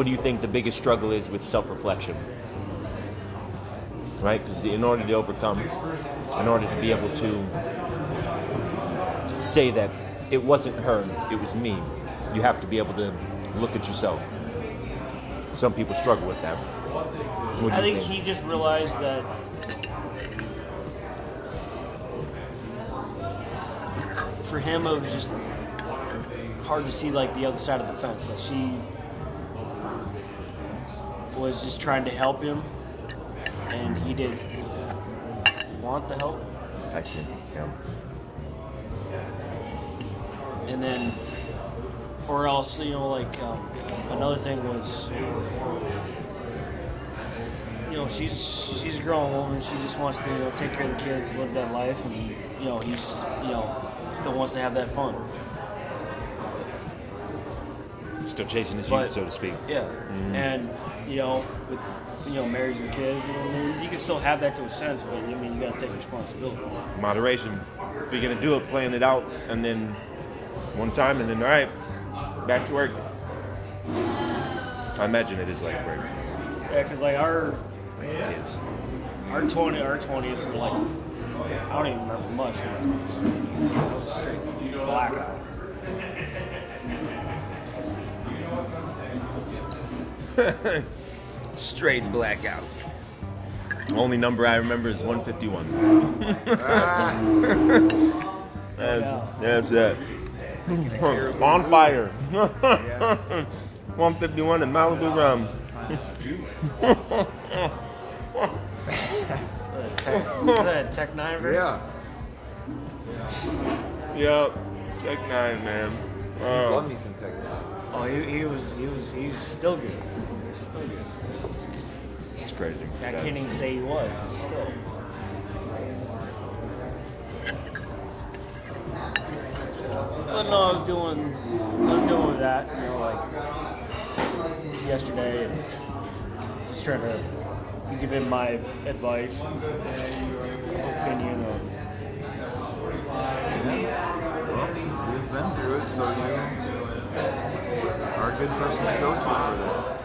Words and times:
what 0.00 0.06
do 0.06 0.10
you 0.10 0.16
think 0.16 0.40
the 0.40 0.48
biggest 0.48 0.78
struggle 0.78 1.12
is 1.12 1.28
with 1.28 1.44
self-reflection? 1.44 2.16
Right, 4.20 4.42
because 4.42 4.64
in 4.64 4.82
order 4.82 5.06
to 5.06 5.12
overcome, 5.12 5.60
in 5.60 6.48
order 6.48 6.66
to 6.66 6.80
be 6.80 6.90
able 6.90 7.14
to 7.16 7.46
say 9.42 9.70
that 9.72 9.90
it 10.30 10.42
wasn't 10.42 10.80
her, 10.80 11.04
it 11.30 11.38
was 11.38 11.54
me, 11.54 11.76
you 12.32 12.40
have 12.40 12.62
to 12.62 12.66
be 12.66 12.78
able 12.78 12.94
to 12.94 13.14
look 13.56 13.76
at 13.76 13.86
yourself. 13.86 14.22
Some 15.52 15.74
people 15.74 15.94
struggle 15.94 16.26
with 16.26 16.40
that. 16.40 16.56
I 16.56 17.84
you 17.84 17.92
think 17.92 17.98
he 17.98 18.22
just 18.22 18.42
realized 18.44 18.98
that 19.00 19.22
for 24.44 24.60
him 24.60 24.86
it 24.86 24.98
was 24.98 25.12
just 25.12 25.28
hard 26.64 26.86
to 26.86 26.90
see 26.90 27.10
like 27.10 27.34
the 27.34 27.44
other 27.44 27.58
side 27.58 27.82
of 27.82 27.86
the 27.86 28.00
fence. 28.00 28.30
Like 28.30 28.38
she 28.38 28.80
was 31.40 31.62
just 31.64 31.80
trying 31.80 32.04
to 32.04 32.10
help 32.10 32.42
him, 32.42 32.62
and 33.70 33.96
he 33.98 34.12
didn't 34.14 34.40
want 35.80 36.06
the 36.08 36.14
help. 36.16 36.44
I 36.92 37.00
see. 37.02 37.18
Yeah. 37.54 37.68
and 40.68 40.82
then 40.82 41.12
or 42.28 42.46
else 42.46 42.78
you 42.78 42.90
know 42.90 43.08
like 43.08 43.40
um, 43.42 43.68
another 44.10 44.36
thing 44.36 44.62
was 44.68 45.08
you 47.90 47.96
know 47.96 48.06
she's 48.08 48.32
she's 48.80 48.98
a 48.98 49.02
grown 49.02 49.32
woman 49.32 49.60
she 49.60 49.72
just 49.82 49.98
wants 49.98 50.18
to 50.20 50.30
you 50.30 50.38
know 50.38 50.50
take 50.56 50.72
care 50.72 50.88
of 50.88 50.96
the 50.96 51.02
kids 51.04 51.34
live 51.36 51.52
that 51.54 51.72
life 51.72 52.02
and 52.04 52.14
you 52.60 52.64
know 52.66 52.78
he's 52.80 53.16
you 53.42 53.48
know 53.48 53.90
still 54.12 54.32
wants 54.32 54.52
to 54.52 54.60
have 54.60 54.74
that 54.74 54.90
fun 54.90 55.14
Still 58.26 58.46
chasing 58.46 58.76
his 58.76 58.88
But- 58.88 59.02
youth, 59.04 59.12
so 59.12 59.24
to 59.24 59.30
speak. 59.30 59.54
yeah 59.68 59.88
and 60.34 60.68
you 61.10 61.16
know 61.16 61.44
with 61.68 61.80
you 62.26 62.34
know 62.34 62.46
marriage 62.46 62.76
and 62.76 62.92
kids 62.92 63.22
I 63.24 63.32
mean, 63.48 63.82
you 63.82 63.88
can 63.88 63.98
still 63.98 64.18
have 64.18 64.40
that 64.40 64.54
to 64.56 64.64
a 64.64 64.70
sense 64.70 65.02
but 65.02 65.14
I 65.14 65.34
mean 65.34 65.54
you 65.54 65.60
got 65.60 65.78
to 65.78 65.86
take 65.86 65.94
responsibility 65.96 66.62
Moderation. 67.00 67.60
If 68.06 68.12
you're 68.12 68.22
gonna 68.22 68.40
do 68.40 68.56
it, 68.56 68.68
plan 68.68 68.94
it 68.94 69.02
out, 69.02 69.24
and 69.48 69.64
then 69.64 69.88
one 70.76 70.92
time, 70.92 71.20
and 71.20 71.28
then 71.28 71.42
all 71.42 71.48
right, 71.48 71.68
back 72.46 72.66
to 72.66 72.74
work. 72.74 72.90
I 73.88 75.04
imagine 75.04 75.40
it 75.40 75.48
is 75.48 75.62
like 75.62 75.86
work. 75.86 76.00
yeah 76.70 76.82
because 76.82 77.00
like 77.00 77.16
our 77.16 77.54
With 77.98 78.14
kids. 78.14 78.58
Our 79.30 79.46
twenty, 79.48 79.80
our 79.80 79.98
twenties 79.98 80.36
were 80.38 80.52
like, 80.54 80.72
I 80.72 81.72
don't 81.72 81.86
even 81.86 82.00
remember 82.00 82.28
much. 82.30 82.56
It 82.56 82.62
was 83.94 84.14
straight 84.14 84.72
blackout. 84.72 85.40
Straight 91.56 92.10
blackout. 92.12 92.64
Only 93.94 94.16
number 94.16 94.46
I 94.46 94.56
remember 94.56 94.88
is 94.88 95.02
151. 95.02 96.46
Ah. 96.60 97.20
that's, 98.76 99.40
that's 99.40 99.70
it. 99.70 99.96
On 101.42 101.68
fire. 101.68 102.08
151 103.96 104.62
in 104.62 104.72
Malibu 104.72 105.14
rum. 105.16 105.48
Tech, 109.96 110.24
is 110.24 110.58
that 110.64 110.92
Tech 110.92 111.14
Nine 111.14 111.40
version? 111.40 111.62
Yeah. 111.62 111.80
Yep. 114.16 114.58
Check 115.02 115.18
nine, 115.28 115.64
man. 115.64 115.96
Love 116.40 116.84
Oh, 116.84 116.88
me 116.88 116.96
some 116.96 117.14
technology. 117.14 117.48
Oh, 117.92 118.04
he, 118.04 118.38
he 118.38 118.44
was, 118.44 118.74
he 118.74 118.86
was, 118.86 119.12
he's 119.12 119.38
still 119.38 119.76
good. 119.76 119.92
He's 120.46 120.56
still 120.56 120.80
good. 120.80 121.04
It's 122.62 122.78
crazy. 122.78 122.86
I 123.04 123.12
can't 123.12 123.36
even 123.36 123.50
say 123.50 123.74
he 123.74 123.80
was. 123.80 124.10
He's 124.24 124.38
still. 124.38 124.72
But 130.26 130.42
no, 130.44 130.62
I 130.62 130.72
was 130.76 130.86
doing, 130.86 131.34
I 131.34 131.94
was 131.94 132.02
doing 132.08 132.38
that, 132.38 132.68
you 132.68 132.74
know, 132.86 132.98
like 133.00 133.20
yesterday, 134.86 135.46
and 135.46 135.64
just 136.68 136.84
trying 136.84 137.00
to 137.00 137.18
give 138.00 138.12
him 138.12 138.28
my 138.28 138.60
advice, 138.86 139.40
opinion 139.40 141.44
on. 141.44 141.60
Well, 144.50 144.68
you've 145.12 145.30
been 145.32 145.48
through 145.56 145.74
it, 145.76 145.88
so 145.90 146.02
you 146.10 146.22
are 148.16 148.32
a 148.32 148.34
good 148.38 148.50
person 148.50 148.84
to 148.86 148.96
go 149.00 149.14
to 149.14 149.20
for 149.20 149.26
that. 149.26 149.99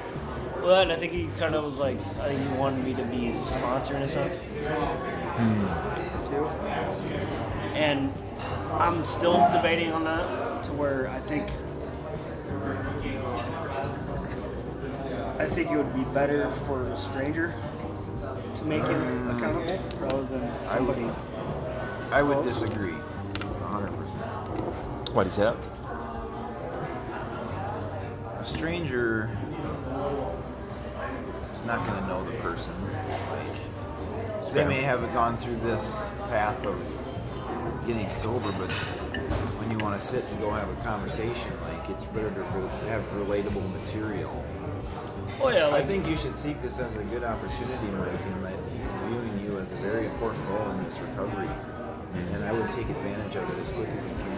Well, 0.65 0.81
and 0.81 0.91
I 0.91 0.95
think 0.95 1.13
he 1.13 1.29
kind 1.37 1.53
of 1.53 1.63
was 1.63 1.75
like, 1.75 1.99
I 2.19 2.29
think 2.29 2.41
he 2.41 2.57
wanted 2.57 2.83
me 2.83 2.95
to 2.95 3.03
be 3.03 3.17
his 3.17 3.39
sponsor 3.39 3.95
in 3.95 4.01
a 4.01 4.07
sense, 4.07 4.37
hmm. 4.37 5.67
too. 6.25 6.47
And 7.75 8.11
I'm 8.71 9.05
still 9.05 9.47
debating 9.53 9.91
on 9.91 10.05
that 10.05 10.63
to 10.63 10.73
where 10.73 11.07
I 11.09 11.19
think 11.19 11.51
I 15.37 15.45
think 15.45 15.69
it 15.69 15.77
would 15.77 15.93
be 15.93 16.03
better 16.15 16.49
for 16.65 16.81
a 16.89 16.97
stranger 16.97 17.53
to 18.55 18.65
make 18.65 18.87
him 18.87 18.99
hmm. 18.99 19.37
accountable 19.37 19.79
rather 19.99 20.23
than 20.23 20.65
somebody. 20.65 21.05
I 22.11 22.23
would 22.23 22.37
Close. 22.37 22.59
disagree, 22.61 22.95
100%. 23.35 25.11
Why 25.13 25.23
do 25.23 25.27
you 25.27 25.31
say 25.31 25.43
that? 25.43 25.57
A 28.39 28.43
stranger 28.43 29.29
is 29.44 29.44
not 31.65 31.85
going 31.85 31.99
to 31.99 32.07
know 32.07 32.23
the 32.23 32.37
person. 32.37 32.73
Like, 33.31 34.53
they 34.53 34.65
may 34.65 34.81
have 34.81 35.01
gone 35.13 35.37
through 35.37 35.55
this 35.57 36.11
path 36.29 36.65
of 36.65 36.77
getting 37.85 38.09
sober, 38.11 38.51
but 38.53 38.71
when 39.59 39.71
you 39.71 39.77
want 39.79 39.99
to 39.99 40.05
sit 40.05 40.23
and 40.23 40.39
go 40.39 40.51
have 40.51 40.69
a 40.69 40.81
conversation, 40.81 41.51
like 41.63 41.89
it's 41.89 42.05
better 42.05 42.29
to 42.29 42.43
have 42.87 43.03
relatable 43.15 43.69
material. 43.81 44.45
Oh 45.41 45.49
yeah, 45.49 45.71
I 45.71 45.83
think 45.83 46.07
you 46.07 46.15
should 46.17 46.37
seek 46.37 46.61
this 46.61 46.79
as 46.79 46.95
a 46.95 47.03
good 47.05 47.23
opportunity, 47.23 47.87
Mike, 47.87 48.25
in 48.25 48.43
that 48.43 48.53
he's 48.71 48.91
viewing 49.07 49.39
you 49.43 49.59
as 49.59 49.71
a 49.71 49.75
very 49.77 50.05
important 50.05 50.47
role 50.49 50.69
in 50.71 50.83
this 50.85 50.99
recovery. 50.99 51.49
And 52.33 52.43
I 52.43 52.51
would 52.51 52.67
take 52.75 52.89
advantage 52.89 53.35
of 53.35 53.49
it 53.49 53.59
as 53.61 53.71
quick 53.71 53.89
as 53.89 54.03
I 54.03 54.07
can. 54.07 54.35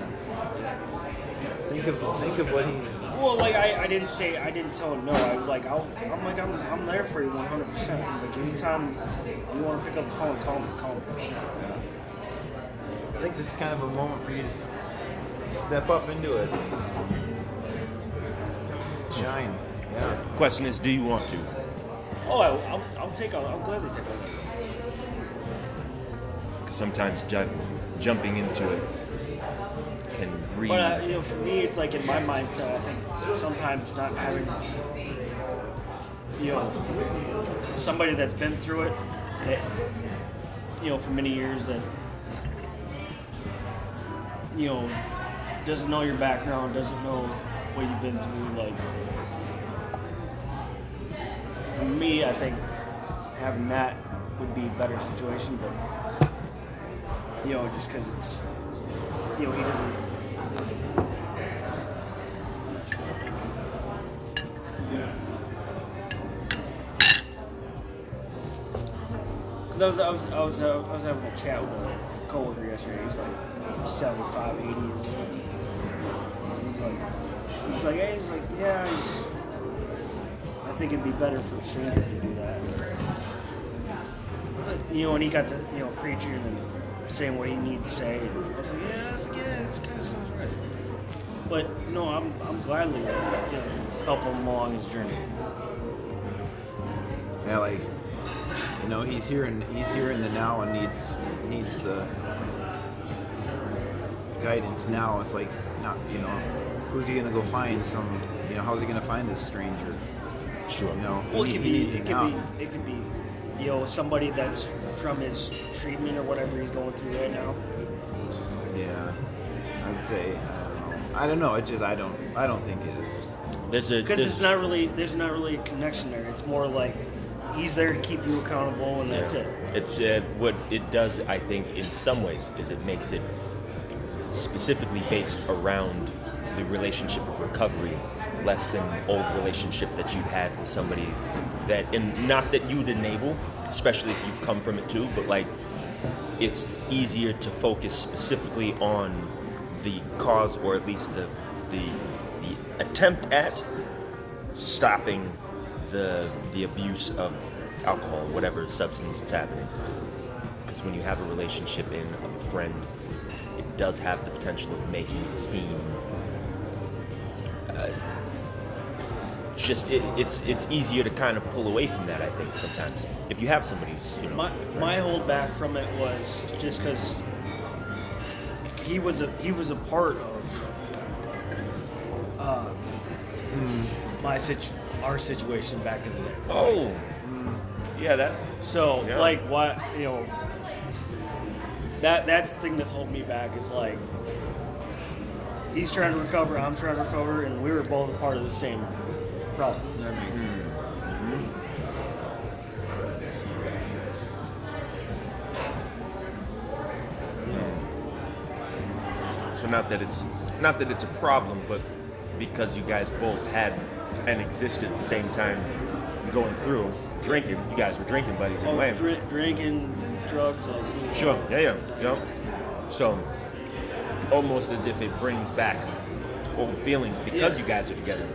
Think 1.69 1.87
of 1.87 2.19
think 2.19 2.37
of 2.39 2.53
what 2.53 2.65
he's 2.65 3.01
Well, 3.17 3.37
like 3.37 3.55
I, 3.55 3.83
I 3.83 3.87
didn't 3.87 4.07
say 4.07 4.37
I 4.37 4.49
didn't 4.51 4.73
tell 4.73 4.93
him 4.93 5.05
no. 5.05 5.11
I 5.11 5.35
was 5.35 5.47
like 5.47 5.65
I'll, 5.65 5.87
I'm 5.97 6.23
like 6.23 6.39
I'm, 6.39 6.53
I'm 6.71 6.85
there 6.85 7.03
for 7.05 7.21
you 7.21 7.29
100. 7.29 7.67
percent 7.69 8.01
Like 8.23 8.37
anytime 8.37 8.95
you 9.55 9.63
want 9.63 9.83
to 9.83 9.89
pick 9.89 9.97
up 9.99 10.09
the 10.09 10.15
phone, 10.15 10.37
call 10.39 10.59
me, 10.59 10.67
call 10.77 10.95
me. 10.95 11.33
I 13.17 13.21
think 13.21 13.35
this 13.35 13.51
is 13.51 13.55
kind 13.57 13.73
of 13.73 13.83
a 13.83 13.87
moment 13.87 14.23
for 14.23 14.31
you 14.31 14.43
to 14.43 15.55
step 15.55 15.89
up 15.89 16.07
into 16.09 16.37
it. 16.37 16.49
Shine. 19.15 19.57
Yeah. 19.91 20.15
Question 20.35 20.65
is, 20.67 20.77
do 20.77 20.91
you 20.91 21.03
want 21.03 21.27
to? 21.29 21.37
Oh, 22.27 22.41
I, 22.41 22.49
I'll, 22.69 22.83
I'll 22.97 23.11
take. 23.11 23.33
A, 23.33 23.37
I'll 23.39 23.59
gladly 23.59 23.89
take 23.89 24.05
a. 24.05 24.46
'Cause 26.67 26.75
sometimes 26.75 27.23
ju- 27.23 27.49
jumping 27.97 28.37
into 28.37 28.69
it 28.69 28.83
can 30.13 30.29
really. 30.57 30.75
But 30.75 31.01
uh, 31.01 31.05
you 31.05 31.13
know, 31.13 31.21
for 31.21 31.35
me, 31.37 31.59
it's 31.61 31.77
like 31.77 31.93
in 31.93 32.05
my 32.05 32.19
mindset. 32.19 32.75
I 32.75 32.79
think 32.79 32.97
sometimes 33.33 33.95
not 33.95 34.11
having, 34.17 34.45
you 36.41 36.51
know, 36.53 36.69
somebody 37.77 38.13
that's 38.15 38.33
been 38.33 38.57
through 38.57 38.83
it, 38.83 38.93
that, 39.45 39.61
you 40.83 40.89
know, 40.89 40.97
for 40.97 41.11
many 41.11 41.33
years 41.33 41.65
that, 41.67 41.81
you 44.55 44.67
know, 44.67 44.89
doesn't 45.65 45.89
know 45.89 46.01
your 46.01 46.15
background, 46.15 46.73
doesn't 46.73 47.03
know 47.03 47.23
what 47.73 47.87
you've 47.87 48.01
been 48.01 48.19
through. 48.19 48.63
Like, 48.65 48.73
for 51.75 51.83
me, 51.85 52.25
I 52.25 52.33
think 52.33 52.55
having 53.39 53.67
that 53.69 53.95
would 54.39 54.53
be 54.55 54.65
a 54.67 54.69
better 54.71 54.99
situation. 54.99 55.57
But 55.61 55.71
you 57.47 57.53
know, 57.53 57.65
just 57.69 57.87
because 57.87 58.13
it's, 58.13 58.39
you 59.39 59.45
know, 59.45 59.53
he 59.53 59.61
doesn't. 59.61 59.95
Because 69.67 69.81
I 69.81 69.87
was, 69.87 69.99
I 69.99 70.09
was, 70.09 70.25
I 70.25 70.43
was, 70.43 70.61
uh, 70.61 70.83
I 70.89 70.93
was 70.93 71.03
having 71.03 71.23
a 71.23 71.37
chat 71.37 71.63
with 71.63 71.71
a 71.73 71.99
coworker 72.27 72.65
yesterday. 72.65 73.01
He's 73.03 73.17
like 73.17 73.87
75, 73.87 74.59
80 74.59 74.67
years 74.67 74.77
old. 74.81 75.39
He's 76.73 76.81
like, 76.81 76.99
he's 77.71 77.83
like, 77.83 77.95
hey, 77.95 78.15
he's 78.15 78.29
like, 78.29 78.41
yeah, 78.59 78.87
he's, 78.89 79.25
I 80.65 80.71
think 80.73 80.91
it'd 80.91 81.05
be 81.05 81.11
better 81.11 81.39
for 81.39 81.61
stranger 81.61 81.95
to 81.95 82.01
do 82.01 82.35
that. 82.35 82.61
Like, 84.67 84.79
You 84.91 85.03
know, 85.03 85.15
and 85.15 85.23
he 85.23 85.29
got 85.29 85.47
to, 85.47 85.55
you 85.73 85.79
know, 85.79 85.87
preaching 86.01 86.33
and 86.33 86.76
saying 87.07 87.37
what 87.37 87.49
he 87.49 87.55
needed 87.55 87.83
to 87.83 87.89
say. 87.89 88.19
And 88.19 88.45
I 88.55 88.57
was 88.59 88.71
like, 88.71 88.81
yeah, 88.81 89.09
I 89.09 89.11
was 89.13 89.27
like, 89.27 89.37
yeah, 89.37 89.59
it's 89.63 89.79
kind 89.79 89.99
of 89.99 90.05
sounds 90.05 90.29
right. 90.31 90.49
But 91.49 91.87
no, 91.89 92.09
I'm, 92.09 92.33
I'm 92.43 92.61
gladly, 92.63 92.99
you 92.99 93.05
know, 93.05 93.71
help 94.05 94.21
him 94.21 94.45
along 94.47 94.73
his 94.77 94.87
journey. 94.89 95.15
Yeah, 97.45 97.59
like 97.59 97.79
you 98.83 98.89
know, 98.89 99.01
he's 99.01 99.25
here 99.27 99.45
and 99.45 99.63
he's 99.75 99.93
here 99.93 100.11
in 100.11 100.21
the 100.21 100.29
now 100.29 100.61
and 100.61 100.73
needs 100.73 101.15
needs 101.47 101.79
the 101.79 102.05
guidance 104.43 104.87
now. 104.87 105.21
It's 105.21 105.33
like 105.33 105.49
not 105.81 105.97
you 106.11 106.19
know, 106.19 106.27
who's 106.91 107.07
he 107.07 107.15
gonna 107.15 107.31
go 107.31 107.41
find? 107.41 107.83
Some 107.85 108.21
you 108.49 108.55
know, 108.57 108.63
how's 108.63 108.81
he 108.81 108.85
gonna 108.87 109.01
find 109.01 109.29
this 109.29 109.39
stranger? 109.39 109.95
Sure. 110.67 110.93
You 110.93 111.01
know, 111.01 111.23
Well, 111.31 111.43
it 111.43 111.47
he, 111.47 111.53
could 111.53 111.63
be, 111.63 111.87
it 111.87 111.95
it 111.95 111.97
could 111.99 112.09
now. 112.09 112.27
be, 112.57 112.63
it 112.63 112.71
could 112.73 112.85
be, 112.85 113.01
you 113.63 113.67
know, 113.67 113.85
somebody 113.85 114.31
that's 114.31 114.67
from 115.07 115.21
his 115.21 115.51
treatment 115.73 116.17
or 116.17 116.23
whatever 116.23 116.59
he's 116.59 116.71
going 116.71 116.91
through 116.91 117.17
right 117.17 117.31
now. 117.31 117.55
Yeah, 118.75 119.13
I'd 119.85 120.03
say 120.03 120.37
I 120.37 120.67
don't 120.67 120.89
know. 120.89 121.15
I 121.15 121.27
don't 121.27 121.39
know. 121.39 121.55
It's 121.55 121.69
just 121.69 121.81
I 121.81 121.95
don't 121.95 122.15
I 122.35 122.45
don't 122.45 122.61
think 122.63 122.81
it 122.81 122.97
is. 123.05 123.29
There's 123.71 123.91
a 123.91 124.01
Because 124.01 124.19
it's 124.19 124.41
not 124.41 124.59
really, 124.59 124.87
there's 124.87 125.15
not 125.15 125.31
really 125.31 125.55
a 125.55 125.61
connection 125.63 126.11
there. 126.11 126.25
It's 126.25 126.45
more 126.45 126.67
like 126.67 126.93
he's 127.55 127.73
there 127.73 127.93
to 127.93 127.99
keep 128.01 128.25
you 128.27 128.41
accountable, 128.41 129.01
and 129.01 129.09
that's 129.09 129.31
it. 129.31 129.47
It's 129.73 129.97
uh, 129.99 130.21
what 130.37 130.55
it 130.71 130.91
does. 130.91 131.21
I 131.21 131.39
think 131.39 131.77
in 131.77 131.89
some 131.89 132.21
ways 132.21 132.51
is 132.57 132.69
it 132.69 132.83
makes 132.85 133.13
it 133.13 133.21
specifically 134.31 135.03
based 135.09 135.39
around 135.47 136.11
the 136.57 136.65
relationship 136.65 137.25
of 137.29 137.39
recovery, 137.39 137.97
less 138.43 138.69
than 138.71 138.83
old 139.07 139.25
relationship 139.35 139.95
that 139.95 140.13
you'd 140.13 140.25
had 140.25 140.57
with 140.59 140.67
somebody 140.67 141.07
that, 141.67 141.85
and 141.93 142.27
not 142.27 142.51
that 142.51 142.69
you'd 142.69 142.89
enable, 142.89 143.37
especially 143.67 144.11
if 144.11 144.25
you've 144.25 144.41
come 144.41 144.59
from 144.59 144.77
it 144.77 144.87
too, 144.89 145.07
but 145.15 145.27
like 145.27 145.47
it's 146.39 146.67
easier 146.89 147.33
to 147.33 147.51
focus 147.51 147.93
specifically 147.93 148.73
on 148.75 149.27
the 149.83 150.01
cause 150.17 150.57
or 150.57 150.75
at 150.75 150.85
least 150.85 151.13
the 151.15 151.27
the 151.71 151.83
the 152.41 152.83
attempt 152.83 153.31
at 153.31 153.63
stopping 154.53 155.31
the 155.91 156.29
the 156.53 156.63
abuse 156.63 157.11
of 157.11 157.33
alcohol, 157.85 158.25
whatever 158.27 158.67
substance 158.67 159.21
it's 159.21 159.31
happening. 159.31 159.67
Because 160.65 160.83
when 160.83 160.93
you 160.93 161.01
have 161.01 161.19
a 161.21 161.23
relationship 161.25 161.91
in 161.91 162.07
of 162.25 162.35
a 162.35 162.39
friend, 162.39 162.73
it 163.57 163.77
does 163.77 163.99
have 163.99 164.23
the 164.25 164.31
potential 164.31 164.73
of 164.73 164.89
making 164.89 165.17
it 165.25 165.35
seem 165.35 165.79
uh, 167.69 167.89
just 169.65 169.89
it, 169.89 170.01
it's 170.17 170.41
it's 170.43 170.67
easier 170.69 171.03
to 171.03 171.09
kind 171.09 171.37
of 171.37 171.43
pull 171.51 171.67
away 171.67 171.87
from 171.87 172.05
that. 172.07 172.21
I 172.21 172.29
think 172.31 172.55
sometimes 172.55 173.05
if 173.29 173.41
you 173.41 173.47
have 173.47 173.65
somebody 173.65 173.91
who's 173.93 174.17
you 174.21 174.29
know 174.29 174.35
My 174.35 174.51
my 174.79 174.95
holdback 174.97 175.51
from 175.55 175.75
it 175.77 175.87
was 175.99 176.45
just 176.59 176.79
because 176.79 177.15
he 178.83 178.99
was 178.99 179.21
a 179.21 179.31
he 179.41 179.51
was 179.51 179.69
a 179.71 179.75
part 179.75 180.17
of 180.17 180.69
uh, 182.39 182.69
my 184.21 184.37
situ- 184.37 184.73
our 185.03 185.17
situation 185.17 185.79
back 185.79 186.05
in 186.05 186.13
the 186.13 186.29
day. 186.29 186.35
oh 186.49 186.95
yeah 187.99 188.15
that 188.15 188.33
So 188.61 189.03
Yeah. 189.07 189.17
like 189.19 189.41
what 189.49 189.79
you 189.97 190.03
know 190.03 190.25
that 192.01 192.27
that's 192.27 192.53
the 192.53 192.59
thing 192.61 192.77
that's 192.77 192.91
holding 192.91 193.13
me 193.13 193.23
back 193.23 193.55
is 193.57 193.71
like 193.71 193.97
he's 195.73 195.91
trying 195.91 196.13
to 196.13 196.19
recover, 196.19 196.57
I'm 196.57 196.75
trying 196.75 196.95
to 196.95 197.03
recover, 197.03 197.43
and 197.43 197.63
we 197.63 197.71
were 197.71 197.81
both 197.83 198.09
a 198.09 198.17
part 198.17 198.37
of 198.37 198.43
the 198.43 198.51
same 198.51 198.85
problem. 199.57 199.81
That 199.99 200.13
makes 200.23 200.39
sense. 200.39 200.69
Mm-hmm. 200.69 201.43
So 209.55 209.67
not 209.67 209.89
that 209.89 210.01
it's 210.01 210.23
not 210.61 210.79
that 210.79 210.91
it's 210.91 211.03
a 211.03 211.07
problem, 211.19 211.61
but 211.67 211.81
because 212.37 212.77
you 212.77 212.83
guys 212.83 213.09
both 213.09 213.51
had 213.51 213.73
and 214.27 214.39
existed 214.41 214.91
at 214.91 214.97
the 214.97 215.03
same 215.03 215.27
time 215.29 215.59
going 216.31 216.53
through 216.55 216.93
drinking, 217.23 217.57
you 217.71 217.77
guys 217.77 217.97
were 217.97 218.05
drinking 218.05 218.35
buddies 218.37 218.61
in 218.61 218.67
a 218.69 218.71
Oh, 218.71 218.77
way. 218.77 218.93
dri- 218.95 219.19
drinking, 219.29 219.91
drugs, 220.29 220.67
like 220.67 220.83
you 220.95 221.07
know. 221.07 221.13
Sure. 221.13 221.39
Yeah, 221.49 221.59
yeah, 221.59 221.75
yeah. 222.01 222.89
So 222.89 223.19
almost 224.31 224.71
as 224.71 224.85
if 224.85 225.01
it 225.01 225.17
brings 225.19 225.49
back 225.51 225.77
old 226.57 226.75
feelings 226.79 227.17
because 227.19 227.57
Yeah. 227.57 227.63
you 227.63 227.67
guys 227.67 227.89
are 227.89 227.95
together. 227.95 228.27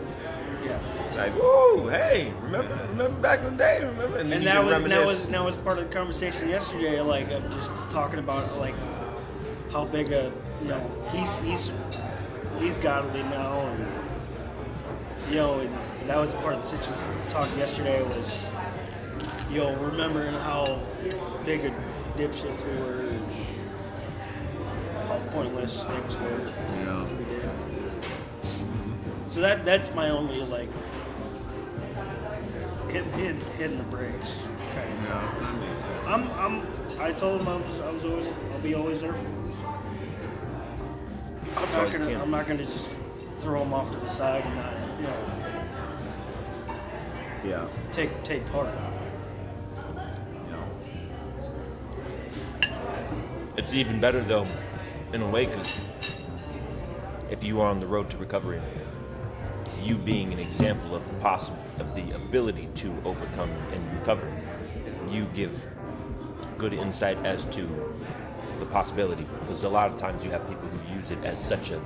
Yeah. 0.64 0.78
Like, 1.16 1.32
whoa, 1.34 1.88
hey, 1.88 2.32
remember, 2.40 2.74
remember 2.88 3.20
back 3.20 3.40
in 3.40 3.44
the 3.44 3.50
day, 3.50 3.84
remember? 3.84 4.16
And 4.16 4.32
you 4.32 4.40
that 4.40 4.64
was 4.64 4.88
that 4.88 5.06
was 5.06 5.26
that 5.26 5.44
was 5.44 5.56
part 5.56 5.78
of 5.78 5.84
the 5.84 5.94
conversation 5.94 6.48
yesterday. 6.48 7.00
Like 7.00 7.30
of 7.30 7.50
just 7.50 7.72
talking 7.90 8.18
about 8.18 8.58
like 8.58 8.74
how 9.70 9.84
big 9.84 10.10
a 10.12 10.32
you 10.62 10.68
know 10.68 10.90
he's 11.12 11.38
he's 11.40 11.72
he's 12.58 12.78
godly 12.78 13.22
now, 13.24 13.60
and 13.60 13.86
you 15.28 15.36
know 15.36 15.60
and 15.60 16.08
that 16.08 16.18
was 16.18 16.32
part 16.34 16.54
of 16.54 16.60
the 16.62 16.66
situation 16.66 17.12
talk 17.28 17.48
yesterday 17.56 18.02
was 18.02 18.46
you 19.50 19.58
know 19.58 19.74
remembering 19.76 20.34
how 20.34 20.80
big 21.44 21.64
a 21.66 21.74
dipshits 22.16 22.64
we 22.66 22.82
were, 22.82 23.00
and 23.00 23.48
how 25.08 25.18
pointless 25.30 25.84
things 25.84 26.16
were. 26.16 26.52
Yeah. 26.74 27.04
we 27.04 27.24
did. 27.24 27.50
So 29.26 29.40
that 29.40 29.64
that's 29.64 29.94
my 29.94 30.10
only 30.10 30.40
like 30.40 30.68
hit, 32.92 33.04
hit, 33.14 33.36
hitting 33.58 33.78
the 33.78 33.84
brakes. 33.84 34.36
Okay. 34.70 34.86
Yeah, 35.04 35.38
that 35.40 35.54
makes 35.60 35.84
sense. 35.84 36.04
I'm 36.06 36.30
I'm 36.32 37.00
I 37.00 37.12
told 37.12 37.40
him 37.40 37.48
I 37.48 37.56
was 37.56 37.80
I 37.80 37.90
was 37.90 38.04
always 38.04 38.28
I'll 38.52 38.58
be 38.60 38.74
always 38.74 39.00
there. 39.00 39.12
for 39.12 39.18
him. 39.18 39.52
I'm 41.56 41.70
not 41.70 41.92
gonna. 41.92 42.22
I'm 42.22 42.30
not 42.30 42.46
gonna 42.46 42.64
just 42.64 42.88
throw 43.38 43.62
him 43.62 43.72
off 43.74 43.90
to 43.90 43.96
the 43.96 44.08
side 44.08 44.44
and 44.44 44.56
not 44.56 44.74
you 44.98 45.06
know 45.06 45.16
Yeah. 47.44 47.66
take 47.90 48.22
take 48.22 48.44
part. 48.46 48.68
It's 53.56 53.74
even 53.74 54.00
better 54.00 54.22
though, 54.24 54.46
in 55.12 55.20
a 55.20 55.28
way, 55.28 55.44
because 55.46 55.70
if 57.30 57.44
you 57.44 57.60
are 57.60 57.68
on 57.68 57.80
the 57.80 57.86
road 57.86 58.08
to 58.10 58.16
recovery, 58.16 58.60
you 59.82 59.96
being 59.96 60.32
an 60.32 60.38
example 60.38 60.94
of 60.94 61.06
the 61.08 61.14
possible 61.19 61.58
of 61.79 61.94
the 61.94 62.14
ability 62.14 62.69
to 62.76 62.94
overcome 63.05 63.50
and 63.73 63.99
recover, 63.99 64.31
you 65.10 65.27
give 65.34 65.67
good 66.58 66.72
insight 66.72 67.19
as 67.24 67.44
to 67.46 67.69
the 68.58 68.67
possibility. 68.67 69.27
Because 69.41 69.65
a 69.65 69.69
lot 69.69 69.91
of 69.91 69.98
times 69.98 70.24
you 70.24 70.31
have 70.31 70.46
people 70.48 70.69
who 70.69 70.94
use 70.94 71.10
it 71.10 71.19
as 71.24 71.43
such 71.43 71.70
a 71.70 71.81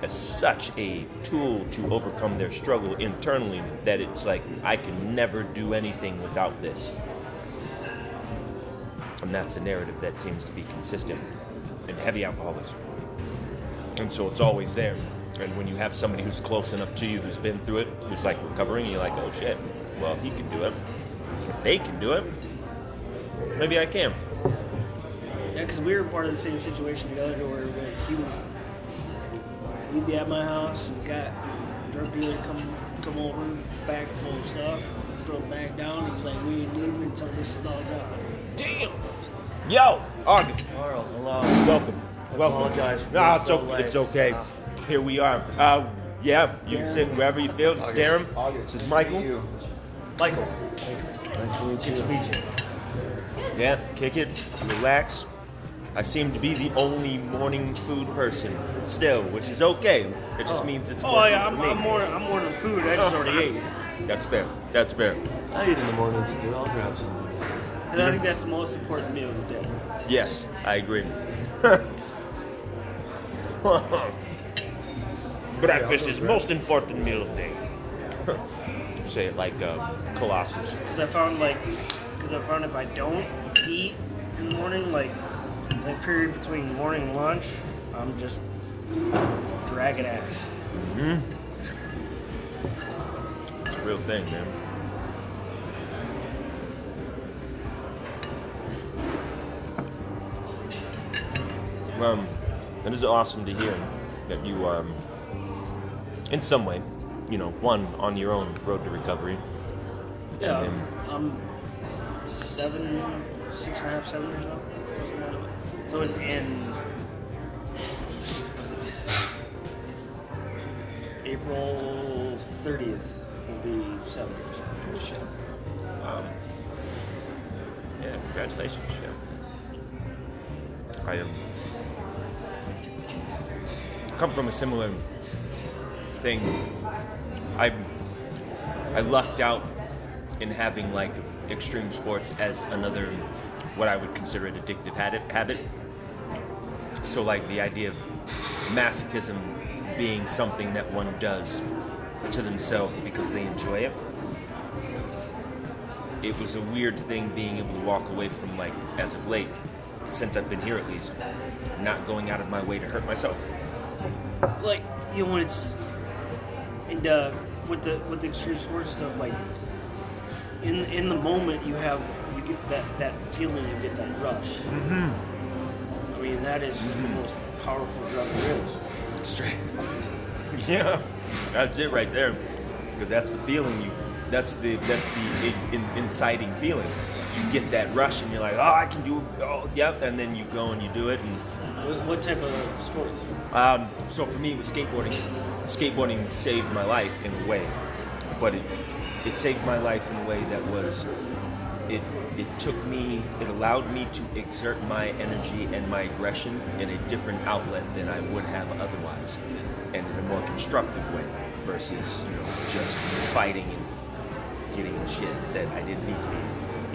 as 0.00 0.12
such 0.12 0.70
a 0.78 1.04
tool 1.24 1.66
to 1.72 1.92
overcome 1.92 2.38
their 2.38 2.52
struggle 2.52 2.94
internally 2.96 3.60
that 3.84 4.00
it's 4.00 4.24
like 4.24 4.42
I 4.62 4.76
can 4.76 5.14
never 5.14 5.42
do 5.42 5.74
anything 5.74 6.22
without 6.22 6.60
this. 6.62 6.92
And 9.22 9.34
that's 9.34 9.56
a 9.56 9.60
narrative 9.60 10.00
that 10.00 10.16
seems 10.16 10.44
to 10.44 10.52
be 10.52 10.62
consistent 10.62 11.20
in 11.88 11.96
heavy 11.96 12.24
alcoholics. 12.24 12.74
And 13.96 14.10
so 14.10 14.28
it's 14.28 14.40
always 14.40 14.74
there. 14.74 14.96
And 15.40 15.56
when 15.56 15.68
you 15.68 15.76
have 15.76 15.94
somebody 15.94 16.22
who's 16.22 16.40
close 16.40 16.72
enough 16.72 16.94
to 16.96 17.06
you, 17.06 17.20
who's 17.20 17.38
been 17.38 17.58
through 17.58 17.78
it, 17.78 17.88
who's 18.04 18.24
like 18.24 18.38
recovering, 18.42 18.86
you're 18.86 18.98
like, 18.98 19.16
oh 19.16 19.30
shit, 19.30 19.56
well, 20.00 20.14
if 20.14 20.22
he 20.22 20.30
can 20.30 20.48
do 20.50 20.64
it, 20.64 20.72
if 21.48 21.62
they 21.62 21.78
can 21.78 21.98
do 22.00 22.12
it, 22.12 22.24
maybe 23.56 23.78
I 23.78 23.86
can. 23.86 24.12
Yeah, 25.54 25.62
because 25.64 25.80
we 25.80 25.94
were 25.94 26.04
part 26.04 26.24
of 26.26 26.32
the 26.32 26.36
same 26.36 26.58
situation 26.58 27.08
together 27.10 27.36
to 27.36 27.46
where 27.46 27.64
like, 27.66 27.96
he 28.08 28.14
would 28.14 28.28
we'd 29.92 30.06
be 30.06 30.16
at 30.16 30.28
my 30.28 30.44
house 30.44 30.88
and 30.88 31.06
got 31.06 31.32
drug 31.92 32.12
dealer 32.12 32.36
come 32.38 32.76
come 33.02 33.18
over, 33.18 33.62
bag 33.86 34.08
full 34.08 34.36
of 34.36 34.44
stuff, 34.46 34.84
throw 35.18 35.36
it 35.36 35.50
back 35.50 35.76
down. 35.76 36.04
And 36.04 36.16
he's 36.16 36.24
like, 36.24 36.44
we 36.44 36.62
ain't 36.62 36.76
leaving 36.76 37.02
until 37.04 37.28
this 37.28 37.56
is 37.56 37.66
all 37.66 37.80
done. 37.84 38.12
Damn. 38.56 38.90
Yo, 39.68 40.02
August, 40.26 40.64
Carl, 40.74 41.02
hello. 41.12 41.40
welcome. 41.40 42.02
Welcome. 42.36 42.56
apologize 42.58 43.02
for 43.02 43.14
No, 43.14 43.34
it's, 43.34 43.46
so 43.46 43.58
okay. 43.58 43.72
late. 43.72 43.84
it's 43.86 43.96
okay. 43.96 44.34
Here 44.88 45.02
we 45.02 45.18
are. 45.18 45.44
Uh, 45.58 45.86
yeah, 46.22 46.54
you 46.66 46.78
can 46.78 46.86
sit 46.88 47.08
wherever 47.14 47.38
you 47.38 47.50
feel. 47.50 47.74
This 47.74 47.86
is 47.88 47.98
Darren. 47.98 48.26
August. 48.34 48.72
This 48.72 48.82
is 48.82 48.88
Michael. 48.88 49.42
Michael, 50.18 50.48
Nice 51.34 51.56
to 51.58 51.64
meet 51.66 51.78
good 51.80 51.86
you. 51.88 51.96
to 51.96 52.06
meet 52.06 52.36
you. 52.36 52.42
Yeah, 53.58 53.78
kick 53.96 54.16
it, 54.16 54.28
relax. 54.64 55.26
I 55.94 56.00
seem 56.00 56.32
to 56.32 56.38
be 56.38 56.54
the 56.54 56.72
only 56.74 57.18
morning 57.18 57.74
food 57.74 58.08
person 58.14 58.56
still, 58.86 59.22
which 59.24 59.50
is 59.50 59.60
okay. 59.60 60.04
It 60.38 60.46
just 60.46 60.64
means 60.64 60.90
it's 60.90 61.04
Oh 61.04 61.12
more 61.12 61.28
yeah, 61.28 61.46
I'm, 61.46 61.56
for 61.56 61.62
me. 61.64 61.70
I'm 61.70 61.78
more 61.78 62.00
I'm 62.00 62.22
more 62.22 62.40
than 62.40 62.52
food. 62.54 62.84
I 62.84 62.96
just 62.96 63.14
already 63.14 63.58
ate. 63.58 63.62
That's 64.06 64.24
fair. 64.24 64.46
That's 64.72 64.94
fair. 64.94 65.16
I 65.52 65.70
eat 65.70 65.76
in 65.76 65.86
the 65.86 65.92
mornings 65.92 66.34
too. 66.36 66.54
I'll 66.54 66.64
grab 66.64 66.96
some. 66.96 67.14
And 67.92 68.00
I 68.00 68.10
think 68.10 68.22
that's 68.22 68.40
the 68.40 68.46
most 68.48 68.74
important 68.76 69.12
meal 69.14 69.28
of 69.28 69.48
the 69.48 69.54
day. 69.54 69.68
Yes, 70.08 70.48
I 70.64 70.76
agree. 70.76 71.04
Breakfast 75.60 76.08
is 76.08 76.20
most 76.20 76.50
important 76.50 77.02
meal 77.02 77.22
of 77.22 77.28
the 77.30 77.34
day. 77.36 77.52
Say 79.06 79.26
it 79.26 79.36
like 79.36 79.60
um, 79.62 79.80
Colossus. 80.14 80.72
Because 80.72 81.00
I 81.00 81.06
found 81.06 81.40
like, 81.40 81.58
because 82.16 82.32
I 82.32 82.40
found 82.46 82.64
if 82.64 82.76
I 82.76 82.84
don't 82.84 83.26
eat 83.66 83.96
in 84.38 84.50
the 84.50 84.56
morning, 84.56 84.92
like 84.92 85.10
that 85.82 86.00
period 86.02 86.34
between 86.34 86.74
morning 86.74 87.02
and 87.02 87.16
lunch, 87.16 87.50
I'm 87.94 88.16
just 88.18 88.40
dragging 89.66 90.06
ass. 90.06 90.42
Hmm 90.94 91.18
It's 93.62 93.74
a 93.74 93.82
real 93.82 94.00
thing, 94.02 94.24
man. 94.26 94.46
Um, 102.00 102.28
it 102.84 102.92
is 102.92 103.02
awesome 103.02 103.44
to 103.44 103.52
hear 103.52 103.76
that 104.28 104.46
you, 104.46 104.68
um, 104.68 104.94
in 106.30 106.40
some 106.40 106.64
way, 106.66 106.82
you 107.30 107.38
know, 107.38 107.50
one 107.60 107.86
on 107.98 108.16
your 108.16 108.32
own 108.32 108.54
road 108.64 108.84
to 108.84 108.90
recovery. 108.90 109.34
and 110.32 110.40
Yeah, 110.40 110.60
then- 110.60 110.86
I'm 111.08 111.40
seven, 112.26 113.22
six 113.52 113.80
and 113.80 113.90
a 113.90 113.92
half, 113.94 114.06
seven 114.06 114.28
years 114.30 114.46
old. 114.46 114.60
something. 115.88 115.90
So 115.90 116.02
in, 116.02 116.20
in 116.20 116.74
was 118.60 118.72
it 118.72 118.78
April 121.24 122.38
30th 122.64 123.02
will 123.48 123.58
be 123.64 123.98
seven 124.08 124.34
years. 124.36 124.56
Oh, 124.94 124.98
shit. 124.98 125.18
Um, 126.04 126.24
yeah, 128.02 128.16
congratulations, 128.26 128.92
yeah. 129.02 129.12
I 131.06 131.14
am 131.16 131.28
come 134.18 134.30
from 134.30 134.48
a 134.48 134.52
similar 134.52 134.90
thing. 136.18 136.40
I 137.56 137.72
I 138.94 139.00
lucked 139.00 139.40
out 139.40 139.64
in 140.40 140.50
having 140.50 140.92
like 140.92 141.12
extreme 141.50 141.90
sports 141.90 142.32
as 142.38 142.60
another 142.72 143.06
what 143.76 143.88
I 143.88 143.96
would 143.96 144.14
consider 144.14 144.46
an 144.46 144.54
addictive 144.54 144.94
habit. 144.94 145.58
So 147.04 147.22
like 147.22 147.46
the 147.48 147.60
idea 147.60 147.88
of 147.88 147.96
masochism 148.68 149.38
being 149.96 150.26
something 150.26 150.74
that 150.74 150.92
one 150.92 151.18
does 151.18 151.62
to 152.30 152.42
themselves 152.42 153.00
because 153.00 153.32
they 153.32 153.42
enjoy 153.42 153.78
it 153.78 153.92
it 156.22 156.38
was 156.40 156.56
a 156.56 156.60
weird 156.62 156.98
thing 156.98 157.28
being 157.30 157.58
able 157.58 157.72
to 157.74 157.80
walk 157.80 158.08
away 158.10 158.28
from 158.28 158.56
like 158.58 158.72
as 158.98 159.14
of 159.14 159.26
late 159.28 159.48
since 160.08 160.36
i've 160.36 160.50
been 160.50 160.60
here 160.62 160.76
at 160.76 160.88
least 160.88 161.12
not 161.80 162.04
going 162.06 162.30
out 162.30 162.40
of 162.40 162.48
my 162.50 162.62
way 162.64 162.78
to 162.78 162.86
hurt 162.86 163.06
myself 163.06 163.36
Like 164.62 164.82
you 165.14 165.24
know 165.24 165.32
when 165.32 165.42
it's 165.42 165.72
and 166.88 167.06
uh, 167.06 167.32
with 167.68 167.82
the 167.82 167.98
with 168.08 168.20
the 168.20 168.28
extreme 168.28 168.58
sports 168.58 168.90
stuff 168.90 169.16
like 169.18 169.32
in 170.62 170.84
in 170.86 171.08
the 171.08 171.14
moment 171.16 171.64
you 171.66 171.74
have 171.74 172.00
you 172.36 172.42
get 172.42 172.68
that 172.68 172.84
that 172.98 173.14
feeling 173.34 173.66
you 173.68 173.76
get 173.80 173.94
that 173.96 174.08
rush. 174.22 174.56
Mm-hmm. 174.58 176.14
I 176.14 176.20
mean 176.20 176.42
that 176.42 176.62
is 176.62 176.94
the 176.94 177.08
most 177.08 177.36
powerful 177.64 178.02
drug 178.08 178.28
there 178.40 178.56
is. 178.64 178.76
straight 179.22 179.56
yeah 180.68 181.00
that's 181.52 181.78
it 181.78 181.92
right 181.92 182.12
there 182.12 182.34
because 182.90 183.08
that's 183.08 183.30
the 183.30 183.38
feeling 183.40 183.80
you 183.82 183.90
that's 184.30 184.54
the 184.54 184.76
that's 184.88 185.06
the 185.08 185.54
in, 185.72 185.84
inciting 185.96 186.52
feeling 186.56 186.86
you 187.36 187.52
get 187.52 187.70
that 187.70 187.94
rush 187.94 188.22
and 188.22 188.32
you're 188.32 188.40
like 188.40 188.54
oh 188.54 188.60
i 188.74 188.86
can 188.86 189.02
do 189.02 189.18
It. 189.18 189.42
oh 189.42 189.68
yep 189.74 190.00
and 190.02 190.18
then 190.18 190.34
you 190.34 190.44
go 190.46 190.72
and 190.72 190.82
you 190.82 190.88
do 190.90 191.08
it 191.10 191.20
and 191.20 191.36
What, 191.86 192.06
what 192.06 192.22
type 192.22 192.42
of 192.42 192.52
sports? 192.82 193.20
Um, 193.52 193.88
so 194.08 194.26
for 194.26 194.38
me, 194.38 194.50
it 194.52 194.58
was 194.58 194.70
skateboarding. 194.70 195.14
Skateboarding 195.68 196.32
saved 196.32 196.72
my 196.72 196.82
life 196.82 197.22
in 197.24 197.32
a 197.42 197.46
way, 197.46 197.66
but 198.40 198.54
it 198.54 198.62
it 199.26 199.36
saved 199.36 199.62
my 199.66 199.76
life 199.76 200.10
in 200.10 200.16
a 200.16 200.24
way 200.24 200.42
that 200.44 200.64
was 200.68 201.04
it 201.90 202.00
it 202.38 202.46
took 202.58 202.76
me 202.86 203.22
it 203.40 203.48
allowed 203.48 203.90
me 203.92 204.08
to 204.12 204.22
exert 204.34 204.82
my 204.84 205.08
energy 205.20 205.68
and 205.74 205.86
my 205.90 206.02
aggression 206.02 206.58
in 206.78 206.88
a 206.88 206.96
different 207.08 207.46
outlet 207.46 207.84
than 207.92 208.08
I 208.08 208.20
would 208.32 208.44
have 208.44 208.72
otherwise, 208.80 209.36
and 209.92 210.06
in 210.06 210.18
a 210.18 210.22
more 210.22 210.40
constructive 210.46 211.04
way 211.14 211.24
versus 211.64 212.24
you 212.24 212.30
know 212.30 212.46
just 212.72 212.96
fighting 213.34 213.68
and 213.68 214.74
getting 214.74 214.94
in 214.94 215.06
shit 215.06 215.52
that 215.52 215.66
I 215.68 215.82
didn't 215.82 216.06
need 216.06 216.16
to. 216.16 216.30
be. 216.30 216.36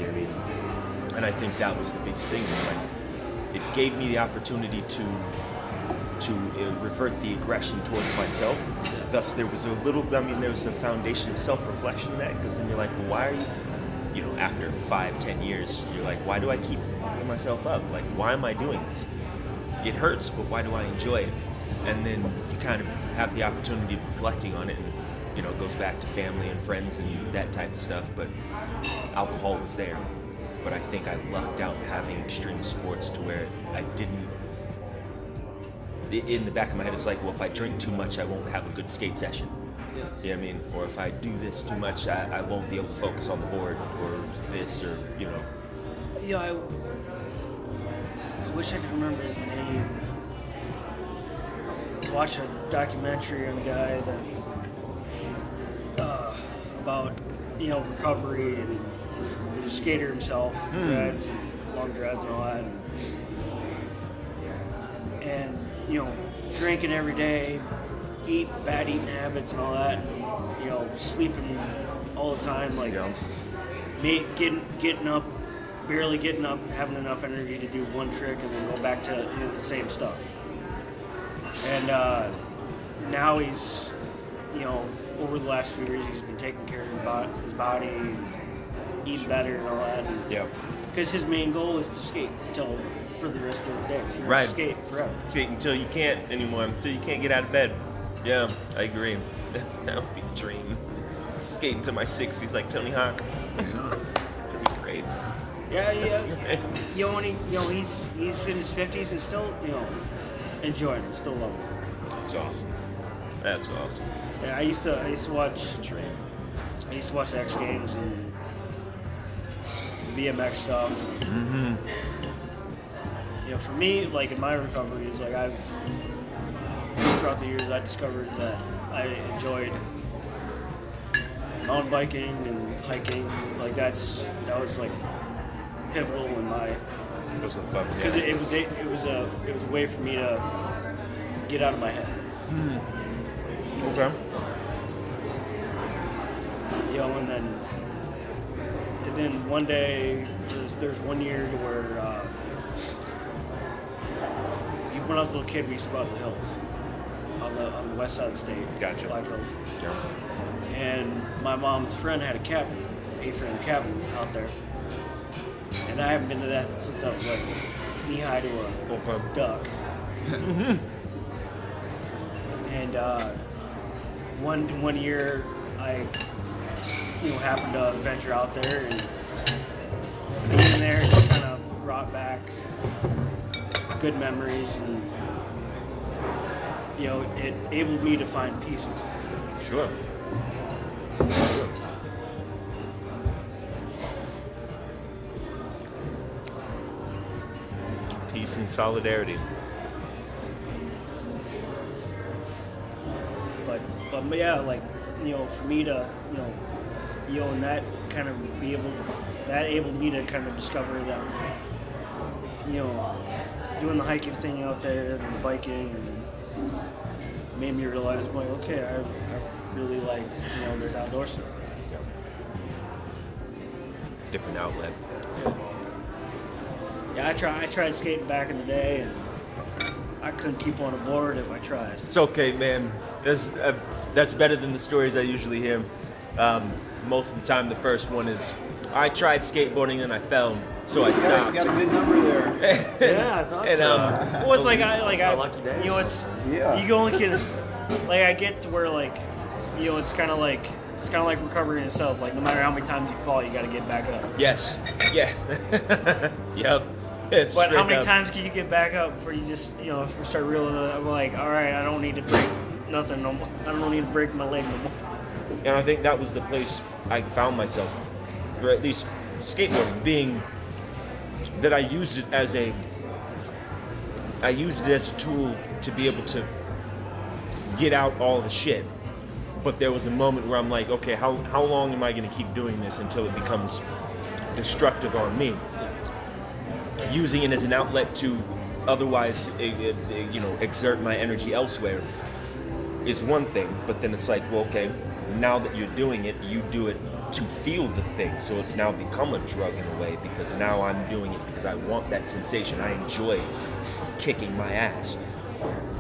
You 0.02 0.08
know 0.08 0.14
what 0.14 0.14
I 0.14 1.12
mean? 1.12 1.16
And 1.18 1.26
I 1.26 1.32
think 1.32 1.56
that 1.60 1.78
was 1.78 1.92
the 1.92 2.00
biggest 2.00 2.32
thing. 2.32 2.44
It's 2.52 2.66
like 2.66 2.78
it 3.54 3.62
gave 3.76 3.96
me 3.98 4.08
the 4.08 4.18
opportunity 4.18 4.82
to 4.82 5.04
to 6.24 6.34
uh, 6.34 6.72
revert 6.82 7.20
the 7.22 7.34
aggression 7.34 7.82
towards 7.84 8.16
myself. 8.16 8.58
Thus, 9.12 9.34
there 9.34 9.46
was 9.46 9.66
a 9.66 9.74
little. 9.86 10.04
I 10.16 10.22
mean, 10.22 10.40
there 10.40 10.50
was 10.50 10.66
a 10.66 10.72
foundation 10.72 11.32
of 11.32 11.38
self-reflection 11.38 12.14
in 12.14 12.20
that. 12.20 12.36
Because 12.38 12.58
then 12.58 12.68
you're 12.70 12.78
like, 12.78 12.90
well, 13.00 13.08
why 13.10 13.28
are 13.28 13.34
you? 13.34 13.46
You 14.16 14.22
know, 14.22 14.36
after 14.38 14.72
five, 14.72 15.18
ten 15.20 15.42
years, 15.42 15.88
you're 15.94 16.04
like, 16.04 16.24
why 16.26 16.40
do 16.40 16.52
I 16.52 16.58
keep 16.58 16.80
fucking 17.02 17.28
myself 17.28 17.66
up? 17.66 17.82
Like, 17.92 18.06
why 18.16 18.34
am 18.34 18.46
I 18.46 18.54
doing 18.54 18.84
this? 18.90 19.06
It 19.84 19.96
hurts, 19.96 20.30
but 20.30 20.46
why 20.50 20.62
do 20.62 20.76
I 20.76 20.84
enjoy 20.84 21.22
it? 21.22 21.34
And 21.86 22.06
then 22.06 22.22
you 22.52 22.58
kind 22.60 22.80
of 22.80 22.88
have 23.16 23.34
the 23.36 23.44
opportunity 23.44 23.96
of 23.96 24.08
reflecting 24.08 24.56
on 24.56 24.70
it, 24.70 24.78
and 24.78 24.94
you 25.36 25.42
know, 25.42 25.50
it 25.50 25.60
goes 25.60 25.76
back 25.76 26.00
to 26.00 26.08
family 26.08 26.48
and 26.48 26.62
friends 26.62 27.00
and 27.00 27.34
that 27.34 27.52
type 27.52 27.74
of 27.74 27.80
stuff. 27.80 28.12
But 28.16 28.28
alcohol 29.16 29.58
was 29.58 29.76
there. 29.76 29.98
But 30.64 30.74
I 30.74 30.80
think 30.80 31.08
I 31.08 31.16
lucked 31.32 31.60
out 31.60 31.76
having 31.90 32.18
extreme 32.22 32.64
sports 32.64 33.10
to 33.10 33.22
where 33.22 33.48
I 33.74 33.82
didn't 33.96 34.30
in 36.20 36.46
the 36.46 36.52
back 36.52 36.72
of 36.72 36.78
my 36.78 36.84
head, 36.84 36.94
it's 36.94 37.06
like, 37.06 37.22
well, 37.24 37.32
if 37.32 37.42
I 37.42 37.50
drink 37.50 37.80
too 37.80 37.92
much, 37.92 38.20
I 38.20 38.24
won't 38.24 38.48
have 38.50 38.66
a 38.66 38.70
good 38.76 38.90
skate 38.90 39.18
session. 39.18 39.50
Yeah. 39.96 40.04
You 40.04 40.04
know 40.04 40.08
what 40.08 40.30
I 40.30 40.36
mean? 40.36 40.60
Or 40.76 40.86
if 40.86 40.98
I 40.98 41.12
do 41.12 41.38
this 41.38 41.62
too 41.64 41.76
much, 41.76 42.08
I, 42.08 42.40
I 42.40 42.42
won't 42.42 42.70
be 42.70 42.78
able 42.78 42.88
to 42.88 42.94
focus 42.96 43.30
on 43.30 43.40
the 43.40 43.46
board 43.48 43.78
or 44.02 44.24
this 44.52 44.84
or, 44.84 44.98
you 45.20 45.28
know. 45.28 45.44
Yeah, 46.24 46.40
I, 46.40 46.50
I 46.50 46.54
wish 48.56 48.72
I 48.72 48.78
could 48.78 48.92
remember 48.92 49.22
his 49.24 49.38
name. 49.38 49.90
Watch 52.14 52.38
a 52.38 52.48
documentary 52.70 53.48
on 53.48 53.58
a 53.58 53.62
guy 53.62 54.00
that 54.02 54.20
uh, 56.00 56.36
about 56.80 57.14
you 57.60 57.68
know 57.68 57.82
recovery 57.82 58.60
and 58.60 58.80
he 59.64 59.70
skater 59.70 60.10
himself, 60.10 60.54
dreads, 60.72 61.26
and 61.26 61.76
long 61.76 61.92
dreads 61.92 62.24
and 62.24 62.34
all 62.34 62.44
that, 62.44 62.64
and, 62.64 62.82
and 65.24 65.58
you 65.94 66.04
know 66.04 66.12
drinking 66.58 66.92
every 66.92 67.14
day, 67.14 67.62
eat 68.28 68.48
bad 68.66 68.90
eating 68.90 69.08
habits 69.08 69.52
and 69.52 69.60
all 69.62 69.74
that, 69.74 70.00
and, 70.00 70.64
you 70.64 70.70
know 70.70 70.90
sleeping 70.96 71.60
all 72.16 72.36
the 72.36 72.44
time, 72.44 72.76
like 72.76 72.94
Yeah. 72.94 73.14
me 74.02 74.26
getting 74.36 74.66
getting 74.80 75.08
up, 75.08 75.24
barely 75.88 76.18
getting 76.18 76.46
up, 76.46 76.60
having 76.70 76.98
enough 76.98 77.24
energy 77.24 77.60
to 77.60 77.68
do 77.68 77.84
one 77.86 78.12
trick 78.18 78.40
and 78.42 78.50
then 78.52 78.72
go 78.72 78.78
back 78.82 79.04
to 79.04 79.12
you 79.12 79.40
know, 79.40 79.52
the 79.52 79.60
same 79.60 79.88
stuff. 79.88 80.16
And 81.68 81.90
uh, 81.92 82.32
now 83.12 83.38
he's, 83.38 83.90
you 84.56 84.62
know, 84.62 84.88
over 85.20 85.38
the 85.38 85.48
last 85.48 85.74
few 85.74 85.86
years, 85.86 86.06
he's 86.08 86.22
been 86.22 86.38
taking 86.38 86.66
care 86.66 86.82
of 86.82 87.34
his 87.36 87.44
his 87.44 87.54
body, 87.54 88.16
eating 89.06 89.28
better 89.28 89.58
and 89.58 89.68
all 89.68 89.78
that. 89.78 90.06
Yeah. 90.30 90.48
Because 90.90 91.12
his 91.12 91.26
main 91.28 91.52
goal 91.52 91.78
is 91.78 91.88
to 91.90 92.02
skate 92.02 92.30
until 92.48 92.80
for 93.24 93.30
the 93.30 93.40
rest 93.40 93.68
of 93.70 93.76
his 93.78 93.86
days. 93.86 94.16
He 94.16 94.20
wants 94.20 94.28
Right. 94.28 94.50
skate 94.50 94.88
forever. 94.88 95.10
Skate 95.30 95.48
until 95.48 95.74
you 95.74 95.86
can't 95.86 96.20
anymore, 96.30 96.66
until 96.66 96.92
you 96.92 97.00
can't 97.00 97.22
get 97.22 97.32
out 97.32 97.46
of 97.46 97.52
bed. 97.54 97.72
Yeah, 98.26 98.50
I 98.76 98.84
agree. 98.84 99.18
that 99.86 99.96
would 99.96 100.16
be 100.16 100.22
a 100.22 100.36
dream. 100.36 100.78
Skate 101.40 101.76
until 101.76 101.94
my 101.94 102.04
60s 102.04 102.54
like 102.54 102.70
Tony 102.70 102.92
Hawk. 102.92 103.22
That'd 103.56 104.60
be 104.60 104.82
great. 104.82 105.06
Yeah, 105.72 105.92
yeah. 105.94 106.60
you 106.96 107.06
know, 107.08 107.14
when 107.14 107.24
he, 107.24 107.32
you 107.48 107.54
know, 107.54 107.68
he's 107.70 108.06
he's 108.18 108.46
in 108.48 108.58
his 108.58 108.70
fifties 108.72 109.12
and 109.12 109.20
still, 109.20 109.58
you 109.66 109.72
know, 109.72 109.86
enjoying 110.62 111.04
it, 111.04 111.16
still 111.16 111.34
loving 111.34 111.60
it. 111.60 112.10
That's 112.10 112.36
awesome. 112.36 112.74
That's 113.42 113.70
awesome. 113.70 114.06
Yeah, 114.44 114.58
I 114.58 114.62
used 114.62 114.84
to 114.84 114.98
I 115.00 115.08
used 115.08 115.26
to 115.26 115.34
watch 115.34 115.82
Dream. 115.82 116.04
I 116.90 116.94
used 116.96 117.10
to 117.10 117.16
watch 117.16 117.34
X 117.34 117.56
Games 117.56 117.96
and 117.96 118.34
BMX 120.16 120.54
stuff. 120.56 120.92
Mm-hmm. 121.22 121.76
Know, 123.54 123.60
for 123.60 123.74
me, 123.74 124.08
like 124.08 124.32
in 124.32 124.42
my 124.42 124.54
recovery, 124.54 125.06
is 125.06 125.20
like 125.20 125.36
I've 125.36 125.54
throughout 127.20 127.40
the 127.40 127.46
years 127.46 127.70
I 127.70 127.80
discovered 127.82 128.28
that 128.38 128.58
I 128.92 129.04
enjoyed 129.36 129.72
mountain 131.68 131.92
biking 131.92 132.36
and 132.48 132.76
hiking. 132.86 133.30
Like 133.60 133.76
that's 133.76 134.24
that 134.48 134.60
was 134.60 134.80
like 134.80 134.90
pivotal 135.94 136.26
in 136.26 136.46
my 136.46 136.76
Those 137.42 137.58
are 137.58 137.62
the 137.62 137.68
fun. 137.68 137.88
because 137.96 138.16
Yeah. 138.16 138.24
it, 138.24 138.30
it 138.30 138.40
was 138.40 138.54
a, 138.54 138.62
it 138.82 138.88
was 138.88 139.06
a 139.06 139.30
it 139.48 139.54
was 139.54 139.62
a 139.62 139.68
way 139.68 139.86
for 139.86 140.02
me 140.02 140.14
to 140.14 140.98
get 141.48 141.62
out 141.62 141.76
of 141.76 141.80
my 141.80 141.92
head. 141.92 142.08
okay. 143.84 144.12
you 146.92 146.98
know, 146.98 147.18
and 147.20 147.30
then 147.30 147.60
and 149.06 149.16
then 149.16 149.48
one 149.48 149.66
day 149.66 150.26
there's, 150.48 150.74
there's 150.76 151.00
one 151.02 151.22
year 151.22 151.46
where 151.62 152.00
uh, 152.00 152.13
when 155.08 155.18
I 155.18 155.22
was 155.22 155.32
a 155.32 155.38
little 155.38 155.50
kid, 155.50 155.66
we 155.68 155.74
used 155.74 155.86
to 155.86 155.92
go 155.92 156.00
out 156.00 156.08
to 156.08 156.14
the 156.14 156.20
hills 156.20 156.54
on 157.42 157.56
the 157.56 157.72
on 157.72 157.90
the 157.94 158.00
west 158.00 158.16
side 158.18 158.26
of 158.28 158.32
the 158.34 158.38
state, 158.38 158.80
Gotcha. 158.80 159.08
Black 159.08 159.26
Hills, 159.26 159.54
Yeah. 159.82 159.94
and 160.76 161.22
my 161.44 161.56
mom's 161.56 161.96
friend 161.96 162.22
had 162.22 162.36
a 162.36 162.40
cabin, 162.40 162.86
a 163.22 163.32
friend 163.32 163.60
cabin 163.62 164.00
out 164.18 164.32
there, 164.34 164.48
and 165.90 166.02
I 166.02 166.12
haven't 166.12 166.30
been 166.30 166.42
to 166.42 166.48
that 166.48 166.82
since 166.82 167.04
I 167.04 167.10
was 167.14 167.26
like 167.26 167.40
knee 168.08 168.20
high 168.20 168.42
to 168.42 168.48
a 168.48 168.68
Okay. 168.94 169.22
duck. 169.34 169.68
and 172.70 172.96
uh, 172.96 173.30
one 174.42 174.82
one 174.82 174.96
year, 174.96 175.44
I 175.80 176.06
you 177.24 177.30
know 177.32 177.38
happened 177.40 177.74
to 177.74 177.92
venture 178.00 178.34
out 178.34 178.54
there 178.56 178.86
and 178.86 179.04
being 180.50 180.80
there 180.80 181.02
just 181.02 181.30
kind 181.30 181.44
of 181.46 181.60
brought 181.84 182.12
back 182.12 182.40
good 184.04 184.20
memories 184.20 184.76
and 184.76 185.02
you 187.00 187.08
know 187.08 187.22
it 187.38 187.54
enabled 187.72 188.04
me 188.04 188.18
to 188.18 188.26
find 188.26 188.62
peace 188.66 188.86
and 188.86 188.98
sense. 188.98 189.26
Sure. 189.66 189.88
Peace 198.34 198.58
and 198.58 198.70
solidarity. 198.70 199.38
but 203.66 204.30
but 204.30 204.38
yeah, 204.38 204.60
like 204.60 204.82
you 205.24 205.32
know, 205.32 205.48
for 205.48 205.64
me 205.64 205.86
to 205.86 206.10
you 206.30 206.38
know, 206.38 206.54
you 207.30 207.40
know, 207.40 207.50
and 207.52 207.64
that 207.64 207.84
kind 208.10 208.28
of 208.28 208.60
be 208.60 208.74
able, 208.74 208.92
that 209.48 209.66
enabled 209.66 209.98
me 209.98 210.10
to 210.10 210.26
kind 210.26 210.46
of 210.46 210.54
discover 210.58 211.02
that, 211.06 211.24
you 212.68 212.84
know, 212.84 213.16
doing 213.84 213.98
the 213.98 214.04
hiking 214.04 214.34
thing 214.36 214.64
out 214.64 214.82
there 214.82 215.16
and 215.16 215.36
the 215.36 215.40
biking 215.40 215.90
and 215.90 217.60
made 217.60 217.76
me 217.76 217.86
realize, 217.86 218.30
like, 218.30 218.48
okay, 218.48 218.82
I, 218.82 218.96
I 219.36 219.40
really 219.76 220.00
like 220.00 220.24
you 220.60 220.66
know 220.68 220.80
this 220.80 220.96
outdoor 220.96 221.28
stuff. 221.28 221.46
Different 224.32 224.58
outlet. 224.58 224.94
Yeah, 227.16 227.28
I 227.28 227.34
try 227.34 227.62
I 227.62 227.68
tried 227.68 227.94
skating 227.94 228.26
back 228.26 228.50
in 228.50 228.58
the 228.58 228.64
day 228.64 229.02
and 229.02 229.94
I 230.24 230.32
couldn't 230.32 230.58
keep 230.58 230.80
on 230.80 230.94
a 230.94 230.98
board 230.98 231.38
if 231.38 231.52
I 231.52 231.60
tried. 231.60 231.94
It's 232.00 232.18
okay, 232.18 232.54
man. 232.54 232.92
That's, 233.24 233.52
uh, 233.52 233.78
that's 234.16 234.34
better 234.34 234.56
than 234.56 234.72
the 234.72 234.80
stories 234.80 235.18
I 235.18 235.22
usually 235.22 235.60
hear. 235.60 235.84
Um, 236.38 236.72
most 237.08 237.34
of 237.34 237.42
the 237.42 237.46
time, 237.46 237.70
the 237.70 237.76
first 237.76 238.10
one 238.10 238.28
is 238.28 238.54
I 238.94 239.10
tried 239.10 239.42
skateboarding 239.42 240.04
and 240.04 240.14
I 240.14 240.20
fell, 240.20 240.58
so 240.86 241.04
I 241.04 241.08
You 241.08 241.14
got, 241.14 241.22
stopped. 241.22 241.54
you 241.56 241.64
got 241.64 241.68
a 241.68 241.80
good 241.80 241.92
number 241.92 242.22
there. 242.22 242.54
Yeah, 243.02 243.40
I 243.40 243.44
thought 243.44 243.68
and, 243.68 243.78
so. 243.78 243.98
um, 243.98 244.14
Well, 244.44 244.54
it's 244.54 244.66
like 244.66 244.80
I 244.82 245.02
like 245.02 245.20
I, 245.20 245.34
lucky 245.34 245.62
days. 245.62 245.84
you 245.84 245.92
know, 245.92 245.98
it's 245.98 246.26
Yeah. 246.50 246.76
you 246.84 246.94
only 246.94 247.18
can 247.18 247.40
like 248.08 248.22
I 248.22 248.34
get 248.34 248.62
to 248.62 248.70
where 248.70 248.90
like 248.90 249.16
you 249.80 249.86
know 249.92 249.98
it's 249.98 250.14
kind 250.14 250.32
of 250.32 250.40
like 250.40 250.66
it's 250.98 251.10
kind 251.10 251.20
of 251.20 251.26
like 251.26 251.42
recovery 251.42 251.80
in 251.82 251.88
itself. 251.88 252.22
Like 252.22 252.34
no 252.36 252.42
matter 252.42 252.62
how 252.62 252.72
many 252.72 252.86
times 252.86 253.10
you 253.10 253.18
fall, 253.26 253.44
you 253.44 253.52
got 253.52 253.64
to 253.64 253.68
get 253.68 253.88
back 253.90 254.08
up. 254.10 254.24
yes. 254.38 254.78
Yeah. 255.14 255.32
yep. 256.56 256.84
It's 257.32 257.56
But 257.56 257.72
how 257.72 257.84
many 257.84 257.96
up. 257.96 258.06
times 258.06 258.30
can 258.30 258.44
you 258.46 258.52
get 258.52 258.70
back 258.70 258.94
up 258.94 259.16
before 259.16 259.34
you 259.34 259.46
just 259.48 259.78
you 259.80 259.88
know 259.88 260.08
start 260.24 260.46
realizing 260.46 260.96
I'm 260.98 261.08
like, 261.08 261.36
all 261.38 261.50
right, 261.50 261.74
I 261.74 261.84
don't 261.84 262.02
need 262.02 262.16
to 262.18 262.22
break 262.22 262.48
nothing 262.90 263.24
no 263.24 263.34
more. 263.34 263.50
I 263.66 263.72
don't 263.72 263.90
need 263.92 264.02
to 264.06 264.12
break 264.12 264.34
my 264.36 264.46
leg 264.48 264.64
no 264.66 264.78
more. 264.78 264.92
And 265.66 265.76
I 265.76 265.82
think 265.82 266.04
that 266.04 266.18
was 266.20 266.34
the 266.34 266.42
place 266.42 266.80
I 267.10 267.22
found 267.22 267.58
myself, 267.58 267.90
or 268.64 268.70
at 268.70 268.82
least 268.82 269.06
skateboarding, 269.42 270.04
being 270.04 270.44
that 271.62 271.74
I 271.74 271.80
used 271.80 272.18
it 272.18 272.26
as 272.32 272.56
a, 272.56 272.74
I 274.42 274.50
used 274.50 274.82
it 274.88 274.92
as 274.92 275.12
a 275.12 275.16
tool 275.16 275.56
to 275.82 275.92
be 275.92 276.08
able 276.08 276.24
to 276.26 276.46
get 277.78 277.94
out 277.94 278.20
all 278.20 278.42
the 278.42 278.50
shit. 278.50 278.86
But 279.64 279.80
there 279.80 279.92
was 279.92 280.06
a 280.06 280.12
moment 280.12 280.48
where 280.48 280.60
I'm 280.60 280.70
like, 280.70 280.90
okay, 280.90 281.16
how, 281.16 281.36
how 281.36 281.64
long 281.64 281.94
am 281.94 282.04
I 282.04 282.12
going 282.12 282.30
to 282.30 282.36
keep 282.36 282.54
doing 282.54 282.82
this 282.82 283.00
until 283.00 283.26
it 283.26 283.34
becomes 283.36 283.82
destructive 284.56 285.16
on 285.16 285.38
me? 285.38 285.56
Using 287.12 287.44
it 287.44 287.54
as 287.54 287.64
an 287.64 287.72
outlet 287.72 288.14
to 288.16 288.42
otherwise, 288.88 289.50
eh, 289.60 289.74
eh, 289.80 289.94
eh, 290.12 290.30
you 290.32 290.42
know, 290.42 290.54
exert 290.60 291.02
my 291.02 291.16
energy 291.16 291.54
elsewhere 291.54 292.02
is 293.06 293.24
one 293.24 293.46
thing, 293.48 293.74
but 293.88 294.02
then 294.02 294.14
it's 294.14 294.28
like, 294.28 294.44
well, 294.52 294.62
okay, 294.62 294.92
now 295.36 295.60
that 295.60 295.76
you're 295.76 295.94
doing 295.96 296.26
it, 296.26 296.36
you 296.44 296.62
do 296.64 296.88
it 296.88 296.98
to 297.34 297.44
feel 297.44 297.88
the 297.88 298.02
thing. 298.16 298.40
So 298.40 298.56
it's 298.60 298.76
now 298.76 298.92
become 298.92 299.34
a 299.34 299.40
drug 299.40 299.74
in 299.76 299.86
a 299.86 299.98
way 300.00 300.18
because 300.22 300.54
now 300.56 300.82
I'm 300.82 301.08
doing 301.10 301.34
it 301.34 301.46
because 301.48 301.66
I 301.66 301.76
want 301.76 302.10
that 302.10 302.30
sensation. 302.30 302.80
I 302.80 302.92
enjoy 303.04 303.42
kicking 304.20 304.56
my 304.56 304.72
ass. 304.72 305.18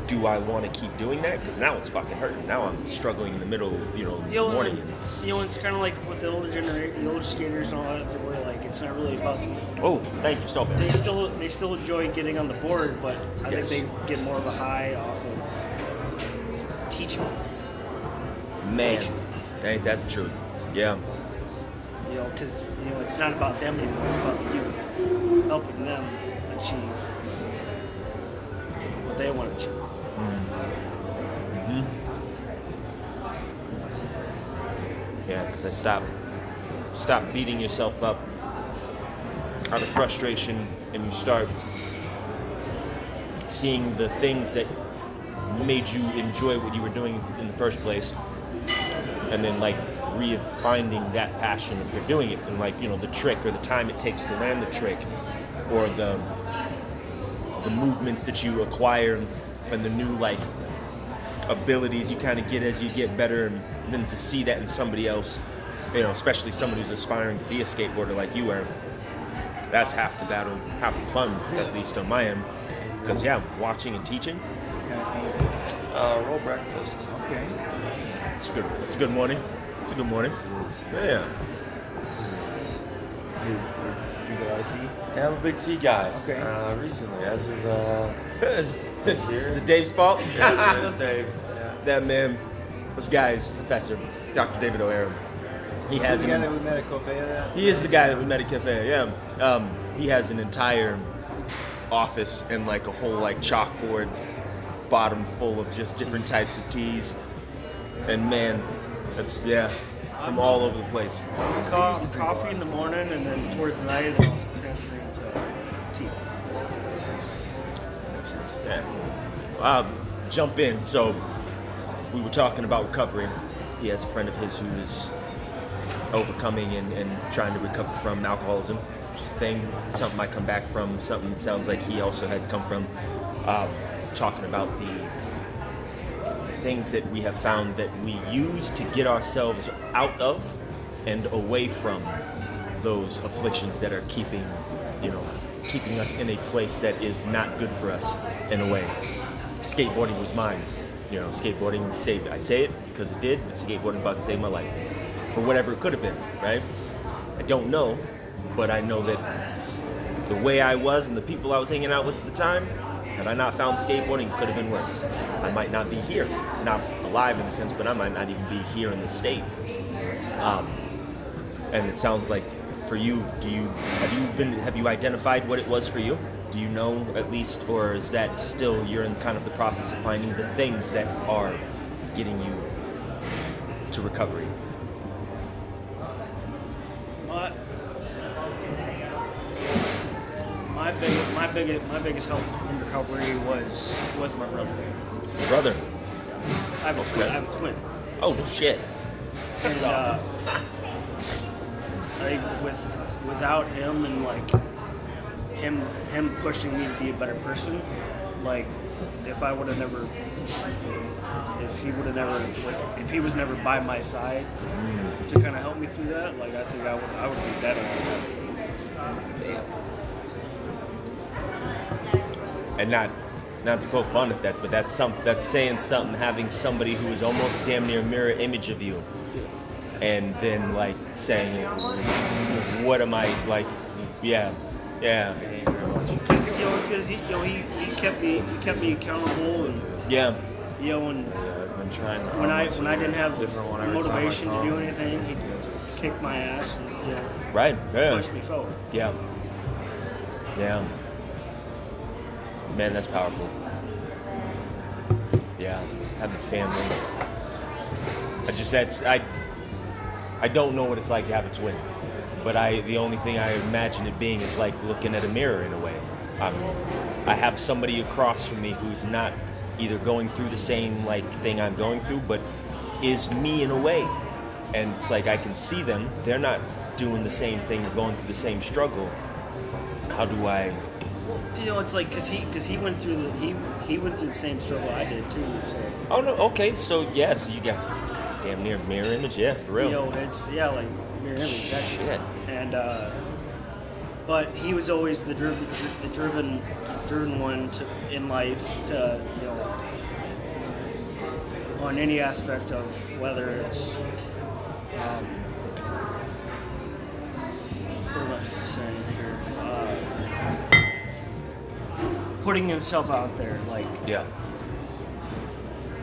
Do 0.08 0.28
I 0.28 0.38
want 0.38 0.72
to 0.72 0.80
keep 0.80 0.96
doing 0.98 1.22
that? 1.22 1.40
Because 1.40 1.58
now 1.58 1.78
it's 1.78 1.90
fucking 1.90 2.18
hurting. 2.18 2.46
Now 2.46 2.64
I'm 2.64 2.86
struggling 2.86 3.34
in 3.34 3.40
the 3.40 3.46
middle, 3.46 3.72
you 3.96 4.04
know, 4.04 4.18
You 4.18 4.30
the 4.30 4.36
know, 4.36 4.52
morning. 4.52 4.84
you 5.24 5.30
know, 5.30 5.42
it's 5.42 5.58
kind 5.58 5.74
of 5.74 5.82
like 5.82 5.96
with 6.10 6.20
the 6.20 6.28
older 6.28 6.52
generation, 6.52 7.04
the 7.06 7.10
older 7.12 7.24
skaters 7.24 7.70
and 7.70 7.78
all 7.80 7.86
that. 7.86 8.12
To 8.12 8.18
where 8.20 8.40
like 8.42 8.64
it's 8.66 8.82
not 8.82 8.96
really 8.96 9.16
about 9.16 9.40
Oh, 9.82 10.00
thank 10.22 10.42
you, 10.42 10.48
stop 10.48 10.68
they 10.76 10.92
still 10.92 11.30
they 11.30 11.48
still 11.50 11.74
enjoy 11.74 12.12
getting 12.12 12.38
on 12.38 12.48
the 12.50 12.54
board, 12.56 13.02
but 13.02 13.18
I 13.46 13.50
Yes. 13.52 13.70
think 13.70 13.90
they 14.08 14.16
get 14.16 14.24
more 14.24 14.36
of 14.38 14.46
a 14.46 14.52
high 14.52 14.94
off 14.96 15.24
of 15.24 16.90
teaching. 16.90 17.26
Man, 18.72 19.02
ain't 19.64 19.84
that 19.86 20.04
the 20.04 20.10
truth? 20.10 20.38
Yeah. 20.76 20.98
Know, 22.24 22.30
because 22.30 22.72
you 22.86 22.92
know 22.92 23.02
it's 23.02 23.18
not 23.18 23.34
about 23.34 23.60
them 23.60 23.78
anymore; 23.80 24.08
it's 24.10 24.20
about 24.20 24.40
the 24.40 24.46
youth, 24.56 25.48
helping 25.48 25.84
them 25.84 26.06
achieve 26.58 26.80
what 29.06 29.18
they 29.18 29.30
want 29.30 29.50
to 29.50 29.56
achieve. 29.56 29.74
Mm-hmm. 31.68 31.84
Yeah, 35.30 35.44
because 35.44 35.66
I 35.66 35.72
stop 35.72 36.04
stop 36.96 37.34
beating 37.34 37.60
yourself 37.60 38.02
up 38.04 38.18
out 39.72 39.82
of 39.82 39.90
frustration, 39.90 40.66
and 40.94 41.04
you 41.04 41.12
start 41.12 41.50
seeing 43.50 43.92
the 43.94 44.08
things 44.08 44.54
that 44.54 44.68
made 45.66 45.90
you 45.90 46.10
enjoy 46.12 46.58
what 46.58 46.74
you 46.74 46.82
were 46.82 46.90
doing 46.90 47.22
in 47.40 47.48
the 47.48 47.54
first 47.54 47.82
place, 47.82 48.14
and 49.32 49.44
then 49.44 49.60
like 49.60 49.76
re-finding 50.18 51.12
that 51.14 51.38
passion 51.40 51.78
for 51.90 52.00
doing 52.08 52.32
it, 52.32 52.40
and 52.48 52.60
like 52.60 52.80
you 52.82 52.88
know 52.88 52.98
the 52.98 53.08
trick 53.08 53.44
or 53.46 53.52
the 53.52 53.58
time 53.60 53.90
it 53.90 54.00
takes 54.00 54.24
to 54.24 54.34
land 54.34 54.62
the 54.62 54.72
trick, 54.72 54.98
or 55.72 55.88
the 55.90 56.20
the 57.64 57.70
movements 57.70 58.26
that 58.26 58.44
you 58.44 58.62
acquire, 58.62 59.26
and 59.72 59.84
the 59.84 59.90
new 59.90 60.12
like 60.18 60.40
abilities 61.50 62.12
you 62.12 62.18
kind 62.18 62.40
of 62.40 62.50
get 62.50 62.64
as 62.64 62.82
you 62.82 62.90
get 62.90 63.16
better, 63.18 63.48
and 63.48 63.62
then 63.94 64.08
to 64.08 64.18
see 64.18 64.44
that 64.44 64.60
in 64.60 64.68
somebody 64.68 65.08
else, 65.08 65.40
you 65.94 66.02
know, 66.02 66.12
especially 66.12 66.52
someone 66.52 66.78
who's 66.78 66.90
aspiring 66.90 67.38
to 67.38 67.46
be 67.46 67.62
a 67.62 67.66
skateboarder 67.66 68.16
like 68.16 68.36
you 68.36 68.50
are, 68.52 68.66
that's 69.72 69.92
half 69.92 70.20
the 70.20 70.26
battle, 70.26 70.56
half 70.80 70.98
the 71.00 71.06
fun, 71.08 71.32
at 71.58 71.74
least 71.74 71.98
on 71.98 72.08
my 72.08 72.26
end. 72.26 72.44
Because 73.02 73.24
yeah, 73.24 73.42
watching 73.60 73.96
and 73.96 74.06
teaching, 74.06 74.40
Kind 74.40 75.02
of 75.02 75.66
team. 75.66 75.78
Uh, 75.94 76.24
roll 76.28 76.40
breakfast. 76.40 77.08
Okay. 77.26 77.46
it's 78.36 78.50
good. 78.50 78.66
It's 78.84 78.96
a 78.96 79.00
good 79.00 79.12
morning. 79.12 79.40
It's 79.84 79.92
a 79.92 79.96
good 79.96 80.06
morning. 80.06 80.32
This 80.32 80.46
is. 80.46 80.84
Yeah. 80.94 81.28
This 82.00 82.12
is. 82.12 82.78
You, 83.46 83.52
you 83.52 84.28
drink 84.28 84.42
a 84.42 84.64
tea? 84.64 84.90
Yeah, 85.14 85.28
I'm 85.28 85.34
a 85.34 85.40
big 85.42 85.60
tea 85.60 85.76
guy. 85.76 86.08
Okay. 86.24 86.40
Uh, 86.40 86.76
recently, 86.76 87.26
as 87.26 87.48
of 87.48 87.66
uh, 87.66 88.14
This 89.04 89.28
year? 89.28 89.46
is 89.46 89.58
it 89.58 89.66
Dave's 89.66 89.92
fault? 89.92 90.22
yeah, 90.38 90.88
it's 90.88 90.98
Dave. 90.98 91.28
Yeah. 91.50 91.76
that 91.84 92.06
man, 92.06 92.38
this 92.96 93.10
guy 93.10 93.32
is 93.32 93.50
professor, 93.50 94.00
Dr. 94.34 94.62
David 94.62 94.80
O'Hara. 94.80 95.14
He 95.90 95.98
Is 95.98 96.02
he 96.02 96.08
has 96.08 96.22
the 96.22 96.28
guy 96.28 96.36
an, 96.36 96.42
that 96.44 96.52
we 96.52 96.60
met 96.60 96.78
at 96.78 96.86
Coffea 96.86 97.28
that? 97.28 97.58
He 97.58 97.68
is 97.68 97.82
the 97.82 97.90
guy 97.90 98.08
that 98.08 98.18
we 98.18 98.24
met 98.24 98.40
at 98.40 98.48
Cafe. 98.48 98.88
Yeah. 98.88 99.12
Um, 99.46 99.70
he 99.98 100.08
has 100.08 100.30
an 100.30 100.40
entire 100.40 100.98
office 101.92 102.46
and 102.50 102.66
like 102.66 102.88
a 102.88 102.92
whole 102.94 103.18
like 103.18 103.40
chalkboard 103.42 104.10
bottom 104.90 105.26
full 105.26 105.60
of 105.60 105.70
just 105.72 105.98
different 105.98 106.26
types 106.26 106.58
of 106.58 106.70
teas. 106.70 107.18
And 108.08 108.30
man, 108.30 108.64
that's 109.16 109.44
yeah, 109.46 109.68
from 109.68 110.40
all 110.40 110.62
over 110.62 110.78
the 110.78 110.84
place. 110.86 111.22
Co- 111.70 112.08
coffee 112.14 112.50
in 112.50 112.60
the 112.60 112.66
morning, 112.66 113.12
and 113.12 113.26
then 113.26 113.58
towards 113.58 113.80
the 113.80 113.86
night, 113.86 114.06
and 114.06 114.26
also 114.26 114.48
transfer 114.56 114.96
into 114.96 115.22
tea. 115.94 116.10
Makes 118.14 118.30
sense. 118.30 118.58
Yeah. 118.66 118.84
Uh, 119.60 119.90
jump 120.30 120.60
in. 120.60 120.84
So 120.84 121.16
we 122.14 122.22
were 122.22 122.30
talking 122.30 122.66
about 122.66 122.88
recovery. 122.88 123.28
He 123.82 123.88
has 123.90 124.04
a 124.04 124.08
friend 124.08 124.30
of 124.30 124.36
his 124.38 124.60
who 124.60 124.68
is 124.82 125.10
overcoming 126.14 126.76
and, 126.76 126.94
and 126.94 127.34
trying 127.34 127.54
to 127.54 127.60
recover 127.60 127.92
from 128.00 128.26
alcoholism, 128.26 128.78
which 128.78 129.22
is 129.22 129.32
a 129.32 129.36
thing, 129.36 129.68
something 129.90 130.20
I 130.20 130.28
come 130.28 130.46
back 130.46 130.68
from, 130.68 131.00
something 131.00 131.32
it 131.32 131.42
sounds 131.42 131.68
like 131.68 131.82
he 131.82 132.02
also 132.02 132.28
had 132.28 132.48
come 132.50 132.66
from. 132.68 132.88
Um, 133.46 133.70
talking 134.16 134.46
about 134.46 134.70
the 134.80 135.03
things 136.64 136.92
that 136.92 137.06
we 137.12 137.20
have 137.22 137.36
found 137.36 137.76
that 137.76 137.90
we 138.04 138.18
use 138.32 138.70
to 138.72 138.84
get 138.96 139.06
ourselves 139.06 139.70
out 139.94 140.20
of 140.22 140.42
and 141.06 141.26
away 141.28 141.68
from 141.68 142.02
those 142.82 143.18
afflictions 143.20 143.82
that 143.82 143.92
are 143.92 144.04
keeping, 144.08 144.46
you 145.02 145.12
know, 145.12 145.24
keeping 145.68 146.00
us 146.00 146.14
in 146.16 146.30
a 146.30 146.38
place 146.52 146.78
that 146.78 147.00
is 147.02 147.26
not 147.26 147.60
good 147.60 147.70
for 147.72 147.92
us 147.92 148.14
in 148.50 148.62
a 148.62 148.72
way. 148.72 148.86
Skateboarding 149.62 150.18
was 150.20 150.34
mine. 150.34 150.64
You 151.12 151.20
know, 151.20 151.30
skateboarding 151.30 151.94
saved. 151.94 152.28
I 152.30 152.38
say 152.38 152.64
it 152.64 152.72
because 152.88 153.12
it 153.12 153.20
did, 153.22 153.46
but 153.46 153.56
skateboarding 153.56 154.02
fucking 154.02 154.24
saved 154.24 154.42
my 154.42 154.48
life 154.48 154.72
for 155.34 155.42
whatever 155.42 155.74
it 155.74 155.82
could 155.82 155.94
have 155.94 156.02
been. 156.02 156.18
Right? 156.42 156.62
I 157.38 157.42
don't 157.44 157.70
know, 157.70 157.98
but 158.56 158.72
I 158.72 158.80
know 158.80 159.02
that 159.02 159.20
the 160.30 160.36
way 160.36 160.62
I 160.62 160.76
was 160.76 161.10
and 161.10 161.18
the 161.18 161.22
people 161.22 161.52
I 161.52 161.58
was 161.58 161.70
hanging 161.70 161.92
out 161.92 162.06
with 162.06 162.16
at 162.16 162.26
the 162.26 162.32
time, 162.32 162.68
had 163.24 163.32
I 163.32 163.36
not 163.36 163.54
found 163.54 163.78
skateboarding, 163.78 164.36
could 164.38 164.50
have 164.50 164.58
been 164.58 164.70
worse. 164.70 165.02
I 165.42 165.52
might 165.52 165.72
not 165.72 165.90
be 165.90 165.96
here, 165.96 166.28
not 166.66 166.82
alive 167.04 167.40
in 167.40 167.46
the 167.46 167.52
sense, 167.52 167.72
but 167.72 167.88
I 167.88 167.94
might 167.94 168.14
not 168.14 168.30
even 168.30 168.44
be 168.50 168.58
here 168.74 168.92
in 168.92 169.00
the 169.00 169.08
state. 169.08 169.44
Um, 170.40 170.68
and 171.72 171.90
it 171.90 171.98
sounds 171.98 172.30
like 172.30 172.44
for 172.90 172.98
you, 172.98 173.26
do 173.40 173.50
you 173.50 173.68
have 173.68 174.14
you 174.14 174.28
been 174.38 174.54
have 174.60 174.76
you 174.76 174.90
identified 174.90 175.48
what 175.48 175.58
it 175.58 175.68
was 175.70 175.88
for 175.88 176.00
you? 176.00 176.18
Do 176.52 176.60
you 176.60 176.68
know 176.68 177.02
at 177.16 177.32
least, 177.32 177.62
or 177.70 177.94
is 177.94 178.12
that 178.12 178.42
still 178.42 178.86
you're 178.86 179.06
in 179.06 179.16
kind 179.16 179.38
of 179.38 179.46
the 179.46 179.52
process 179.52 179.94
of 179.94 179.98
finding 180.00 180.34
the 180.34 180.48
things 180.50 180.92
that 180.92 181.08
are 181.30 181.56
getting 182.16 182.38
you 182.44 182.54
to 183.92 184.02
recovery? 184.02 184.46
My 187.28 187.54
my 190.76 190.92
big 190.92 191.34
my 191.34 191.48
biggest 191.48 191.88
my 191.88 192.00
biggest 192.00 192.28
help 192.28 192.63
recovery 192.94 193.36
was 193.40 194.00
was 194.20 194.36
my 194.36 194.46
brother. 194.48 194.72
Brother. 195.48 195.76
I 196.84 196.92
have 196.92 197.00
a 197.00 197.04
twin. 197.04 197.28
I 197.28 197.34
have 197.34 197.50
a 197.50 197.58
twin. 197.58 197.76
Oh 198.22 198.34
no 198.34 198.46
shit. 198.46 198.80
That's 199.64 199.82
and, 199.82 199.92
awesome. 199.92 200.20
Uh, 200.46 200.62
like 202.20 202.64
with 202.64 202.80
without 203.28 203.68
him 203.72 204.06
and 204.06 204.24
like 204.24 204.48
him 205.56 205.82
him 206.12 206.36
pushing 206.42 206.72
me 206.78 206.86
to 206.86 206.94
be 207.00 207.10
a 207.10 207.14
better 207.14 207.34
person, 207.36 207.82
like 208.44 208.68
if 209.26 209.42
I 209.42 209.54
would 209.54 209.68
have 209.70 209.80
never 209.80 210.08
if 211.64 211.84
he 211.84 211.90
would 211.90 212.06
have 212.06 212.16
never 212.16 212.46
was 212.64 212.80
if 212.98 213.10
he 213.10 213.20
was 213.20 213.34
never 213.34 213.56
by 213.56 213.80
my 213.80 214.00
side 214.00 214.46
to 215.30 215.36
kind 215.42 215.56
of 215.56 215.64
help 215.64 215.78
me 215.78 215.88
through 215.88 216.10
that, 216.10 216.38
like 216.38 216.54
I 216.54 216.64
think 216.66 216.86
I 216.86 216.94
would 216.94 217.04
I 217.04 217.28
would 217.28 217.38
be 217.38 217.60
better. 217.60 217.84
And 222.78 222.90
not 222.90 223.10
not 223.64 223.80
to 223.80 223.88
poke 223.88 224.10
fun 224.10 224.32
at 224.32 224.42
that, 224.42 224.62
but 224.62 224.72
that's 224.72 224.92
some 224.92 225.14
that's 225.24 225.46
saying 225.46 225.78
something. 225.78 226.16
Having 226.16 226.50
somebody 226.50 226.96
who 226.96 227.12
is 227.12 227.24
almost 227.24 227.66
damn 227.66 227.88
near 227.88 228.02
a 228.02 228.04
mirror 228.04 228.32
image 228.32 228.70
of 228.70 228.82
you, 228.82 229.04
and 230.02 230.36
then 230.36 230.74
like 230.74 230.96
saying, 231.16 231.66
"What 232.86 233.02
am 233.02 233.14
I 233.14 233.34
like?" 233.48 233.68
Yeah, 234.22 234.54
yeah, 235.04 235.34
Thank 235.34 235.68
you 235.68 235.74
very 235.74 235.88
much. 235.88 236.20
Because 236.20 236.46
you 236.46 236.66
know, 236.66 236.82
because 236.84 237.08
he 237.08 237.16
you 237.16 237.30
know 237.30 237.42
he, 237.42 237.62
he 237.84 237.92
kept 237.96 238.22
me 238.22 238.40
he 238.40 238.58
kept 238.58 238.80
me 238.80 238.94
accountable 238.94 239.66
and 239.66 240.12
yeah. 240.12 240.36
you 240.80 240.92
know 240.92 241.10
and 241.10 241.28
Yeah, 241.28 241.62
I've 241.62 241.78
been 241.78 241.90
trying 241.90 242.40
when 242.40 242.50
I 242.50 242.70
when 242.70 242.88
I 242.88 242.96
didn't 242.96 243.16
have 243.16 243.38
different 243.38 243.70
one 243.70 243.82
the 243.82 243.88
every 243.88 244.02
time 244.02 244.12
I 244.12 244.24
motivation 244.24 244.48
to 244.50 244.64
do 244.64 244.78
anything, 244.78 245.24
he 245.26 245.36
kicked 245.98 246.22
my 246.22 246.38
ass 246.38 246.76
and 246.76 246.90
you 247.08 247.16
know 247.16 247.30
Right. 247.54 247.78
Yeah. 247.94 248.16
push 248.16 248.32
me 248.32 248.40
forward. 248.42 248.74
Yeah. 248.92 249.14
Yeah. 250.58 250.88
Man, 252.76 252.94
that's 252.94 253.06
powerful. 253.08 253.48
Yeah, 255.60 255.80
having 256.18 256.36
a 256.36 256.40
family. 256.40 256.82
I 258.48 258.52
just 258.52 258.72
that's 258.72 259.04
I. 259.04 259.24
I 260.42 260.48
don't 260.48 260.76
know 260.76 260.84
what 260.84 260.98
it's 260.98 261.10
like 261.10 261.28
to 261.28 261.34
have 261.34 261.46
a 261.46 261.52
twin, 261.52 261.76
but 262.44 262.58
I 262.58 262.82
the 262.82 262.98
only 262.98 263.18
thing 263.18 263.38
I 263.38 263.52
imagine 263.68 264.08
it 264.08 264.18
being 264.18 264.42
is 264.42 264.58
like 264.58 264.74
looking 264.84 265.14
at 265.14 265.24
a 265.24 265.28
mirror 265.28 265.62
in 265.62 265.72
a 265.72 265.80
way. 265.80 265.96
I'm, 266.42 266.56
I 267.28 267.36
have 267.36 267.60
somebody 267.60 268.02
across 268.02 268.46
from 268.48 268.62
me 268.62 268.72
who's 268.72 269.06
not 269.06 269.34
either 269.78 270.00
going 270.00 270.30
through 270.30 270.50
the 270.50 270.58
same 270.58 271.06
like 271.06 271.24
thing 271.42 271.62
I'm 271.62 271.76
going 271.76 272.02
through, 272.06 272.22
but 272.22 272.42
is 273.04 273.32
me 273.32 273.62
in 273.64 273.70
a 273.70 273.78
way, 273.78 274.06
and 274.74 274.92
it's 274.96 275.12
like 275.12 275.28
I 275.28 275.38
can 275.38 275.54
see 275.54 275.84
them. 275.84 276.10
They're 276.24 276.40
not 276.40 276.60
doing 276.98 277.24
the 277.24 277.30
same 277.30 277.60
thing 277.60 277.86
or 277.86 277.90
going 277.92 278.18
through 278.18 278.28
the 278.28 278.34
same 278.34 278.62
struggle. 278.62 279.10
How 280.10 280.26
do 280.26 280.48
I? 280.48 280.76
You 281.60 281.66
know, 281.66 281.80
it's 281.80 281.94
like 281.94 282.10
because 282.10 282.28
he 282.28 282.46
because 282.46 282.66
he 282.66 282.78
went 282.78 283.02
through 283.02 283.16
the 283.18 283.32
he 283.34 283.56
he 283.88 283.98
went 283.98 284.18
through 284.18 284.30
the 284.30 284.34
same 284.34 284.60
struggle 284.60 284.90
I 284.90 285.06
did 285.06 285.30
too. 285.32 285.46
So 285.70 285.92
Oh 286.10 286.22
no. 286.22 286.36
Okay. 286.36 286.76
So 286.76 287.10
yes, 287.14 287.50
you 287.50 287.62
got 287.62 287.78
damn 288.44 288.64
near 288.64 288.78
mirror 288.80 289.06
image. 289.14 289.38
Yeah, 289.38 289.54
for 289.54 289.74
real. 289.74 289.86
you 289.86 289.92
know, 289.92 290.12
it's 290.14 290.50
yeah, 290.50 290.70
like 290.70 290.88
mirror 291.22 291.36
image. 291.38 291.72
that 291.72 291.84
Shit. 291.84 292.22
And 292.48 292.76
uh, 292.76 293.12
but 294.28 294.50
he 294.56 294.74
was 294.74 294.90
always 294.90 295.24
the 295.24 295.34
driven 295.34 295.68
the 296.02 296.10
driven 296.10 296.62
driven 297.08 297.40
one 297.40 297.70
to 297.72 297.86
in 298.12 298.30
life 298.30 298.62
to 298.88 299.22
you 299.40 299.48
know 299.48 299.94
on 301.82 301.98
any 301.98 302.20
aspect 302.20 302.72
of 302.72 302.86
whether 303.20 303.50
it's 303.50 303.96
um, 303.96 305.26
what 308.14 308.22
am 308.22 308.34
I 308.34 308.66
saying 308.68 309.13
putting 312.44 312.68
himself 312.70 313.10
out 313.10 313.36
there, 313.38 313.60
like 313.70 313.88
Yeah. 314.06 314.24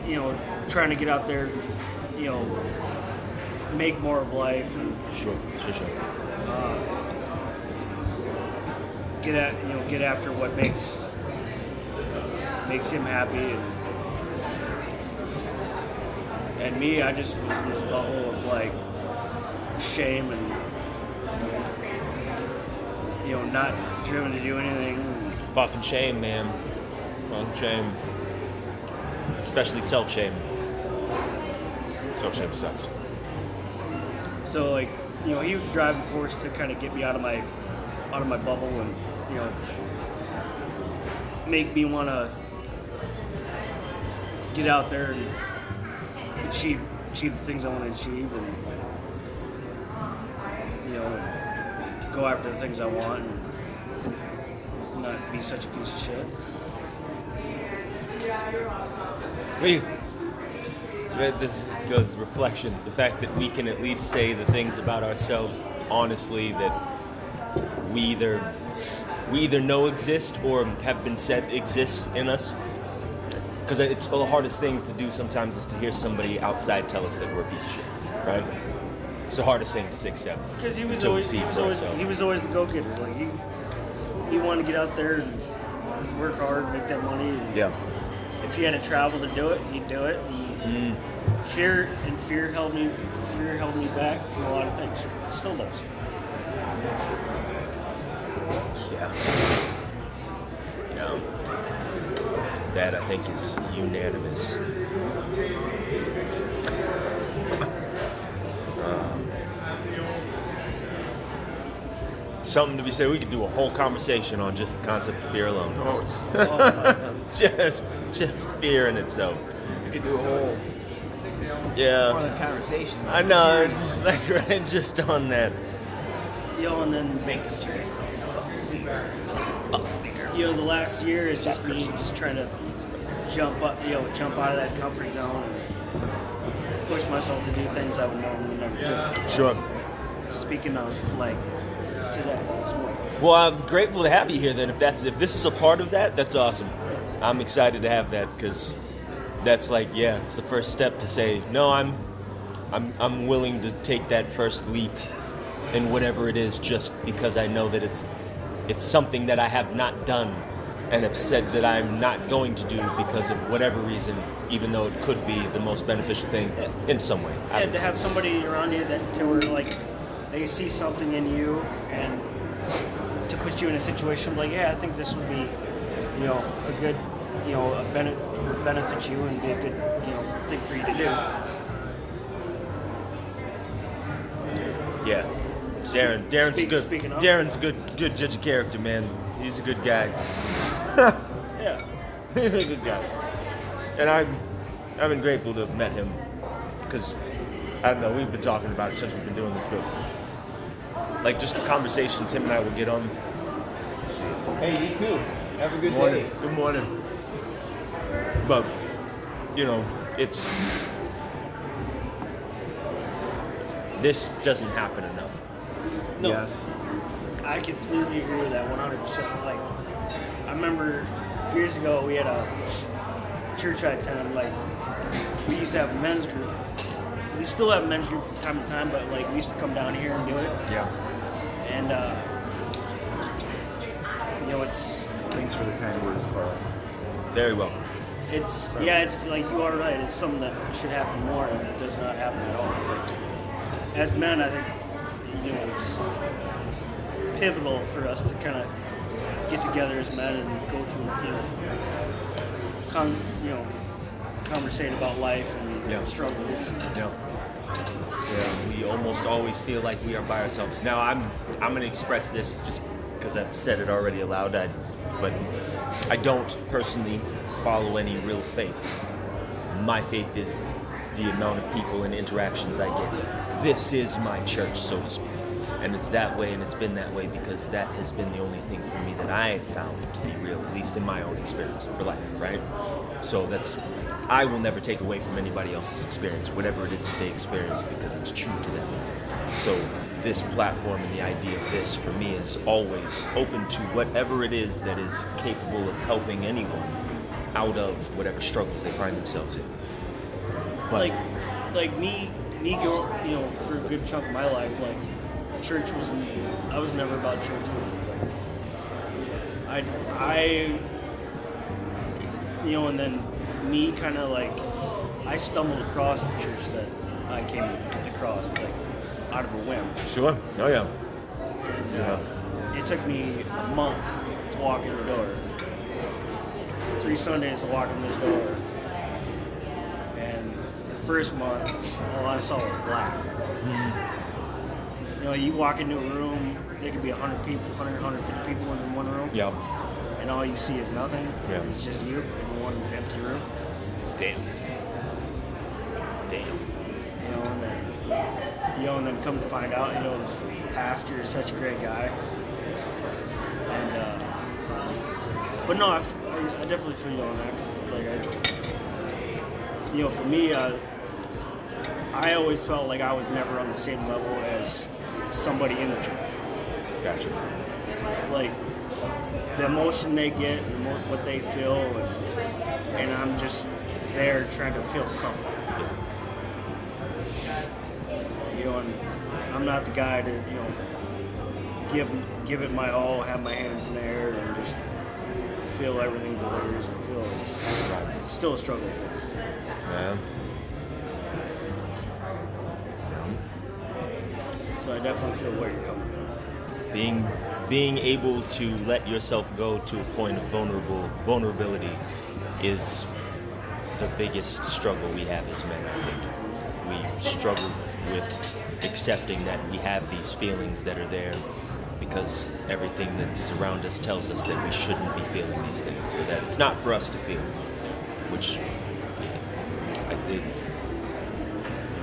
you 0.07 0.15
know, 0.15 0.35
trying 0.69 0.89
to 0.89 0.95
get 0.95 1.07
out 1.07 1.27
there, 1.27 1.49
you 2.17 2.25
know, 2.25 2.45
make 3.77 3.99
more 4.01 4.19
of 4.19 4.33
life 4.33 4.73
and 4.75 4.95
Sure. 5.13 5.35
Sure. 5.63 5.73
Sure. 5.73 5.87
uh, 6.47 6.77
get 9.21 9.35
at 9.35 9.53
you 9.67 9.73
know 9.73 9.87
get 9.87 10.01
after 10.01 10.31
what 10.31 10.55
makes 10.57 10.97
makes 12.67 12.89
him 12.89 13.03
happy 13.05 13.37
and 13.37 13.61
and 16.59 16.77
me 16.79 17.01
I 17.03 17.11
just 17.13 17.37
was 17.37 17.57
in 17.59 17.69
this 17.69 17.81
bubble 17.83 18.31
of 18.31 18.43
like 18.45 18.71
shame 19.79 20.31
and 20.31 20.51
you 23.27 23.33
know 23.35 23.45
not 23.45 23.73
driven 24.05 24.31
to 24.31 24.39
do 24.39 24.57
anything 24.57 24.97
Fucking 25.53 25.81
shame, 25.81 26.21
man. 26.21 26.51
Fucking 27.29 27.53
shame. 27.55 27.93
Especially 29.43 29.81
self 29.81 30.09
shame. 30.09 30.33
Self 32.19 32.35
shame 32.35 32.53
sucks. 32.53 32.87
so 34.45 34.71
like 34.71 34.89
you 35.25 35.31
know 35.31 35.41
he 35.41 35.55
was 35.55 35.65
the 35.67 35.73
driving 35.73 36.01
force 36.03 36.41
to 36.41 36.49
kind 36.49 36.71
of 36.71 36.79
get 36.79 36.93
me 36.95 37.03
out 37.03 37.15
of 37.15 37.21
my 37.21 37.43
out 38.13 38.21
of 38.21 38.27
my 38.27 38.37
bubble 38.37 38.67
and 38.67 38.95
you 39.29 39.35
know 39.35 39.53
make 41.47 41.73
me 41.73 41.85
want 41.85 42.07
to 42.07 42.29
get 44.53 44.67
out 44.67 44.89
there 44.89 45.11
and 45.11 45.27
achieve 46.47 46.79
achieve 47.11 47.31
the 47.33 47.43
things 47.43 47.65
I 47.65 47.69
want 47.69 47.83
to 47.83 48.01
achieve 48.01 48.31
and 48.31 48.47
you 50.85 50.93
know 50.93 52.11
go 52.13 52.25
after 52.25 52.51
the 52.51 52.57
things 52.57 52.79
I 52.79 52.85
want 52.85 53.21
and 53.21 53.40
be 55.31 55.41
such 55.41 55.65
a 55.65 55.67
piece 55.69 55.93
of 55.93 55.99
shit. 55.99 56.27
Please. 59.59 59.85
This 61.39 61.65
goes 61.87 62.15
reflection. 62.15 62.75
The 62.83 62.91
fact 62.91 63.21
that 63.21 63.35
we 63.37 63.49
can 63.49 63.67
at 63.67 63.81
least 63.81 64.11
say 64.11 64.33
the 64.33 64.45
things 64.45 64.79
about 64.79 65.03
ourselves 65.03 65.67
honestly 65.89 66.51
that 66.53 66.91
we 67.91 68.01
either 68.01 68.41
we 69.31 69.41
either 69.41 69.61
know 69.61 69.85
exist 69.85 70.39
or 70.43 70.65
have 70.65 71.03
been 71.03 71.17
said 71.17 71.53
exist 71.53 72.09
in 72.15 72.27
us. 72.27 72.53
Because 73.61 73.79
it's 73.79 74.07
the 74.07 74.25
hardest 74.25 74.59
thing 74.59 74.81
to 74.83 74.93
do 74.93 75.11
sometimes 75.11 75.57
is 75.57 75.65
to 75.67 75.77
hear 75.77 75.91
somebody 75.91 76.39
outside 76.39 76.89
tell 76.89 77.05
us 77.05 77.17
that 77.17 77.33
we're 77.35 77.41
a 77.41 77.51
piece 77.51 77.63
of 77.65 77.71
shit, 77.71 77.85
right? 78.25 78.43
It's 79.25 79.37
the 79.37 79.43
hardest 79.43 79.73
thing 79.73 79.87
to 79.89 80.07
accept. 80.09 80.39
Because 80.57 80.75
he 80.75 80.85
was 80.85 81.05
always 81.05 81.29
he 81.29 81.43
was 81.43 81.57
always 81.57 81.81
he 81.81 82.05
was 82.05 82.21
always 82.21 82.41
the 82.41 82.49
go 82.49 82.65
getter. 82.65 82.97
Like 82.97 83.15
he 83.15 83.27
he 84.31 84.39
wanted 84.39 84.65
to 84.65 84.71
get 84.71 84.79
out 84.79 84.95
there 84.95 85.15
and 85.15 86.19
work 86.19 86.35
hard, 86.35 86.71
make 86.71 86.87
that 86.87 87.03
money. 87.03 87.37
Yeah. 87.53 87.71
If 88.43 88.55
he 88.55 88.63
had 88.63 88.71
to 88.71 88.87
travel 88.87 89.19
to 89.19 89.27
do 89.35 89.49
it, 89.49 89.61
he'd 89.71 89.87
do 89.87 90.05
it. 90.05 90.17
And 90.63 90.95
mm. 90.95 91.45
Fear 91.47 91.89
and 92.05 92.17
fear 92.21 92.49
held 92.49 92.73
me 92.73 92.89
fear 93.35 93.57
held 93.57 93.75
me 93.75 93.87
back 93.87 94.25
from 94.29 94.43
a 94.45 94.51
lot 94.51 94.67
of 94.67 94.77
things. 94.77 95.01
It 95.01 95.33
still 95.33 95.55
does. 95.57 95.81
Yeah. 98.91 99.13
Yeah. 100.95 101.19
That 102.73 102.95
I 102.95 103.05
think 103.07 103.27
is 103.29 103.57
unanimous. 103.75 104.55
Something 112.51 112.77
to 112.77 112.83
be 112.83 112.91
said. 112.91 113.09
We 113.09 113.17
could 113.19 113.29
do 113.29 113.43
a 113.43 113.47
whole 113.47 113.71
conversation 113.71 114.39
on 114.39 114.55
just 114.55 114.75
the 114.79 114.85
concept 114.85 115.23
of 115.23 115.31
fear 115.31 115.47
alone. 115.47 115.73
Oh, 115.77 117.15
just, 117.33 117.83
just 118.11 118.49
fear 118.59 118.87
in 118.87 118.97
itself. 118.97 119.37
You 119.85 119.91
could 119.91 120.03
do 120.03 120.15
a 120.15 120.17
whole 120.17 120.57
Yeah. 121.75 122.37
conversation. 122.39 122.97
I 123.07 123.21
know. 123.21 123.61
It's 123.61 123.79
just 123.79 124.03
like 124.05 124.29
right, 124.49 124.65
just 124.65 124.99
on 124.99 125.29
that. 125.29 125.53
you 126.57 126.63
know, 126.63 126.81
and 126.83 126.93
then 126.93 127.25
make 127.25 127.43
the 127.43 127.49
serious. 127.49 127.89
you 130.35 130.45
know 130.45 130.53
the 130.53 130.61
last 130.61 131.01
year 131.03 131.27
is 131.27 131.43
just 131.43 131.63
me 131.65 131.79
just 131.79 132.15
trying 132.15 132.35
to 132.35 132.49
jump 133.33 133.61
up, 133.61 133.81
you 133.85 133.93
know, 133.93 134.13
jump 134.13 134.37
out 134.37 134.51
of 134.51 134.57
that 134.57 134.77
comfort 134.79 135.11
zone 135.13 135.43
and 135.43 136.87
push 136.87 137.07
myself 137.07 137.43
to 137.45 137.51
do 137.53 137.65
things 137.69 137.97
I 137.97 138.05
would 138.07 138.21
normally 138.21 138.57
never 138.57 139.13
do. 139.15 139.29
Sure. 139.29 139.55
Speaking 140.29 140.77
of 140.77 141.17
like 141.17 141.37
today, 142.21 142.41
this 142.63 142.73
morning. 142.73 142.97
Well, 143.21 143.33
I'm 143.33 143.61
grateful 143.61 144.03
to 144.03 144.09
have 144.09 144.31
you 144.31 144.39
here. 144.39 144.53
Then, 144.53 144.69
if 144.69 144.79
that's 144.79 145.03
if 145.03 145.17
this 145.19 145.35
is 145.35 145.45
a 145.45 145.51
part 145.51 145.81
of 145.81 145.91
that, 145.91 146.15
that's 146.15 146.35
awesome. 146.35 146.69
I'm 147.21 147.39
excited 147.39 147.83
to 147.83 147.89
have 147.89 148.11
that 148.11 148.35
because 148.35 148.73
that's 149.43 149.69
like, 149.69 149.89
yeah, 149.93 150.21
it's 150.23 150.35
the 150.35 150.41
first 150.41 150.71
step 150.71 150.99
to 150.99 151.07
say 151.07 151.41
no. 151.51 151.71
I'm, 151.71 151.95
I'm, 152.71 152.93
I'm 152.99 153.27
willing 153.27 153.61
to 153.61 153.71
take 153.83 154.07
that 154.09 154.31
first 154.31 154.67
leap 154.69 154.91
in 155.73 155.89
whatever 155.91 156.29
it 156.29 156.37
is 156.37 156.59
just 156.59 156.93
because 157.05 157.37
I 157.37 157.47
know 157.47 157.69
that 157.69 157.83
it's 157.83 158.03
it's 158.67 158.83
something 158.83 159.25
that 159.25 159.39
I 159.39 159.47
have 159.47 159.75
not 159.75 160.05
done 160.05 160.33
and 160.91 161.03
have 161.03 161.15
said 161.15 161.51
that 161.53 161.65
I'm 161.65 161.99
not 161.99 162.29
going 162.29 162.53
to 162.55 162.63
do 162.67 162.77
because 162.97 163.31
of 163.31 163.49
whatever 163.49 163.79
reason, 163.81 164.15
even 164.49 164.71
though 164.71 164.87
it 164.87 165.01
could 165.01 165.25
be 165.25 165.39
the 165.47 165.59
most 165.59 165.87
beneficial 165.87 166.27
thing 166.29 166.51
in 166.87 166.99
some 166.99 167.23
way. 167.23 167.33
Yeah, 167.51 167.71
to 167.71 167.79
have 167.79 167.97
somebody 167.97 168.45
around 168.45 168.73
you 168.73 168.83
that 168.85 169.13
to 169.15 169.25
where 169.25 169.41
like 169.41 169.77
they 170.31 170.47
see 170.47 170.69
something 170.69 171.13
in 171.13 171.35
you 171.35 171.59
and 171.91 172.21
to 173.29 173.37
put 173.37 173.61
you 173.61 173.67
in 173.69 173.75
a 173.75 173.79
situation 173.79 174.35
like, 174.35 174.51
yeah, 174.51 174.71
I 174.71 174.75
think 174.75 174.95
this 174.95 175.13
would 175.13 175.29
be, 175.29 175.47
you 176.19 176.25
know, 176.27 176.43
a 176.67 176.71
good, 176.79 176.95
you 177.45 177.53
know, 177.53 177.73
a 177.73 177.83
bene- 177.93 178.15
would 178.47 178.63
benefit 178.63 179.09
you 179.09 179.21
and 179.23 179.41
be 179.41 179.51
a 179.51 179.55
good, 179.61 179.73
you 180.07 180.13
know, 180.13 180.41
thing 180.47 180.61
for 180.61 180.75
you 180.75 180.83
to 180.85 180.93
do. 180.93 181.03
Yeah. 185.09 185.23
Darren, 185.85 186.29
Darren's 186.29 186.57
Speak- 186.57 186.69
good. 186.69 186.83
speaking 186.83 187.11
of- 187.11 187.21
Darren's 187.21 187.57
good, 187.57 187.75
good 187.97 188.15
judge 188.15 188.35
of 188.35 188.41
character, 188.41 188.79
man. 188.79 189.09
He's 189.41 189.59
a 189.59 189.63
good 189.63 189.83
guy. 189.83 190.11
Yeah. 191.61 191.79
He's 192.33 192.53
a 192.65 192.65
good 192.75 192.83
guy. 192.83 192.99
And 193.99 194.09
I'm, 194.09 194.35
I've 194.99 195.11
been 195.11 195.21
grateful 195.21 195.53
to 195.53 195.59
have 195.61 195.75
met 195.75 195.91
him 195.91 196.11
because 196.83 197.13
I 197.83 197.93
don't 197.93 198.01
know. 198.01 198.11
We've 198.11 198.31
been 198.31 198.41
talking 198.41 198.71
about 198.71 198.91
it 198.93 198.95
since 198.95 199.13
we've 199.13 199.25
been 199.25 199.35
doing 199.35 199.53
this, 199.53 199.63
but 199.65 199.79
like 201.23 201.39
just 201.39 201.55
the 201.55 201.61
conversations 201.61 202.33
him 202.33 202.43
and 202.43 202.51
I 202.51 202.59
would 202.59 202.75
get 202.75 202.89
on. 202.89 203.09
Hey, 204.59 204.89
you 204.89 204.97
too. 204.97 205.17
Have 205.59 205.73
a 205.73 205.77
good 205.77 205.93
morning. 205.93 206.23
day. 206.23 206.31
Good 206.41 206.53
morning. 206.53 207.03
But 208.47 208.65
you 209.55 209.65
know, 209.65 209.85
it's 210.17 210.47
this 214.01 214.35
doesn't 214.43 214.69
happen 214.69 215.03
enough. 215.03 215.41
No. 216.19 216.29
Yes. 216.29 216.65
I 217.43 217.59
completely 217.59 218.21
agree 218.21 218.39
with 218.39 218.51
that 218.51 218.69
100%. 218.69 219.45
Like, 219.45 219.59
I 220.47 220.53
remember 220.53 221.07
years 221.55 221.77
ago 221.77 222.05
we 222.05 222.15
had 222.15 222.27
a 222.27 222.47
church 223.57 223.83
I 223.83 223.93
attended. 223.93 224.33
Like, 224.33 224.51
we 225.47 225.57
used 225.57 225.71
to 225.73 225.79
have 225.79 225.89
a 225.89 225.99
men's 226.01 226.25
group. 226.25 226.49
We 227.37 227.45
still 227.45 227.71
have 227.71 227.83
a 227.83 227.87
men's 227.87 228.09
group 228.09 228.25
from 228.27 228.37
time 228.37 228.59
to 228.61 228.67
time, 228.67 228.89
but 228.91 229.07
like 229.09 229.27
we 229.29 229.35
used 229.35 229.49
to 229.49 229.55
come 229.55 229.73
down 229.73 229.93
here 229.95 230.13
and 230.13 230.27
do 230.27 230.37
it. 230.37 230.71
Yeah. 230.71 231.10
And 231.71 231.91
uh, 231.91 232.15
you 234.45 234.51
know, 234.51 234.61
it's 234.63 234.91
Thanks 235.31 235.55
for 235.55 235.63
the 235.63 235.71
kind 235.73 236.01
words, 236.03 236.25
Paul. 236.33 236.51
Very 237.33 237.53
well. 237.53 237.71
it's 238.31 238.75
yeah, 238.81 238.99
it's 239.03 239.25
like 239.25 239.49
you 239.49 239.61
are 239.61 239.75
right. 239.77 239.97
It's 239.99 240.13
something 240.13 240.41
that 240.41 240.53
should 240.75 240.89
happen 240.91 241.25
more, 241.27 241.45
and 241.45 241.65
it 241.67 241.77
does 241.77 241.97
not 241.97 242.15
happen 242.15 242.39
at 242.39 242.55
all. 242.57 242.65
Like, 242.95 243.97
as 243.97 244.13
men, 244.15 244.41
I 244.41 244.49
think 244.49 245.45
you 245.45 245.53
know 245.53 245.73
it's 245.73 245.95
pivotal 247.39 247.79
for 247.93 248.07
us 248.07 248.23
to 248.23 248.33
kind 248.35 248.57
of 248.57 248.67
get 249.49 249.61
together 249.61 249.97
as 249.99 250.11
men 250.11 250.35
and 250.35 250.71
go 250.71 250.83
through 250.85 251.01
you 251.25 251.31
know, 251.31 251.43
con 252.89 253.15
you 253.43 253.49
know, 253.51 253.65
conversate 254.45 254.91
about 254.93 255.17
life 255.19 255.55
and 255.61 255.91
Yeah. 255.91 256.03
struggles. 256.03 256.59
No. 256.95 257.09
Uh, 257.73 258.55
we 258.69 258.83
almost 258.85 259.25
always 259.25 259.59
feel 259.59 259.81
like 259.81 259.97
we 260.05 260.15
are 260.15 260.21
by 260.23 260.41
ourselves. 260.41 260.81
Now, 260.83 260.99
I'm 260.99 261.21
I'm 261.61 261.73
gonna 261.73 261.85
express 261.85 262.31
this 262.31 262.55
just 262.63 262.81
because 263.15 263.35
I've 263.35 263.55
said 263.55 263.79
it 263.79 263.89
already 263.89 264.21
aloud. 264.21 264.55
I, 264.55 264.69
but 265.19 265.33
I 266.09 266.15
don't 266.15 266.49
personally 266.69 267.19
follow 267.63 267.97
any 267.97 268.17
real 268.19 268.41
faith. 268.55 268.85
My 269.81 270.01
faith 270.01 270.35
is 270.35 270.55
the 271.15 271.29
amount 271.31 271.63
of 271.63 271.73
people 271.73 272.03
and 272.03 272.13
interactions 272.13 272.79
I 272.79 272.87
get. 272.87 273.63
This 273.63 273.93
is 273.93 274.17
my 274.19 274.43
church, 274.45 274.79
so 274.79 274.99
to 275.01 275.09
speak. 275.09 275.27
And 275.81 275.95
it's 275.95 276.09
that 276.09 276.37
way, 276.37 276.53
and 276.53 276.61
it's 276.61 276.73
been 276.75 276.95
that 276.95 277.11
way 277.13 277.27
because 277.27 277.67
that 277.69 277.87
has 277.95 278.11
been 278.11 278.31
the 278.31 278.39
only 278.39 278.59
thing 278.59 278.81
for 278.89 278.99
me 278.99 279.13
that 279.15 279.29
I 279.29 279.49
have 279.49 279.63
found 279.63 280.01
to 280.13 280.19
be 280.21 280.31
real, 280.37 280.61
at 280.61 280.73
least 280.73 280.95
in 280.95 281.05
my 281.05 281.23
own 281.23 281.37
experience 281.37 281.85
for 281.85 282.03
life, 282.03 282.19
right? 282.37 282.61
So 283.21 283.47
that's, 283.47 283.77
I 284.29 284.45
will 284.45 284.59
never 284.59 284.79
take 284.79 285.01
away 285.01 285.19
from 285.19 285.37
anybody 285.37 285.73
else's 285.73 286.03
experience, 286.05 286.49
whatever 286.49 286.85
it 286.85 286.93
is 286.93 287.05
that 287.05 287.19
they 287.19 287.29
experience, 287.29 287.83
because 287.83 288.15
it's 288.15 288.31
true 288.31 288.53
to 288.61 288.69
them. 288.71 288.87
So 289.53 289.75
this 290.21 290.43
platform 290.43 291.01
and 291.01 291.13
the 291.13 291.21
idea 291.21 291.59
of 291.59 291.71
this 291.71 291.95
for 291.95 292.11
me 292.13 292.31
is 292.33 292.57
always 292.65 293.25
open 293.35 293.67
to 293.67 293.81
whatever 293.93 294.43
it 294.43 294.53
is 294.53 294.81
that 294.81 294.97
is 294.97 295.25
capable 295.37 295.89
of 295.89 295.95
helping 296.01 296.45
anyone 296.45 296.87
out 297.55 297.77
of 297.77 297.93
whatever 298.17 298.39
struggles 298.39 298.83
they 298.83 298.91
find 298.91 299.17
themselves 299.17 299.55
in. 299.55 299.63
But 300.89 301.09
like 301.09 301.13
like 301.73 301.97
me 301.97 302.29
me 302.61 302.73
go 302.75 303.07
you 303.25 303.31
know 303.31 303.49
through 303.51 303.79
a 303.79 303.89
good 303.89 304.05
chunk 304.05 304.25
of 304.25 304.31
my 304.31 304.45
life 304.45 304.79
like 304.79 304.97
church 305.63 305.91
was 305.93 306.11
I 306.69 306.79
was 306.79 306.93
never 306.93 307.15
about 307.15 307.41
church 307.43 307.65
I 309.67 309.83
I 310.11 310.79
you 312.65 312.71
know 312.71 312.87
and 312.87 312.99
then 312.99 313.23
me 313.71 313.93
kind 313.93 314.17
of 314.17 314.29
like 314.29 314.51
I 315.25 315.37
stumbled 315.37 315.79
across 315.79 316.27
the 316.27 316.37
church 316.39 316.67
that 316.67 316.87
I 317.29 317.41
came 317.43 317.63
across 318.13 318.51
like 318.57 318.69
out 319.31 319.45
of 319.45 319.53
a 319.53 319.57
whim 319.59 319.87
sure, 320.05 320.37
oh 320.59 320.67
yeah, 320.67 320.85
yeah. 321.93 322.01
Uh, 322.01 322.77
it 322.77 322.85
took 322.85 323.05
me 323.07 323.43
a 323.43 323.67
month 323.69 323.97
to 324.51 324.57
walk 324.59 324.85
in 324.85 324.95
the 324.95 325.03
door. 325.03 325.37
Three 326.99 327.15
Sundays 327.15 327.61
to 327.61 327.67
walk 327.67 327.89
in 327.89 328.01
this 328.01 328.17
door. 328.17 328.57
And 330.17 330.53
the 330.53 330.95
first 331.05 331.33
month, 331.35 331.71
all 332.17 332.25
I 332.25 332.39
saw 332.39 332.57
was 332.57 332.81
black. 332.85 333.13
Mm-hmm. 333.63 335.19
You 335.19 335.23
know, 335.23 335.33
you 335.33 335.53
walk 335.53 335.79
into 335.79 335.97
a 335.97 336.01
room, 336.01 336.57
there 336.81 336.91
could 336.91 337.03
be 337.03 337.11
100 337.11 337.45
people, 337.45 337.63
100, 337.77 338.01
150 338.01 338.53
people 338.53 338.73
in 338.73 338.95
one 338.95 339.09
room, 339.09 339.29
yeah, 339.33 339.51
and 340.21 340.29
all 340.29 340.45
you 340.45 340.55
see 340.57 340.77
is 340.77 340.89
nothing. 340.91 341.25
Yeah. 341.49 341.61
It's 341.63 341.83
just 341.83 342.01
you 342.05 342.19
in 342.19 342.59
one 342.61 342.75
empty 342.93 343.19
room. 343.19 343.41
damn, 344.19 344.39
damn, 346.29 346.57
You 347.23 347.31
know, 347.31 347.43
and 347.43 347.63
then, 347.63 348.79
you 348.79 348.85
know, 348.85 348.97
and 348.99 349.07
then 349.07 349.21
come 349.23 349.39
to 349.39 349.45
find 349.45 349.73
out, 349.73 349.93
you 349.95 349.99
know, 350.01 350.17
the 350.19 350.27
pastor 350.73 351.19
is 351.19 351.27
such 351.29 351.51
a 351.51 351.55
great 351.55 351.81
guy. 351.81 352.05
And, 353.69 353.97
uh, 353.97 355.65
but 355.67 355.77
no, 355.77 355.87
I, 355.87 355.97
I 356.59 356.65
definitely 356.65 356.95
feel 356.95 357.13
you 357.13 357.23
on 357.23 357.37
that. 357.37 357.53
'cause, 357.57 357.91
like, 357.91 358.07
I, 358.07 359.95
you 359.95 360.03
know, 360.03 360.09
for 360.09 360.23
me, 360.25 360.53
uh, 360.53 360.77
I 362.13 362.33
always 362.33 362.63
felt 362.63 362.87
like 362.87 363.01
I 363.01 363.11
was 363.13 363.27
never 363.29 363.59
on 363.59 363.67
the 363.67 363.73
same 363.73 364.05
level 364.07 364.35
as 364.59 364.87
somebody 365.25 365.79
in 365.79 365.89
the 365.89 365.95
church. 365.97 366.29
gotcha. 367.03 367.29
Like, 368.31 368.51
the 369.61 369.67
emotion 369.67 370.15
they 370.15 370.31
get, 370.31 370.71
the 370.71 370.77
mo- 370.79 370.97
what 371.07 371.23
they 371.23 371.39
feel, 371.39 371.75
and, 371.75 372.99
and 372.99 373.13
I'm 373.13 373.37
just 373.37 373.67
there 374.13 374.47
trying 374.49 374.73
to 374.73 374.83
feel 374.85 375.07
something. 375.07 375.53
you 378.57 378.63
know, 378.63 378.79
and 378.79 378.93
I'm 379.53 379.63
not 379.63 379.85
the 379.85 379.91
guy 379.91 380.23
to, 380.23 380.31
you 380.31 380.55
know, 380.55 380.65
give 381.93 382.09
give 382.47 382.63
it 382.63 382.71
my 382.71 382.89
all, 382.89 383.21
have 383.21 383.43
my 383.43 383.53
hands 383.53 383.85
in 383.85 383.93
the 383.93 384.01
air, 384.01 384.29
and 384.33 384.55
just 384.55 384.77
feel 385.77 386.01
everything 386.01 386.35
that 386.39 386.63
there 386.63 386.77
is 386.79 386.87
to 386.89 386.95
feel. 386.95 387.21
It's 387.21 387.41
just 387.41 387.61
it's 388.23 388.33
still 388.33 388.55
a 388.55 388.57
struggle. 388.57 388.89
for 388.89 389.37
me. 389.37 389.43
Yeah. 389.91 390.17
So 394.77 394.95
I 394.95 394.99
definitely 394.99 395.37
feel 395.37 395.51
where 395.51 395.71
you're 395.71 395.85
coming 395.85 396.09
from. 396.09 396.91
being 396.91 397.27
being 397.71 397.97
able 397.99 398.41
to 398.49 398.75
let 398.79 399.07
yourself 399.07 399.49
go 399.55 399.77
to 399.79 399.97
a 399.97 400.03
point 400.15 400.37
of 400.37 400.43
vulnerable 400.47 401.09
vulnerability 401.25 401.89
is 402.61 403.07
the 403.99 404.07
biggest 404.17 404.65
struggle 404.65 405.09
we 405.11 405.23
have 405.23 405.47
as 405.49 405.63
men. 405.63 405.85
I 405.85 406.03
think 406.03 407.15
we 407.15 407.19
struggle 407.21 407.71
with 408.11 408.83
accepting 408.83 409.45
that 409.45 409.57
we 409.71 409.77
have 409.77 410.11
these 410.11 410.33
feelings 410.33 410.83
that 410.83 410.97
are 410.97 411.07
there 411.07 411.33
because 411.97 412.51
everything 412.67 413.07
that 413.17 413.37
is 413.37 413.51
around 413.51 413.85
us 413.85 413.99
tells 413.99 414.29
us 414.29 414.41
that 414.41 414.65
we 414.65 414.71
shouldn't 414.73 415.15
be 415.15 415.23
feeling 415.23 415.63
these 415.67 415.81
things 415.81 416.13
or 416.13 416.23
that 416.25 416.43
it's 416.43 416.57
not 416.57 416.75
for 416.75 416.93
us 416.93 417.07
to 417.07 417.17
feel, 417.19 417.39
which 418.31 418.57
I 420.09 420.15
think 420.25 420.43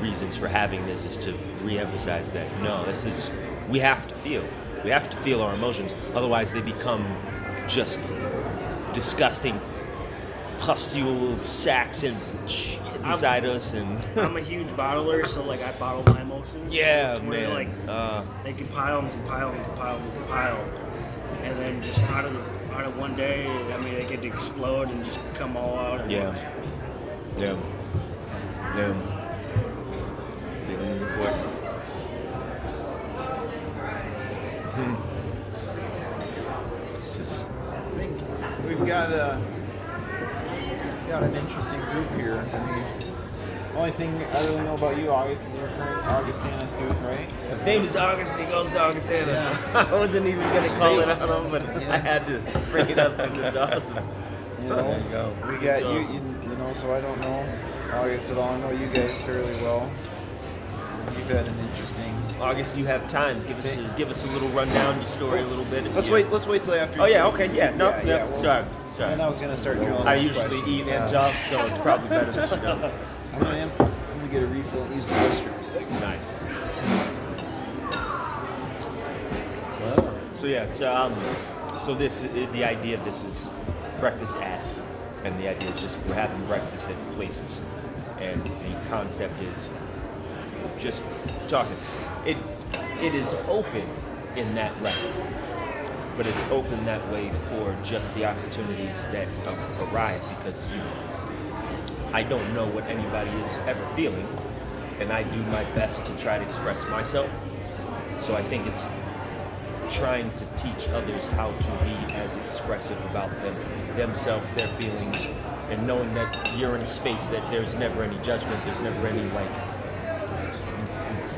reasons 0.00 0.34
for 0.34 0.48
having 0.48 0.86
this 0.86 1.04
is 1.04 1.18
to 1.18 1.34
re-emphasize 1.62 2.32
that 2.32 2.62
no, 2.62 2.86
this 2.86 3.04
is 3.04 3.30
we 3.68 3.80
have 3.80 4.08
to 4.08 4.14
feel. 4.14 4.46
We 4.84 4.90
have 4.90 5.08
to 5.10 5.16
feel 5.18 5.42
our 5.42 5.54
emotions. 5.54 5.94
Otherwise, 6.14 6.52
they 6.52 6.60
become 6.60 7.04
just 7.68 8.00
disgusting 8.92 9.60
pustule 10.58 11.38
sacks 11.40 12.02
and 12.02 12.16
shit 12.50 12.80
inside 13.04 13.44
us. 13.44 13.74
And 13.74 13.98
I'm 14.18 14.36
a 14.36 14.40
huge 14.40 14.68
bottler, 14.68 15.26
so 15.26 15.42
like 15.44 15.62
I 15.62 15.72
bottle 15.72 16.02
my 16.12 16.22
emotions. 16.22 16.72
yeah, 16.74 17.18
man. 17.22 17.50
Like 17.50 17.68
uh, 17.88 18.24
they 18.44 18.52
compile 18.52 19.00
and 19.00 19.10
compile 19.12 19.50
and 19.52 19.64
compile 19.64 19.96
and 19.98 20.12
compile, 20.14 20.64
and 21.42 21.58
then 21.58 21.82
just 21.82 22.02
out 22.10 22.24
of 22.24 22.32
the, 22.32 22.74
out 22.74 22.84
of 22.84 22.96
one 22.96 23.14
day, 23.16 23.46
I 23.72 23.76
mean, 23.78 23.94
they 23.94 24.04
get 24.06 24.22
to 24.22 24.28
explode 24.28 24.88
and 24.90 25.04
just 25.04 25.20
come 25.34 25.56
all 25.56 25.76
out 25.78 26.10
Yeah. 26.10 26.24
once. 26.26 26.38
yeah, 27.38 27.56
yeah. 28.76 28.94
Feeling 30.66 30.90
is 30.90 31.02
important. 31.02 31.54
This 36.92 37.18
is 37.18 37.44
I 37.70 37.80
think 37.90 38.18
we've 38.68 38.86
got 39.10 39.36
a 39.36 41.08
got 41.08 41.22
an 41.22 41.34
interesting 41.34 41.80
group 41.92 42.10
here. 42.16 42.34
I 42.52 42.76
mean, 42.76 42.84
only 43.76 43.90
thing 43.92 44.14
I 44.24 44.44
really 44.46 44.62
know 44.62 44.74
about 44.74 44.98
you, 44.98 45.10
August, 45.10 45.46
is 45.46 45.54
you're 45.54 45.66
a 45.66 45.72
current 45.76 46.06
Augustana 46.06 46.66
student, 46.68 47.00
right? 47.02 47.30
His 47.50 47.62
name 47.62 47.82
is 47.84 47.96
August 47.96 48.32
and 48.32 48.40
he 48.44 48.46
goes 48.50 48.70
to 48.70 48.78
Augustana. 48.80 49.56
I 49.74 49.92
wasn't 49.92 50.26
even 50.26 50.40
going 50.40 50.62
to 50.64 50.74
call 50.76 50.98
it 51.00 51.08
out 51.08 51.28
on 51.28 51.44
him, 51.46 51.50
but 51.52 51.62
I 51.88 51.98
had 51.98 52.26
to 52.26 52.40
bring 52.70 52.90
it 52.90 52.98
up 52.98 53.16
because 53.16 53.38
it's 53.38 53.56
awesome. 53.56 54.08
You 54.62 54.68
know, 54.70 54.76
There 54.82 54.98
you 54.98 55.08
go. 55.10 55.32
we 55.48 55.64
got 55.64 55.76
It's 55.76 55.80
you, 55.82 55.86
awesome. 55.88 56.14
you. 56.42 56.50
You 56.50 56.56
know, 56.56 56.72
so 56.72 56.94
I 56.94 57.00
don't 57.00 57.20
know 57.22 57.46
August 57.92 58.30
at 58.32 58.38
all. 58.38 58.48
I 58.48 58.58
know 58.60 58.70
you 58.70 58.86
guys 58.86 59.20
fairly 59.20 59.54
well. 59.62 59.88
You've 61.16 61.28
had 61.28 61.46
an 61.46 61.58
interesting. 61.70 62.14
August, 62.40 62.76
you 62.76 62.84
have 62.86 63.06
time. 63.08 63.46
Give 63.46 63.58
us 63.58 63.76
a, 63.76 63.94
give 63.96 64.10
us 64.10 64.24
a 64.24 64.26
little 64.32 64.48
rundown, 64.50 64.96
your 64.98 65.06
story 65.06 65.40
a 65.40 65.46
little 65.46 65.64
bit. 65.66 65.84
Let's 65.94 66.08
you- 66.08 66.14
wait. 66.14 66.30
Let's 66.30 66.46
wait 66.46 66.62
till 66.62 66.74
after. 66.74 67.00
Oh 67.00 67.06
you 67.06 67.12
yeah, 67.12 67.22
say- 67.24 67.44
okay, 67.44 67.56
yeah, 67.56 67.70
no, 67.76 67.90
yeah, 68.04 68.24
well, 68.24 68.40
sorry, 68.42 68.64
sorry. 68.98 69.12
And 69.12 69.22
I 69.22 69.26
was 69.26 69.40
gonna 69.40 69.56
start 69.56 69.78
drilling. 69.78 70.06
I 70.06 70.16
usually 70.16 70.58
eat 70.70 70.86
and 70.88 71.14
off, 71.14 71.46
so 71.46 71.64
it's 71.66 71.78
probably 71.78 72.08
better 72.08 72.32
that 72.32 72.50
you 72.50 72.56
don't. 72.56 72.84
I'm 73.34 73.40
gonna, 73.40 73.70
I'm 73.78 74.18
gonna 74.18 74.32
get 74.32 74.42
a 74.42 74.46
refill 74.46 74.82
and 74.82 74.94
use 74.94 75.06
the 75.06 75.14
restroom. 75.14 75.58
a 75.58 75.62
second. 75.62 76.00
Nice. 76.00 76.34
So 80.30 80.46
yeah, 80.46 80.64
um, 80.86 81.14
so 81.80 81.94
this 81.94 82.22
the 82.52 82.64
idea 82.64 82.98
of 82.98 83.04
this 83.04 83.24
is 83.24 83.48
breakfast 84.00 84.36
at, 84.36 84.64
and 85.24 85.38
the 85.40 85.48
idea 85.48 85.70
is 85.70 85.80
just 85.80 85.98
we're 86.06 86.14
having 86.14 86.44
breakfast 86.46 86.88
at 86.88 87.10
places, 87.12 87.60
and 88.20 88.44
the 88.44 88.88
concept 88.88 89.40
is 89.42 89.68
just 90.78 91.04
talking. 91.48 91.76
It 92.26 92.36
it 93.00 93.14
is 93.14 93.34
open 93.48 93.88
in 94.36 94.54
that 94.54 94.80
level, 94.82 95.10
but 96.18 96.26
it's 96.26 96.44
open 96.50 96.84
that 96.84 97.00
way 97.12 97.30
for 97.48 97.74
just 97.84 98.12
the 98.16 98.24
opportunities 98.24 99.06
that 99.12 99.28
arise 99.80 100.24
because 100.24 100.68
you 100.72 100.80
I 102.12 102.24
don't 102.24 102.54
know 102.54 102.66
what 102.66 102.84
anybody 102.86 103.30
is 103.38 103.56
ever 103.66 103.86
feeling, 103.88 104.26
and 104.98 105.12
I 105.12 105.22
do 105.22 105.42
my 105.44 105.62
best 105.74 106.04
to 106.06 106.16
try 106.16 106.38
to 106.38 106.44
express 106.44 106.88
myself. 106.90 107.30
So 108.18 108.34
I 108.34 108.42
think 108.42 108.66
it's 108.66 108.88
trying 109.90 110.30
to 110.34 110.44
teach 110.56 110.88
others 110.88 111.28
how 111.28 111.52
to 111.52 111.70
be 111.84 112.14
as 112.14 112.34
expressive 112.36 112.98
about 113.10 113.30
them 113.42 113.54
themselves, 113.94 114.52
their 114.54 114.68
feelings, 114.68 115.28
and 115.70 115.86
knowing 115.86 116.12
that 116.14 116.34
you're 116.56 116.74
in 116.74 116.80
a 116.80 116.84
space 116.84 117.26
that 117.26 117.48
there's 117.50 117.76
never 117.76 118.02
any 118.02 118.16
judgment, 118.22 118.58
there's 118.64 118.80
never 118.80 119.06
any 119.06 119.22
like 119.30 119.67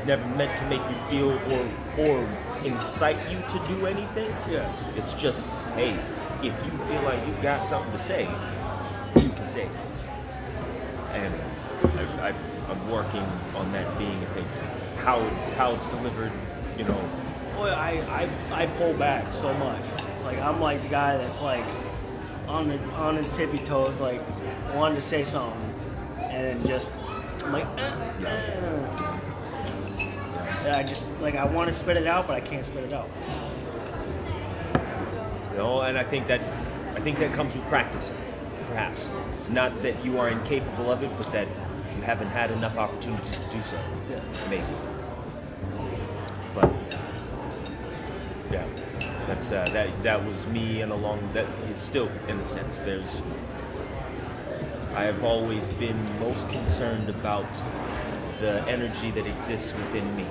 it's 0.01 0.07
never 0.07 0.25
meant 0.35 0.57
to 0.57 0.65
make 0.65 0.81
you 0.89 0.95
feel 1.11 1.31
or 1.53 2.09
or 2.09 2.27
incite 2.63 3.17
you 3.29 3.37
to 3.47 3.67
do 3.67 3.85
anything. 3.85 4.31
Yeah. 4.49 4.73
It's 4.95 5.13
just, 5.13 5.55
hey, 5.75 5.91
if 6.39 6.45
you 6.65 6.71
feel 6.87 7.03
like 7.03 7.25
you've 7.27 7.41
got 7.43 7.67
something 7.67 7.91
to 7.91 7.99
say, 7.99 8.23
you 9.15 9.29
can 9.29 9.47
say 9.47 9.65
it. 9.65 9.71
And 11.13 11.33
I, 12.19 12.33
I'm 12.67 12.89
working 12.89 13.23
on 13.55 13.71
that 13.73 13.95
being 13.99 14.23
a 14.23 14.25
thing. 14.27 14.45
How 14.97 15.19
how 15.55 15.75
it's 15.75 15.85
delivered, 15.85 16.31
you 16.79 16.85
know. 16.85 17.09
Well, 17.59 17.75
I, 17.75 18.27
I 18.51 18.63
I 18.63 18.65
pull 18.77 18.93
back 18.95 19.31
so 19.31 19.53
much. 19.53 19.85
Like 20.23 20.39
I'm 20.39 20.59
like 20.59 20.81
the 20.81 20.89
guy 20.89 21.17
that's 21.17 21.41
like 21.41 21.65
on 22.47 22.69
the 22.69 22.79
on 22.93 23.17
his 23.17 23.29
tippy 23.29 23.59
toes, 23.59 23.99
like 23.99 24.19
wanting 24.73 24.95
to 24.95 25.01
say 25.01 25.23
something, 25.25 25.61
and 26.21 26.43
then 26.43 26.67
just 26.67 26.91
I'm 27.43 27.53
like, 27.53 27.67
eh, 27.77 28.25
eh. 28.25 29.20
Yeah, 30.63 30.77
I 30.77 30.83
just 30.83 31.19
like 31.21 31.35
I 31.35 31.45
want 31.45 31.69
to 31.69 31.73
spit 31.73 31.97
it 31.97 32.05
out, 32.05 32.27
but 32.27 32.35
I 32.35 32.41
can't 32.41 32.63
spit 32.63 32.83
it 32.83 32.93
out. 32.93 33.09
You 35.51 35.57
know, 35.57 35.81
and 35.81 35.97
I 35.97 36.03
think 36.03 36.27
that 36.27 36.41
I 36.95 36.99
think 36.99 37.17
that 37.19 37.33
comes 37.33 37.55
with 37.55 37.65
practice, 37.65 38.11
perhaps. 38.67 39.09
Not 39.49 39.81
that 39.81 40.05
you 40.05 40.19
are 40.19 40.29
incapable 40.29 40.91
of 40.91 41.01
it, 41.03 41.09
but 41.17 41.31
that 41.31 41.47
you 41.95 42.03
haven't 42.03 42.29
had 42.29 42.51
enough 42.51 42.77
opportunities 42.77 43.37
to 43.39 43.49
do 43.49 43.61
so. 43.63 43.77
Yeah. 44.09 44.19
Maybe. 44.49 44.63
But 46.53 46.71
yeah, 48.51 48.67
that's 49.25 49.51
uh, 49.51 49.65
that. 49.73 50.03
That 50.03 50.23
was 50.23 50.45
me, 50.47 50.81
and 50.81 50.91
along 50.91 51.27
that 51.33 51.47
is 51.71 51.77
still 51.77 52.09
in 52.27 52.39
a 52.39 52.45
sense. 52.45 52.77
There's. 52.77 53.23
I 54.93 55.05
have 55.05 55.23
always 55.23 55.69
been 55.75 55.97
most 56.19 56.47
concerned 56.49 57.09
about 57.09 57.47
the 58.41 58.61
energy 58.67 59.11
that 59.11 59.25
exists 59.25 59.73
within 59.73 60.15
me. 60.15 60.25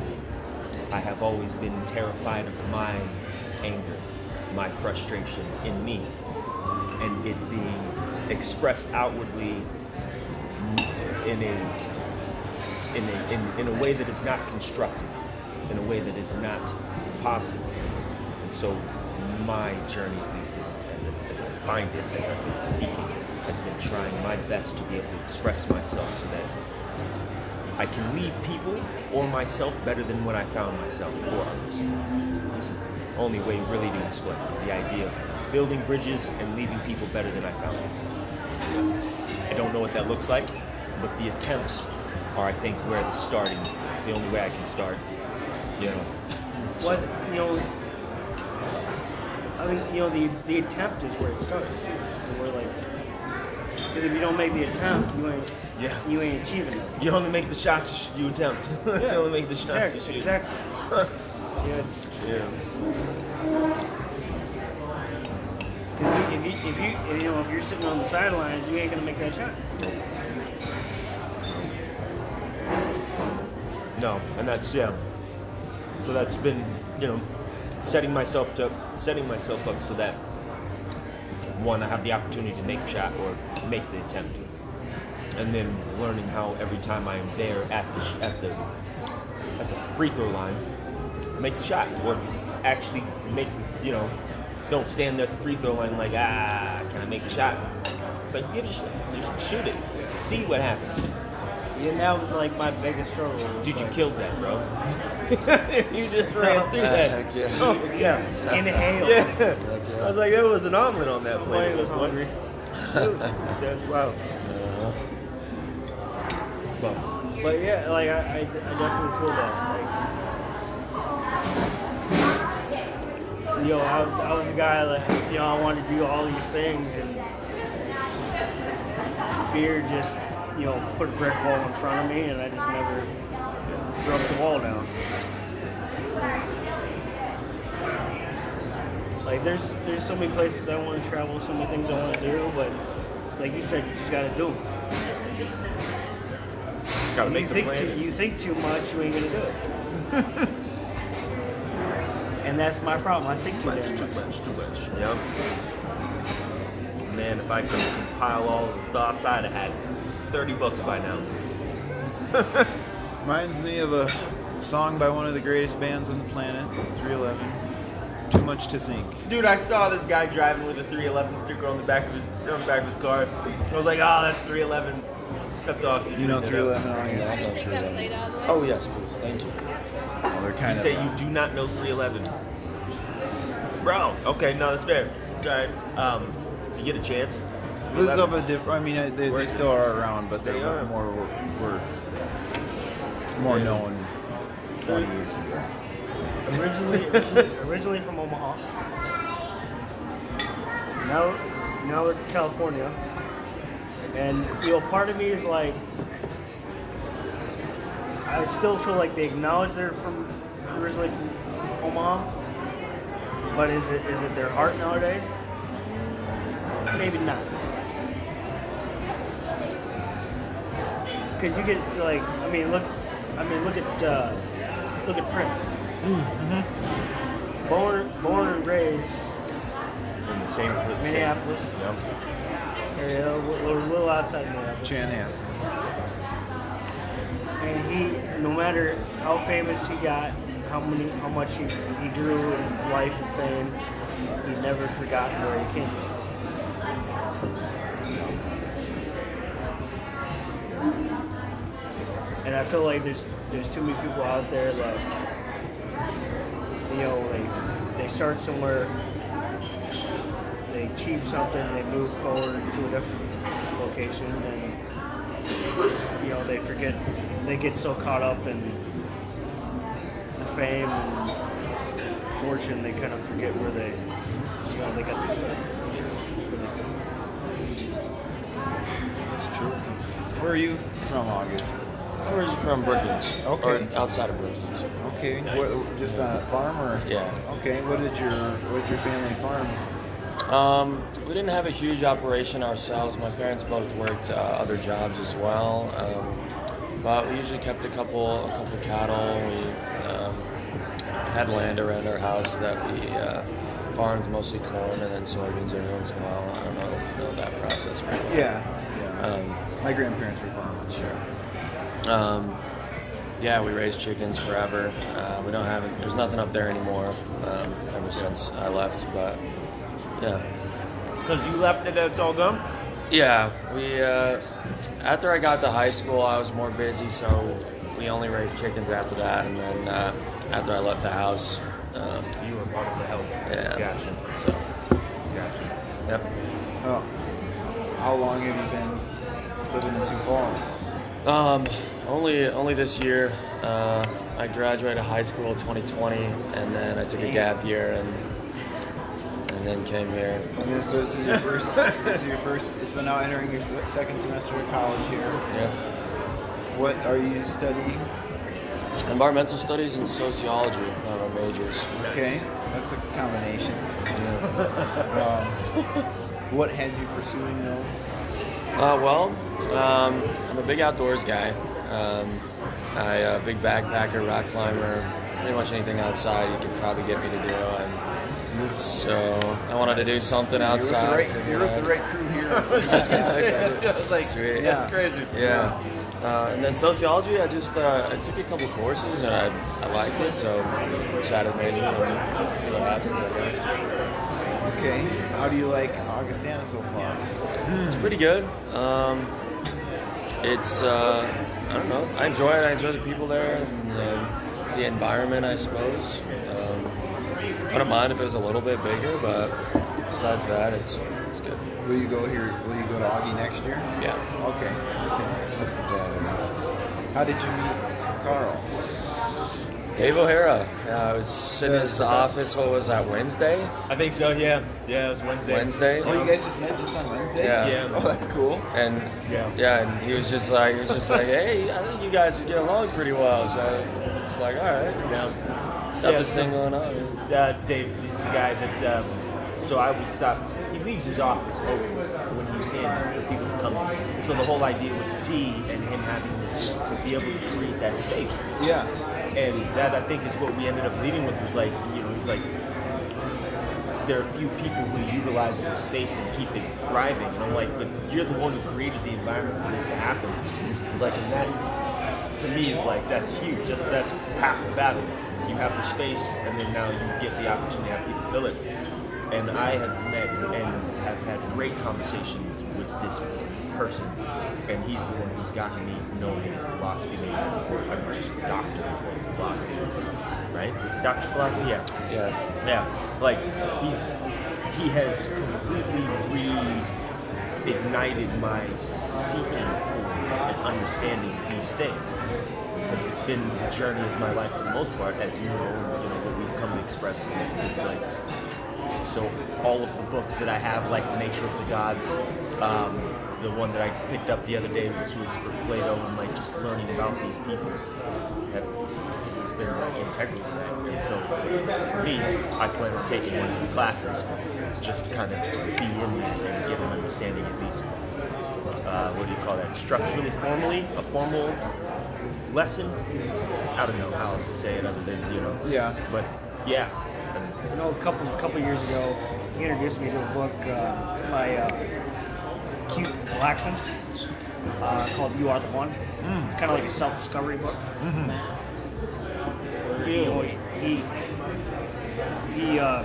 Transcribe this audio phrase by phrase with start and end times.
[0.92, 2.94] I have always been terrified of my
[3.62, 3.96] anger,
[4.55, 6.03] my frustration in me,
[7.00, 7.83] and it being
[8.29, 9.62] expressed outwardly
[11.26, 11.55] in a
[12.96, 15.07] in a in, in a way that is not constructive,
[15.70, 16.74] in a way that is not
[17.22, 17.62] positive.
[18.42, 18.76] And so
[19.46, 23.09] my journey, at least as, as, I- as I find it, as I've been seeking,
[23.46, 26.44] has been trying my best to be able to express myself so that
[27.81, 28.79] I can leave people
[29.11, 31.81] or myself better than when I found myself or others.
[32.55, 32.77] It's the
[33.16, 35.12] only way really to explain the idea of
[35.51, 39.03] building bridges and leaving people better than I found them.
[39.49, 40.47] I don't know what that looks like,
[41.01, 41.87] but the attempts
[42.37, 43.57] are, I think, where the starting.
[43.95, 44.99] It's the only way I can start.
[45.81, 46.03] You know.
[46.85, 47.59] What you know,
[49.59, 51.97] I mean, you know, the the attempt is where it starts too.
[51.97, 52.69] So we're like,
[53.92, 56.09] because if you don't make the attempt, you ain't Yeah.
[56.09, 57.05] you ain't achieving it.
[57.05, 58.68] You only make the shots you, you attempt.
[58.87, 59.98] you only make the shots exactly.
[59.98, 60.16] you shoot.
[60.16, 60.50] exactly.
[61.68, 62.44] yeah, it's Yeah.
[65.96, 68.76] because if you, if you if you know if you're sitting on the sidelines, you
[68.76, 69.53] ain't gonna make that shot.
[74.00, 74.94] No, and that's yeah.
[76.00, 76.64] So that's been
[77.00, 77.20] you know
[77.83, 80.14] setting myself to setting myself up so that
[81.62, 83.37] one I have the opportunity to make a shot or
[83.68, 84.35] make the attempt,
[85.37, 88.54] and then learning how every time I am there at the at the
[89.58, 90.56] at the free throw line,
[91.40, 92.19] make the shot or
[92.65, 93.02] actually
[93.33, 93.48] make
[93.83, 94.08] you know
[94.71, 97.56] don't stand there at the free throw line like ah can I make the shot?
[98.25, 98.83] It's like you just
[99.13, 99.77] just shoot it,
[100.11, 101.19] see what happens.
[101.81, 103.37] Yeah, that was like my biggest struggle.
[103.37, 104.58] was Dude, you like, killed that, bro.
[105.96, 107.10] you just ran oh, through that.
[107.10, 107.48] Heck yeah.
[107.60, 108.54] Oh, yeah.
[108.54, 109.08] Inhale.
[109.08, 109.24] Yeah.
[110.02, 111.76] I was like, there was an omelet on that plate.
[111.76, 112.28] Was hungry.
[112.92, 114.14] That's wild.
[116.81, 116.94] But,
[117.42, 119.52] But yeah, like I, I, I definitely feel that.
[123.46, 126.06] Like, yo, I was I was a guy like you know I wanted to do
[126.06, 127.14] all these things and
[129.52, 130.18] fear just
[130.61, 133.06] you know put a brick wall in front of me and I just never
[134.04, 134.87] broke the wall down.
[139.25, 142.15] Like there's there's so many places I want to travel, so many things I want
[142.15, 142.71] to do, but
[143.40, 144.56] like you said, you just gotta do them.
[147.17, 147.96] gotta You think plan.
[147.96, 149.54] too, you think too much, you ain't gonna do it.
[152.44, 153.31] and that's my problem.
[153.31, 154.15] I think too much, too much.
[154.15, 154.88] much, too much.
[154.98, 155.17] Yep.
[157.15, 159.73] Man, if I could compile all the thoughts, I'd have had
[160.31, 161.18] 30 books by now.
[163.22, 164.10] Reminds me of a
[164.60, 166.64] song by one of the greatest bands on the planet,
[166.98, 168.31] 311.
[168.31, 169.04] Too much to think.
[169.28, 172.24] Dude, I saw this guy driving with a 311 sticker on the back of his
[172.48, 173.26] on the back of his car.
[173.26, 175.02] I was like, oh, that's 311.
[175.66, 176.18] That's awesome.
[176.18, 177.33] You know Bring 311 on Yeah.
[177.33, 177.72] I'm not Take sure.
[177.72, 177.94] that then.
[177.94, 178.46] plate out of the way.
[178.48, 179.16] Oh yes, please.
[179.16, 179.50] Thank you.
[180.22, 181.04] Oh, they're You kind say of.
[181.04, 182.22] you do not know 311.
[183.83, 185.10] Bro, okay, no, that's fair.
[185.37, 185.70] It's alright.
[185.98, 186.33] Um,
[186.78, 187.44] you get a chance.
[187.95, 188.21] This is 311.
[188.21, 188.71] of a different.
[188.71, 190.85] I mean, they, they still are around, but they're They are.
[190.87, 191.11] more
[191.61, 191.81] were
[193.41, 193.65] more Yeah.
[193.65, 194.07] known
[194.83, 195.63] 20 years ago.
[196.53, 198.57] Originally, originally, originally from Omaha.
[201.09, 201.35] Now,
[201.87, 202.91] now we're California,
[204.15, 205.75] and you know, part of me is like,
[208.27, 210.29] I still feel like they acknowledge they're from
[210.79, 211.29] originally from
[211.83, 215.35] Omaha, but is it is it their heart nowadays?
[216.97, 217.43] Maybe not.
[221.41, 222.83] Because you get like, I mean, look,
[223.38, 224.37] I mean, look at uh,
[225.07, 225.59] look at Prince.
[227.67, 231.03] Born, born and raised in the same place.
[231.05, 231.95] Minneapolis Yep.
[232.99, 234.88] area, a little, a little outside Minneapolis.
[234.88, 235.47] Chanhassen.
[237.63, 240.33] And he, no matter how famous he got,
[240.69, 243.79] how many, how much he, he grew in life and fame,
[244.47, 246.10] he never forgot where he came from.
[252.51, 254.96] And I feel like there's there's too many people out there that
[256.90, 258.88] you know they they start somewhere,
[260.73, 263.23] they achieve something, they move forward to a different
[263.79, 266.92] location, and you know they forget
[267.46, 268.61] they get so caught up in
[270.37, 273.90] the fame and fortune they kind of forget where they
[274.73, 275.57] you know they got their start.
[279.35, 279.71] It's true.
[280.40, 280.77] Where are you
[281.07, 281.90] from, August?
[282.37, 283.37] Was from Brookings.
[283.44, 283.68] Okay.
[283.68, 284.85] Or outside of Brookings.
[285.16, 285.56] Okay, Nice.
[285.74, 287.02] what, just a farm or?
[287.08, 287.28] Yeah.
[287.58, 288.31] Okay, what did your
[288.70, 289.66] what did your family farm?
[290.52, 293.18] Um, we didn't have a huge operation ourselves.
[293.18, 297.88] My parents both worked uh, other jobs as well, um, but we usually kept a
[297.88, 299.35] couple a couple cattle.
[299.50, 300.35] We um,
[301.35, 303.42] had land around our house that we uh,
[303.94, 306.54] farmed mostly corn and then soybeans every once in a while.
[306.54, 308.37] I don't know if you know that process very well.
[308.37, 309.26] Yeah, yeah.
[309.26, 310.96] Um, My grandparents were farmers.
[310.96, 311.16] Sure.
[312.09, 312.57] Um,
[313.40, 314.92] yeah, we raised chickens forever.
[315.17, 315.90] Uh, we don't have it.
[316.01, 317.15] There's nothing up there anymore.
[317.46, 319.38] Um, ever since I left, but
[320.23, 320.42] yeah,
[321.19, 322.61] Because you left it, it's all gone?
[323.11, 323.51] yeah.
[323.75, 324.40] We uh,
[325.03, 327.57] after I got to high school, I was more busy, so
[327.98, 330.13] we only raised chickens after that, and then uh,
[330.53, 331.61] after I left the house,
[331.94, 333.25] um, You were part of the help.
[333.48, 333.79] Yeah.
[333.79, 334.17] Gotcha.
[334.38, 334.53] so
[335.35, 336.07] Gotcha.
[336.09, 336.23] yep.
[336.85, 337.05] Oh,
[337.98, 340.73] how long have you been living in Sioux Falls?
[341.27, 341.67] Um,
[342.11, 343.33] only only this year.
[343.63, 344.04] Uh,
[344.37, 348.08] I graduated high school 2020, and then I took a gap year and
[349.50, 350.42] and then came here.
[350.58, 351.75] And so this is your first.
[351.77, 352.87] this is your first.
[352.87, 355.21] So now entering your second semester of college here.
[355.21, 356.77] Yeah.
[356.77, 358.00] What are you studying?
[359.11, 361.87] Environmental studies and sociology are my majors.
[362.11, 362.40] Okay,
[362.73, 363.75] that's a combination.
[365.11, 365.46] Um,
[366.50, 368.08] what has you pursuing those?
[368.75, 369.29] Uh, well,
[369.77, 371.54] um, I'm a big outdoors guy.
[371.91, 372.41] Um,
[372.97, 375.03] I a big backpacker, rock climber,
[375.41, 377.55] pretty much anything outside you could probably get me to do.
[377.55, 379.17] And so
[379.71, 381.17] I wanted to do something You're with the outside.
[381.17, 384.05] right, figured you're with the I'd- right crew here.
[384.11, 384.63] like, Sweet.
[384.63, 384.88] Yeah.
[384.91, 385.27] crazy.
[385.35, 385.79] Yeah.
[386.23, 389.47] Uh, and then sociology, I just uh, I took a couple courses and I,
[389.87, 390.63] I liked it, so
[391.13, 393.13] decided maybe and see what happens.
[393.13, 394.75] I guess.
[394.77, 395.01] Okay,
[395.37, 397.17] how do you like Augustana so far?
[397.87, 398.45] It's pretty good.
[398.75, 399.27] Um,
[400.43, 402.09] it's uh, I don't know.
[402.19, 402.65] I enjoy it.
[402.65, 406.23] I enjoy the people there and the, the environment, I suppose.
[406.51, 406.87] Um,
[407.73, 409.51] I don't mind if it was a little bit bigger, but
[410.09, 411.59] besides that, it's it's good.
[411.87, 412.55] Will you go here?
[412.67, 413.77] Will you go to Augie next year?
[414.03, 414.17] Yeah.
[414.57, 414.67] Okay.
[414.67, 415.59] okay.
[415.59, 417.15] That's the plan.
[417.15, 418.61] How did you meet Carl?
[420.01, 420.67] Dave O'Hara.
[420.87, 422.57] Yeah, I was in That's his office.
[422.57, 423.07] What was that?
[423.07, 423.63] Wednesday.
[423.90, 424.65] I think so, yeah.
[424.88, 425.53] Yeah, it was Wednesday.
[425.53, 426.01] Wednesday.
[426.01, 427.44] Oh, you guys just met just on Wednesday?
[427.44, 427.67] Yeah.
[427.69, 427.92] Yeah.
[427.94, 428.55] Oh, that's cool.
[428.75, 428.96] And
[429.31, 429.53] Yeah.
[429.57, 432.38] yeah, and he was just like, he was just like, hey, I think you guys
[432.38, 433.46] would get along pretty well.
[433.51, 435.33] So I was like, all right, Yeah.
[436.01, 436.83] got Yeah, this thing going on.
[437.31, 439.05] Uh, Dave, he's the guy that, um,
[439.63, 440.38] so I would stop,
[440.73, 441.96] he leaves his office open
[442.38, 444.23] when he's in for people to come in.
[444.27, 447.57] So the whole idea with the tea and him having this, to be able to
[447.59, 448.33] create that space
[448.63, 448.87] Yeah.
[449.37, 452.12] And that I think is what we ended up leading with was like, you know,
[452.12, 452.42] he's like,
[454.06, 457.52] there are a few people who utilize the space and keep it thriving, and I'm
[457.52, 460.35] like, but you're the one who created the environment for this to happen.
[460.90, 461.48] It's like, and that
[462.40, 463.66] to me is like that's huge.
[463.66, 465.06] That's that's half the battle.
[465.46, 468.46] You have the space, and then now you get the opportunity to have people fill
[468.46, 468.56] it.
[469.33, 473.20] And I have met and have had great conversations with this
[473.76, 474.06] person,
[474.68, 477.35] and he's the one who's gotten me knowing his philosophy name.
[477.35, 479.74] I'm just doctor of philosophy,
[480.52, 480.74] right?
[480.87, 481.70] Is it Doctor Philosophy?
[481.70, 481.87] Yeah.
[482.10, 482.66] Yeah.
[482.66, 483.38] Yeah, like
[483.83, 484.16] he's
[484.81, 486.02] he has completely
[487.64, 490.00] reignited my seeking for
[490.50, 492.14] and understanding these things.
[492.83, 495.68] Since it's been the journey of my life for the most part, as you know,
[496.02, 497.26] you know what we've come to express.
[497.70, 498.00] It's like
[499.11, 499.29] so
[499.65, 502.08] all of the books that I have, like The Nature of the Gods,
[502.63, 502.94] um,
[503.42, 506.35] the one that I picked up the other day, which was for Plato, and like
[506.37, 507.71] just learning about these people,
[508.54, 508.65] have
[509.42, 510.73] has been like integral to that.
[510.87, 511.19] And so
[511.90, 514.25] for me, I plan on taking one of these classes
[514.81, 517.85] just to kind of be in there and get an understanding at least.
[518.87, 519.75] Uh, what do you call that?
[519.77, 521.52] Structurally, formally, a formal
[522.52, 522.90] lesson.
[523.75, 525.61] I don't know how else to say it other than you know.
[525.67, 525.96] Yeah.
[526.13, 526.25] But
[526.67, 526.88] yeah.
[527.69, 529.17] You know, a couple a couple years ago,
[529.56, 531.69] he introduced me to a book uh, by uh,
[532.88, 533.75] Kute Blackson
[534.81, 535.92] uh, called "You Are the One."
[536.44, 537.75] It's kind of like a self-discovery book.
[540.06, 541.02] Know, he he,
[542.54, 543.04] he uh,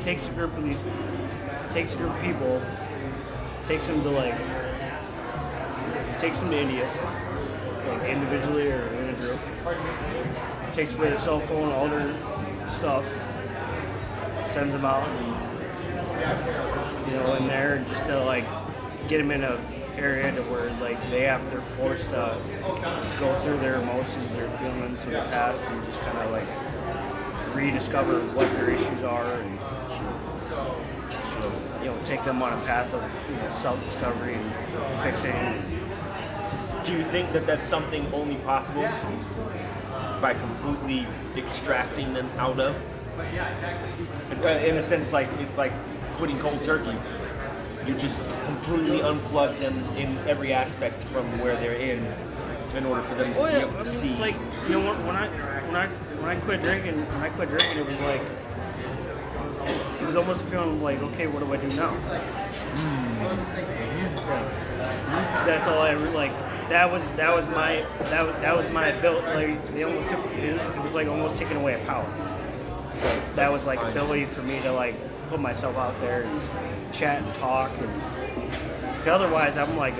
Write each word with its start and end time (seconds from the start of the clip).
takes 0.00 0.28
a 0.28 0.30
group 0.30 0.56
of 0.56 0.64
these, 0.64 0.84
takes 1.72 1.94
a 1.94 1.96
group 1.96 2.14
of 2.14 2.22
people, 2.22 2.62
takes 3.66 3.86
them 3.88 4.02
to 4.02 4.10
like, 4.10 4.34
takes 6.20 6.38
them 6.40 6.50
to 6.50 6.58
India, 6.58 6.88
like 7.88 8.08
individually 8.08 8.70
or 8.70 8.86
in 8.88 9.08
a 9.08 9.14
group. 9.14 9.40
Takes 10.72 10.94
away 10.94 11.10
the 11.10 11.16
cell 11.16 11.40
phone, 11.40 11.72
all 11.72 11.88
their 11.88 12.14
stuff, 12.68 13.04
sends 14.48 14.72
them 14.72 14.84
out, 14.84 15.06
and, 15.06 17.08
you 17.08 17.14
know, 17.14 17.34
in 17.34 17.46
there 17.46 17.84
just 17.88 18.06
to 18.06 18.18
like 18.24 18.44
get 19.08 19.18
them 19.18 19.30
in 19.30 19.44
a 19.44 19.60
area 19.96 20.32
to 20.32 20.42
where 20.42 20.70
like 20.80 20.98
they 21.10 21.22
have 21.22 21.48
they're 21.50 21.60
forced 21.60 22.10
to 22.10 22.38
go 23.18 23.34
through 23.40 23.58
their 23.58 23.80
emotions, 23.80 24.28
their 24.34 24.48
feelings 24.58 25.04
from 25.04 25.12
the 25.12 25.20
past, 25.20 25.62
and 25.64 25.84
just 25.84 26.00
kind 26.00 26.18
of 26.18 26.30
like 26.30 26.46
rediscover 27.54 28.20
what 28.34 28.52
their 28.54 28.70
issues 28.70 29.02
are, 29.02 29.32
and 29.32 29.58
you 31.82 31.86
know, 31.86 31.96
take 32.04 32.24
them 32.24 32.42
on 32.42 32.52
a 32.52 32.64
path 32.64 32.92
of 32.94 33.02
you 33.30 33.36
know, 33.36 33.50
self-discovery 33.50 34.34
and 34.34 34.52
fixing. 35.02 35.34
do 36.84 36.92
you 36.92 37.04
think 37.04 37.32
that 37.32 37.46
that's 37.46 37.68
something 37.68 38.06
only 38.12 38.36
possible 38.36 38.88
by 40.20 40.34
completely 40.34 41.06
extracting 41.36 42.12
them 42.14 42.28
out 42.38 42.58
of? 42.58 42.80
Uh, 43.18 44.46
In 44.66 44.76
a 44.76 44.82
sense, 44.82 45.12
like 45.12 45.28
it's 45.40 45.56
like 45.56 45.72
quitting 46.16 46.38
cold 46.38 46.62
turkey. 46.62 46.94
You 47.86 47.94
just 47.94 48.16
completely 48.44 48.98
unplug 49.00 49.58
them 49.60 49.74
in 49.96 50.16
every 50.28 50.52
aspect 50.52 51.02
from 51.04 51.24
where 51.40 51.56
they're 51.56 51.74
in, 51.74 52.06
in 52.76 52.84
order 52.86 53.02
for 53.02 53.14
them 53.14 53.32
to 53.32 53.40
Oh 53.40 53.46
be 53.46 53.52
able 53.56 53.72
to 53.72 53.76
mean, 53.78 53.86
see. 53.86 54.14
like 54.16 54.36
you 54.68 54.78
know 54.78 54.92
when, 54.92 55.06
when 55.06 55.16
I 55.16 55.28
when 55.66 55.76
I 55.76 55.86
when 55.88 56.28
I 56.28 56.36
quit 56.40 56.60
drinking 56.62 56.98
when 57.06 57.22
I 57.22 57.28
quit 57.30 57.48
drinking 57.48 57.78
it 57.78 57.86
was 57.86 57.98
like 58.00 58.20
it 60.00 60.06
was 60.06 60.16
almost 60.16 60.42
feeling 60.44 60.80
like 60.82 61.00
okay 61.02 61.26
what 61.26 61.40
do 61.40 61.52
I 61.52 61.56
do 61.56 61.68
now? 61.76 61.92
Yeah. 63.18 63.34
'Cause 65.34 65.46
That's 65.46 65.66
all 65.66 65.80
I 65.80 65.94
like. 65.94 66.32
That 66.68 66.90
was 66.92 67.10
that 67.12 67.34
was 67.34 67.48
my 67.48 67.84
that 68.10 68.26
was, 68.26 68.36
that 68.42 68.54
was 68.56 68.68
my 68.70 68.88
ability. 68.88 69.26
Like 69.26 69.74
they 69.74 69.82
almost 69.84 70.10
took 70.10 70.24
it, 70.36 70.44
it 70.44 70.82
was 70.82 70.92
like 70.94 71.08
almost 71.08 71.36
taking 71.38 71.56
away 71.56 71.74
a 71.80 71.84
power. 71.86 72.04
That 73.36 73.52
was 73.52 73.66
like 73.66 73.80
ability 73.82 74.26
for 74.26 74.42
me 74.42 74.60
to 74.62 74.72
like 74.72 74.94
put 75.28 75.40
myself 75.40 75.76
out 75.76 75.98
there 76.00 76.22
and 76.22 76.92
chat 76.92 77.22
and 77.22 77.34
talk 77.36 77.70
and. 77.78 78.02
Cause 78.98 79.08
otherwise 79.08 79.56
I'm 79.56 79.76
like, 79.76 79.94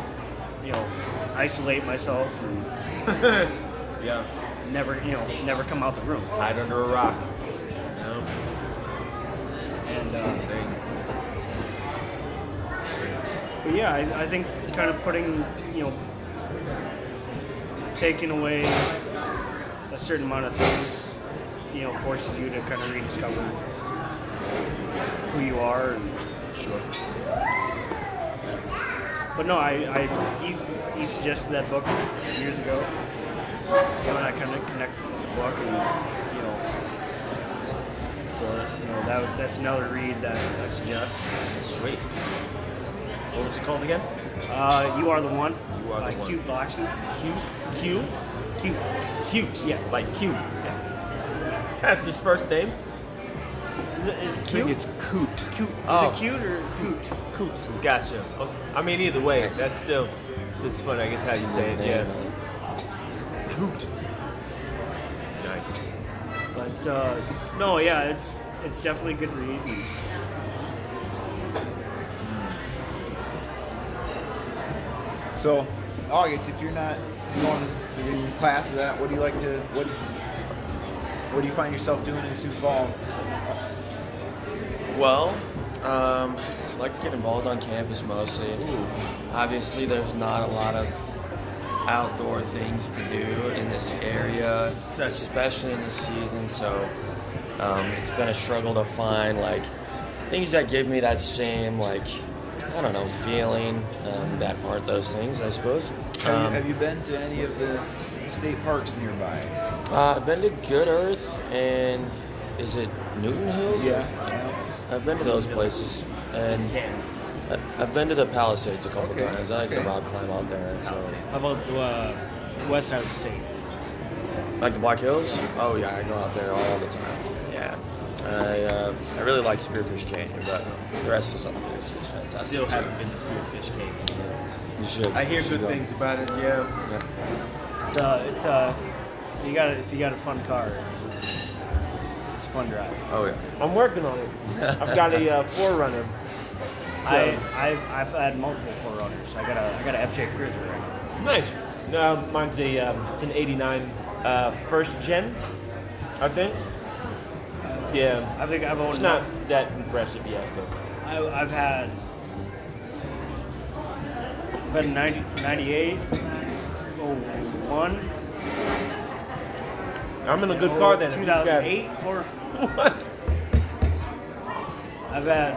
you 0.65 0.73
know, 0.73 0.91
isolate 1.35 1.85
myself 1.85 2.29
and 2.43 2.65
yeah, 4.05 4.25
never, 4.71 5.01
you 5.05 5.13
know, 5.13 5.27
never 5.45 5.65
come 5.65 5.83
out 5.83 5.95
the 5.95 6.03
room. 6.03 6.23
hide 6.31 6.59
under 6.59 6.83
a 6.83 6.89
rock. 6.89 7.15
You 7.43 8.03
know? 8.03 8.21
And 9.87 10.17
uh, 10.17 10.39
but 13.65 13.75
yeah, 13.75 13.93
I, 13.95 14.23
I 14.23 14.27
think 14.27 14.47
kind 14.73 14.91
of 14.91 15.01
putting, 15.03 15.45
you 15.75 15.83
know, 15.83 15.93
taking 17.95 18.31
away 18.31 18.63
a 19.93 19.99
certain 19.99 20.27
amount 20.27 20.45
of 20.47 20.55
things, 20.55 21.08
you 21.75 21.83
know, 21.83 21.95
forces 21.99 22.39
you 22.39 22.51
to 22.51 22.61
kind 22.63 22.81
of 22.83 22.93
rediscover 22.93 23.41
who 25.33 25.41
you 25.45 25.59
are. 25.59 25.93
And, 25.93 26.11
Sure. 26.57 26.81
but 29.37 29.47
no, 29.47 29.57
I, 29.59 29.71
I 29.97 30.43
he, 30.45 30.57
he 31.01 31.07
suggested 31.07 31.53
that 31.53 31.71
book 31.71 31.87
years 32.41 32.59
ago. 32.59 32.85
You 33.69 34.11
know, 34.11 34.17
and 34.17 34.25
I 34.27 34.33
kind 34.33 34.53
of 34.53 34.67
connected 34.67 35.05
with 35.05 35.23
the 35.23 35.29
book, 35.37 35.55
and 35.59 36.37
you 36.37 36.43
know, 36.43 36.57
so 38.33 38.45
you 38.81 38.87
know 38.89 39.03
that 39.07 39.21
was 39.21 39.31
that's 39.37 39.59
another 39.59 39.87
read 39.89 40.21
that 40.21 40.37
I 40.61 40.69
suggest. 40.69 41.17
Sweet. 41.63 41.99
What 43.37 43.45
was 43.45 43.57
it 43.57 43.63
called 43.63 43.83
again? 43.85 44.01
Uh, 44.51 44.97
you 44.99 45.11
are 45.11 45.21
the 45.21 45.29
one. 45.29 45.55
You 45.87 45.93
Are 45.93 46.01
the 46.01 46.17
by 46.17 46.19
One. 46.19 46.29
Cute 46.29 46.47
Boxing. 46.47 46.89
Q. 47.21 47.33
Q. 47.77 48.05
Cute. 48.61 48.77
Cute. 49.31 49.65
Yeah. 49.65 49.79
Like 49.93 50.13
Q. 50.15 50.35
That's 51.81 52.07
his 52.07 52.19
first 52.19 52.51
name. 52.51 52.73
Is 53.99 54.07
it, 54.07 54.19
is 54.23 54.39
it 54.39 54.43
I 54.43 54.47
cute? 54.47 54.65
think 54.67 54.71
it's 54.71 54.87
coot. 54.99 55.29
cute. 55.53 55.69
Is 55.69 55.75
Oh. 55.87 56.11
it 56.11 56.17
cute 56.17 56.43
or 56.43 56.61
coot? 56.73 57.11
Coot. 57.33 57.65
Gotcha. 57.83 58.25
Okay. 58.39 58.53
I 58.75 58.83
mean, 58.83 59.01
either 59.01 59.21
way, 59.21 59.43
that's 59.53 59.79
still. 59.81 60.09
It's 60.65 60.81
funny, 60.81 61.03
I 61.03 61.11
guess 61.11 61.25
how 61.25 61.35
you 61.35 61.47
say 61.47 61.71
it. 61.73 61.81
Yeah. 61.87 62.05
Coot. 63.51 63.87
Nice. 65.45 65.79
But 66.55 66.87
uh, 66.87 67.21
no, 67.59 67.79
yeah, 67.79 68.05
it's 68.09 68.37
it's 68.65 68.83
definitely 68.83 69.15
a 69.15 69.17
good 69.19 69.33
read. 69.35 69.61
And, 69.61 69.85
So, 75.35 75.67
August, 76.11 76.49
if 76.49 76.61
you're 76.61 76.73
not 76.73 76.97
going 77.43 77.65
to 77.65 78.09
in 78.11 78.33
class 78.33 78.71
of 78.71 78.77
that, 78.79 78.99
what 79.01 79.09
do 79.09 79.15
you 79.15 79.21
like 79.21 79.39
to 79.41 79.59
what's 79.75 80.01
what 81.39 81.43
do 81.43 81.49
you 81.51 81.55
find 81.55 81.73
yourself 81.73 82.05
doing 82.05 82.25
in 82.25 82.35
Sioux 82.35 82.51
Falls? 82.51 83.17
Well, 84.99 85.29
um, 85.85 86.37
I 86.37 86.77
like 86.81 86.95
to 86.95 87.01
get 87.01 87.15
involved 87.15 87.47
on 87.47 87.61
campus 87.61 88.03
mostly. 88.03 88.57
Obviously, 89.33 89.87
there's 89.87 90.15
not 90.15 90.49
a 90.49 90.53
lot 90.53 90.75
of 90.75 90.89
outdoor 91.87 92.43
things 92.43 92.89
to 92.89 93.05
do 93.13 93.51
in 93.51 93.71
this 93.71 93.93
area, 94.03 94.65
especially 94.99 95.71
in 95.75 95.81
the 95.83 95.91
season. 95.91 96.49
So 96.49 96.91
um, 97.61 97.87
it's 97.87 98.11
been 98.11 98.31
a 98.31 98.35
struggle 98.35 98.75
to 98.75 98.85
find 98.85 99.39
like 99.41 99.63
things 100.31 100.51
that 100.51 100.69
give 100.69 100.89
me 100.89 100.99
that 100.99 101.21
same 101.21 101.79
like 101.79 102.09
I 102.77 102.81
don't 102.81 102.93
know 102.93 103.07
feeling 103.07 103.87
um, 104.07 104.39
that 104.41 104.57
aren't 104.67 104.89
those 104.89 105.13
things. 105.13 105.41
I 105.41 105.51
suppose. 105.51 105.89
Have, 105.89 106.25
you, 106.25 106.33
Um, 106.33 106.53
have 106.53 106.67
you 106.67 106.75
been 106.75 107.01
to 107.05 107.17
any 107.17 107.43
of 107.43 107.57
the 107.61 107.81
state 108.31 108.63
parks 108.65 108.97
nearby? 108.97 109.41
uh, 109.91 110.15
I've 110.17 110.27
been 110.27 110.43
to 110.43 110.51
Good 110.69 110.89
Earth 110.89 111.41
and 111.53 112.05
is 112.59 112.77
it 112.77 112.89
Newton 113.21 113.47
Hills? 113.49 113.85
Yeah. 113.85 114.07
I've 114.91 115.05
been 115.05 115.19
to 115.19 115.25
those 115.25 115.47
places, 115.47 116.03
and 116.33 116.71
I- 117.51 117.83
I've 117.83 117.93
been 117.93 118.09
to 118.09 118.15
the 118.15 118.27
Palisades 118.27 118.87
a 118.87 118.89
couple 118.89 119.11
Okay, 119.11 119.27
times. 119.27 119.51
I 119.51 119.59
like 119.63 119.71
to 119.71 119.81
rock 119.83 120.05
climb 120.07 120.31
out 120.31 120.49
there. 120.49 120.77
So 120.83 121.15
how 121.31 121.37
about 121.39 121.59
uh, 121.77 122.13
west 122.71 122.89
side 122.89 123.03
of 123.03 123.09
the 123.09 123.15
state? 123.15 123.41
Like 124.61 124.73
the 124.73 124.79
Black 124.81 124.99
Hills? 124.99 125.39
Oh 125.59 125.77
yeah, 125.77 125.95
I 125.95 126.03
go 126.05 126.15
out 126.15 126.35
there 126.35 126.53
all 126.53 126.79
the 126.79 126.87
time. 126.87 127.21
Yeah, 127.53 127.77
I 128.25 128.63
uh, 128.65 128.95
I 129.19 129.21
really 129.21 129.43
like 129.43 129.61
Spearfish 129.61 130.07
Canyon, 130.07 130.41
but 130.47 130.65
the 131.05 131.11
rest 131.11 131.37
is 131.37 131.45
is, 131.45 131.95
is 131.95 132.07
fantastic. 132.11 132.47
Still 132.47 132.67
haven't 132.67 132.99
been 132.99 133.09
to 133.11 133.17
Spearfish 133.17 133.79
Cave. 133.79 134.19
You 134.81 134.87
should. 134.87 135.07
I 135.09 135.25
hear 135.25 135.37
you 135.37 135.43
should 135.43 135.61
good 135.61 135.61
go. 135.61 135.69
things 135.69 135.93
about 135.93 136.19
it. 136.19 136.31
Yeah. 136.31 136.67
Yeah. 136.91 137.58
It's 137.89 137.97
uh, 137.97 138.23
it's 138.29 138.45
uh, 138.45 138.75
you 139.47 139.55
got 139.55 139.71
if 139.71 139.91
you 139.91 139.99
got 139.99 140.13
a 140.13 140.17
fun 140.17 140.45
car, 140.45 140.69
it's 140.87 141.07
it's 142.35 142.45
a 142.45 142.51
fun 142.51 142.69
drive. 142.69 142.95
Oh 143.11 143.25
yeah. 143.25 143.35
I'm 143.63 143.75
working 143.75 144.05
on 144.05 144.19
it. 144.19 144.29
I've 144.61 144.95
got 144.95 145.15
a 145.15 145.31
uh, 145.39 145.43
4Runner. 145.49 146.07
I 147.07 147.31
I've, 147.55 147.91
I've 147.91 148.13
had 148.13 148.39
multiple 148.39 148.75
4Runners. 148.85 149.35
I 149.37 149.47
got 149.47 149.57
a 149.57 149.75
I 149.75 149.83
got 149.85 149.95
a 149.95 150.07
FJ 150.07 150.37
Cruiser 150.37 150.61
right 150.61 150.81
now. 150.81 151.25
Nice. 151.25 151.51
Uh, 151.95 152.23
mine's 152.31 152.59
a 152.61 152.79
um, 152.79 153.07
it's 153.15 153.23
an 153.23 153.33
'89 153.33 153.81
uh, 154.23 154.51
first 154.69 155.01
gen, 155.01 155.35
I 156.21 156.29
think. 156.29 156.55
Yeah, 157.95 158.37
I 158.39 158.47
think 158.47 158.65
I've 158.65 158.79
owned 158.79 158.91
it's 158.97 158.99
not 159.03 159.23
that 159.49 159.73
impressive 159.73 160.27
yet, 160.27 160.47
but 160.55 160.69
I, 161.07 161.41
I've 161.41 161.51
had 161.51 161.89
I've 164.75 164.85
had 164.85 164.89
90, 164.91 165.43
98, 165.43 165.99
01, 167.69 168.01
I'm 170.27 170.43
in 170.45 170.51
a 170.51 170.59
good 170.59 170.71
car 170.79 170.97
then. 170.97 171.11
if 171.13 171.17
you've 171.19 171.27
got- 171.27 171.45
2008 171.45 171.91
for 172.01 172.23
What? 172.23 172.93
I've 175.11 175.25
had 175.27 175.55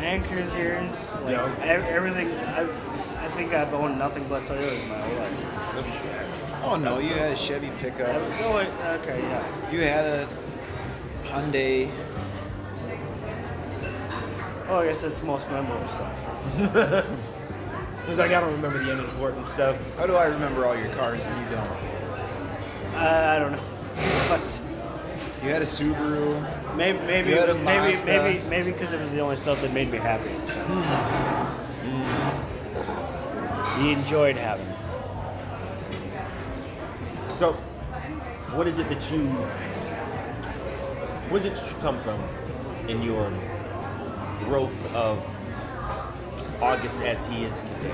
Land 0.00 0.24
Cruisers, 0.26 1.14
like 1.22 1.30
Yeah. 1.30 1.54
ev- 1.62 1.84
everything. 1.84 2.30
I 2.32 2.66
I 3.20 3.28
think 3.32 3.52
I've 3.52 3.72
owned 3.74 3.98
nothing 3.98 4.26
but 4.28 4.44
Toyotas 4.44 4.88
my 4.88 4.96
whole 4.98 5.16
life. 5.18 6.64
Oh 6.64 6.76
no, 6.76 6.98
you 6.98 7.10
had 7.10 7.32
a 7.32 7.36
Chevy 7.36 7.70
pickup. 7.80 8.08
I've- 8.08 8.24
oh, 8.44 8.56
wait, 8.56 8.68
okay, 9.02 9.20
yeah. 9.20 9.42
You 9.70 9.82
had 9.82 10.04
a 10.06 10.26
Hyundai. 11.24 11.90
Oh, 14.70 14.78
I 14.80 14.86
guess 14.86 15.02
that's 15.02 15.20
the 15.20 15.26
most 15.26 15.48
memorable 15.50 15.88
stuff. 15.88 17.06
It's 18.08 18.18
like 18.18 18.30
I 18.32 18.40
don't 18.40 18.52
remember 18.52 18.82
the 18.82 18.90
unimportant 18.92 19.46
stuff. 19.48 19.76
How 19.96 20.06
do 20.06 20.14
I 20.14 20.24
remember 20.26 20.64
all 20.66 20.76
your 20.76 20.88
cars 20.94 21.24
and 21.24 21.40
you 21.44 21.56
don't? 21.56 21.68
I, 22.96 23.36
I 23.36 23.38
don't 23.38 23.52
know. 23.52 23.62
But 24.28 24.60
You 25.44 25.50
had 25.50 25.60
a 25.62 25.66
Subaru. 25.66 26.74
maybe 26.76 26.98
maybe 27.06 27.30
You 27.30 27.36
had 27.36 27.50
a 27.50 27.54
maybe 27.54 27.92
Mazda. 27.92 28.06
maybe 28.06 28.48
maybe 28.48 28.72
because 28.72 28.92
it 28.92 29.00
was 29.00 29.12
the 29.12 29.20
only 29.20 29.36
stuff 29.36 29.60
that 29.60 29.72
made 29.74 29.90
me 29.90 29.98
happy. 29.98 30.30
Hmm. 30.30 30.82
So. 33.76 33.82
You 33.82 33.90
enjoyed 33.90 34.36
having. 34.36 34.66
it. 34.66 34.76
So, 37.30 37.52
what 38.54 38.66
is 38.66 38.78
it 38.78 38.88
that 38.88 39.10
you? 39.12 39.26
Where 41.30 41.40
does 41.42 41.44
it 41.44 41.80
come 41.80 42.02
from 42.02 42.20
in 42.88 43.02
your 43.02 43.30
growth 44.46 44.74
of 44.94 45.18
August 46.60 47.00
as 47.02 47.26
he 47.26 47.44
is 47.44 47.62
today? 47.62 47.90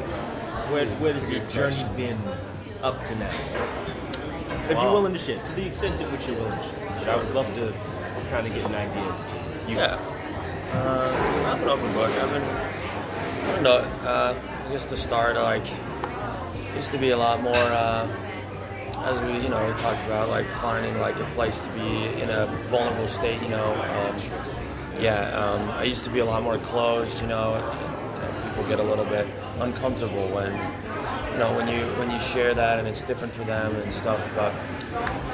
Where 0.71 0.87
where 0.87 1.13
has 1.13 1.31
your 1.31 1.45
journey 1.47 1.85
been 1.97 2.19
up 2.83 3.05
to 3.05 3.15
now? 3.17 3.31
If 4.71 4.71
you're 4.71 4.93
willing 4.93 5.13
to 5.13 5.19
share, 5.19 5.43
to 5.43 5.53
the 5.53 5.67
extent 5.67 6.01
at 6.01 6.11
which 6.11 6.27
you're 6.27 6.37
willing 6.37 6.59
to 6.59 6.65
share, 7.01 7.15
I 7.15 7.17
would 7.17 7.35
love 7.35 7.53
to 7.55 7.75
kind 8.31 8.47
of 8.47 8.55
get 8.55 8.65
an 8.65 8.75
idea 8.75 9.13
as 9.13 9.25
to 9.27 9.35
you. 9.69 9.77
Yeah. 9.77 9.99
Uh, 10.73 11.53
I'm 11.55 11.63
an 11.63 11.69
open 11.69 11.93
book. 11.93 12.11
I've 12.11 12.31
been, 12.31 12.43
I 12.43 13.53
don't 13.53 13.63
know, 13.63 13.79
uh, 14.09 14.35
I 14.67 14.73
guess 14.73 14.87
to 14.87 14.97
start, 14.97 15.37
like, 15.37 15.67
used 16.75 16.91
to 16.93 16.99
be 16.99 17.11
a 17.11 17.17
lot 17.17 17.43
more, 17.43 17.55
uh, 17.55 18.09
as 19.05 19.21
we, 19.23 19.35
you 19.41 19.51
know, 19.51 19.65
we 19.65 19.73
talked 19.81 20.03
about, 20.07 20.31
like, 20.31 20.47
finding, 20.63 20.99
like, 20.99 21.17
a 21.21 21.25
place 21.37 21.61
to 21.61 21.69
be 21.71 22.07
in 22.21 22.31
a 22.31 22.47
vulnerable 22.71 23.07
state, 23.07 23.41
you 23.43 23.51
know. 23.51 23.75
Um, 23.75 24.17
yeah, 25.01 25.29
um, 25.39 25.71
I 25.73 25.85
used 25.85 26.05
to 26.05 26.11
be 26.11 26.21
a 26.21 26.25
lot 26.25 26.43
more 26.43 26.59
closed, 26.59 27.21
you 27.21 27.29
know, 27.29 27.55
you 27.57 27.61
know, 27.61 27.79
people 27.83 27.94
get 28.69 28.81
a 28.81 28.83
little 28.83 29.05
bit 29.05 29.27
uncomfortable 29.61 30.29
when, 30.29 30.53
you 31.33 31.39
know, 31.39 31.55
when 31.55 31.69
you 31.69 31.85
when 31.99 32.11
you 32.11 32.21
share 32.21 32.55
that 32.55 32.79
and 32.79 32.89
it's 32.89 33.03
different 33.03 33.35
for 33.35 33.45
them 33.45 33.75
and 33.77 33.93
stuff, 33.93 34.29
but, 34.37 34.53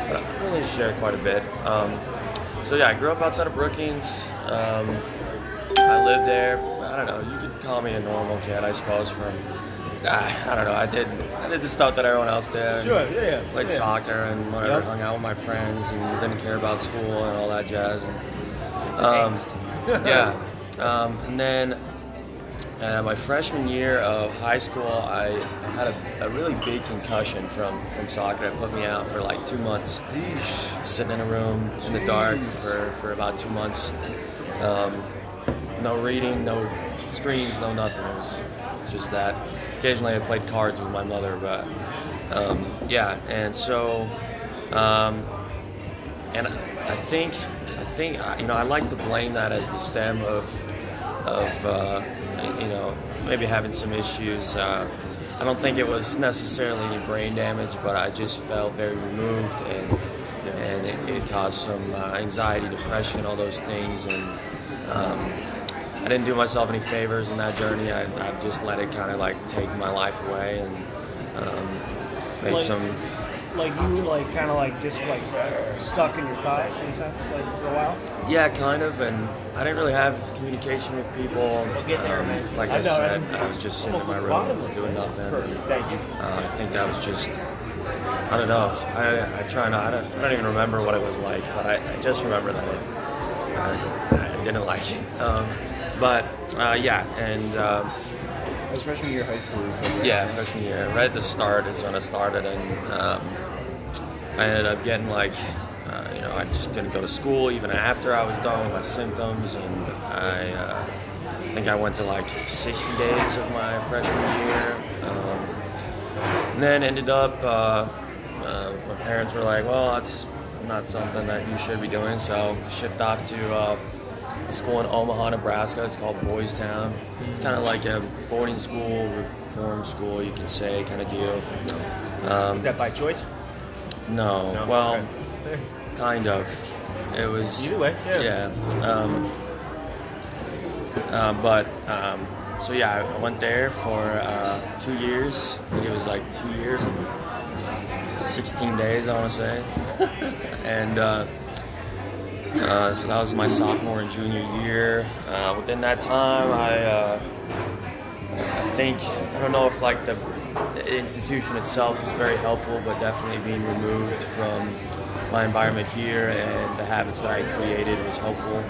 but 0.08 0.22
I 0.22 0.44
really 0.44 0.64
share 0.66 0.92
quite 0.94 1.14
a 1.14 1.18
bit. 1.18 1.42
Um, 1.64 1.98
so 2.64 2.76
yeah, 2.76 2.88
I 2.88 2.94
grew 2.94 3.10
up 3.10 3.20
outside 3.22 3.46
of 3.46 3.54
Brookings. 3.54 4.24
Um, 4.46 4.96
I 5.78 6.04
lived 6.04 6.26
there. 6.28 6.58
I 6.84 6.96
don't 6.96 7.06
know. 7.06 7.32
You 7.32 7.48
could 7.48 7.60
call 7.62 7.82
me 7.82 7.92
a 7.92 8.00
normal 8.00 8.38
kid, 8.40 8.64
I 8.64 8.72
suppose. 8.72 9.10
From 9.10 9.32
ah, 10.06 10.50
I 10.52 10.54
don't 10.54 10.64
know. 10.64 10.74
I 10.74 10.86
did 10.86 11.08
I 11.36 11.48
did 11.48 11.62
the 11.62 11.68
stuff 11.68 11.96
that 11.96 12.04
everyone 12.04 12.28
else 12.28 12.48
did. 12.48 12.84
Sure, 12.84 13.08
yeah, 13.10 13.42
yeah, 13.42 13.50
Played 13.52 13.68
yeah. 13.68 13.76
soccer 13.76 14.24
and 14.24 14.52
whatever. 14.52 14.74
Yep. 14.74 14.84
Hung 14.84 15.00
out 15.00 15.14
with 15.14 15.22
my 15.22 15.34
friends 15.34 15.88
and 15.90 16.20
didn't 16.20 16.38
care 16.40 16.56
about 16.56 16.80
school 16.80 17.24
and 17.24 17.36
all 17.36 17.48
that 17.48 17.66
jazz. 17.66 18.02
And, 18.02 18.16
um, 18.98 20.04
yeah. 20.06 20.38
Um, 20.78 21.18
and 21.26 21.38
then 21.38 21.78
uh, 22.80 23.02
my 23.02 23.14
freshman 23.14 23.68
year 23.68 23.98
of 23.98 24.34
high 24.38 24.58
school, 24.58 24.88
I 24.88 25.28
had 25.72 25.88
a, 25.88 26.26
a 26.26 26.28
really 26.30 26.54
big 26.64 26.84
concussion 26.86 27.46
from, 27.48 27.84
from 27.88 28.08
soccer. 28.08 28.46
It 28.46 28.56
put 28.56 28.72
me 28.72 28.84
out 28.84 29.06
for 29.08 29.20
like 29.20 29.44
two 29.44 29.58
months, 29.58 30.00
sitting 30.82 31.12
in 31.12 31.20
a 31.20 31.24
room 31.24 31.70
in 31.86 31.92
the 31.92 32.04
dark 32.06 32.40
for, 32.40 32.90
for 32.92 33.12
about 33.12 33.36
two 33.36 33.50
months. 33.50 33.90
Um, 34.60 35.02
no 35.82 36.00
reading, 36.00 36.44
no 36.44 36.70
screens, 37.08 37.58
no 37.60 37.72
nothing. 37.72 38.04
It 38.04 38.14
was 38.14 38.42
just 38.90 39.10
that. 39.10 39.34
Occasionally, 39.78 40.14
I 40.14 40.18
played 40.18 40.46
cards 40.46 40.80
with 40.80 40.90
my 40.90 41.04
mother, 41.04 41.36
but 41.40 41.66
um, 42.32 42.66
yeah. 42.88 43.18
And 43.28 43.54
so, 43.54 44.08
um, 44.72 45.22
and 46.34 46.46
I 46.46 46.96
think, 46.96 47.34
I 47.34 47.84
think, 47.96 48.18
you 48.40 48.46
know, 48.46 48.54
I 48.54 48.62
like 48.62 48.88
to 48.88 48.96
blame 48.96 49.34
that 49.34 49.52
as 49.52 49.68
the 49.68 49.76
stem 49.76 50.22
of, 50.22 51.26
of, 51.26 51.66
uh, 51.66 52.02
you 52.60 52.68
know, 52.68 52.94
maybe 53.24 53.46
having 53.46 53.72
some 53.72 53.92
issues. 53.92 54.54
Uh, 54.56 54.88
I 55.40 55.44
don't 55.44 55.58
think 55.58 55.78
it 55.78 55.88
was 55.88 56.16
necessarily 56.18 56.82
any 56.94 57.04
brain 57.06 57.34
damage, 57.34 57.74
but 57.82 57.96
I 57.96 58.10
just 58.10 58.40
felt 58.40 58.74
very 58.74 58.94
removed, 58.96 59.60
and 59.62 59.92
and 60.56 60.86
it, 60.86 61.08
it 61.22 61.28
caused 61.30 61.58
some 61.58 61.94
uh, 61.94 62.14
anxiety, 62.18 62.68
depression, 62.68 63.24
all 63.24 63.36
those 63.36 63.60
things, 63.60 64.04
and 64.06 64.22
um, 64.90 65.32
I 66.04 66.08
didn't 66.08 66.24
do 66.24 66.34
myself 66.34 66.68
any 66.70 66.80
favors 66.80 67.30
in 67.30 67.38
that 67.38 67.56
journey. 67.56 67.90
I, 67.90 68.02
I 68.28 68.38
just 68.40 68.62
let 68.62 68.78
it 68.78 68.90
kind 68.92 69.10
of 69.10 69.18
like 69.18 69.36
take 69.48 69.68
my 69.78 69.90
life 69.90 70.20
away, 70.28 70.58
and 70.60 70.76
um, 71.36 71.80
made 72.42 72.52
Like- 72.54 72.62
some. 72.62 72.94
Like 73.56 73.74
you 73.80 73.96
were 73.96 74.02
like 74.02 74.32
kind 74.32 74.48
of 74.50 74.56
like 74.56 74.80
just 74.80 75.02
like 75.06 75.20
stuck 75.78 76.16
in 76.16 76.26
your 76.26 76.36
thoughts 76.36 76.76
in 76.76 76.82
a 76.82 76.92
sense, 76.92 77.26
like 77.26 77.44
for 77.58 77.66
a 77.66 77.74
while. 77.74 78.30
Yeah, 78.30 78.48
kind 78.48 78.82
of, 78.82 79.00
and 79.00 79.28
I 79.56 79.64
didn't 79.64 79.76
really 79.76 79.92
have 79.92 80.32
communication 80.36 80.94
with 80.96 81.06
people. 81.16 81.42
We'll 81.74 81.86
get 81.86 82.02
there, 82.04 82.22
Um. 82.22 82.56
Like 82.56 82.70
I 82.70 82.78
I, 82.78 82.82
said, 82.82 83.22
I'm 83.34 83.46
was 83.46 83.60
just 83.60 83.82
sitting 83.82 84.00
in 84.00 84.06
my 84.06 84.18
room 84.18 84.56
doing 84.74 84.94
nothing. 84.94 85.32
You. 85.32 85.56
Uh, 85.58 86.42
I 86.44 86.48
think 86.56 86.72
that 86.72 86.86
was 86.86 87.04
just, 87.04 87.30
I 88.30 88.36
don't 88.38 88.48
know. 88.48 88.68
I, 88.94 89.40
I 89.40 89.42
try 89.48 89.68
not, 89.68 89.82
I 89.82 89.90
don't, 89.90 90.12
I 90.12 90.22
don't 90.22 90.32
even 90.32 90.46
remember 90.46 90.80
what 90.82 90.94
it 90.94 91.02
was 91.02 91.18
like, 91.18 91.42
but 91.56 91.66
I, 91.66 91.94
I 91.94 92.00
just 92.00 92.22
remember 92.22 92.52
that 92.52 92.68
it, 92.68 92.78
I, 93.56 94.40
I 94.40 94.44
didn't 94.44 94.64
like 94.64 94.90
it. 94.92 95.20
Um, 95.20 95.48
but 95.98 96.24
uh, 96.56 96.78
yeah, 96.80 97.04
and 97.16 97.56
um, 97.56 97.90
That 98.70 98.76
was 98.76 98.84
freshman 98.84 99.10
year 99.10 99.24
high 99.24 99.40
school. 99.40 99.72
So 99.72 99.84
yeah, 100.04 100.28
freshman 100.28 100.62
year, 100.62 100.86
right 100.90 101.06
at 101.06 101.12
the 101.12 101.20
start 101.20 101.66
is 101.66 101.82
when 101.82 101.96
I 101.96 101.98
started, 101.98 102.46
and 102.46 102.92
um, 102.92 103.28
I 104.36 104.44
ended 104.44 104.66
up 104.66 104.84
getting 104.84 105.08
like, 105.08 105.32
uh, 105.88 106.08
you 106.14 106.20
know, 106.20 106.32
I 106.36 106.44
just 106.44 106.72
didn't 106.72 106.92
go 106.92 107.00
to 107.00 107.08
school 107.08 107.50
even 107.50 107.72
after 107.72 108.14
I 108.14 108.24
was 108.24 108.38
done 108.38 108.60
with 108.60 108.72
my 108.72 108.82
symptoms, 108.82 109.56
and 109.56 109.84
I 110.04 110.52
uh, 110.52 110.86
think 111.52 111.66
I 111.66 111.74
went 111.74 111.96
to 111.96 112.04
like 112.04 112.28
60 112.28 112.96
days 112.96 113.36
of 113.38 113.50
my 113.50 113.76
freshman 113.88 114.46
year, 114.46 114.76
um, 115.02 115.38
and 116.52 116.62
then 116.62 116.84
ended 116.84 117.08
up. 117.10 117.42
Uh, 117.42 117.88
uh, 118.44 118.72
my 118.86 118.94
parents 119.02 119.34
were 119.34 119.42
like, 119.42 119.64
"Well, 119.64 119.96
that's 119.96 120.26
not 120.68 120.86
something 120.86 121.26
that 121.26 121.48
you 121.48 121.58
should 121.58 121.80
be 121.80 121.88
doing," 121.88 122.20
so 122.20 122.56
shipped 122.70 123.00
off 123.00 123.24
to. 123.30 123.36
A 124.48 124.52
school 124.52 124.80
in 124.80 124.86
Omaha, 124.86 125.30
Nebraska. 125.30 125.84
It's 125.84 125.96
called 125.96 126.20
Boys 126.22 126.52
Town. 126.52 126.92
It's 127.30 127.40
kind 127.40 127.56
of 127.56 127.62
like 127.64 127.84
a 127.84 128.00
boarding 128.28 128.58
school, 128.58 129.06
reform 129.46 129.84
school, 129.84 130.22
you 130.22 130.32
could 130.32 130.48
say, 130.48 130.84
kind 130.84 131.00
of 131.00 131.10
deal. 131.10 131.42
Um, 132.30 132.56
Is 132.56 132.62
that 132.64 132.76
by 132.76 132.90
choice? 132.90 133.24
no, 134.08 134.52
No? 134.52 134.66
well, 134.66 135.06
Okay. 135.46 135.60
kind 135.96 136.26
of. 136.26 136.46
It 137.16 137.26
was. 137.28 137.66
Either 137.66 137.78
way, 137.78 137.96
yeah. 138.06 138.20
Yeah. 138.50 138.90
Um, 138.90 139.32
uh, 141.10 141.32
but 141.42 141.66
um, 141.88 142.26
so 142.60 142.72
yeah, 142.72 143.02
I 143.16 143.18
went 143.22 143.40
there 143.40 143.70
for 143.70 144.00
uh, 144.00 144.80
two 144.80 144.98
years. 144.98 145.58
I 145.70 145.74
think 145.76 145.86
it 145.86 145.92
was 145.92 146.06
like 146.06 146.22
two 146.34 146.52
years 146.52 146.80
16 148.20 148.76
days, 148.76 149.08
I 149.08 149.14
want 149.18 149.30
to 149.30 149.36
say. 149.36 149.64
and 150.64 150.98
uh, 150.98 151.26
uh, 152.54 152.94
so 152.94 153.08
that 153.08 153.20
was 153.20 153.34
my 153.34 153.46
sophomore 153.46 154.00
and 154.00 154.10
junior 154.10 154.42
year. 154.62 155.06
Uh, 155.28 155.54
within 155.56 155.80
that 155.80 156.00
time, 156.00 156.50
I 156.52 156.78
uh, 156.78 157.20
I 158.32 158.70
think 158.76 159.00
I 159.02 159.40
don't 159.40 159.52
know 159.52 159.66
if 159.66 159.80
like 159.82 160.04
the 160.06 160.16
institution 160.94 161.56
itself 161.56 162.00
was 162.00 162.12
very 162.12 162.36
helpful, 162.36 162.80
but 162.84 162.98
definitely 163.00 163.38
being 163.44 163.64
removed 163.66 164.22
from 164.22 164.74
my 165.30 165.44
environment 165.44 165.88
here 165.88 166.28
and 166.30 166.78
the 166.78 166.84
habits 166.84 167.20
that 167.20 167.30
I 167.30 167.42
created 167.52 168.04
was 168.04 168.18
helpful. 168.18 168.64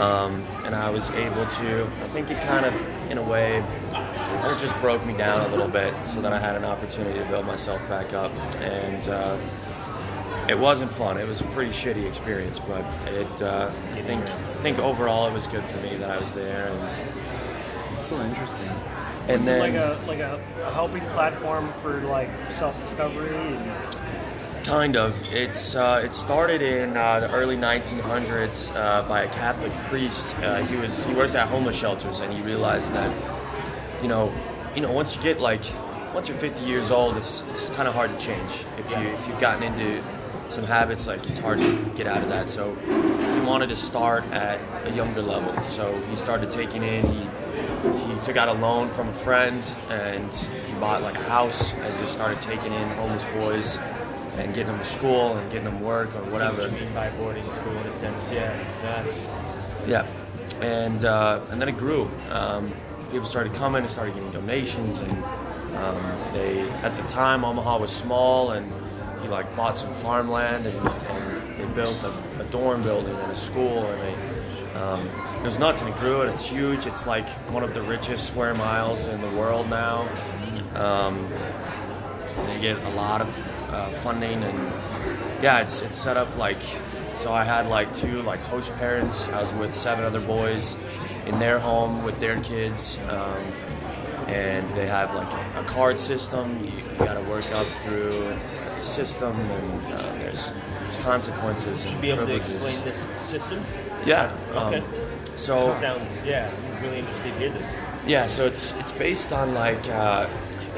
Um, 0.00 0.44
and 0.64 0.74
I 0.74 0.90
was 0.90 1.10
able 1.10 1.46
to, 1.46 1.84
I 1.84 2.08
think 2.08 2.30
it 2.30 2.40
kind 2.42 2.66
of, 2.66 3.10
in 3.10 3.18
a 3.18 3.22
way, 3.22 3.58
it 3.58 4.58
just 4.58 4.78
broke 4.80 5.04
me 5.04 5.12
down 5.12 5.40
a 5.40 5.48
little 5.48 5.68
bit 5.68 5.94
so 6.06 6.20
that 6.20 6.32
I 6.32 6.38
had 6.38 6.56
an 6.56 6.64
opportunity 6.64 7.18
to 7.18 7.24
build 7.26 7.46
myself 7.46 7.80
back 7.88 8.12
up. 8.12 8.32
And 8.60 9.08
uh, 9.08 9.36
it 10.48 10.58
wasn't 10.58 10.90
fun. 10.90 11.18
It 11.18 11.26
was 11.26 11.40
a 11.40 11.44
pretty 11.44 11.70
shitty 11.72 12.06
experience, 12.06 12.58
but 12.58 12.84
it, 13.08 13.42
uh, 13.42 13.70
I 13.92 14.02
think, 14.02 14.22
I 14.22 14.62
think 14.62 14.78
overall 14.78 15.26
it 15.26 15.32
was 15.32 15.46
good 15.46 15.64
for 15.64 15.76
me 15.78 15.94
that 15.96 16.10
I 16.10 16.18
was 16.18 16.32
there. 16.32 16.68
And, 16.68 17.94
It's 17.94 18.06
so 18.06 18.20
interesting. 18.22 18.68
and 18.68 19.30
Is 19.30 19.42
it 19.42 19.46
then, 19.46 19.60
like 19.60 19.74
a 19.74 20.00
like 20.06 20.20
a, 20.20 20.40
a 20.64 20.72
helping 20.72 21.04
platform 21.16 21.72
for 21.74 22.00
like 22.02 22.30
self 22.52 22.78
discovery 22.80 23.36
and 23.36 23.72
Kind 24.64 24.96
of. 24.96 25.16
It's 25.32 25.74
uh, 25.74 26.02
it 26.04 26.12
started 26.12 26.60
in 26.60 26.94
uh, 26.96 27.20
the 27.20 27.30
early 27.32 27.56
1900s 27.56 28.74
uh, 28.76 29.08
by 29.08 29.22
a 29.22 29.28
Catholic 29.28 29.72
priest. 29.88 30.36
Uh, 30.38 30.62
he 30.64 30.76
was 30.76 31.04
he 31.06 31.14
worked 31.14 31.34
at 31.36 31.48
homeless 31.48 31.76
shelters, 31.76 32.20
and 32.20 32.32
he 32.32 32.42
realized 32.42 32.92
that, 32.92 33.10
you 34.02 34.08
know, 34.08 34.30
you 34.74 34.82
know, 34.82 34.92
once 34.92 35.16
you 35.16 35.22
get 35.22 35.40
like, 35.40 35.64
once 36.12 36.28
you're 36.28 36.36
50 36.36 36.66
years 36.66 36.90
old, 36.90 37.16
it's 37.16 37.42
it's 37.48 37.70
kind 37.70 37.88
of 37.88 37.94
hard 37.94 38.10
to 38.10 38.18
change. 38.18 38.66
If 38.76 38.90
you 38.90 38.98
if 38.98 39.26
you've 39.26 39.40
gotten 39.40 39.62
into 39.62 40.02
some 40.48 40.64
habits, 40.64 41.06
like 41.06 41.26
it's 41.28 41.38
hard 41.38 41.58
to 41.58 41.76
get 41.94 42.06
out 42.06 42.22
of 42.22 42.28
that. 42.30 42.48
So 42.48 42.74
he 42.74 43.40
wanted 43.40 43.68
to 43.68 43.76
start 43.76 44.24
at 44.26 44.60
a 44.86 44.94
younger 44.94 45.22
level. 45.22 45.62
So 45.62 46.00
he 46.02 46.16
started 46.16 46.50
taking 46.50 46.82
in 46.82 47.06
he 47.06 47.28
he 48.06 48.20
took 48.22 48.36
out 48.36 48.48
a 48.48 48.54
loan 48.60 48.88
from 48.88 49.08
a 49.08 49.12
friend 49.12 49.64
and 49.88 50.34
he 50.34 50.72
bought 50.80 51.02
like 51.02 51.14
a 51.14 51.22
house 51.24 51.72
and 51.74 51.98
just 51.98 52.12
started 52.12 52.40
taking 52.40 52.72
in 52.72 52.88
homeless 52.90 53.24
boys 53.26 53.78
and 54.36 54.54
getting 54.54 54.68
them 54.68 54.78
to 54.78 54.84
school 54.84 55.36
and 55.36 55.50
getting 55.50 55.64
them 55.64 55.80
work 55.80 56.14
or 56.14 56.22
whatever. 56.24 56.58
what 56.58 56.70
do 56.70 56.76
you 56.76 56.82
mean 56.84 56.94
by 56.94 57.10
boarding 57.10 57.48
school 57.50 57.76
in 57.78 57.86
a 57.86 57.92
sense. 57.92 58.30
Yeah, 58.32 58.56
that's 58.82 59.26
Yeah, 59.86 60.06
and 60.60 61.04
uh, 61.04 61.40
and 61.50 61.60
then 61.60 61.68
it 61.68 61.76
grew. 61.78 62.10
Um, 62.30 62.72
people 63.10 63.26
started 63.26 63.54
coming 63.54 63.82
and 63.82 63.90
started 63.90 64.14
getting 64.14 64.30
donations, 64.30 65.00
and 65.00 65.24
um, 65.76 66.32
they 66.32 66.68
at 66.82 66.96
the 66.96 67.02
time 67.02 67.44
Omaha 67.44 67.78
was 67.78 67.94
small, 67.94 68.52
and 68.52 68.72
he 69.22 69.28
like 69.28 69.54
bought 69.56 69.76
some 69.76 69.92
farmland 69.94 70.66
and, 70.66 70.86
and 70.86 71.60
they 71.60 71.74
built 71.74 72.02
a, 72.04 72.12
a 72.40 72.44
dorm 72.50 72.82
building 72.82 73.14
and 73.14 73.32
a 73.32 73.34
school, 73.34 73.86
and 73.86 74.02
they 74.02 74.78
um, 74.78 75.08
it 75.38 75.44
was 75.44 75.58
nuts, 75.58 75.80
and 75.80 75.90
it 75.90 75.96
grew, 75.96 76.22
and 76.22 76.30
it's 76.30 76.46
huge. 76.46 76.86
It's 76.86 77.06
like 77.06 77.28
one 77.52 77.62
of 77.62 77.74
the 77.74 77.82
richest 77.82 78.26
square 78.26 78.54
miles 78.54 79.08
in 79.08 79.20
the 79.20 79.30
world 79.30 79.68
now. 79.68 80.08
Um, 80.74 81.28
they 82.46 82.60
get 82.60 82.78
a 82.78 82.90
lot 82.90 83.20
of 83.20 83.48
uh, 83.70 83.88
funding 83.90 84.42
and 84.44 84.58
yeah 85.42 85.60
it's 85.60 85.82
it's 85.82 85.98
set 85.98 86.16
up 86.16 86.36
like 86.36 86.60
so 87.14 87.32
i 87.32 87.44
had 87.44 87.66
like 87.66 87.92
two 87.92 88.22
like 88.22 88.40
host 88.40 88.74
parents 88.76 89.28
i 89.28 89.40
was 89.40 89.52
with 89.54 89.74
seven 89.74 90.04
other 90.04 90.20
boys 90.20 90.76
in 91.26 91.38
their 91.38 91.58
home 91.58 92.02
with 92.02 92.18
their 92.20 92.40
kids 92.40 92.98
um, 93.10 93.38
and 94.26 94.68
they 94.70 94.86
have 94.86 95.14
like 95.14 95.32
a 95.56 95.64
card 95.68 95.98
system 95.98 96.58
you, 96.64 96.70
you 96.70 96.98
got 96.98 97.14
to 97.14 97.22
work 97.28 97.44
up 97.52 97.66
through 97.82 98.36
system 98.82 99.38
and 99.38 99.92
uh, 99.94 100.02
there's 100.18 100.52
there's 100.82 100.98
consequences 100.98 101.82
and 101.84 101.92
should 101.92 102.00
be 102.00 102.10
able 102.10 102.26
to 102.26 102.34
explain 102.36 102.84
this 102.84 103.06
system. 103.18 103.62
yeah 104.06 104.32
um, 104.54 104.74
Okay. 104.74 104.82
so 105.36 105.72
Sounds 105.74 106.24
yeah. 106.24 106.50
I'm 106.76 106.82
really 106.82 106.98
interested 107.00 107.32
to 107.32 107.38
hear 107.38 107.50
this. 107.50 107.68
yeah, 108.06 108.26
so 108.26 108.46
it's 108.46 108.72
it's 108.80 108.92
based 108.92 109.32
on 109.32 109.54
like 109.54 109.88
uh, 109.90 110.28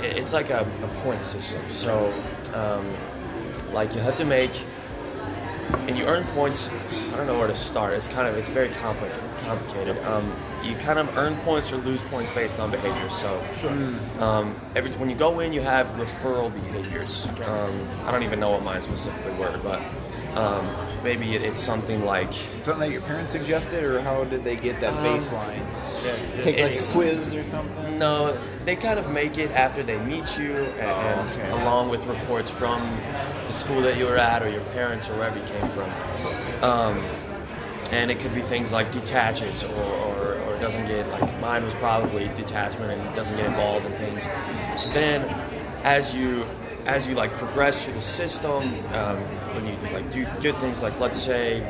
it's 0.02 0.32
like 0.32 0.50
a, 0.50 0.60
a 0.82 0.88
point 1.02 1.24
system. 1.24 1.60
So 1.68 2.12
um, 2.54 2.94
like 3.72 3.94
you 3.94 4.00
have 4.00 4.16
to 4.16 4.24
make 4.24 4.66
and 5.88 5.96
you 5.98 6.04
earn 6.04 6.24
points. 6.28 6.68
I 7.12 7.16
don't 7.16 7.26
know 7.26 7.38
where 7.38 7.48
to 7.48 7.54
start. 7.54 7.94
It's 7.94 8.08
kind 8.08 8.26
of 8.28 8.36
it's 8.36 8.48
very 8.48 8.68
complicated. 8.70 9.22
Complicated. 9.40 9.98
Um, 10.04 10.34
you 10.62 10.74
kind 10.76 10.98
of 10.98 11.16
earn 11.16 11.36
points 11.38 11.72
or 11.72 11.76
lose 11.78 12.02
points 12.04 12.30
based 12.30 12.60
on 12.60 12.70
behavior. 12.70 13.08
So 13.10 13.42
Sure. 13.52 13.70
um, 14.22 14.54
every 14.76 14.90
when 14.92 15.08
you 15.10 15.16
go 15.16 15.40
in, 15.40 15.52
you 15.52 15.60
have 15.62 15.86
referral 15.96 16.52
behaviors. 16.52 17.26
Um, 17.46 17.88
I 18.06 18.10
don't 18.12 18.22
even 18.22 18.40
know 18.40 18.50
what 18.50 18.62
mine 18.62 18.82
specifically 18.82 19.32
were, 19.34 19.58
but 19.62 19.80
um, 20.36 20.70
maybe 21.02 21.34
it- 21.34 21.42
it's 21.42 21.58
something 21.60 22.04
like 22.04 22.32
Something 22.62 22.78
that 22.80 22.90
your 22.90 23.00
parents 23.00 23.32
suggested, 23.32 23.82
or 23.82 24.00
how 24.00 24.22
did 24.24 24.44
they 24.44 24.54
get 24.54 24.80
that 24.80 24.92
Um, 24.92 25.04
baseline? 25.04 25.58
Yeah, 26.04 26.42
Take 26.42 26.60
like 26.62 26.72
a 26.72 26.92
quiz 26.92 27.34
or 27.34 27.42
something. 27.42 27.98
No, 27.98 28.36
they 28.64 28.76
kind 28.76 28.98
of 28.98 29.10
make 29.10 29.38
it 29.38 29.50
after 29.52 29.82
they 29.82 29.98
meet 30.00 30.38
you, 30.38 30.54
and, 30.54 31.30
Oh, 31.30 31.32
okay. 31.32 31.50
along 31.62 31.88
with 31.88 32.06
reports 32.06 32.50
from 32.50 32.80
the 33.46 33.52
school 33.52 33.80
that 33.82 33.96
you 33.98 34.04
were 34.06 34.18
at, 34.18 34.42
or 34.42 34.48
your 34.48 34.64
parents, 34.72 35.08
or 35.08 35.14
wherever 35.14 35.38
you 35.38 35.44
came 35.44 35.68
from. 35.70 35.90
Um, 36.62 36.98
and 37.90 38.10
it 38.10 38.20
could 38.20 38.34
be 38.34 38.42
things 38.42 38.72
like 38.72 38.92
detaches, 38.92 39.64
or, 39.64 39.82
or, 39.84 40.34
or 40.42 40.58
doesn't 40.60 40.86
get 40.86 41.08
like 41.08 41.40
mine 41.40 41.64
was 41.64 41.74
probably 41.74 42.28
detachment 42.36 42.92
and 42.92 43.16
doesn't 43.16 43.36
get 43.36 43.46
involved 43.46 43.86
in 43.86 43.92
things. 43.92 44.28
So 44.76 44.88
then, 44.90 45.22
as 45.82 46.14
you 46.14 46.44
as 46.86 47.06
you 47.06 47.14
like 47.14 47.32
progress 47.32 47.84
through 47.84 47.94
the 47.94 48.00
system, 48.00 48.62
um, 48.94 49.18
when 49.54 49.66
you 49.66 49.76
like 49.92 50.10
do 50.12 50.24
good 50.40 50.54
things 50.56 50.82
like 50.82 50.98
let's 51.00 51.18
say 51.18 51.62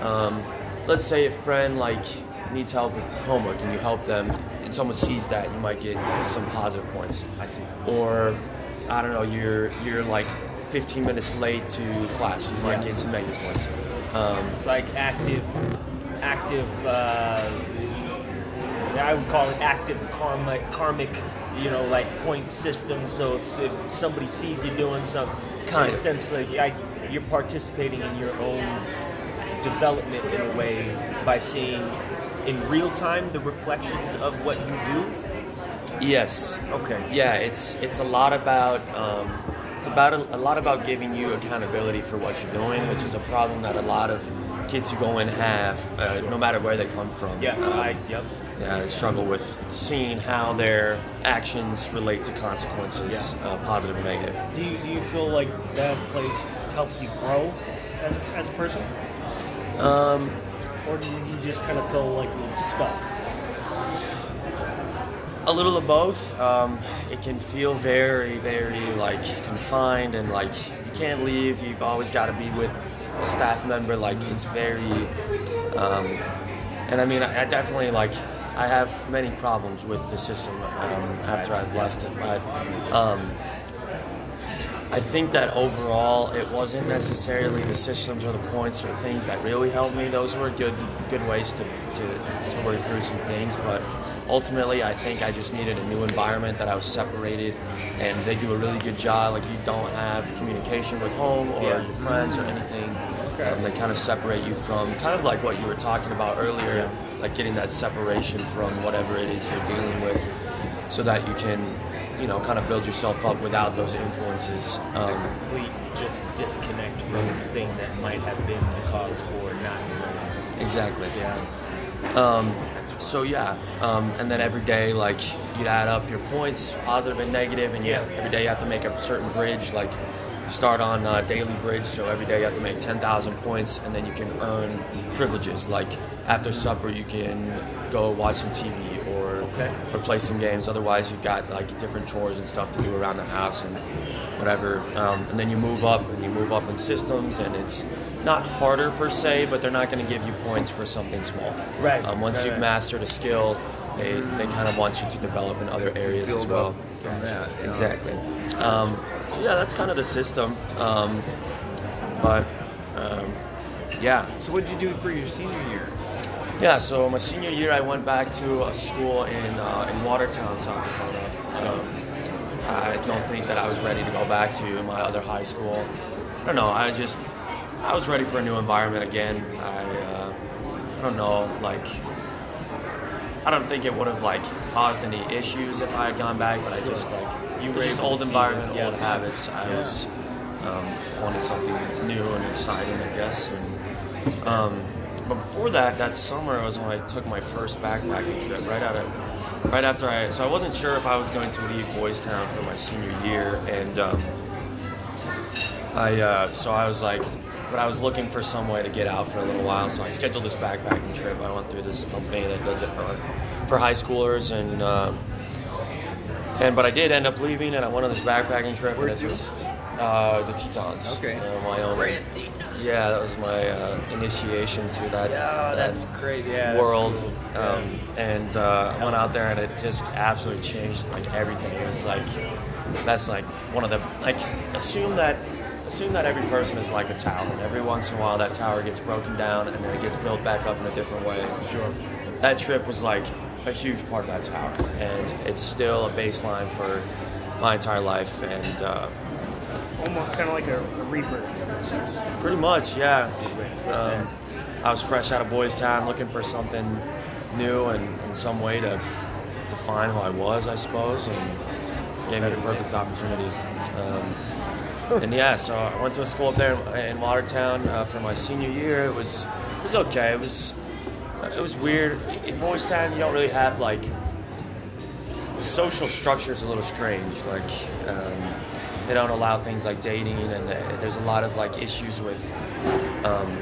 um, 0.00 0.42
let's 0.86 1.04
say 1.04 1.26
a 1.26 1.30
friend 1.30 1.78
like 1.78 2.04
needs 2.52 2.72
help 2.72 2.94
with 2.94 3.04
homework 3.20 3.60
and 3.62 3.72
you 3.72 3.78
help 3.78 4.04
them 4.06 4.30
and 4.62 4.72
someone 4.72 4.96
sees 4.96 5.26
that 5.28 5.50
you 5.52 5.58
might 5.60 5.80
get 5.80 5.96
some 6.26 6.44
positive 6.50 6.88
points 6.90 7.24
I 7.38 7.46
see. 7.46 7.62
or 7.86 8.36
i 8.88 9.00
don't 9.02 9.12
know 9.12 9.22
you're 9.22 9.70
you're 9.84 10.02
like 10.04 10.28
15 10.70 11.04
minutes 11.04 11.34
late 11.36 11.66
to 11.68 11.82
class 12.14 12.50
you 12.50 12.56
might 12.58 12.82
get 12.82 12.96
some 12.96 13.10
negative 13.12 13.36
points 13.42 13.66
um, 14.14 14.44
It's 14.48 14.66
like 14.66 14.84
active, 14.96 15.42
active. 16.20 16.66
Uh, 16.84 17.48
I 18.98 19.14
would 19.14 19.26
call 19.28 19.48
it 19.50 19.56
active 19.60 19.96
karmic, 20.10 20.68
karmic. 20.72 21.10
You 21.56 21.70
know, 21.70 21.84
like 21.86 22.06
point 22.24 22.48
system. 22.48 23.06
So 23.06 23.36
it's 23.36 23.56
if 23.60 23.72
somebody 23.88 24.26
sees 24.26 24.64
you 24.64 24.72
doing 24.76 25.04
something, 25.04 25.36
Kind 25.68 25.84
in 25.88 25.90
a 25.90 25.92
of. 25.92 26.00
sense, 26.00 26.32
like 26.32 26.48
I, 26.58 26.74
you're 27.08 27.22
participating 27.22 28.00
in 28.00 28.18
your 28.18 28.34
own 28.40 28.64
development 29.62 30.24
in 30.34 30.40
a 30.40 30.56
way 30.56 30.92
by 31.24 31.38
seeing 31.38 31.82
in 32.46 32.68
real 32.68 32.90
time 32.90 33.30
the 33.32 33.40
reflections 33.40 34.12
of 34.20 34.34
what 34.44 34.58
you 34.60 34.66
do. 34.92 36.06
yes 36.06 36.58
Okay. 36.70 37.00
yeah 37.12 37.34
it's 37.34 37.74
it's 37.76 37.98
a 37.98 38.04
lot 38.04 38.32
about 38.32 38.80
um, 38.96 39.30
it's 39.78 39.86
about 39.86 40.12
a, 40.14 40.36
a 40.36 40.38
lot 40.38 40.58
about 40.58 40.84
giving 40.84 41.14
you 41.14 41.32
accountability 41.34 42.00
for 42.00 42.16
what 42.18 42.42
you're 42.42 42.52
doing 42.52 42.86
which 42.88 43.02
is 43.02 43.14
a 43.14 43.20
problem 43.20 43.62
that 43.62 43.76
a 43.76 43.82
lot 43.82 44.10
of 44.10 44.20
kids 44.68 44.90
who 44.90 44.96
go 44.98 45.18
in 45.18 45.28
have 45.28 45.76
uh, 45.98 46.20
no 46.30 46.38
matter 46.38 46.60
where 46.60 46.76
they 46.76 46.86
come 46.86 47.10
from 47.10 47.42
Yeah. 47.42 47.56
Um, 47.56 47.72
I. 47.72 47.96
Yep. 48.08 48.24
yeah, 48.60 48.86
struggle 48.88 49.24
with 49.24 49.60
seeing 49.72 50.18
how 50.18 50.52
their 50.52 51.00
actions 51.24 51.90
relate 51.92 52.22
to 52.24 52.32
consequences, 52.34 53.34
uh, 53.42 53.56
positive 53.64 53.96
and 53.96 54.04
negative. 54.04 54.36
do 54.54 54.62
you, 54.64 54.76
do 54.78 54.88
you 54.88 55.00
feel 55.12 55.28
like 55.28 55.48
that 55.76 55.96
place 56.08 56.44
helped 56.74 57.00
you 57.02 57.08
grow 57.20 57.52
as, 58.02 58.18
as 58.36 58.48
a 58.48 58.52
person? 58.52 58.82
Um, 59.78 60.30
Or 60.90 60.98
did 60.98 61.26
you 61.28 61.40
just 61.42 61.62
kind 61.62 61.78
of 61.78 61.88
feel 61.90 62.06
like 62.14 62.28
you 62.34 62.42
were 62.42 62.56
stuck? 62.56 63.20
a 65.46 65.52
little 65.52 65.76
of 65.76 65.86
both. 65.86 66.38
Um, 66.38 66.78
it 67.10 67.22
can 67.22 67.38
feel 67.38 67.74
very, 67.74 68.38
very 68.38 68.80
like 68.94 69.22
confined 69.44 70.14
and 70.14 70.30
like 70.30 70.52
you 70.84 70.92
can't 70.94 71.24
leave. 71.24 71.62
You've 71.66 71.82
always 71.82 72.10
got 72.10 72.26
to 72.26 72.32
be 72.34 72.48
with 72.50 72.70
a 73.20 73.26
staff 73.26 73.66
member. 73.66 73.96
Like 73.96 74.18
it's 74.30 74.44
very, 74.44 74.92
um, 75.76 76.06
and 76.88 77.00
I 77.00 77.04
mean, 77.04 77.22
I, 77.22 77.42
I 77.42 77.44
definitely 77.46 77.90
like. 77.90 78.12
I 78.56 78.66
have 78.66 79.08
many 79.08 79.30
problems 79.36 79.86
with 79.86 80.10
the 80.10 80.18
system 80.18 80.54
um, 80.56 81.02
after 81.24 81.54
I've 81.54 81.74
left 81.74 82.04
um, 82.92 83.30
I 84.92 84.98
think 84.98 85.30
that 85.32 85.54
overall 85.54 86.32
it 86.32 86.48
wasn't 86.50 86.88
necessarily 86.88 87.62
the 87.62 87.76
systems 87.76 88.24
or 88.24 88.32
the 88.32 88.38
points 88.50 88.84
or 88.84 88.92
things 88.96 89.24
that 89.26 89.42
really 89.44 89.70
helped 89.70 89.94
me. 89.94 90.08
Those 90.08 90.36
were 90.36 90.50
good 90.50 90.74
good 91.08 91.26
ways 91.28 91.52
to, 91.54 91.64
to, 91.64 92.50
to 92.50 92.62
work 92.64 92.80
through 92.82 93.00
some 93.00 93.18
things, 93.18 93.56
but 93.58 93.80
ultimately 94.28 94.82
I 94.82 94.92
think 94.94 95.22
I 95.22 95.30
just 95.30 95.52
needed 95.52 95.78
a 95.78 95.84
new 95.86 96.02
environment 96.02 96.58
that 96.58 96.66
I 96.68 96.74
was 96.74 96.84
separated 96.86 97.54
and 98.00 98.24
they 98.24 98.34
do 98.34 98.52
a 98.52 98.56
really 98.56 98.78
good 98.80 98.98
job. 98.98 99.34
Like 99.34 99.44
you 99.44 99.58
don't 99.64 99.90
have 99.92 100.32
communication 100.36 100.98
with 101.00 101.12
home 101.12 101.50
or 101.52 101.62
Yeah. 101.62 101.82
your 101.86 101.94
friends 101.94 102.36
or 102.36 102.42
anything. 102.44 102.90
Okay. 103.34 103.50
Um, 103.50 103.62
they 103.62 103.70
kind 103.70 103.92
of 103.92 103.98
separate 103.98 104.44
you 104.44 104.54
from 104.54 104.92
kind 104.96 105.14
of 105.14 105.24
like 105.24 105.42
what 105.44 105.58
you 105.60 105.66
were 105.66 105.74
talking 105.74 106.10
about 106.12 106.36
earlier, 106.38 106.90
like 107.20 107.36
getting 107.36 107.54
that 107.54 107.70
separation 107.70 108.38
from 108.44 108.70
whatever 108.82 109.16
it 109.16 109.28
is 109.30 109.48
you're 109.48 109.66
dealing 109.68 110.00
with 110.00 110.20
so 110.88 111.02
that 111.04 111.26
you 111.28 111.34
can, 111.34 111.60
you 112.20 112.26
know, 112.26 112.38
kind 112.40 112.58
of 112.58 112.68
build 112.68 112.86
yourself 112.86 113.24
up 113.24 113.40
without 113.40 113.76
those 113.76 113.94
influences. 113.94 114.78
Um, 114.94 115.22
complete 115.22 115.70
just 115.94 116.22
disconnect 116.36 117.02
from 117.02 117.26
the 117.26 117.44
thing 117.52 117.68
that 117.76 117.98
might 118.00 118.20
have 118.20 118.46
been 118.46 118.60
the 118.70 118.90
cause 118.90 119.20
for 119.20 119.54
not 119.54 119.78
exactly. 120.60 121.08
Yeah. 121.16 121.36
Um, 122.14 122.54
so 122.98 123.22
yeah, 123.22 123.56
um, 123.80 124.10
and 124.18 124.30
then 124.30 124.40
every 124.40 124.62
day, 124.62 124.92
like 124.92 125.20
you'd 125.58 125.66
add 125.66 125.88
up 125.88 126.08
your 126.08 126.18
points, 126.18 126.76
positive 126.84 127.18
and 127.18 127.32
negative, 127.32 127.74
and 127.74 127.84
yeah, 127.84 128.00
every 128.16 128.30
day 128.30 128.42
you 128.42 128.48
have 128.48 128.60
to 128.60 128.66
make 128.66 128.84
a 128.84 129.00
certain 129.00 129.30
bridge. 129.32 129.72
Like 129.72 129.90
start 130.48 130.80
on 130.80 131.06
uh, 131.06 131.22
daily 131.22 131.54
bridge, 131.54 131.84
so 131.84 132.08
every 132.08 132.26
day 132.26 132.38
you 132.40 132.44
have 132.44 132.54
to 132.54 132.60
make 132.60 132.78
10,000 132.78 133.34
points, 133.38 133.78
and 133.84 133.94
then 133.94 134.04
you 134.04 134.12
can 134.12 134.28
earn 134.40 134.82
privileges. 135.14 135.68
Like 135.68 135.88
after 136.26 136.52
supper, 136.52 136.88
you 136.88 137.04
can 137.04 137.52
go 137.90 138.10
watch 138.10 138.36
some 138.36 138.50
TV 138.50 138.99
Okay. 139.60 139.74
or 139.94 139.98
play 140.00 140.18
some 140.18 140.38
games. 140.38 140.68
Otherwise, 140.68 141.10
you've 141.10 141.22
got 141.22 141.48
like 141.50 141.78
different 141.78 142.06
chores 142.08 142.38
and 142.38 142.46
stuff 142.48 142.70
to 142.72 142.82
do 142.82 142.94
around 142.96 143.16
the 143.16 143.24
house 143.24 143.62
and 143.62 143.76
whatever. 144.38 144.80
Um, 144.96 145.20
and 145.30 145.38
then 145.38 145.50
you 145.50 145.56
move 145.56 145.84
up 145.84 146.08
and 146.10 146.24
you 146.24 146.30
move 146.30 146.52
up 146.52 146.68
in 146.68 146.78
systems, 146.78 147.38
and 147.38 147.54
it's 147.56 147.84
not 148.24 148.46
harder 148.46 148.90
per 148.92 149.10
se, 149.10 149.46
but 149.46 149.60
they're 149.62 149.70
not 149.70 149.90
going 149.90 150.04
to 150.04 150.10
give 150.12 150.26
you 150.26 150.32
points 150.44 150.70
for 150.70 150.84
something 150.86 151.22
small. 151.22 151.54
Right. 151.80 152.04
Um, 152.04 152.20
once 152.20 152.38
Right, 152.38 152.44
you've 152.46 152.54
right. 152.54 152.60
mastered 152.60 153.02
a 153.02 153.06
skill, 153.06 153.58
they, 153.96 154.20
they 154.20 154.46
kind 154.46 154.68
of 154.68 154.76
want 154.78 155.02
you 155.02 155.10
to 155.10 155.18
develop 155.18 155.60
in 155.60 155.68
other 155.68 155.92
areas 155.96 156.32
as 156.34 156.46
well. 156.46 156.74
from 157.02 157.20
that. 157.20 157.48
you 157.56 157.62
know. 157.64 157.68
Exactly. 157.68 158.12
Um, 158.56 158.98
so 159.30 159.40
yeah, 159.42 159.54
that's 159.54 159.74
kind 159.74 159.90
of 159.90 159.96
the 159.96 160.04
system. 160.04 160.56
Um, 160.78 161.22
but 162.22 162.46
um, 162.96 163.32
yeah, 164.00 164.26
So 164.38 164.52
what 164.52 164.62
did 164.66 164.72
you 164.80 164.90
do 164.90 164.94
for 164.98 165.10
your 165.10 165.26
senior 165.28 165.60
year? 165.68 165.88
Yeah. 166.60 166.78
So 166.78 167.08
my 167.08 167.18
senior 167.18 167.50
year, 167.50 167.72
I 167.72 167.80
went 167.80 168.04
back 168.04 168.30
to 168.34 168.64
a 168.64 168.74
school 168.74 169.24
in 169.24 169.54
uh, 169.58 169.90
in 169.92 170.04
Watertown, 170.04 170.58
South 170.58 170.84
Dakota. 170.84 171.70
Um, 171.70 171.86
I 172.68 172.96
don't 173.04 173.26
think 173.28 173.46
that 173.46 173.58
I 173.58 173.66
was 173.68 173.80
ready 173.80 174.04
to 174.04 174.10
go 174.12 174.24
back 174.26 174.52
to 174.54 174.82
my 174.84 175.00
other 175.00 175.20
high 175.20 175.42
school. 175.42 175.84
I 176.42 176.46
don't 176.46 176.56
know. 176.56 176.68
I 176.68 176.90
just 176.90 177.18
I 177.82 177.94
was 177.94 178.08
ready 178.08 178.24
for 178.24 178.38
a 178.38 178.42
new 178.42 178.56
environment 178.58 179.04
again. 179.04 179.44
I 179.58 179.84
uh, 179.84 180.34
I 180.98 181.02
don't 181.02 181.16
know. 181.16 181.50
Like 181.60 181.86
I 183.44 183.50
don't 183.50 183.68
think 183.68 183.84
it 183.84 183.94
would 183.94 184.06
have 184.06 184.22
like 184.22 184.42
caused 184.72 185.00
any 185.00 185.20
issues 185.34 185.80
if 185.80 185.94
I 185.96 186.06
had 186.06 186.18
gone 186.18 186.38
back, 186.38 186.60
but 186.62 186.72
I 186.72 186.80
just 186.86 187.10
like 187.10 187.28
You 187.62 187.70
it 187.70 187.72
were 187.72 187.78
was 187.78 187.86
just 187.86 188.02
old 188.02 188.22
environment, 188.22 188.78
old 188.78 188.94
habits. 188.94 189.48
I 189.48 189.68
Yeah. 189.68 189.78
was 189.78 190.06
um, 190.66 190.84
wanted 191.22 191.42
something 191.42 191.74
new 192.06 192.22
and 192.34 192.44
exciting, 192.46 192.94
I 192.94 193.08
guess. 193.16 193.48
And 193.48 194.46
um, 194.46 194.82
but 195.30 195.36
before 195.36 195.70
that, 195.70 195.96
that 195.96 196.16
summer 196.16 196.60
was 196.60 196.76
when 196.76 196.88
I 196.88 196.98
took 197.06 197.24
my 197.28 197.38
first 197.38 197.80
backpacking 197.80 198.44
trip. 198.44 198.66
Right 198.68 198.82
out 198.82 198.96
of 198.96 199.72
right 199.72 199.84
after 199.84 200.08
I, 200.08 200.28
so 200.30 200.42
I 200.42 200.50
wasn't 200.50 200.74
sure 200.74 200.96
if 200.96 201.06
I 201.06 201.16
was 201.16 201.30
going 201.30 201.48
to 201.52 201.62
leave 201.68 201.86
Boys 201.94 202.20
Town 202.20 202.48
for 202.48 202.62
my 202.62 202.74
senior 202.74 203.16
year, 203.24 203.62
and 203.68 203.96
um, 204.00 204.20
I 205.94 206.20
uh, 206.20 206.52
so 206.52 206.72
I 206.72 206.88
was 206.88 207.00
like, 207.00 207.22
but 207.70 207.78
I 207.78 207.86
was 207.86 208.02
looking 208.02 208.28
for 208.28 208.42
some 208.42 208.66
way 208.66 208.82
to 208.82 208.88
get 208.88 209.06
out 209.06 209.28
for 209.28 209.38
a 209.38 209.44
little 209.44 209.62
while. 209.62 209.88
So 209.88 210.02
I 210.02 210.08
scheduled 210.08 210.42
this 210.42 210.56
backpacking 210.56 211.14
trip. 211.14 211.38
I 211.38 211.52
went 211.52 211.70
through 211.70 211.82
this 211.82 212.04
company 212.06 212.40
that 212.40 212.64
does 212.64 212.82
it 212.82 212.88
for 212.88 213.06
for 213.68 213.78
high 213.78 213.92
schoolers, 213.92 214.50
and 214.50 214.82
uh, 214.82 215.12
and 216.58 216.74
but 216.74 216.84
I 216.86 216.90
did 216.90 217.12
end 217.12 217.28
up 217.28 217.38
leaving, 217.38 217.76
and 217.76 217.84
I 217.84 217.88
went 217.88 218.04
on 218.04 218.10
this 218.10 218.20
backpacking 218.20 218.76
trip. 218.76 218.96
Where'd 218.96 219.10
and 219.10 219.16
it 219.16 219.28
just 219.28 219.64
uh, 220.00 220.42
the 220.42 220.52
Tetons. 220.52 221.16
Okay. 221.18 221.36
uh, 221.38 221.68
Wyoming. 221.68 222.22
Yeah, 222.78 223.10
that 223.10 223.20
was 223.20 223.36
my 223.38 223.68
uh, 223.68 224.00
initiation 224.12 224.88
to 224.90 225.08
that. 225.10 225.30
Yeah, 225.30 225.74
that's 225.74 226.04
that 226.04 226.20
great. 226.20 226.46
Yeah. 226.46 226.72
that's 226.72 226.80
world. 226.80 227.12
cool. 227.14 227.62
Um, 227.62 227.84
and 228.16 228.56
uh, 228.56 228.96
I 228.98 229.04
went 229.04 229.16
out 229.16 229.32
there 229.32 229.46
and 229.50 229.60
it 229.60 229.70
just 229.76 230.02
absolutely 230.06 230.62
changed 230.62 231.08
like 231.10 231.32
everything. 231.34 231.72
It 231.72 231.86
was 231.86 232.04
like 232.04 232.26
that's 233.04 233.28
like 233.28 233.44
one 233.74 233.84
of 233.84 233.90
the 233.90 234.00
like 234.20 234.40
assume 234.74 235.16
that 235.16 235.36
assume 235.86 236.12
that 236.12 236.24
every 236.24 236.42
person 236.48 236.78
is 236.78 236.90
like 236.90 237.10
a 237.10 237.14
tower. 237.14 237.46
And 237.52 237.60
every 237.60 237.82
once 237.82 238.10
in 238.10 238.16
a 238.16 238.20
while 238.20 238.38
that 238.38 238.52
tower 238.52 238.82
gets 238.82 239.00
broken 239.00 239.36
down 239.36 239.68
and 239.68 239.84
then 239.84 239.94
it 239.94 240.00
gets 240.00 240.16
built 240.16 240.42
back 240.44 240.66
up 240.66 240.78
in 240.78 240.86
a 240.86 240.94
different 240.94 241.26
way. 241.26 241.46
Sure. 241.70 241.92
That 242.40 242.58
trip 242.58 242.86
was 242.86 243.02
like 243.02 243.24
a 243.66 243.72
huge 243.72 244.08
part 244.08 244.24
of 244.24 244.28
that 244.28 244.42
tower, 244.44 244.72
and 244.98 245.46
it's 245.46 245.60
still 245.60 246.06
a 246.06 246.10
baseline 246.12 246.68
for 246.70 247.02
my 247.60 247.74
entire 247.74 248.00
life. 248.00 248.42
And 248.42 248.82
uh, 248.82 249.08
Almost 250.06 250.32
kind 250.34 250.48
of 250.48 250.54
like 250.54 250.66
a, 250.66 250.78
a 250.78 251.04
rebirth. 251.04 252.40
Pretty 252.40 252.56
much, 252.56 252.96
yeah. 252.96 253.26
Um, 253.92 254.28
I 254.84 254.90
was 254.90 255.02
fresh 255.02 255.30
out 255.30 255.40
of 255.40 255.50
Boys 255.50 255.78
Town, 255.78 256.06
looking 256.06 256.28
for 256.28 256.42
something 256.42 257.00
new 257.56 257.86
and, 257.86 258.20
and 258.20 258.34
some 258.34 258.60
way 258.60 258.80
to 258.80 259.00
define 259.68 260.10
who 260.10 260.18
I 260.18 260.30
was, 260.30 260.68
I 260.68 260.74
suppose, 260.74 261.28
and 261.28 261.58
gave 262.30 262.42
me 262.42 262.50
the 262.50 262.56
perfect 262.56 262.94
opportunity. 262.94 263.48
Um, 263.96 264.34
and 265.22 265.34
yeah, 265.34 265.56
so 265.56 265.74
I 265.74 266.00
went 266.00 266.14
to 266.14 266.22
a 266.22 266.26
school 266.26 266.48
up 266.48 266.54
there 266.54 266.74
in, 266.96 267.16
in 267.16 267.20
Watertown 267.20 267.86
uh, 267.88 268.04
for 268.04 268.20
my 268.20 268.34
senior 268.34 268.70
year. 268.70 269.04
It 269.04 269.14
was 269.14 269.44
it 269.78 269.82
was 269.82 269.94
okay. 269.96 270.32
It 270.32 270.40
was 270.40 270.72
it 271.42 271.60
was 271.60 271.76
weird. 271.76 272.20
In 272.46 272.58
Boys 272.60 272.88
Town, 272.88 273.12
you 273.12 273.18
don't 273.18 273.32
really 273.32 273.48
have 273.48 273.80
like 273.80 274.02
the 275.56 275.64
social 275.64 276.06
structure 276.06 276.52
is 276.52 276.62
a 276.62 276.66
little 276.68 276.82
strange. 276.82 277.42
Like 277.44 277.70
um, 278.06 278.54
they 279.10 279.14
don't 279.14 279.30
allow 279.30 279.58
things 279.58 279.84
like 279.84 280.00
dating, 280.00 280.38
and 280.38 280.68
uh, 280.68 280.96
there's 281.00 281.16
a 281.16 281.20
lot 281.22 281.42
of 281.42 281.56
like 281.56 281.82
issues 281.82 282.20
with, 282.20 282.40
um, 283.24 283.60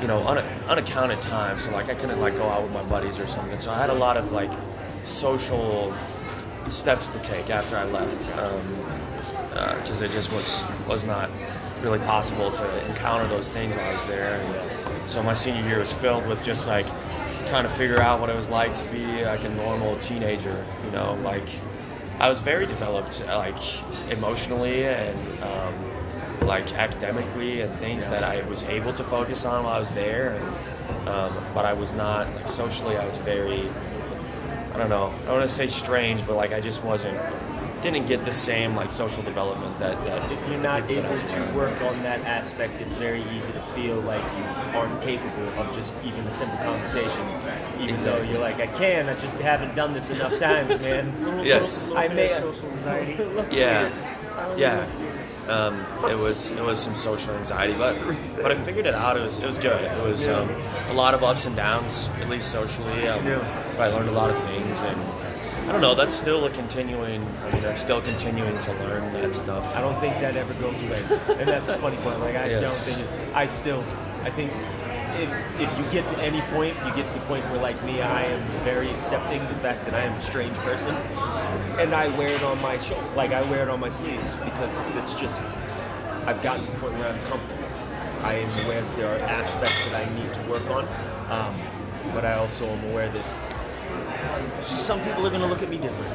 you 0.00 0.08
know, 0.08 0.26
un- 0.26 0.38
unaccounted 0.66 1.20
time. 1.20 1.58
So 1.58 1.70
like 1.72 1.90
I 1.90 1.94
couldn't 1.94 2.20
like 2.20 2.36
go 2.36 2.48
out 2.48 2.62
with 2.62 2.72
my 2.72 2.82
buddies 2.84 3.18
or 3.18 3.26
something. 3.26 3.60
So 3.60 3.70
I 3.70 3.76
had 3.76 3.90
a 3.90 3.94
lot 3.94 4.16
of 4.16 4.32
like 4.32 4.50
social 5.04 5.94
steps 6.68 7.08
to 7.08 7.18
take 7.18 7.50
after 7.50 7.76
I 7.76 7.84
left, 7.84 8.26
because 9.82 10.00
it 10.00 10.10
just 10.10 10.32
was 10.32 10.64
was 10.88 11.04
not 11.04 11.28
really 11.82 11.98
possible 11.98 12.50
to 12.50 12.88
encounter 12.88 13.28
those 13.28 13.50
things 13.50 13.76
while 13.76 13.90
I 13.90 13.92
was 13.92 14.06
there. 14.06 14.40
And 14.40 15.10
so 15.10 15.22
my 15.22 15.34
senior 15.34 15.68
year 15.68 15.80
was 15.80 15.92
filled 15.92 16.26
with 16.26 16.42
just 16.42 16.66
like 16.66 16.86
trying 17.44 17.64
to 17.64 17.68
figure 17.68 18.00
out 18.00 18.20
what 18.20 18.30
it 18.30 18.36
was 18.36 18.48
like 18.48 18.74
to 18.76 18.84
be 18.86 19.22
like 19.26 19.44
a 19.44 19.50
normal 19.50 19.98
teenager. 19.98 20.64
You 20.82 20.92
know, 20.92 21.18
like 21.22 21.46
I 22.18 22.28
was 22.28 22.40
very 22.40 22.66
developed, 22.66 23.24
like 23.26 23.56
emotionally 24.10 24.84
and 24.84 25.42
um, 25.42 26.46
like 26.46 26.72
academically, 26.74 27.62
and 27.62 27.72
things 27.78 28.08
that 28.08 28.22
I 28.22 28.42
was 28.48 28.62
able 28.64 28.92
to 28.94 29.04
focus 29.04 29.44
on 29.44 29.64
while 29.64 29.74
I 29.74 29.78
was 29.78 29.90
there. 29.92 30.32
And, 30.32 31.08
um, 31.08 31.44
but 31.54 31.64
I 31.64 31.72
was 31.72 31.92
not 31.92 32.32
like 32.34 32.48
socially. 32.48 32.96
I 32.96 33.06
was 33.06 33.16
very 33.18 33.68
I 34.72 34.78
don't 34.78 34.88
know. 34.88 35.12
I 35.22 35.26
don't 35.26 35.36
want 35.36 35.42
to 35.42 35.48
say 35.48 35.66
strange, 35.66 36.26
but 36.26 36.34
like 36.34 36.54
I 36.54 36.60
just 36.60 36.82
wasn't 36.82 37.18
didn't 37.82 38.06
get 38.06 38.24
the 38.24 38.32
same 38.32 38.74
like 38.76 38.90
social 38.92 39.22
development 39.22 39.78
that 39.78 40.02
that 40.04 40.32
If 40.32 40.48
you're 40.48 40.58
not 40.58 40.86
people 40.86 41.02
that 41.02 41.10
I 41.10 41.14
able 41.14 41.22
was 41.22 41.32
to 41.32 41.38
around. 41.42 41.54
work 41.54 41.82
on 41.82 42.02
that 42.04 42.20
aspect, 42.20 42.80
it's 42.80 42.94
very 42.94 43.22
easy 43.36 43.52
to 43.52 43.60
feel 43.74 43.96
like 44.00 44.22
you 44.36 44.44
aren't 44.78 45.00
capable 45.02 45.48
of 45.60 45.74
just 45.74 45.94
even 46.04 46.20
a 46.26 46.32
simple 46.32 46.58
conversation. 46.58 47.22
Even 47.78 47.90
Exactly. 47.90 48.26
though 48.26 48.30
you're 48.32 48.40
like, 48.40 48.60
I 48.60 48.66
can, 48.68 49.08
I 49.08 49.14
just 49.18 49.38
haven't 49.40 49.74
done 49.74 49.92
this 49.94 50.10
enough 50.10 50.38
times, 50.38 50.80
man. 50.80 51.44
Yes. 51.44 51.90
I 51.90 52.08
may 52.08 52.28
Bit 52.28 52.36
social 52.40 52.68
anxiety. 52.70 53.14
Yeah, 53.56 53.90
yeah. 54.56 54.86
Um, 55.48 55.84
it 56.08 56.16
was 56.16 56.52
it 56.52 56.62
was 56.62 56.78
some 56.80 56.94
social 56.94 57.34
anxiety, 57.34 57.74
but 57.74 57.96
but 58.36 58.52
I 58.52 58.54
figured 58.62 58.86
it 58.86 58.94
out. 58.94 59.16
It 59.16 59.22
was 59.22 59.38
it 59.38 59.44
was 59.46 59.58
good. 59.58 59.82
It 59.82 60.02
was 60.02 60.28
um, 60.28 60.48
a 60.88 60.94
lot 60.94 61.14
of 61.14 61.24
ups 61.24 61.46
and 61.46 61.56
downs, 61.56 62.08
at 62.20 62.28
least 62.28 62.52
socially. 62.52 63.08
Um, 63.08 63.24
But 63.76 63.90
I 63.90 63.94
learned 63.94 64.08
a 64.08 64.12
lot 64.12 64.30
of 64.30 64.38
things, 64.44 64.78
and 64.80 64.98
I 65.72 65.76
don't 65.76 65.80
know. 65.80 65.94
That's 65.94 66.12
still 66.12 66.44
a 66.44 66.50
continuing. 66.50 67.26
I 67.44 67.54
mean, 67.54 67.64
I'm 67.64 67.76
still 67.78 68.02
continuing 68.02 68.58
to 68.58 68.72
learn 68.74 69.10
that 69.14 69.32
stuff. 69.32 69.74
I 69.74 69.80
don't 69.80 69.98
think 70.00 70.14
that 70.20 70.36
ever 70.36 70.52
goes 70.60 70.78
away, 70.82 71.00
and 71.38 71.48
that's 71.48 71.66
the 71.66 71.78
funny 71.78 71.96
part. 71.96 72.20
Like 72.20 72.36
I 72.36 72.44
Yes. 72.50 72.60
don't 72.94 73.06
think 73.06 73.08
it, 73.30 73.34
I 73.34 73.46
still. 73.46 73.82
I 74.22 74.28
think 74.30 74.52
if, 75.16 75.30
if 75.62 75.78
you 75.78 75.84
get 75.90 76.06
to 76.08 76.18
any 76.18 76.42
point, 76.42 76.76
you 76.84 76.92
get 76.92 77.06
to 77.06 77.14
the 77.14 77.24
point 77.24 77.42
where, 77.46 77.58
like 77.58 77.82
me, 77.84 78.02
I 78.02 78.24
am 78.24 78.40
very 78.64 78.90
accepting 78.90 79.40
the 79.48 79.54
fact 79.64 79.86
that 79.86 79.94
I 79.94 80.00
am 80.00 80.12
a 80.12 80.20
strange 80.20 80.54
person, 80.58 80.94
and 81.78 81.94
I 81.94 82.14
wear 82.18 82.28
it 82.28 82.42
on 82.42 82.60
my 82.60 82.76
shoulder. 82.76 83.08
Like 83.16 83.32
I 83.32 83.40
wear 83.48 83.62
it 83.62 83.70
on 83.70 83.80
my 83.80 83.88
sleeves 83.88 84.34
because 84.44 84.78
it's 84.98 85.14
just. 85.18 85.40
I've 86.26 86.42
gotten 86.42 86.66
to 86.66 86.70
the 86.70 86.78
point 86.80 86.92
where 86.98 87.08
I'm 87.08 87.18
comfortable. 87.30 87.64
I 88.24 88.34
am 88.34 88.66
aware 88.66 88.82
that 88.82 88.96
there 88.98 89.08
are 89.08 89.18
aspects 89.26 89.82
that 89.86 90.06
I 90.06 90.14
need 90.16 90.34
to 90.34 90.40
work 90.50 90.68
on, 90.68 90.84
um, 91.30 91.56
but 92.12 92.26
I 92.26 92.34
also 92.34 92.66
am 92.66 92.84
aware 92.90 93.08
that 93.08 93.24
some 94.62 95.02
people 95.04 95.26
are 95.26 95.30
going 95.30 95.42
to 95.42 95.46
look 95.46 95.62
at 95.62 95.68
me 95.68 95.78
different. 95.78 96.12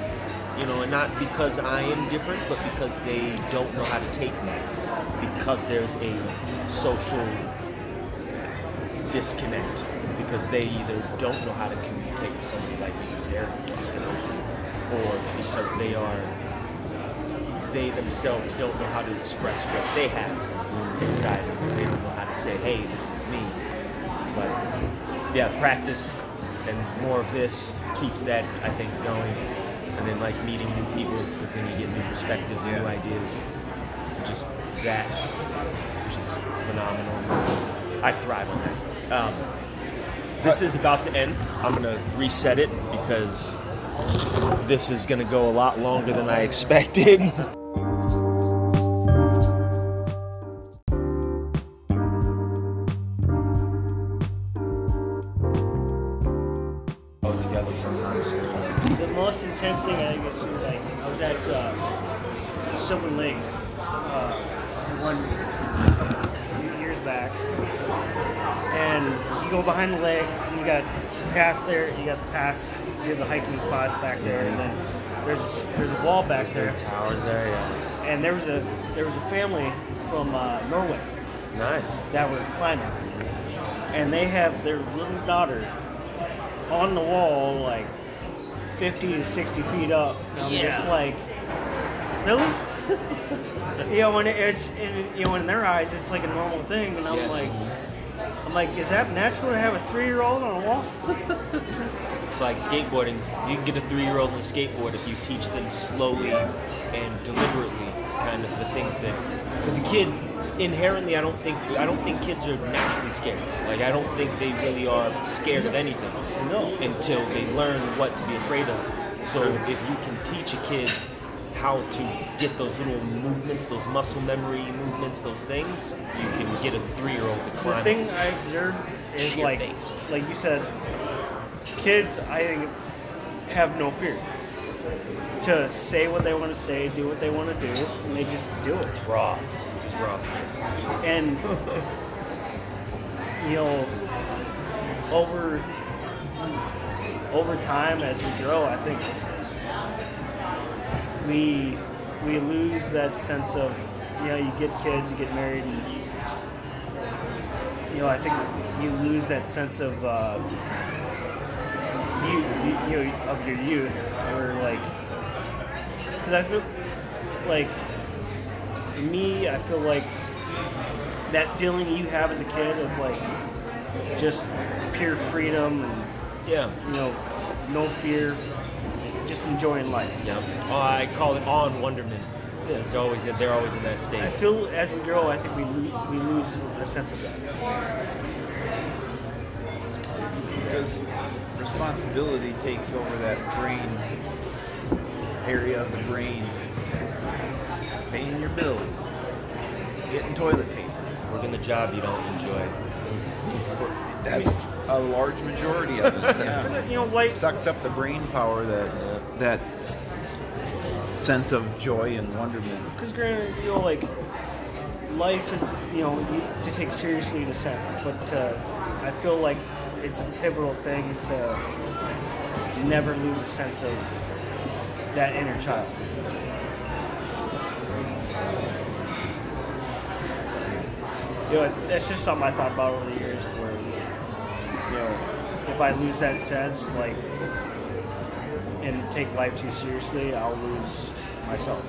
You 0.60 0.66
know, 0.66 0.82
and 0.82 0.92
not 0.92 1.18
because 1.20 1.60
I 1.60 1.82
am 1.82 2.10
different, 2.10 2.48
but 2.50 2.62
because 2.64 3.00
they 3.02 3.36
don't 3.52 3.74
know 3.76 3.84
how 3.86 4.00
to 4.00 4.12
take 4.12 4.34
me. 4.44 4.52
Because 5.22 5.66
there's 5.68 5.96
a 5.98 6.14
social 6.66 7.28
disconnect. 9.12 9.86
Because 10.18 10.48
they 10.48 10.64
either 10.64 11.04
don't 11.18 11.46
know 11.46 11.54
how 11.54 11.70
to 11.70 11.76
communicate 11.88 12.32
with 12.32 12.44
somebody 12.44 12.76
like 12.78 12.94
me 13.00 13.06
who's 13.14 13.26
very 13.26 13.48
or 14.92 15.20
because 15.36 15.78
they 15.78 15.96
are 15.96 16.20
they 17.74 17.90
themselves 17.92 18.54
don't 18.56 18.74
know 18.80 18.88
how 18.88 19.02
to 19.02 19.12
express 19.20 19.66
what 19.68 19.84
they 19.96 20.08
have 20.08 20.32
inside 21.04 21.40
of 21.40 21.60
them. 21.60 21.78
They 21.78 21.84
don't 21.86 22.04
know 22.04 22.10
how 22.12 22.26
to 22.26 22.36
say, 22.36 22.58
hey, 22.58 22.82
this 22.88 23.10
is 23.12 23.26
me. 23.28 23.42
But 24.36 24.50
yeah, 25.36 25.50
practice 25.60 26.14
and 26.68 27.02
more 27.02 27.20
of 27.20 27.32
this 27.32 27.80
keeps 28.00 28.22
that 28.22 28.46
I 28.64 28.70
think 28.76 28.92
going. 29.04 29.34
And 29.98 30.08
then 30.08 30.20
like 30.20 30.36
meeting 30.44 30.68
new 30.76 30.86
people 30.94 31.18
because 31.34 31.56
then 31.56 31.70
you 31.72 31.78
get 31.78 31.90
new 31.90 32.04
perspectives 32.04 32.64
and 32.66 32.78
new 32.78 32.86
ideas. 32.86 33.38
Just 34.26 34.50
that, 34.84 35.10
which 36.06 36.18
is 36.18 36.34
phenomenal. 36.68 38.04
I 38.04 38.12
thrive 38.12 38.50
on 38.50 38.60
that. 38.60 39.12
Um, 39.12 39.34
this 40.44 40.62
is 40.62 40.76
about 40.76 41.04
to 41.04 41.16
end. 41.16 41.36
I'm 41.64 41.74
gonna 41.74 42.00
reset 42.16 42.60
it 42.60 42.70
because 42.92 43.58
this 44.68 44.90
is 44.92 45.06
to 45.20 45.26
go 45.26 45.50
a 45.50 45.52
lot 45.52 45.80
longer 45.80 46.14
than 46.14 46.30
I 46.30 46.42
expected. 46.42 47.34
you 73.08 73.16
have 73.16 73.20
the 73.20 73.26
hiking 73.26 73.58
spots 73.60 73.94
back 74.02 74.22
there, 74.22 74.42
and 74.42 74.60
then 74.60 75.26
there's 75.26 75.64
there's 75.78 75.92
a 75.92 76.04
wall 76.04 76.24
back 76.24 76.54
there, 76.54 76.74
towers 76.76 77.24
there, 77.24 77.48
yeah. 77.48 78.04
and 78.04 78.24
there 78.24 78.34
was 78.34 78.44
a 78.48 78.66
there 78.96 79.06
was 79.06 79.16
a 79.16 79.22
family 79.30 79.72
from 80.10 80.36
uh, 80.36 80.60
Norway 80.70 81.00
Nice. 81.58 81.92
that 82.12 82.30
were 82.30 82.46
climbing, 82.58 82.86
and 83.94 84.12
they 84.12 84.26
have 84.26 84.62
their 84.64 84.80
little 84.96 85.26
daughter 85.26 85.66
on 86.70 86.96
the 86.96 87.02
wall, 87.02 87.62
like 87.62 87.86
50 88.76 89.08
to 89.14 89.24
60 89.24 89.62
feet 89.64 89.92
up. 89.92 90.18
And 90.36 90.42
I'm 90.42 90.62
just 90.62 90.86
like, 90.88 91.16
really? 92.26 92.44
you 93.96 94.02
know, 94.02 94.14
when 94.14 94.28
it's 94.28 94.70
in, 94.72 95.18
you 95.18 95.26
know 95.26 95.36
in 95.36 95.48
their 95.48 95.66
eyes, 95.66 95.94
it's 95.94 96.10
like 96.12 96.24
a 96.26 96.28
normal 96.28 96.62
thing, 96.64 96.98
and 96.98 97.08
I'm 97.08 97.16
Yes. 97.16 97.32
like, 97.32 97.52
I'm 98.46 98.54
like, 98.54 98.70
is 98.78 98.90
that 98.90 99.12
natural 99.14 99.52
to 99.52 99.58
have 99.58 99.76
a 99.76 99.80
three-year-old 99.92 100.44
on 100.44 100.62
a 100.62 100.66
wall? 100.66 100.86
It's 102.28 102.42
like 102.42 102.58
skateboarding. 102.58 103.16
You 103.50 103.56
can 103.56 103.66
get 103.66 103.78
a 103.78 103.82
three-year-old 103.82 104.32
on 104.32 104.38
a 104.38 104.42
skateboard 104.42 104.94
if 104.94 105.08
you 105.08 105.16
teach 105.24 105.48
them 105.48 105.70
slowly 105.70 106.32
and 106.32 107.24
deliberately, 107.24 107.88
kind 108.20 108.44
of 108.44 108.50
the 108.60 108.66
things 108.66 109.00
that. 109.00 109.16
Because 109.60 109.78
a 109.78 109.84
kid, 109.84 110.10
inherently, 110.60 111.16
I 111.16 111.22
don't 111.22 111.42
think 111.42 111.58
I 111.72 111.86
don't 111.86 112.02
think 112.04 112.22
kids 112.22 112.46
are 112.46 112.58
naturally 112.58 113.12
scared. 113.12 113.40
Like 113.68 113.82
I 113.82 113.92
don't 113.92 114.08
think 114.18 114.38
they 114.40 114.52
really 114.54 114.88
are 114.88 115.10
scared 115.26 115.66
of 115.66 115.74
anything. 115.74 116.12
No. 116.50 116.76
Until 116.82 117.26
they 117.30 117.50
learn 117.54 117.82
what 117.98 118.16
to 118.18 118.28
be 118.28 118.36
afraid 118.36 118.68
of. 118.68 119.26
So 119.26 119.44
if 119.44 119.70
you 119.70 119.96
can 120.04 120.18
teach 120.26 120.54
a 120.54 120.58
kid 120.68 120.92
how 121.56 121.82
to 121.90 122.04
get 122.40 122.56
those 122.58 122.78
little 122.80 123.04
movements, 123.06 123.66
those 123.66 123.86
muscle 123.88 124.22
memory 124.22 124.62
movements, 124.74 125.22
those 125.22 125.44
things, 125.46 125.98
you 126.18 126.30
can 126.38 126.62
get 126.62 126.76
a 126.76 126.80
three-year-old 126.98 127.40
to 127.46 127.52
climb. 127.58 127.84
The 127.84 127.84
thing 127.84 128.10
I 128.12 128.26
observed 128.26 128.78
is 129.16 129.36
like, 129.38 129.60
face. 129.60 129.94
like 130.12 130.28
you 130.30 130.36
said, 130.36 130.62
kids 131.78 132.18
I 132.18 132.44
think 132.44 132.70
have 133.50 133.78
no 133.78 133.92
fear 133.92 134.18
to 135.44 135.70
say 135.70 136.08
what 136.08 136.24
they 136.24 136.34
want 136.34 136.54
to 136.54 136.60
say, 136.60 136.90
do 136.90 137.08
what 137.08 137.20
they 137.20 137.30
want 137.30 137.50
to 137.50 137.56
do, 137.66 137.86
and 137.86 138.16
they 138.16 138.24
just 138.26 138.50
do 138.64 138.74
it. 138.74 138.86
It's 138.88 139.02
raw. 139.04 139.38
This 139.76 139.86
is 139.86 139.94
raw 139.96 140.18
kids. 140.18 140.60
and 141.04 141.38
you 143.50 143.56
know 143.56 143.86
over 145.12 145.64
over 147.32 147.56
time 147.62 148.02
as 148.02 148.18
we 148.18 148.44
grow 148.44 148.64
i 148.66 148.76
think 148.78 149.00
we 151.28 151.78
we 152.26 152.40
lose 152.40 152.90
that 152.90 153.18
sense 153.18 153.56
of 153.56 153.74
you 154.22 154.28
know 154.28 154.36
you 154.38 154.52
get 154.60 154.78
kids 154.82 155.12
you 155.12 155.18
get 155.18 155.34
married 155.34 155.64
and 155.64 156.04
you 157.94 158.00
know 158.00 158.08
i 158.08 158.18
think 158.18 158.34
you 158.82 158.90
lose 159.08 159.28
that 159.28 159.48
sense 159.48 159.80
of 159.80 160.04
uh 160.04 160.40
you, 162.90 162.98
you, 163.00 163.04
you 163.06 163.12
know 163.12 163.24
of 163.30 163.48
your 163.48 163.58
youth 163.58 164.14
or 164.34 164.54
like 164.62 164.82
because 166.18 166.34
i 166.34 166.44
feel 166.44 166.64
like 167.48 167.70
for 168.94 169.02
me 169.02 169.48
i 169.50 169.58
feel 169.60 169.80
like 169.80 170.04
that 171.32 171.54
feeling 171.58 171.88
you 171.96 172.06
have 172.08 172.32
as 172.32 172.40
a 172.42 172.46
kid 172.46 172.78
of 172.80 173.00
like 173.00 173.20
just 174.20 174.44
pure 174.94 175.16
freedom 175.16 175.84
and 175.84 176.04
Yeah. 176.48 176.70
you 176.88 176.94
know 176.94 177.16
no 177.70 177.88
fear 178.02 178.36
just 179.28 179.46
enjoying 179.46 179.92
life 179.92 180.12
Yeah. 180.26 180.42
Oh, 180.70 180.80
I 180.80 181.10
call 181.18 181.36
it 181.36 181.46
awe 181.46 181.68
and 181.68 181.82
wonderment. 181.82 182.24
It's 182.70 182.94
always 182.96 183.24
they're 183.24 183.54
always 183.54 183.74
in 183.74 183.84
that 183.84 184.02
state. 184.04 184.22
i 184.22 184.30
feel 184.30 184.68
as 184.70 184.92
we 184.92 185.00
grow 185.02 185.28
i 185.30 185.38
think 185.38 185.56
we, 185.56 185.64
lo- 185.64 186.08
we 186.12 186.18
lose 186.18 186.48
a 186.80 186.86
sense 186.86 187.12
of 187.12 187.22
that 187.22 187.38
because 190.64 191.02
responsibility 191.68 192.54
takes 192.64 192.94
over 192.94 193.18
that 193.18 193.38
brain 193.56 193.90
area 195.46 195.82
of 195.82 195.92
the 195.92 196.02
brain. 196.04 196.42
Paying 198.10 198.40
your 198.40 198.50
bills, 198.52 199.14
getting 200.10 200.34
toilet 200.34 200.66
paper. 200.74 200.94
Working 201.34 201.52
the 201.52 201.58
job 201.58 201.94
you 201.94 202.00
don't 202.00 202.24
enjoy. 202.36 202.70
That's 204.24 204.66
a 204.88 204.98
large 204.98 205.38
majority 205.42 206.00
of 206.00 206.16
it. 206.16 206.38
Yeah. 206.46 206.86
you 206.86 206.94
know 206.94 207.06
like 207.06 207.30
sucks 207.30 207.68
up 207.68 207.84
the 207.84 207.90
brain 207.90 208.26
power 208.28 208.66
that 208.66 209.40
that 209.40 209.60
sense 211.20 211.52
of 211.52 211.66
joy 211.78 212.16
and 212.18 212.34
wonderment. 212.36 212.94
because 212.94 213.12
granted 213.12 213.54
you 213.58 213.72
know 213.72 213.80
like 213.82 214.04
life 215.18 215.52
is 215.52 215.62
you 215.94 216.02
know 216.02 216.18
you, 216.32 216.42
to 216.64 216.72
take 216.72 216.92
seriously 216.92 217.44
in 217.44 217.50
a 217.50 217.54
sense 217.54 217.96
but 218.04 218.34
uh, 218.34 218.54
i 219.02 219.12
feel 219.22 219.38
like 219.38 219.58
it's 220.04 220.22
a 220.22 220.26
pivotal 220.42 220.74
thing 220.76 221.16
to 221.26 222.84
never 222.86 223.16
lose 223.18 223.42
a 223.42 223.48
sense 223.48 223.84
of 223.84 223.96
that 225.16 225.36
inner 225.36 225.60
child. 225.62 225.90
You 231.50 231.54
know 231.54 231.74
it's 231.90 232.10
just 232.10 232.26
something 232.26 232.44
i 232.44 232.52
thought 232.52 232.74
about 232.74 232.94
over 232.94 233.10
the 233.10 233.20
years 233.22 233.46
where 233.54 233.72
you 233.72 234.98
know 234.98 235.18
if 235.70 235.80
i 235.80 235.92
lose 235.92 236.20
that 236.20 236.38
sense 236.38 236.94
like 236.96 237.16
and 238.82 239.10
take 239.10 239.34
life 239.34 239.56
too 239.56 239.72
seriously 239.72 240.36
i'll 240.36 240.58
lose 240.58 241.10
myself 241.48 241.86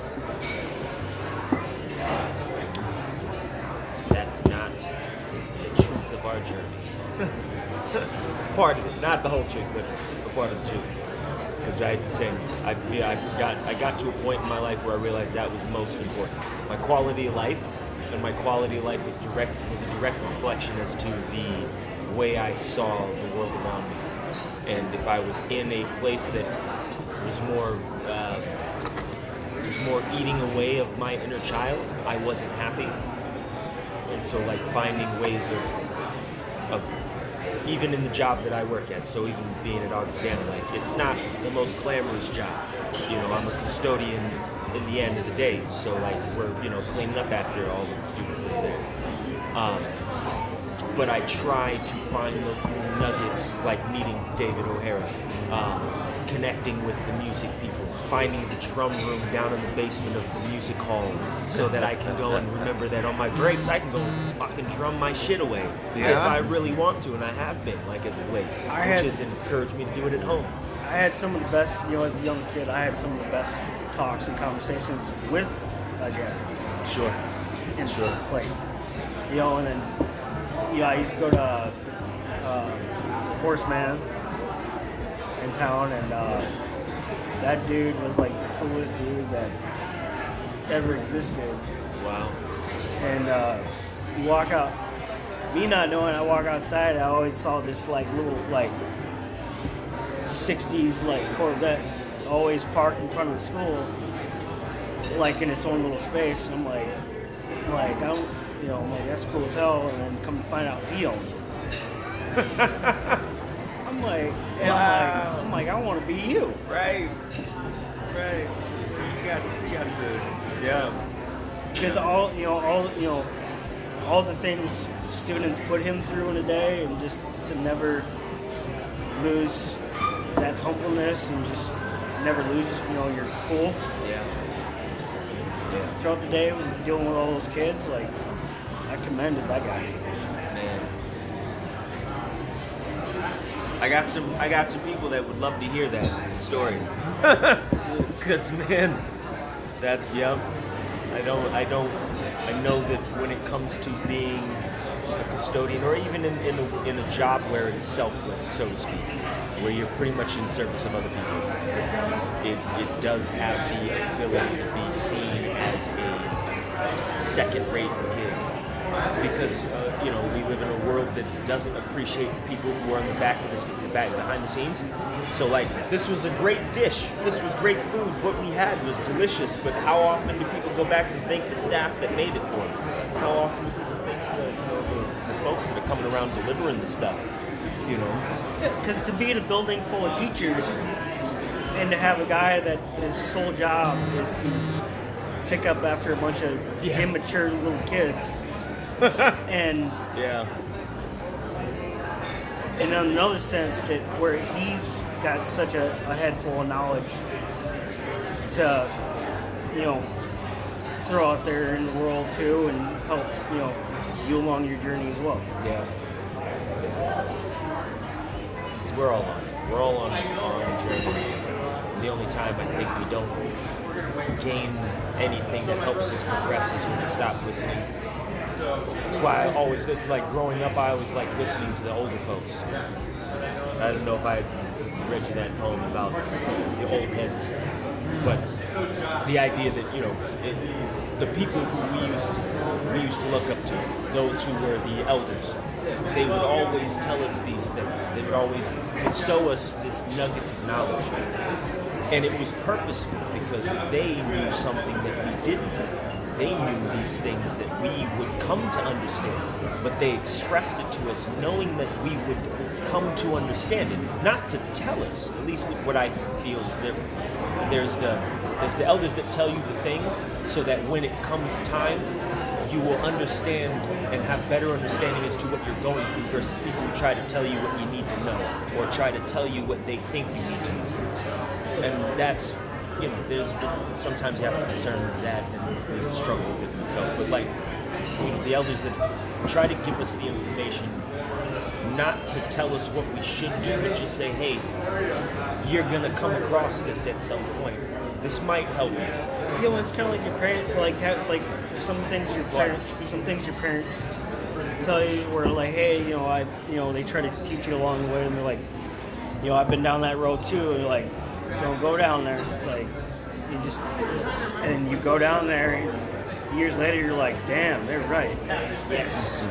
That's 4.11 4.45
not 4.47 4.73
the 4.73 5.83
truth 5.83 6.13
of 6.13 6.27
our 6.27 6.41
journey. 6.41 8.45
Part 8.59 8.77
of 8.77 8.85
it, 8.85 9.01
not 9.01 9.23
the 9.23 9.29
whole 9.29 9.45
truth, 9.45 9.65
but 9.73 9.85
a 10.27 10.35
part 10.35 10.51
of 10.51 10.61
the 10.65 10.71
truth. 10.71 10.85
Because 11.59 11.81
I 11.81 11.97
saying 12.09 12.37
I 12.65 12.75
feel 12.75 13.05
I 13.05 13.15
got 13.39 13.57
I 13.59 13.75
got 13.75 14.01
to 14.01 14.09
a 14.09 14.13
point 14.25 14.43
in 14.43 14.49
my 14.49 14.59
life 14.59 14.85
where 14.85 14.97
I 14.97 15.01
realized 15.01 15.35
that 15.35 15.49
was 15.49 15.63
most 15.71 16.01
important. 16.01 16.37
My 16.69 16.77
quality 16.77 17.29
of 17.29 17.37
life, 17.37 17.63
and 18.11 18.21
my 18.21 18.33
quality 18.33 18.79
of 18.79 18.85
life 18.85 19.05
was 19.07 19.17
direct 19.21 19.53
was 19.71 19.81
a 19.83 19.87
direct 19.99 20.21
reflection 20.23 20.77
as 20.81 20.97
to 20.97 21.07
the 21.07 22.17
way 22.17 22.37
I 22.37 22.55
saw 22.55 23.07
the 23.07 23.37
world 23.37 23.53
around 23.53 23.89
me. 23.89 23.97
And 24.67 24.93
if 24.93 25.07
I 25.07 25.21
was 25.21 25.39
in 25.51 25.73
a 25.73 25.85
place 26.01 26.27
that 26.29 26.47
was 27.25 27.41
more 27.43 27.79
uh, 28.09 28.41
was 29.65 29.81
more 29.83 30.03
eating 30.15 30.41
away 30.51 30.79
of 30.79 30.99
my 30.99 31.15
inner 31.15 31.41
child, 31.41 31.87
I 32.05 32.17
wasn't 32.17 32.51
happy. 32.53 32.91
And 34.13 34.21
so 34.21 34.45
like 34.47 34.61
finding 34.73 35.09
ways 35.21 35.49
of 35.49 35.63
of 36.73 37.08
even 37.67 37.95
in 37.95 38.05
the 38.05 38.11
job 38.11 38.43
that 38.45 38.53
I 38.53 38.65
work 38.65 38.91
at, 38.91 39.07
so 39.07 39.27
even 39.27 39.55
being 39.63 39.79
at 39.79 39.93
Augustana, 39.93 40.45
like 40.51 40.65
it's 40.73 40.97
not 40.97 41.17
the 41.43 41.51
most 41.51 41.81
glamorous 41.83 42.29
job. 42.31 42.53
You 43.11 43.17
know, 43.17 43.33
I'm 43.33 43.47
a 43.47 43.51
custodian 43.51 44.25
in 44.75 44.85
the 44.87 45.01
end 45.01 45.19
of 45.19 45.27
the 45.27 45.35
day, 45.35 45.63
so 45.69 45.95
like 45.97 46.17
we're 46.37 46.63
you 46.63 46.71
know 46.71 46.83
cleaning 46.93 47.17
up 47.17 47.31
after 47.31 47.71
all 47.71 47.85
the 47.85 48.03
students 48.03 48.41
that 48.41 48.53
are 48.53 48.63
there. 48.63 49.57
Um, 49.57 49.85
but 50.97 51.09
I 51.09 51.21
try 51.21 51.77
to 51.77 51.95
find 52.07 52.37
those 52.45 52.65
little 52.65 52.83
nuggets, 52.99 53.55
like 53.65 53.79
meeting 53.91 54.21
David 54.37 54.67
O'Hara, 54.67 55.09
um, 55.51 56.27
connecting 56.27 56.85
with 56.85 56.97
the 57.07 57.13
music 57.15 57.51
people, 57.61 57.88
finding 58.09 58.47
the 58.49 58.55
drum 58.73 58.93
room 59.07 59.21
down 59.33 59.53
in 59.53 59.61
the 59.61 59.73
basement 59.73 60.17
of 60.17 60.25
the 60.35 60.41
music 60.49 60.77
hall, 60.77 61.11
so 61.47 61.69
that 61.69 61.85
I 61.85 61.95
can 61.95 62.17
go 62.17 62.37
and 62.37 62.51
remember 62.53 62.89
that 62.89 63.05
on 63.05 63.17
my 63.17 63.29
breaks 63.31 63.69
I 63.69 63.79
can 63.81 63.91
go 63.93 63.99
fucking 64.39 64.65
drum 64.77 64.99
my 64.99 65.13
shit 65.13 65.41
away 65.41 65.67
if 65.95 66.17
I 66.17 66.39
really 66.39 66.73
want 66.73 67.03
to, 67.05 67.15
and 67.15 67.23
I 67.25 67.33
have 67.33 67.65
been, 67.65 67.79
like 67.87 68.05
as 68.07 68.17
of 68.19 68.33
late, 68.33 68.47
I 68.69 68.81
which 68.81 68.97
had- 68.97 69.05
has 69.05 69.21
encouraged 69.21 69.75
me 69.75 69.85
to 69.85 69.95
do 69.95 70.07
it 70.07 70.15
at 70.15 70.21
home. 70.21 70.47
I 70.87 70.93
had 70.93 71.15
some 71.15 71.35
of 71.35 71.43
the 71.45 71.49
best, 71.51 71.85
you 71.85 71.93
know, 71.99 72.05
as 72.05 72.17
a 72.17 72.21
young 72.21 72.43
kid, 72.55 72.71
I 72.71 72.83
had 72.83 72.97
some 72.97 73.13
of 73.13 73.19
the 73.19 73.31
best 73.31 73.55
talks 73.93 74.27
and 74.29 74.37
conversations 74.39 75.11
with 75.31 75.47
uh, 76.01 76.11
Janet. 76.11 76.87
Sure. 76.87 77.13
And 77.77 77.89
so 77.89 78.11
it's 78.19 78.33
like, 78.33 78.47
you 79.31 79.37
know, 79.37 79.59
and 79.59 79.67
then, 79.67 79.83
you 80.73 80.79
know, 80.79 80.87
I 80.87 80.95
used 80.95 81.13
to 81.15 81.21
go 81.21 81.31
to 81.31 81.73
uh, 82.45 82.79
Horseman 83.43 84.01
in 85.45 85.53
town, 85.53 85.93
and 85.93 86.13
uh, 86.13 86.41
that 87.41 87.67
dude 87.69 88.01
was 88.03 88.19
like 88.19 88.33
the 88.41 88.49
coolest 88.59 88.97
dude 88.99 89.31
that 89.31 89.51
ever 90.71 90.97
existed. 90.97 91.49
Wow. 92.05 92.31
And 93.01 93.29
uh, 93.29 93.63
you 94.17 94.25
walk 94.25 94.53
out, 94.53 94.73
me 95.55 95.67
not 95.67 95.89
knowing, 95.89 96.15
I 96.15 96.21
walk 96.21 96.47
outside, 96.47 96.97
I 96.97 97.09
always 97.09 97.35
saw 97.35 97.61
this 97.61 97.89
like 97.89 98.11
little, 98.15 98.37
like, 98.51 98.71
'60s 100.27 101.05
like 101.05 101.23
Corvette, 101.37 101.81
always 102.27 102.65
parked 102.67 103.01
in 103.01 103.09
front 103.11 103.31
of 103.31 103.37
the 103.37 103.41
school, 103.41 103.87
like 105.19 105.41
in 105.41 105.51
its 105.51 105.65
own 105.65 105.83
little 105.83 105.99
space. 105.99 106.49
I'm 106.51 106.65
like, 106.65 106.87
like 107.71 107.97
I 107.97 108.15
don't, 108.15 108.29
you 108.61 108.69
know, 108.69 108.81
I'm 108.81 108.91
like 108.91 109.07
that's 109.07 109.25
cool 109.27 109.45
as 109.47 109.55
hell, 109.55 109.89
and 109.89 109.97
then 109.97 110.23
come 110.23 110.37
to 110.37 110.45
find 110.45 110.69
out 110.69 110.83
he 110.87 111.07
owns 111.07 111.33
it. 111.33 113.21
I'm 113.99 114.05
like, 114.05 114.33
Wow. 114.61 115.37
I'm 115.41 115.43
like, 115.43 115.45
I'm 115.45 115.51
like, 115.51 115.69
I 115.69 115.81
want 115.81 116.01
to 116.01 116.07
be 116.07 116.15
you. 116.15 116.53
Right. 116.69 117.09
Right. 118.15 118.49
You 119.19 119.25
got 119.25 119.43
you 119.63 119.75
got 119.75 119.87
the 120.01 120.67
yeah. 120.67 121.71
because 121.73 121.97
all 121.97 122.33
you 122.35 122.45
know 122.45 122.59
all 122.59 122.91
you 122.95 123.03
know 123.07 123.25
all 124.07 124.23
the 124.23 124.35
things 124.37 124.89
students 125.11 125.61
put 125.69 125.81
him 125.83 126.03
through 126.05 126.31
in 126.31 126.37
a 126.39 126.43
day 126.43 126.85
and 126.85 126.99
just 127.01 127.21
to 127.45 127.55
never 127.61 128.05
lose 129.23 129.75
that 130.37 130.55
humbleness 130.57 131.29
and 131.29 131.45
just 131.47 131.73
never 132.25 132.43
lose 132.45 132.67
you 132.89 132.95
know 132.95 133.09
your 133.15 133.27
cool 133.49 133.73
Yeah. 134.09 134.25
Yeah. 135.73 135.97
throughout 135.99 136.21
the 136.21 136.29
day 136.29 136.51
dealing 136.85 137.07
with 137.07 137.17
all 137.17 137.31
those 137.33 137.49
kids 137.49 137.89
like 137.89 138.09
i 138.89 138.97
commended 139.07 139.45
that 139.45 139.63
guy 139.65 139.83
I 143.81 143.89
got 143.89 144.09
some 144.09 144.29
I 144.37 144.49
got 144.49 144.69
some 144.69 144.81
people 144.81 145.09
that 145.11 145.27
would 145.27 145.39
love 145.39 145.61
to 145.61 145.67
hear 145.67 145.89
that 145.89 146.41
story. 146.41 146.79
Cause 148.21 148.51
man, 148.51 149.01
that's 149.81 150.13
yep. 150.13 150.39
I 151.15 151.23
don't 151.23 151.47
I 151.53 151.63
don't 151.65 151.91
I 152.49 152.61
know 152.61 152.81
that 152.89 153.01
when 153.21 153.31
it 153.31 153.45
comes 153.45 153.79
to 153.79 153.91
being 154.09 154.43
a 155.07 155.25
custodian 155.31 155.85
or 155.85 155.95
even 155.95 156.25
in, 156.25 156.37
in, 156.39 156.59
a, 156.59 156.83
in 156.85 156.99
a 156.99 157.11
job 157.11 157.41
where 157.51 157.69
it's 157.69 157.87
selfless, 157.87 158.41
so 158.41 158.69
to 158.69 158.77
speak, 158.77 159.01
where 159.63 159.71
you're 159.71 159.87
pretty 159.99 160.17
much 160.17 160.37
in 160.37 160.49
service 160.49 160.85
of 160.85 160.95
other 160.95 161.09
people, 161.09 161.39
it, 162.45 162.59
it 162.83 163.01
does 163.01 163.29
have 163.29 163.59
the 163.81 164.15
ability 164.15 164.57
to 164.57 164.73
be 164.75 164.93
seen 164.93 165.45
as 165.57 165.89
a 165.89 167.23
second-rate 167.23 167.91
gig 168.17 168.48
because 169.23 169.67
uh, 169.67 170.03
you 170.05 170.11
know 170.11 170.23
we 170.35 170.43
live 170.45 170.61
in 170.63 170.69
a 170.69 170.87
world 170.87 171.09
that 171.15 171.25
doesn't 171.47 171.75
appreciate 171.77 172.33
the 172.35 172.49
people 172.49 172.73
who 172.73 172.95
are 172.95 173.01
on 173.01 173.07
the 173.07 173.15
back 173.15 173.43
of 173.45 173.51
the, 173.51 173.59
se- 173.59 173.73
the 173.83 173.89
back 173.89 174.11
behind 174.15 174.43
the 174.43 174.49
scenes. 174.49 174.85
So 175.33 175.47
like 175.47 175.69
this 175.91 176.09
was 176.09 176.25
a 176.25 176.31
great 176.39 176.61
dish, 176.73 177.09
this 177.25 177.43
was 177.43 177.55
great 177.55 177.81
food. 177.87 178.09
What 178.25 178.39
we 178.41 178.49
had 178.51 178.83
was 178.87 178.99
delicious, 179.01 179.55
but 179.63 179.73
how 179.75 179.99
often 180.01 180.39
do 180.39 180.45
people 180.47 180.71
go 180.77 180.85
back 180.85 181.11
and 181.13 181.23
thank 181.25 181.49
the 181.51 181.57
staff 181.57 181.99
that 182.01 182.15
made 182.17 182.35
it 182.35 182.43
for 182.43 182.57
them? 182.57 182.79
How 183.19 183.31
often 183.31 183.65
do 183.65 183.71
people 183.71 183.97
thank 184.07 184.37
the, 184.37 184.95
the, 184.95 185.33
the 185.35 185.41
folks 185.41 185.69
that 185.69 185.79
are 185.79 185.87
coming 185.87 186.07
around 186.13 186.35
delivering 186.35 186.81
the 186.81 186.87
stuff? 186.87 187.19
You 187.89 187.97
know, 187.99 188.37
because 188.81 189.05
to 189.07 189.13
be 189.15 189.31
in 189.31 189.39
a 189.39 189.43
building 189.43 189.83
full 189.85 190.05
of 190.05 190.17
teachers 190.19 190.67
and 191.77 191.91
to 191.91 191.97
have 191.97 192.21
a 192.21 192.27
guy 192.27 192.61
that 192.61 192.79
his 193.01 193.17
sole 193.17 193.53
job 193.53 193.97
is 194.21 194.33
to 194.43 194.85
pick 195.47 195.65
up 195.65 195.79
after 195.85 196.13
a 196.13 196.17
bunch 196.17 196.43
of 196.43 196.61
Yeah. 196.85 197.01
immature 197.01 197.51
little 197.51 197.81
kids 197.87 198.31
and 199.49 199.81
yeah, 200.17 200.47
in 202.81 202.93
another 202.93 203.39
sense 203.39 203.81
that 203.81 204.01
where 204.21 204.39
he's 204.55 205.01
got 205.23 205.47
such 205.49 205.75
a, 205.75 205.91
a 206.11 206.15
head 206.15 206.37
full 206.37 206.63
of 206.63 206.69
knowledge 206.69 207.11
to 208.51 208.89
you 209.75 209.83
know 209.83 210.03
throw 211.05 211.31
out 211.31 211.45
there 211.45 211.75
in 211.75 211.87
the 211.87 211.93
world 211.93 212.31
too 212.31 212.69
and 212.69 212.79
help 213.07 213.25
you 213.53 213.59
know 213.59 213.75
you 214.27 214.37
along 214.39 214.69
your 214.69 214.79
journey 214.81 215.11
as 215.11 215.19
well 215.19 215.41
Yeah. 215.65 215.85
we're 218.97 219.13
all 219.13 219.23
on 219.23 219.43
it. 219.45 219.71
We're 219.71 219.81
all 219.81 219.97
on 219.99 220.11
our 220.11 220.65
own 220.65 220.89
journey. 220.89 221.23
And 221.95 222.03
the 222.03 222.09
only 222.09 222.27
time 222.27 222.57
I 222.57 222.67
think 222.67 222.99
we 222.99 223.11
don't 223.11 224.41
gain 224.41 224.77
anything 225.17 225.67
that 225.67 225.79
helps 225.79 226.11
us 226.13 226.23
progress 226.25 226.73
is 226.75 226.85
when 226.85 227.03
we 227.03 227.09
stop 227.09 227.45
listening. 227.47 227.79
That's 228.69 229.17
why 229.19 229.47
I 229.47 229.55
always 229.55 229.85
said 229.85 230.09
like 230.09 230.29
growing 230.31 230.63
up. 230.63 230.77
I 230.77 230.91
always 230.91 231.11
like 231.13 231.29
listening 231.39 231.73
to 231.75 231.83
the 231.83 231.93
older 231.95 232.19
folks. 232.21 232.57
I 233.81 233.93
don't 233.93 234.05
know 234.05 234.17
if 234.17 234.25
I 234.25 234.43
read 235.09 235.27
you 235.27 235.35
that 235.35 235.57
poem 235.59 235.83
about 235.85 236.13
the 236.13 236.89
old 236.91 237.09
heads, 237.09 237.53
but 238.25 238.39
the 239.27 239.39
idea 239.39 239.71
that 239.71 239.95
you 239.95 240.03
know 240.03 240.15
it, 240.45 240.57
the 241.19 241.27
people 241.29 241.65
who 241.65 241.99
we 241.99 242.13
used 242.13 242.35
to, 242.35 242.91
we 242.93 243.01
used 243.01 243.21
to 243.21 243.29
look 243.29 243.45
up 243.45 243.65
to, 243.65 244.13
those 244.13 244.43
who 244.43 244.53
were 244.61 244.79
the 244.79 245.09
elders, 245.09 245.55
they 246.15 246.25
would 246.25 246.33
always 246.33 246.97
tell 246.99 247.23
us 247.25 247.39
these 247.41 247.71
things. 247.71 248.03
They 248.15 248.23
would 248.23 248.35
always 248.35 248.71
bestow 249.03 249.49
us 249.49 249.73
this 249.77 250.07
nuggets 250.09 250.53
of 250.53 250.67
knowledge, 250.67 251.07
and 252.13 252.25
it 252.25 252.39
was 252.39 252.53
purposeful 252.65 253.19
because 253.33 253.65
they 253.91 254.21
knew 254.23 254.53
something 254.53 254.95
that 254.95 255.27
we 255.27 255.45
didn't. 255.45 255.73
They 256.39 256.55
knew 256.55 256.91
these 256.97 257.19
things 257.19 257.57
come 258.49 258.71
to 258.71 258.83
understand, 258.83 259.83
but 259.83 260.01
they 260.01 260.17
expressed 260.17 260.79
it 260.81 260.91
to 260.91 261.11
us 261.11 261.29
knowing 261.43 261.77
that 261.77 262.03
we 262.03 262.17
would 262.27 262.83
come 262.85 263.15
to 263.15 263.35
understand 263.35 263.93
it, 263.93 264.25
not 264.25 264.49
to 264.49 264.57
tell 264.73 265.05
us. 265.05 265.29
At 265.29 265.47
least 265.47 265.69
what 265.85 265.99
I 265.99 266.09
feel 266.43 266.61
is 266.61 266.75
there. 266.79 266.95
There's 267.69 267.97
the 267.97 268.19
there's 268.59 268.77
the 268.77 268.87
elders 268.87 269.13
that 269.17 269.31
tell 269.31 269.51
you 269.51 269.57
the 269.57 269.79
thing, 269.83 270.03
so 270.47 270.63
that 270.63 270.83
when 270.89 271.05
it 271.05 271.13
comes 271.23 271.59
time, 271.69 272.01
you 272.73 272.81
will 272.81 272.97
understand 273.05 273.71
and 274.15 274.23
have 274.25 274.41
better 274.49 274.73
understanding 274.73 275.23
as 275.25 275.37
to 275.37 275.47
what 275.49 275.63
you're 275.67 275.83
going 275.83 276.07
through 276.15 276.41
versus 276.41 276.59
people 276.61 276.81
who 276.81 276.97
try 276.97 277.13
to 277.13 277.27
tell 277.27 277.45
you 277.45 277.59
what 277.61 277.79
you 277.79 277.87
need 277.93 278.09
to 278.09 278.25
know 278.25 278.41
or 278.79 278.91
try 278.91 279.11
to 279.11 279.21
tell 279.29 279.47
you 279.47 279.63
what 279.65 279.85
they 279.85 279.99
think 280.11 280.27
you 280.29 280.43
need 280.43 280.65
to 280.65 280.73
know 280.73 280.85
and 281.85 282.19
that's 282.19 282.57
you 283.01 283.09
know 283.09 283.29
there's 283.29 283.49
sometimes 283.99 284.41
you 284.41 284.47
have 284.47 284.63
to 284.63 284.75
discern 284.75 285.01
that 285.23 285.45
and 285.53 286.15
struggle 286.15 286.51
with 286.55 286.81
it 286.81 286.89
so 286.89 287.15
but 287.17 287.29
like 287.31 287.47
the 288.45 288.55
elders 288.55 288.83
that 288.83 289.49
try 289.49 289.67
to 289.67 289.75
give 289.75 289.99
us 290.01 290.15
the 290.17 290.27
information 290.27 290.87
not 291.97 292.31
to 292.31 292.41
tell 292.51 292.75
us 292.75 292.89
what 292.91 293.07
we 293.15 293.23
should 293.23 293.53
do 293.63 293.81
but 293.81 293.97
just 293.97 294.17
say 294.17 294.31
hey 294.31 294.55
you're 295.71 295.85
gonna 295.85 296.11
come 296.11 296.33
across 296.43 296.83
this 296.83 297.07
at 297.07 297.21
some 297.21 297.45
point. 297.63 297.77
This 298.23 298.43
might 298.43 298.67
help 298.67 298.91
you. 298.93 298.99
Yeah 298.99 299.69
well 299.69 299.79
it's 299.79 299.91
kind 299.91 300.03
of 300.03 300.11
like 300.11 300.25
your 300.25 300.37
parents 300.39 300.77
like 300.77 300.95
ha- 301.01 301.25
like 301.29 301.43
some 301.75 302.01
things 302.03 302.33
your 302.35 302.45
parents 302.45 302.93
some 303.09 303.23
things 303.25 303.47
your 303.47 303.57
parents 303.57 304.01
tell 304.83 305.05
you 305.05 305.21
where 305.31 305.47
like 305.47 305.75
hey 305.75 306.03
you 306.05 306.11
know 306.11 306.27
i 306.27 306.41
you 306.69 306.77
know 306.77 306.93
they 306.93 307.03
try 307.03 307.21
to 307.21 307.31
teach 307.45 307.67
you 307.67 307.75
along 307.75 308.03
the 308.07 308.13
way 308.13 308.25
and 308.25 308.37
they're 308.37 308.45
like 308.45 308.59
you 309.43 309.49
know 309.49 309.55
i've 309.57 309.69
been 309.69 309.83
down 309.83 310.01
that 310.01 310.17
road 310.19 310.43
too 310.45 310.73
and 310.73 310.81
you're 310.81 310.89
like 310.89 311.07
don't 311.61 311.81
go 311.81 311.97
down 311.97 312.25
there 312.25 312.39
like 312.67 312.87
you 313.51 313.59
just 313.63 313.81
and 314.61 314.91
you 314.91 314.97
go 314.99 315.19
down 315.19 315.47
there 315.47 315.75
and 315.75 316.18
years 316.59 316.77
later 316.77 316.99
you're 316.99 317.17
like 317.17 317.35
damn 317.47 317.87
they're 317.87 318.01
right. 318.09 318.37
Yes. 318.91 319.43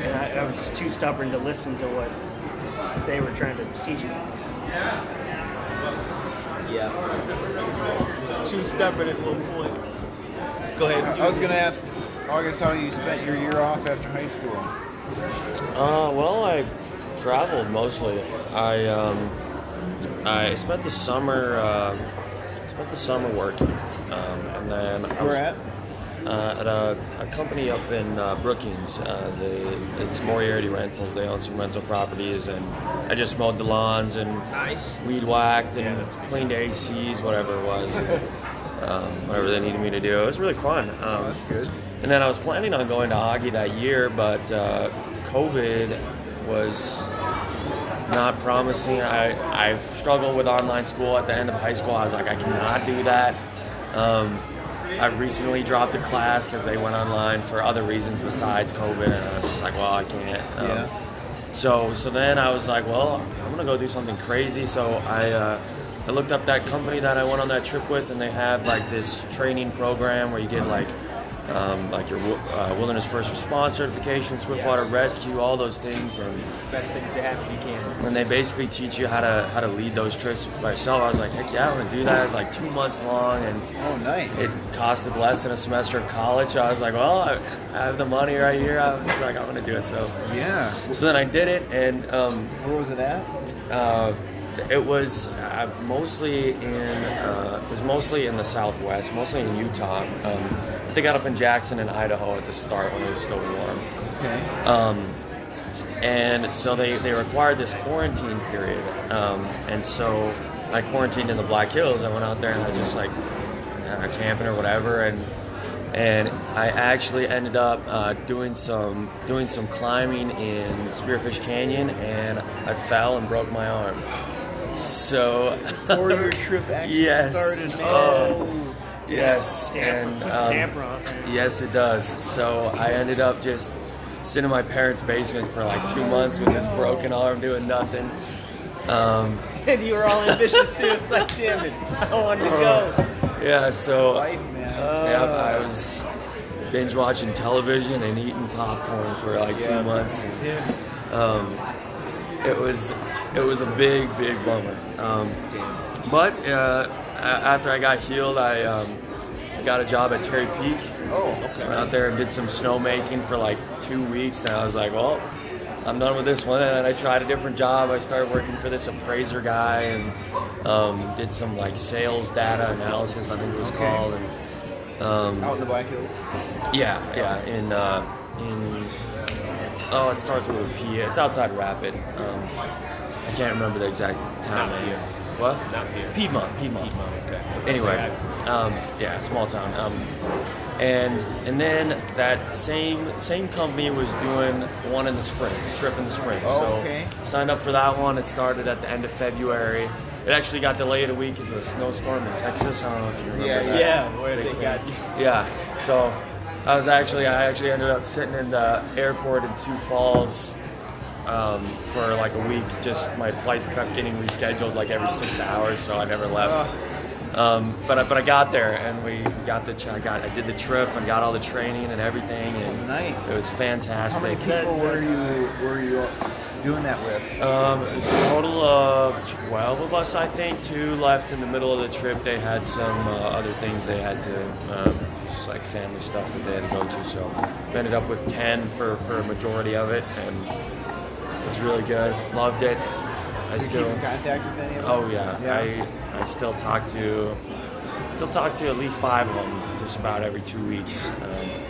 And 0.00 0.14
I, 0.14 0.40
I 0.40 0.44
was 0.44 0.54
just 0.54 0.76
too 0.76 0.88
stubborn 0.88 1.30
to 1.32 1.38
listen 1.38 1.76
to 1.78 1.86
what 1.88 2.10
they 3.06 3.20
were 3.20 3.32
trying 3.32 3.56
to 3.56 3.64
teach 3.84 4.04
me. 4.04 4.10
Yeah. 6.72 6.90
It's 8.30 8.50
too 8.50 8.62
stubborn 8.62 9.08
at 9.08 9.20
one 9.20 9.42
point. 9.54 9.74
Go 10.78 10.86
ahead. 10.86 11.18
I 11.20 11.28
was 11.28 11.38
gonna 11.38 11.54
ask 11.54 11.82
August 12.28 12.60
how 12.60 12.72
you 12.72 12.90
spent 12.90 13.26
your 13.26 13.36
year 13.36 13.58
off 13.58 13.86
after 13.86 14.08
high 14.10 14.28
school. 14.28 14.56
Uh, 15.74 16.12
well, 16.12 16.44
I 16.44 16.64
traveled 17.16 17.70
mostly. 17.70 18.22
I 18.52 18.86
um, 18.86 19.30
I 20.24 20.54
spent 20.54 20.82
the 20.82 20.90
summer 20.90 21.56
uh, 21.56 21.96
spent 22.78 22.90
the 22.90 22.96
summer 22.96 23.28
working, 23.30 23.66
um, 24.12 24.40
and 24.54 24.70
then 24.70 25.04
I 25.04 25.22
was 25.24 25.34
Where 25.34 25.46
at? 25.46 25.56
uh, 26.28 26.56
at 26.60 26.66
a, 26.68 26.96
a 27.18 27.26
company 27.26 27.70
up 27.70 27.90
in 27.90 28.16
uh, 28.20 28.36
Brookings. 28.36 29.00
Uh, 29.00 29.34
they, 29.40 30.04
it's 30.04 30.22
Moriarty 30.22 30.68
Rentals. 30.68 31.12
They 31.12 31.26
own 31.26 31.40
some 31.40 31.56
rental 31.58 31.82
properties, 31.82 32.46
and 32.46 32.64
I 33.10 33.16
just 33.16 33.36
mowed 33.36 33.58
the 33.58 33.64
lawns 33.64 34.14
and 34.14 34.32
nice 34.52 34.94
weed 35.04 35.24
whacked 35.24 35.74
and 35.76 35.86
Yeah, 35.86 36.26
cleaned 36.28 36.52
ACs, 36.52 37.20
whatever 37.20 37.58
it 37.58 37.66
was, 37.66 37.96
um, 38.88 39.10
whatever 39.26 39.50
they 39.50 39.58
needed 39.58 39.80
me 39.80 39.90
to 39.90 39.98
do. 39.98 40.22
It 40.22 40.26
was 40.26 40.38
really 40.38 40.54
fun. 40.54 40.88
Um, 40.88 40.96
Oh, 41.02 41.24
that's 41.24 41.42
good. 41.42 41.68
and 42.02 42.08
then 42.10 42.22
I 42.22 42.28
was 42.28 42.38
planning 42.38 42.74
on 42.74 42.86
going 42.86 43.10
to 43.10 43.16
Augie 43.16 43.50
that 43.50 43.74
year, 43.76 44.08
but 44.08 44.52
uh, 44.52 44.90
COVID 45.24 45.98
was 46.46 47.08
not 48.10 48.38
promising. 48.40 49.00
I, 49.00 49.72
I 49.74 49.78
struggled 49.90 50.36
with 50.36 50.46
online 50.46 50.84
school 50.84 51.18
at 51.18 51.26
the 51.26 51.34
end 51.34 51.50
of 51.50 51.60
high 51.60 51.74
school. 51.74 51.94
I 51.94 52.04
was 52.04 52.12
like, 52.14 52.28
I 52.28 52.36
cannot 52.36 52.86
do 52.86 53.02
that. 53.04 53.34
Um, 53.94 54.38
I 54.98 55.06
recently 55.16 55.62
dropped 55.62 55.94
a 55.94 55.98
class 56.00 56.46
because 56.46 56.64
they 56.64 56.76
went 56.76 56.96
online 56.96 57.42
for 57.42 57.62
other 57.62 57.82
reasons 57.82 58.20
besides 58.20 58.72
COVID, 58.72 59.04
and 59.06 59.14
I 59.14 59.34
was 59.36 59.44
just 59.44 59.62
like, 59.62 59.74
well, 59.74 59.92
I 59.92 60.04
can't. 60.04 60.58
Um, 60.58 60.68
Yeah. 60.68 61.04
So 61.52 61.94
so 61.94 62.10
then 62.10 62.38
I 62.38 62.50
was 62.50 62.68
like, 62.68 62.86
well, 62.86 63.24
I'm 63.44 63.50
gonna 63.50 63.64
go 63.64 63.76
do 63.76 63.88
something 63.88 64.16
crazy. 64.18 64.66
So 64.66 65.02
I 65.06 65.30
uh, 65.30 65.60
I 66.06 66.10
looked 66.10 66.30
up 66.32 66.44
that 66.46 66.64
company 66.66 67.00
that 67.00 67.16
I 67.16 67.24
went 67.24 67.40
on 67.40 67.48
that 67.48 67.64
trip 67.64 67.88
with, 67.90 68.10
and 68.10 68.20
they 68.20 68.30
have 68.30 68.66
like 68.66 68.88
this 68.90 69.24
training 69.34 69.70
program 69.72 70.30
where 70.30 70.40
you 70.40 70.48
get 70.48 70.66
like 70.66 70.88
um, 71.48 71.90
like 71.90 72.10
your 72.10 72.18
uh, 72.20 72.74
wilderness 72.78 73.06
first 73.06 73.30
response 73.30 73.76
certification, 73.76 74.38
Swiftwater 74.38 74.84
rescue, 74.84 75.40
all 75.40 75.56
those 75.56 75.78
things, 75.78 76.18
and 76.18 76.34
Best 76.70 76.92
things 76.92 77.12
to 77.14 77.22
happen 77.22 77.52
you 77.52 77.58
can. 77.60 78.06
and 78.06 78.14
they 78.14 78.24
basically 78.24 78.66
teach 78.66 78.98
you 78.98 79.06
how 79.06 79.20
to 79.20 79.48
how 79.54 79.60
to 79.60 79.68
lead 79.68 79.94
those 79.94 80.16
trips 80.16 80.46
by 80.62 80.72
yourself. 80.72 81.00
I 81.02 81.08
was 81.08 81.18
like, 81.18 81.30
heck 81.32 81.52
yeah, 81.52 81.70
I 81.70 81.74
want 81.76 81.88
to 81.90 81.96
do 81.96 82.04
that. 82.04 82.24
It's 82.24 82.34
like 82.34 82.50
two 82.52 82.70
months 82.70 83.00
long, 83.02 83.42
and 83.44 83.60
Oh, 83.78 83.96
nice. 83.98 84.30
it 84.38 84.50
costed 84.72 85.16
less 85.16 85.42
than 85.42 85.52
a 85.52 85.56
semester 85.56 85.98
of 85.98 86.06
college. 86.08 86.48
So 86.48 86.60
I 86.62 86.70
was 86.70 86.80
like, 86.82 86.94
well, 86.94 87.20
I, 87.20 87.34
I 87.72 87.84
have 87.86 87.98
the 87.98 88.06
money 88.06 88.34
right 88.36 88.60
here. 88.60 88.78
I 88.80 88.94
was 88.96 89.06
like, 89.20 89.36
I'm 89.36 89.46
gonna 89.46 89.62
do 89.62 89.76
it. 89.76 89.84
So 89.84 90.10
yeah. 90.34 90.70
so 90.92 91.06
then 91.06 91.16
I 91.16 91.24
did 91.24 91.48
it, 91.48 91.62
and 91.72 92.08
um, 92.10 92.46
Where 92.66 92.76
was 92.76 92.90
it 92.90 92.98
at? 92.98 93.24
uh, 93.70 94.12
it 94.70 94.84
was 94.84 95.28
uh, 95.28 95.70
mostly 95.82 96.50
in 96.52 96.64
uh, 96.64 97.62
it 97.64 97.70
was 97.70 97.80
mostly 97.82 98.26
in 98.26 98.36
the 98.36 98.42
Southwest, 98.44 99.14
mostly 99.14 99.40
in 99.42 99.56
Utah. 99.56 100.02
Um, 100.24 100.44
they 100.94 101.02
got 101.02 101.16
up 101.16 101.26
in 101.26 101.36
Jackson 101.36 101.78
and 101.78 101.90
Idaho 101.90 102.36
at 102.36 102.46
the 102.46 102.52
start 102.52 102.92
when 102.92 103.02
it 103.02 103.10
was 103.10 103.20
still 103.20 103.38
warm. 103.38 103.78
Okay. 104.18 104.40
Um, 104.64 105.14
and 106.02 106.50
so 106.52 106.74
they, 106.74 106.96
they 106.98 107.12
required 107.12 107.58
this 107.58 107.74
quarantine 107.74 108.40
period. 108.50 108.82
Um, 109.12 109.44
and 109.68 109.84
so 109.84 110.34
I 110.72 110.82
quarantined 110.82 111.30
in 111.30 111.36
the 111.36 111.42
Black 111.42 111.70
Hills. 111.70 112.02
I 112.02 112.10
went 112.10 112.24
out 112.24 112.40
there 112.40 112.52
and 112.52 112.62
I 112.62 112.68
was 112.68 112.76
just 112.78 112.96
like 112.96 113.10
uh, 113.86 114.08
camping 114.12 114.46
or 114.46 114.54
whatever. 114.54 115.02
And 115.02 115.24
and 115.94 116.28
I 116.54 116.66
actually 116.68 117.26
ended 117.26 117.56
up 117.56 117.82
uh, 117.86 118.12
doing 118.12 118.52
some 118.54 119.10
doing 119.26 119.46
some 119.46 119.66
climbing 119.68 120.30
in 120.32 120.70
Spearfish 120.88 121.40
Canyon, 121.40 121.88
and 121.90 122.38
I 122.40 122.74
fell 122.74 123.16
and 123.16 123.26
broke 123.26 123.50
my 123.50 123.66
arm. 123.66 123.98
So 124.76 125.58
Before 125.86 126.10
your 126.10 126.30
trip 126.30 126.68
actually 126.68 127.02
Yes. 127.04 127.56
started, 127.56 127.78
man. 127.78 127.86
Oh. 127.88 128.67
Yes, 129.08 129.74
and 129.74 130.22
um, 130.24 130.52
damper 130.52 130.82
on 130.82 131.00
things. 131.02 131.34
Yes, 131.34 131.60
it 131.62 131.72
does. 131.72 132.06
So 132.06 132.66
I 132.74 132.88
ended 132.92 133.20
up 133.20 133.40
just 133.40 133.74
sitting 134.22 134.44
in 134.44 134.50
my 134.50 134.62
parents' 134.62 135.00
basement 135.00 135.50
for 135.52 135.64
like 135.64 135.88
two 135.92 136.04
months 136.06 136.38
with 136.38 136.48
this 136.52 136.68
broken 136.68 137.12
arm, 137.12 137.40
doing 137.40 137.66
nothing. 137.66 138.10
Um, 138.88 139.38
And 139.68 139.84
you 139.84 139.92
were 139.94 140.04
all 140.06 140.22
ambitious 140.22 140.72
too. 140.78 140.86
It's 140.86 141.10
like, 141.10 141.28
damn 141.36 141.62
it, 141.62 141.72
I 142.10 142.14
wanted 142.14 142.44
to 142.44 142.50
go. 142.50 143.06
yeah, 143.42 143.70
so 143.70 144.14
Life, 144.14 144.40
man. 144.54 144.72
yeah, 144.72 145.24
I 145.24 145.58
was 145.58 146.02
binge 146.72 146.94
watching 146.94 147.34
television 147.34 148.02
and 148.02 148.18
eating 148.18 148.48
popcorn 148.56 149.14
for 149.16 149.38
like 149.38 149.60
two 149.60 149.82
months. 149.82 150.22
And, 150.22 151.12
um, 151.12 151.58
it 152.46 152.58
was 152.58 152.94
it 153.34 153.40
was 153.40 153.60
a 153.60 153.66
big, 153.72 154.08
big 154.16 154.42
bummer. 154.46 154.74
Um, 154.98 155.30
but 156.10 156.32
uh, 156.48 156.88
a- 156.88 157.07
after 157.18 157.70
I 157.70 157.78
got 157.78 157.98
healed, 157.98 158.38
I 158.38 158.62
um, 158.62 158.86
I 159.56 159.62
got 159.62 159.80
a 159.80 159.84
job 159.84 160.12
at 160.12 160.22
Terry 160.22 160.46
Peak. 160.58 160.78
oh, 161.10 161.30
okay. 161.50 161.66
Went 161.66 161.72
out 161.80 161.90
there 161.90 162.08
and 162.08 162.16
did 162.18 162.30
some 162.30 162.46
snowmaking 162.46 163.24
for 163.24 163.36
like 163.36 163.58
two 163.80 164.04
weeks, 164.10 164.44
and 164.44 164.54
I 164.54 164.64
was 164.64 164.74
like, 164.74 164.92
well, 164.92 165.20
I'm 165.84 165.98
done 165.98 166.16
with 166.16 166.24
this 166.24 166.44
one. 166.46 166.62
And 166.62 166.70
then 166.76 166.86
I 166.86 166.92
tried 166.92 167.22
a 167.22 167.24
different 167.26 167.56
job. 167.56 167.90
I 167.90 167.98
started 167.98 168.30
working 168.32 168.54
for 168.56 168.68
this 168.70 168.86
appraiser 168.86 169.40
guy 169.40 169.82
and 169.82 170.66
um, 170.66 171.14
did 171.16 171.32
some 171.32 171.56
like 171.56 171.76
sales 171.76 172.30
data 172.30 172.70
analysis, 172.72 173.30
I 173.30 173.38
think 173.38 173.52
it 173.52 173.58
was 173.58 173.70
Okay. 173.70 173.78
called. 173.78 174.14
And 174.14 175.02
um, 175.02 175.44
out 175.44 175.54
in 175.54 175.60
the 175.60 175.66
Black 175.66 175.86
Hills. 175.86 176.10
yeah, 176.72 177.00
yeah, 177.16 177.40
in 177.44 177.72
uh, 177.72 178.04
in 178.40 178.86
oh, 179.92 180.10
it 180.12 180.18
starts 180.20 180.48
with 180.48 180.58
a 180.60 180.74
P. 180.74 180.96
It's 180.96 181.18
outside 181.18 181.52
Rapid. 181.56 181.94
Um, 182.16 182.42
I 182.58 183.32
can't 183.34 183.52
remember 183.54 183.78
the 183.78 183.86
exact 183.88 184.18
town 184.44 184.70
name. 184.70 184.98
Here. 185.38 185.46
What? 185.46 185.72
Not 185.72 185.88
here. 185.94 186.10
Piedmont. 186.14 186.58
Piedmont. 186.58 186.90
Piedmont, 186.90 187.14
okay. 187.26 187.42
Anyway, 187.66 187.96
um, 188.46 188.72
yeah, 189.00 189.20
small 189.20 189.46
town. 189.46 189.72
Um, 189.74 190.00
and 190.80 191.20
and 191.46 191.60
then 191.60 191.88
that 192.16 192.54
same 192.54 193.18
same 193.18 193.48
company 193.48 193.90
was 193.90 194.14
doing 194.16 194.62
one 194.92 195.06
in 195.06 195.16
the 195.16 195.22
spring, 195.22 195.54
trip 195.76 195.96
in 195.98 196.04
the 196.04 196.10
spring. 196.10 196.40
Oh, 196.44 196.58
so 196.58 196.64
okay. 196.78 197.06
signed 197.24 197.50
up 197.50 197.58
for 197.58 197.72
that 197.72 197.98
one. 197.98 198.18
It 198.18 198.26
started 198.26 198.68
at 198.68 198.80
the 198.80 198.88
end 198.88 199.04
of 199.04 199.10
February. 199.10 199.88
It 200.26 200.32
actually 200.32 200.60
got 200.60 200.76
delayed 200.76 201.10
a 201.10 201.14
week 201.14 201.34
because 201.34 201.48
of 201.48 201.56
the 201.56 201.62
snowstorm 201.62 202.24
in 202.26 202.36
Texas. 202.36 202.82
I 202.82 202.92
don't 202.92 203.02
know 203.02 203.08
if 203.08 203.18
you 203.18 203.32
remember 203.32 203.46
Yeah, 203.46 203.62
that. 203.62 203.80
Yeah, 203.80 204.20
where 204.20 204.36
Big 204.36 204.54
they 204.54 204.62
got 204.62 204.86
you. 204.86 204.92
Yeah. 205.18 205.78
So 205.78 206.14
I 206.66 206.76
was 206.76 206.86
actually 206.86 207.26
I 207.26 207.46
actually 207.46 207.72
ended 207.72 207.90
up 207.90 208.04
sitting 208.04 208.34
in 208.34 208.50
the 208.50 208.84
airport 208.96 209.44
in 209.44 209.56
Sioux 209.56 209.78
Falls 209.78 210.54
um, 211.28 211.66
for 211.82 212.14
like 212.14 212.34
a 212.34 212.48
week. 212.48 212.64
Just 212.82 213.16
my 213.18 213.30
flights 213.30 213.68
kept 213.68 213.94
getting 213.94 214.14
rescheduled 214.14 214.74
like 214.74 214.90
every 214.90 215.10
six 215.10 215.40
hours, 215.40 215.78
so 215.80 215.96
I 215.96 216.04
never 216.04 216.26
left. 216.26 216.68
Um, 217.36 217.76
but 217.86 217.98
I, 217.98 218.04
but 218.04 218.16
I 218.16 218.22
got 218.22 218.50
there 218.50 218.78
and 218.78 219.04
we 219.04 219.20
got 219.44 219.66
the 219.66 219.92
I 219.92 219.98
got 220.00 220.22
I 220.22 220.28
did 220.34 220.46
the 220.46 220.54
trip 220.54 220.88
and 220.96 221.06
got 221.06 221.22
all 221.22 221.32
the 221.32 221.38
training 221.38 221.84
and 221.84 222.00
everything 222.00 222.54
and 222.56 222.88
Nice. 222.88 223.28
it 223.30 223.36
was 223.36 223.48
How 223.50 223.58
many 223.58 223.80
fantastic. 223.82 224.38
people 224.40 224.78
were 224.78 225.00
you 225.00 225.48
were 225.62 225.80
you 225.80 226.06
doing 226.64 226.82
that 226.82 226.98
with? 227.04 227.42
Um, 227.42 227.82
it 227.82 227.94
was 227.96 228.06
a 228.08 228.22
total 228.30 228.60
of 228.62 229.22
12 229.48 229.80
of 229.80 229.94
us, 229.94 230.14
I 230.14 230.26
think. 230.26 230.60
Two 230.60 230.96
left 230.96 231.30
in 231.30 231.40
the 231.40 231.46
middle 231.46 231.72
of 231.72 231.80
the 231.80 231.96
trip. 231.96 232.22
They 232.24 232.40
had 232.40 232.66
some 232.66 233.06
uh, 233.06 233.12
other 233.12 233.52
things 233.54 233.86
they 233.86 234.00
had 234.00 234.20
to, 234.22 234.88
um, 234.88 234.98
just 235.26 235.48
like 235.48 235.64
family 235.64 236.00
stuff 236.00 236.32
that 236.32 236.44
they 236.44 236.60
had 236.60 236.68
to 236.68 236.74
go 236.74 236.84
to. 236.88 237.04
So 237.04 237.26
we 237.72 237.78
ended 237.78 237.94
up 237.94 238.08
with 238.08 238.26
10 238.28 238.68
for, 238.70 238.96
for 239.06 239.18
a 239.20 239.24
majority 239.24 239.76
of 239.76 239.90
it, 239.90 240.02
and 240.16 240.36
it 240.48 240.77
was 241.48 241.60
really 241.60 241.82
good. 241.82 242.12
Loved 242.34 242.62
it. 242.62 242.76
I 242.78 243.52
Did 243.52 243.62
you 243.62 243.68
still. 243.68 243.84
keep 243.84 243.94
in 243.94 244.00
contact 244.00 244.44
with 244.44 244.58
any 244.64 244.76
of 244.76 244.82
them? 244.82 244.90
Oh 244.92 245.10
yeah, 245.10 245.40
Yeah. 245.42 245.86
I 246.16 246.20
I 246.20 246.24
still 246.24 246.52
talk 246.54 246.86
to 246.88 247.36
still 248.10 248.28
talk 248.28 248.52
to 248.54 248.68
at 248.68 248.76
least 248.76 248.98
five 248.98 249.28
of 249.28 249.34
them 249.34 249.78
just 249.78 249.98
about 249.98 250.22
every 250.22 250.40
two 250.42 250.62
weeks, 250.66 251.08
um, 251.08 251.22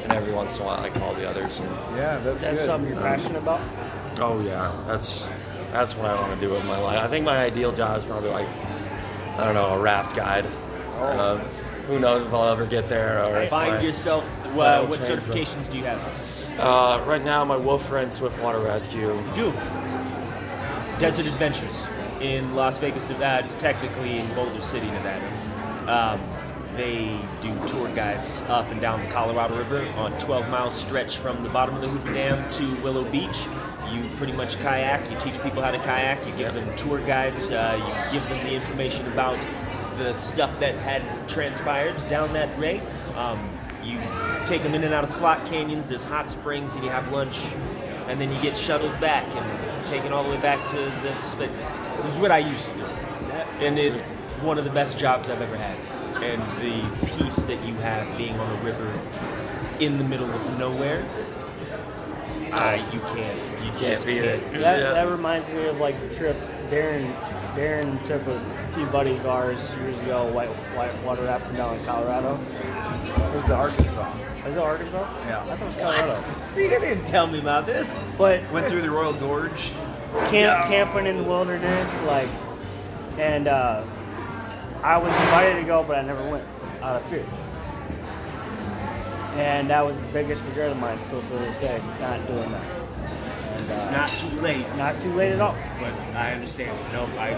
and 0.05 0.13
every 0.13 0.33
once 0.33 0.57
in 0.57 0.63
a 0.63 0.67
while 0.67 0.81
I 0.81 0.91
call 0.91 1.15
the 1.15 1.29
others 1.29 1.59
and 1.59 1.69
Yeah, 1.97 2.19
that's, 2.19 2.43
That's 2.43 2.59
good. 2.59 2.67
something 2.67 2.91
you're 2.93 3.01
passionate 3.03 3.39
about. 3.39 3.61
Oh 4.21 4.41
yeah, 4.41 4.73
that's 4.87 5.33
that's 5.73 5.95
what 5.97 6.07
I 6.11 6.15
want 6.21 6.35
to 6.35 6.41
do 6.41 6.53
with 6.53 6.65
my 6.65 6.79
life. 6.79 6.99
I 6.99 7.07
think 7.09 7.25
my 7.27 7.39
ideal 7.39 7.73
job 7.73 7.97
is 7.99 8.05
probably 8.05 8.31
like 8.31 8.49
I 9.39 9.45
don't 9.45 9.55
know 9.55 9.75
a 9.75 9.79
raft 9.79 10.17
guide. 10.17 10.47
Oh. 10.97 11.05
Uh, 11.05 11.39
who 11.87 11.99
knows 12.01 12.23
if 12.23 12.35
I'll 12.35 12.49
ever 12.49 12.67
get 12.67 12.89
there 12.89 13.25
or 13.25 13.39
if 13.39 13.51
Find 13.51 13.75
I- 13.77 13.81
yourself. 13.81 14.25
Well, 14.55 14.87
what 14.89 14.99
certifications 15.01 15.71
do 15.71 15.79
you 15.79 15.85
have? 15.85 16.01
Uh, 16.59 17.01
right 17.07 17.25
now, 17.25 17.45
my 17.45 17.57
Wolf 17.57 17.87
friend 17.87 18.13
Swiftwater 18.13 18.59
Rescue. 18.59 19.23
Do 19.37 19.53
Desert 20.99 21.27
Adventures 21.27 21.87
in 22.21 22.57
Las 22.57 22.79
Vegas, 22.79 23.09
Nevada. 23.09 23.45
It's 23.45 23.55
technically 23.55 24.19
in 24.19 24.35
Boulder 24.35 24.61
City, 24.61 24.87
Nevada. 24.87 25.25
Um, 25.89 26.21
they 26.77 27.17
do 27.41 27.55
tour 27.69 27.89
guides 27.95 28.43
up 28.49 28.67
and 28.73 28.81
down 28.81 29.01
the 29.05 29.11
Colorado 29.11 29.57
River 29.57 29.89
on 29.99 30.19
12 30.19 30.49
mile 30.51 30.73
stretch 30.73 31.19
from 31.19 31.45
the 31.45 31.49
bottom 31.49 31.77
of 31.77 31.81
the 31.81 31.89
Hoover 31.89 32.13
Dam 32.13 32.45
to 32.45 32.81
Willow 32.83 33.09
Beach. 33.11 33.39
You 33.93 34.09
pretty 34.17 34.33
much 34.33 34.59
kayak. 34.59 35.09
You 35.13 35.19
teach 35.21 35.41
people 35.43 35.63
how 35.63 35.71
to 35.71 35.79
kayak. 35.79 36.27
You 36.27 36.35
give 36.35 36.55
them 36.55 36.77
tour 36.77 36.99
guides. 37.01 37.49
Uh, 37.51 38.11
you 38.13 38.19
give 38.19 38.29
them 38.29 38.45
the 38.45 38.55
information 38.55 39.07
about 39.13 39.39
the 39.97 40.13
stuff 40.15 40.59
that 40.59 40.75
had 40.75 41.03
transpired 41.29 41.95
down 42.11 42.33
that 42.33 42.57
way. 42.59 42.81
Um, 43.15 43.39
you 43.85 43.99
take 44.47 44.63
them 44.63 44.75
in 44.75 44.83
and 44.85 44.93
out 44.95 45.05
of 45.05 45.11
slot 45.11 45.47
canyons. 45.47 45.87
There's 45.87 46.05
hot 46.05 46.31
springs, 46.31 46.75
and 46.75 46.85
you 46.85 46.91
have 46.91 47.11
lunch, 47.13 47.39
and 48.09 48.21
then 48.21 48.31
you 48.33 48.41
get 48.41 48.57
shuttled 48.57 48.99
back 49.01 49.25
and 49.35 49.87
taken 49.87 50.13
all 50.13 50.23
the 50.25 50.31
way 50.31 50.41
back 50.41 50.59
to 50.71 50.77
the. 50.77 51.23
sp- 51.23 51.51
This 52.03 52.15
is 52.15 52.21
what 52.21 52.31
I 52.31 52.39
used 52.39 52.67
to 52.71 52.75
do, 52.79 52.85
and 53.61 53.79
it's 53.79 53.97
one 54.43 54.59
of 54.59 54.65
the 54.65 54.71
best 54.71 54.99
jobs 54.99 55.29
I've 55.31 55.41
ever 55.43 55.57
had. 55.57 55.77
And 56.23 56.43
the 56.61 57.07
peace 57.17 57.37
that 57.45 57.63
you 57.65 57.75
have 57.77 58.17
being 58.19 58.39
on 58.41 58.59
a 58.59 58.63
river 58.65 58.93
in 59.79 59.99
the 59.99 60.05
middle 60.05 60.29
of 60.31 60.59
nowhere, 60.59 61.05
uh, 62.53 62.79
you 62.93 63.01
can't. 63.01 63.39
You 63.65 63.71
Can't 63.79 64.05
beat 64.07 64.25
it. 64.25 64.53
That, 64.53 64.79
Yeah. 64.81 64.93
that 64.95 65.09
reminds 65.09 65.49
me 65.51 65.67
of 65.67 65.79
like 65.79 66.01
the 66.01 66.13
trip 66.15 66.37
Darren 66.71 67.13
Darren 67.55 68.03
took 68.05 68.23
a 68.27 68.41
few 68.73 68.87
buddies 68.87 69.19
of 69.21 69.27
ours 69.27 69.75
years 69.77 69.99
ago 70.01 70.27
white, 70.33 70.49
white 70.77 70.95
water 71.05 71.23
rafting 71.23 71.57
down 71.57 71.75
in 71.77 71.85
Colorado. 71.85 72.39
It 73.21 73.35
was 73.35 73.45
the 73.47 73.55
Arkansas. 73.55 74.17
Is 74.47 74.57
it 74.57 74.59
Arkansas? 74.63 74.99
Yeah. 75.27 75.43
I 75.45 75.51
thought 75.57 75.63
it 75.63 75.65
was 75.67 75.77
Colorado. 75.77 76.25
See, 76.49 76.63
you 76.63 76.69
didn't 76.71 77.05
tell 77.05 77.27
me 77.27 77.39
about 77.39 77.67
this. 77.67 77.99
But 78.17 78.41
Went 78.53 78.67
through 78.69 78.81
the 78.83 78.91
Royal 78.91 79.13
Gorge. 79.15 79.73
camp, 80.29 80.67
camping 80.69 81.07
in 81.07 81.17
the 81.19 81.23
wilderness, 81.25 82.01
like, 82.03 82.29
and 83.19 83.47
uh, 83.49 83.85
I 84.83 84.97
was 84.97 85.09
invited 85.09 85.61
to 85.61 85.67
go, 85.67 85.83
but 85.85 85.99
I 85.99 86.03
never 86.03 86.23
went 86.31 86.45
out 86.81 86.97
of 86.97 87.03
fear. 87.11 87.25
And 89.35 89.71
that 89.71 89.85
was 89.85 89.99
the 90.01 90.07
biggest 90.07 90.43
regret 90.47 90.71
of 90.71 90.79
mine, 90.79 90.99
still 90.99 91.21
to 91.21 91.29
this 91.29 91.61
day, 91.61 91.81
not 92.01 92.27
doing 92.27 92.51
that. 92.51 92.65
And, 93.61 93.71
It's 93.71 93.87
uh, 93.87 93.91
not 93.93 94.09
too 94.09 94.41
late, 94.41 94.67
not 94.77 94.99
too 94.99 95.13
late 95.13 95.33
at 95.33 95.41
all. 95.41 95.57
but 95.81 95.93
I 96.17 96.33
understand. 96.33 96.77
No, 96.93 97.05
I 97.21 97.37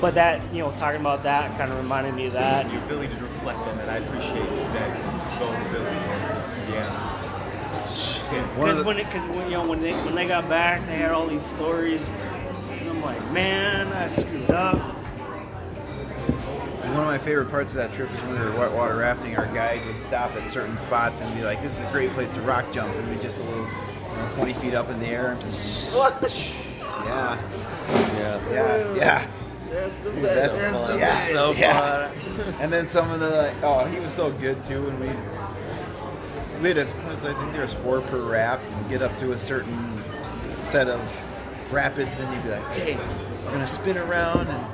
But 0.00 0.14
that, 0.14 0.42
you 0.52 0.58
know, 0.60 0.72
talking 0.72 1.00
about 1.00 1.22
that 1.22 1.56
kind 1.56 1.70
of 1.72 1.78
reminded 1.78 2.14
me 2.14 2.26
of 2.26 2.32
that. 2.34 2.70
your 2.72 2.82
ability 2.82 3.14
to 3.14 3.22
reflect 3.22 3.60
on 3.60 3.78
it. 3.78 3.88
I 3.88 3.98
appreciate 3.98 4.48
that 4.74 5.17
vulnerability. 5.38 5.96
Because 6.28 6.68
yeah, 6.68 7.88
shit. 7.88 8.24
Because 8.54 8.84
when, 8.84 9.04
cause 9.06 9.26
when, 9.28 9.50
you 9.50 9.56
know, 9.56 9.66
when 9.66 9.80
they 9.80 9.92
when 10.04 10.14
they 10.14 10.26
got 10.26 10.48
back, 10.48 10.86
they 10.86 10.96
had 10.96 11.12
all 11.12 11.26
these 11.26 11.44
stories. 11.44 12.02
And 12.70 12.88
I'm 12.90 13.02
like, 13.02 13.32
man, 13.32 13.86
I 13.88 14.08
screwed 14.08 14.50
up. 14.50 14.76
One 16.84 16.94
one 16.94 17.02
of 17.02 17.06
my 17.06 17.18
favorite 17.18 17.50
parts 17.50 17.72
of 17.74 17.78
that 17.78 17.92
trip 17.92 18.10
is 18.12 18.20
when 18.22 18.32
we 18.32 18.38
were 18.38 18.52
whitewater 18.52 18.96
rafting. 18.96 19.36
Our 19.36 19.46
guide 19.46 19.84
would 19.86 20.00
stop 20.00 20.32
at 20.36 20.48
certain 20.48 20.76
spots 20.76 21.20
and 21.20 21.34
be 21.34 21.42
like, 21.42 21.60
"This 21.62 21.78
is 21.78 21.84
a 21.84 21.90
great 21.90 22.10
place 22.12 22.30
to 22.32 22.40
rock 22.40 22.72
jump," 22.72 22.94
and 22.94 23.08
we 23.14 23.20
just 23.22 23.38
a 23.38 23.42
little, 23.42 23.64
you 23.66 24.16
know, 24.16 24.28
20 24.30 24.52
feet 24.54 24.74
up 24.74 24.88
in 24.90 24.98
the 24.98 25.06
air. 25.06 25.36
Yeah, 27.04 27.38
Yeah. 28.14 28.40
yeah, 28.50 28.94
yeah. 28.94 29.26
That's 29.70 29.98
the 29.98 30.10
That's- 30.10 30.40
best. 30.42 30.60
so 30.60 30.72
fun. 30.72 30.98
yeah, 30.98 31.06
That's 31.14 31.30
so 31.32 31.52
yeah. 31.52 32.08
fun. 32.08 32.54
And 32.60 32.72
then 32.72 32.86
some 32.86 33.10
of 33.10 33.20
the 33.20 33.28
like, 33.30 33.54
oh, 33.62 33.84
he 33.86 34.00
was 34.00 34.12
so 34.12 34.30
good 34.32 34.62
too. 34.64 34.88
And 34.88 35.00
we 35.00 35.08
we 36.62 36.68
had 36.68 36.78
a, 36.78 36.82
I 36.82 37.14
think 37.16 37.52
there 37.52 37.62
was 37.62 37.74
four 37.74 38.00
per 38.00 38.20
raft, 38.20 38.68
and 38.72 38.88
get 38.88 39.00
up 39.02 39.16
to 39.18 39.32
a 39.32 39.38
certain 39.38 40.02
set 40.54 40.88
of 40.88 41.00
rapids, 41.72 42.18
and 42.18 42.34
you'd 42.34 42.42
be 42.42 42.50
like, 42.50 42.66
hey, 42.72 42.96
we're 43.44 43.52
gonna 43.52 43.66
spin 43.66 43.96
around, 43.98 44.48
and 44.48 44.66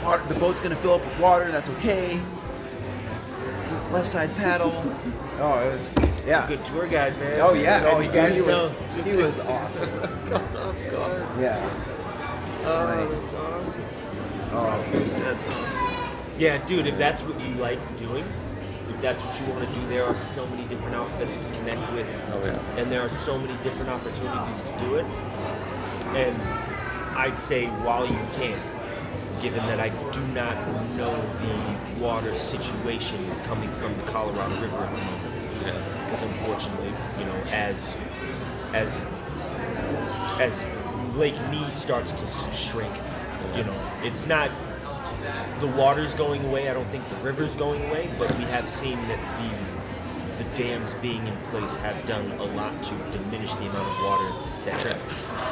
the 0.00 0.04
water, 0.04 0.22
the 0.28 0.34
boat's 0.36 0.60
gonna 0.62 0.76
fill 0.76 0.94
up 0.94 1.04
with 1.04 1.18
water. 1.18 1.50
That's 1.52 1.68
okay. 1.70 2.20
Left 3.90 4.06
side 4.06 4.34
paddle. 4.36 4.72
Oh, 5.38 5.58
it 5.68 5.72
was 5.74 5.94
yeah. 6.26 6.46
Good 6.48 6.64
tour 6.64 6.86
guide, 6.86 7.18
man. 7.18 7.40
Oh 7.40 7.52
yeah. 7.54 7.84
Oh, 7.92 8.00
he, 8.00 8.08
he 8.34 8.40
was 8.40 8.72
he 9.06 9.16
was 9.16 9.38
awesome. 9.40 9.90
Oh, 10.32 10.68
off 10.70 10.90
guard. 10.90 11.26
Yeah. 11.38 11.70
Oh, 12.66 12.84
Right. 12.84 13.10
that's 13.10 13.32
awesome. 13.34 13.84
Oh, 14.52 14.84
That's 15.22 15.44
awesome. 15.44 16.08
Yeah, 16.38 16.58
dude, 16.66 16.86
if 16.86 16.96
that's 16.98 17.22
what 17.22 17.40
you 17.40 17.54
like 17.56 17.78
doing, 17.98 18.24
if 18.90 19.00
that's 19.00 19.22
what 19.22 19.40
you 19.40 19.52
want 19.54 19.68
to 19.68 19.74
do, 19.80 19.86
there 19.88 20.04
are 20.04 20.16
so 20.34 20.46
many 20.46 20.64
different 20.64 20.94
outfits 20.94 21.36
to 21.36 21.44
connect 21.58 21.92
with. 21.92 22.06
Oh 22.32 22.44
yeah. 22.44 22.58
And 22.80 22.90
there 22.90 23.02
are 23.02 23.08
so 23.08 23.38
many 23.38 23.52
different 23.62 23.88
opportunities 23.90 24.60
to 24.62 24.78
do 24.80 24.94
it. 24.96 25.06
And 26.14 26.36
I'd 27.16 27.38
say 27.38 27.66
while 27.66 28.06
you 28.06 28.18
can, 28.34 28.58
given 29.42 29.64
that 29.66 29.78
I 29.80 29.90
do 30.10 30.20
not 30.28 30.56
know 30.96 31.14
the 31.40 32.02
water 32.02 32.34
situation 32.34 33.18
coming 33.44 33.70
from 33.72 33.94
the 33.96 34.02
Colorado 34.10 34.54
River 34.60 34.76
at 34.76 34.94
the 34.96 35.04
moment, 35.04 35.66
Yeah. 35.66 36.04
because 36.04 36.22
unfortunately, 36.22 36.92
you 37.18 37.24
know, 37.26 37.40
as 37.50 37.96
as 38.72 39.02
as 40.40 40.64
Lake 41.16 41.40
Mead 41.50 41.76
starts 41.76 42.12
to 42.12 42.26
shrink, 42.52 42.94
you 43.56 43.64
know, 43.64 43.90
it's 44.02 44.26
not 44.26 44.50
the 45.60 45.68
water's 45.68 46.12
going 46.14 46.44
away. 46.46 46.68
I 46.68 46.74
don't 46.74 46.88
think 46.88 47.08
the 47.08 47.16
river's 47.16 47.54
going 47.54 47.82
away, 47.88 48.10
but 48.18 48.36
we 48.36 48.44
have 48.44 48.68
seen 48.68 48.96
that 49.08 49.40
the 49.40 49.74
the 50.38 50.44
dams 50.56 50.92
being 50.94 51.24
in 51.26 51.36
place 51.50 51.76
have 51.76 52.06
done 52.06 52.28
a 52.32 52.42
lot 52.42 52.82
to 52.82 52.90
diminish 53.16 53.54
the 53.54 53.66
amount 53.68 53.88
of 53.88 54.04
water 54.04 54.54
that 54.64 54.98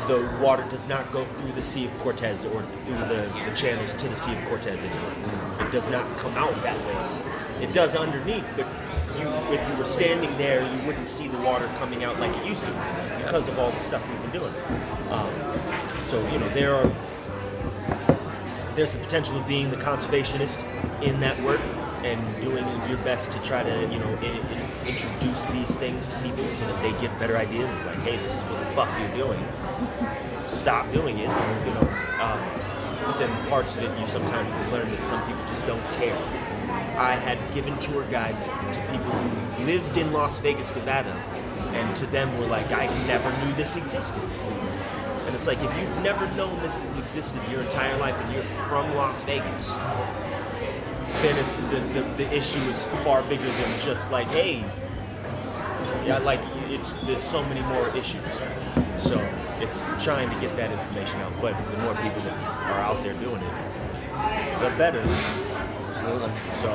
the 0.09 0.45
water 0.45 0.67
does 0.71 0.89
not 0.89 1.11
go 1.13 1.25
through 1.25 1.53
the 1.53 1.63
Sea 1.63 1.87
of 1.87 1.97
Cortez 1.99 2.45
or 2.45 2.63
through 2.85 2.99
the, 3.07 3.31
the 3.45 3.53
channels 3.55 3.95
to 3.95 4.09
the 4.09 4.17
Sea 4.17 4.37
of 4.37 4.45
Cortez 4.47 4.83
anymore. 4.83 5.13
It 5.61 5.71
does 5.71 5.89
not 5.91 6.05
come 6.19 6.35
out 6.35 6.55
that 6.63 6.77
way. 6.87 7.65
It 7.65 7.73
does 7.73 7.95
underneath, 7.95 8.45
but 8.57 8.67
you, 9.19 9.29
if 9.55 9.71
you 9.71 9.77
were 9.77 9.85
standing 9.85 10.37
there, 10.37 10.63
you 10.63 10.87
wouldn't 10.87 11.07
see 11.07 11.29
the 11.29 11.39
water 11.39 11.71
coming 11.77 12.03
out 12.03 12.19
like 12.19 12.37
it 12.37 12.45
used 12.45 12.65
to 12.65 12.71
because 13.19 13.47
of 13.47 13.59
all 13.59 13.71
the 13.71 13.79
stuff 13.79 14.03
we've 14.09 14.23
been 14.23 14.41
doing. 14.41 14.55
Um, 15.11 15.52
so 16.13 16.21
you 16.29 16.39
know 16.39 16.49
there 16.51 16.75
are 16.75 16.93
there's 18.77 18.93
the 18.93 18.99
potential 18.99 19.35
of 19.41 19.49
being 19.49 19.71
the 19.71 19.79
conservationist 19.79 20.63
in 21.03 21.19
that 21.21 21.43
work 21.43 21.63
and 22.05 22.21
doing 22.43 22.67
your 22.87 22.99
best 22.99 23.33
to 23.33 23.41
try 23.41 23.63
to 23.63 23.81
you 23.91 23.99
know 23.99 24.11
in, 24.19 24.37
in- 24.53 24.89
introduce 24.89 25.43
these 25.45 25.75
things 25.77 26.09
to 26.09 26.19
people 26.21 26.47
so 26.51 26.67
that 26.67 26.83
they 26.83 26.91
get 27.01 27.17
a 27.17 27.19
better 27.19 27.39
ideas 27.39 27.67
like 27.87 27.97
hey 28.01 28.19
this 28.19 28.31
is 28.31 28.43
what 28.43 28.61
the 28.61 28.75
fuck 28.75 28.91
you're 29.01 29.25
doing. 29.25 29.43
Stop 30.45 30.93
doing 30.93 31.17
it 31.17 31.31
you 31.67 31.73
know 31.73 31.89
um, 32.21 32.39
but 33.07 33.19
then 33.19 33.49
parts 33.49 33.75
of 33.79 33.85
it 33.85 33.99
you 33.99 34.07
sometimes 34.07 34.55
learn 34.71 34.91
that 34.91 35.03
some 35.07 35.27
people 35.27 35.43
just 35.47 35.65
don't 35.65 35.85
care. 35.95 36.19
I 36.99 37.15
had 37.15 37.39
given 37.55 37.79
tour 37.79 38.05
guides 38.11 38.49
to 38.49 38.81
people 38.91 39.13
who 39.13 39.65
lived 39.65 39.97
in 39.97 40.13
las 40.13 40.41
vegas 40.41 40.77
nevada 40.77 41.17
and 41.73 41.97
to 41.97 42.05
them 42.07 42.37
were 42.39 42.47
like 42.47 42.71
i 42.71 42.85
never 43.07 43.31
knew 43.47 43.55
this 43.55 43.77
existed. 43.77 44.21
and 44.21 44.52
it's 45.43 45.49
like 45.49 45.59
if 45.59 45.77
you've 45.77 46.03
never 46.05 46.25
known 46.37 46.55
this 46.63 46.81
has 46.83 46.97
existed 46.97 47.41
your 47.51 47.63
entire 47.63 47.99
life 47.99 48.15
and 48.15 48.33
you're 48.33 48.45
from 48.45 48.89
Las 48.95 49.25
Vegas, 49.25 49.67
then 51.21 51.37
it's 51.37 51.59
the, 51.59 51.81
the, 52.01 52.03
the 52.17 52.33
issue 52.33 52.61
is 52.71 52.85
far 53.03 53.23
bigger 53.25 53.43
than 53.43 53.81
just 53.81 54.09
like, 54.13 54.29
hey, 54.29 54.65
yeah, 56.07 56.19
like 56.19 56.39
it's 56.69 56.93
there's 57.07 57.21
so 57.25 57.43
many 57.47 57.61
more 57.63 57.89
issues. 57.97 58.23
So 58.97 59.19
it's 59.59 59.81
trying 59.99 60.31
to 60.31 60.41
get 60.41 60.55
that 60.55 60.71
information 60.71 61.21
out. 61.23 61.33
But 61.43 61.57
the 61.73 61.79
more 61.79 61.97
people 61.97 62.23
that 62.23 62.39
are 62.71 62.81
out 62.81 63.03
there 63.03 63.15
doing 63.15 63.43
it, 63.43 64.61
the 64.61 64.73
better. 64.79 65.03
Absolutely. 65.03 66.31
So 66.61 66.71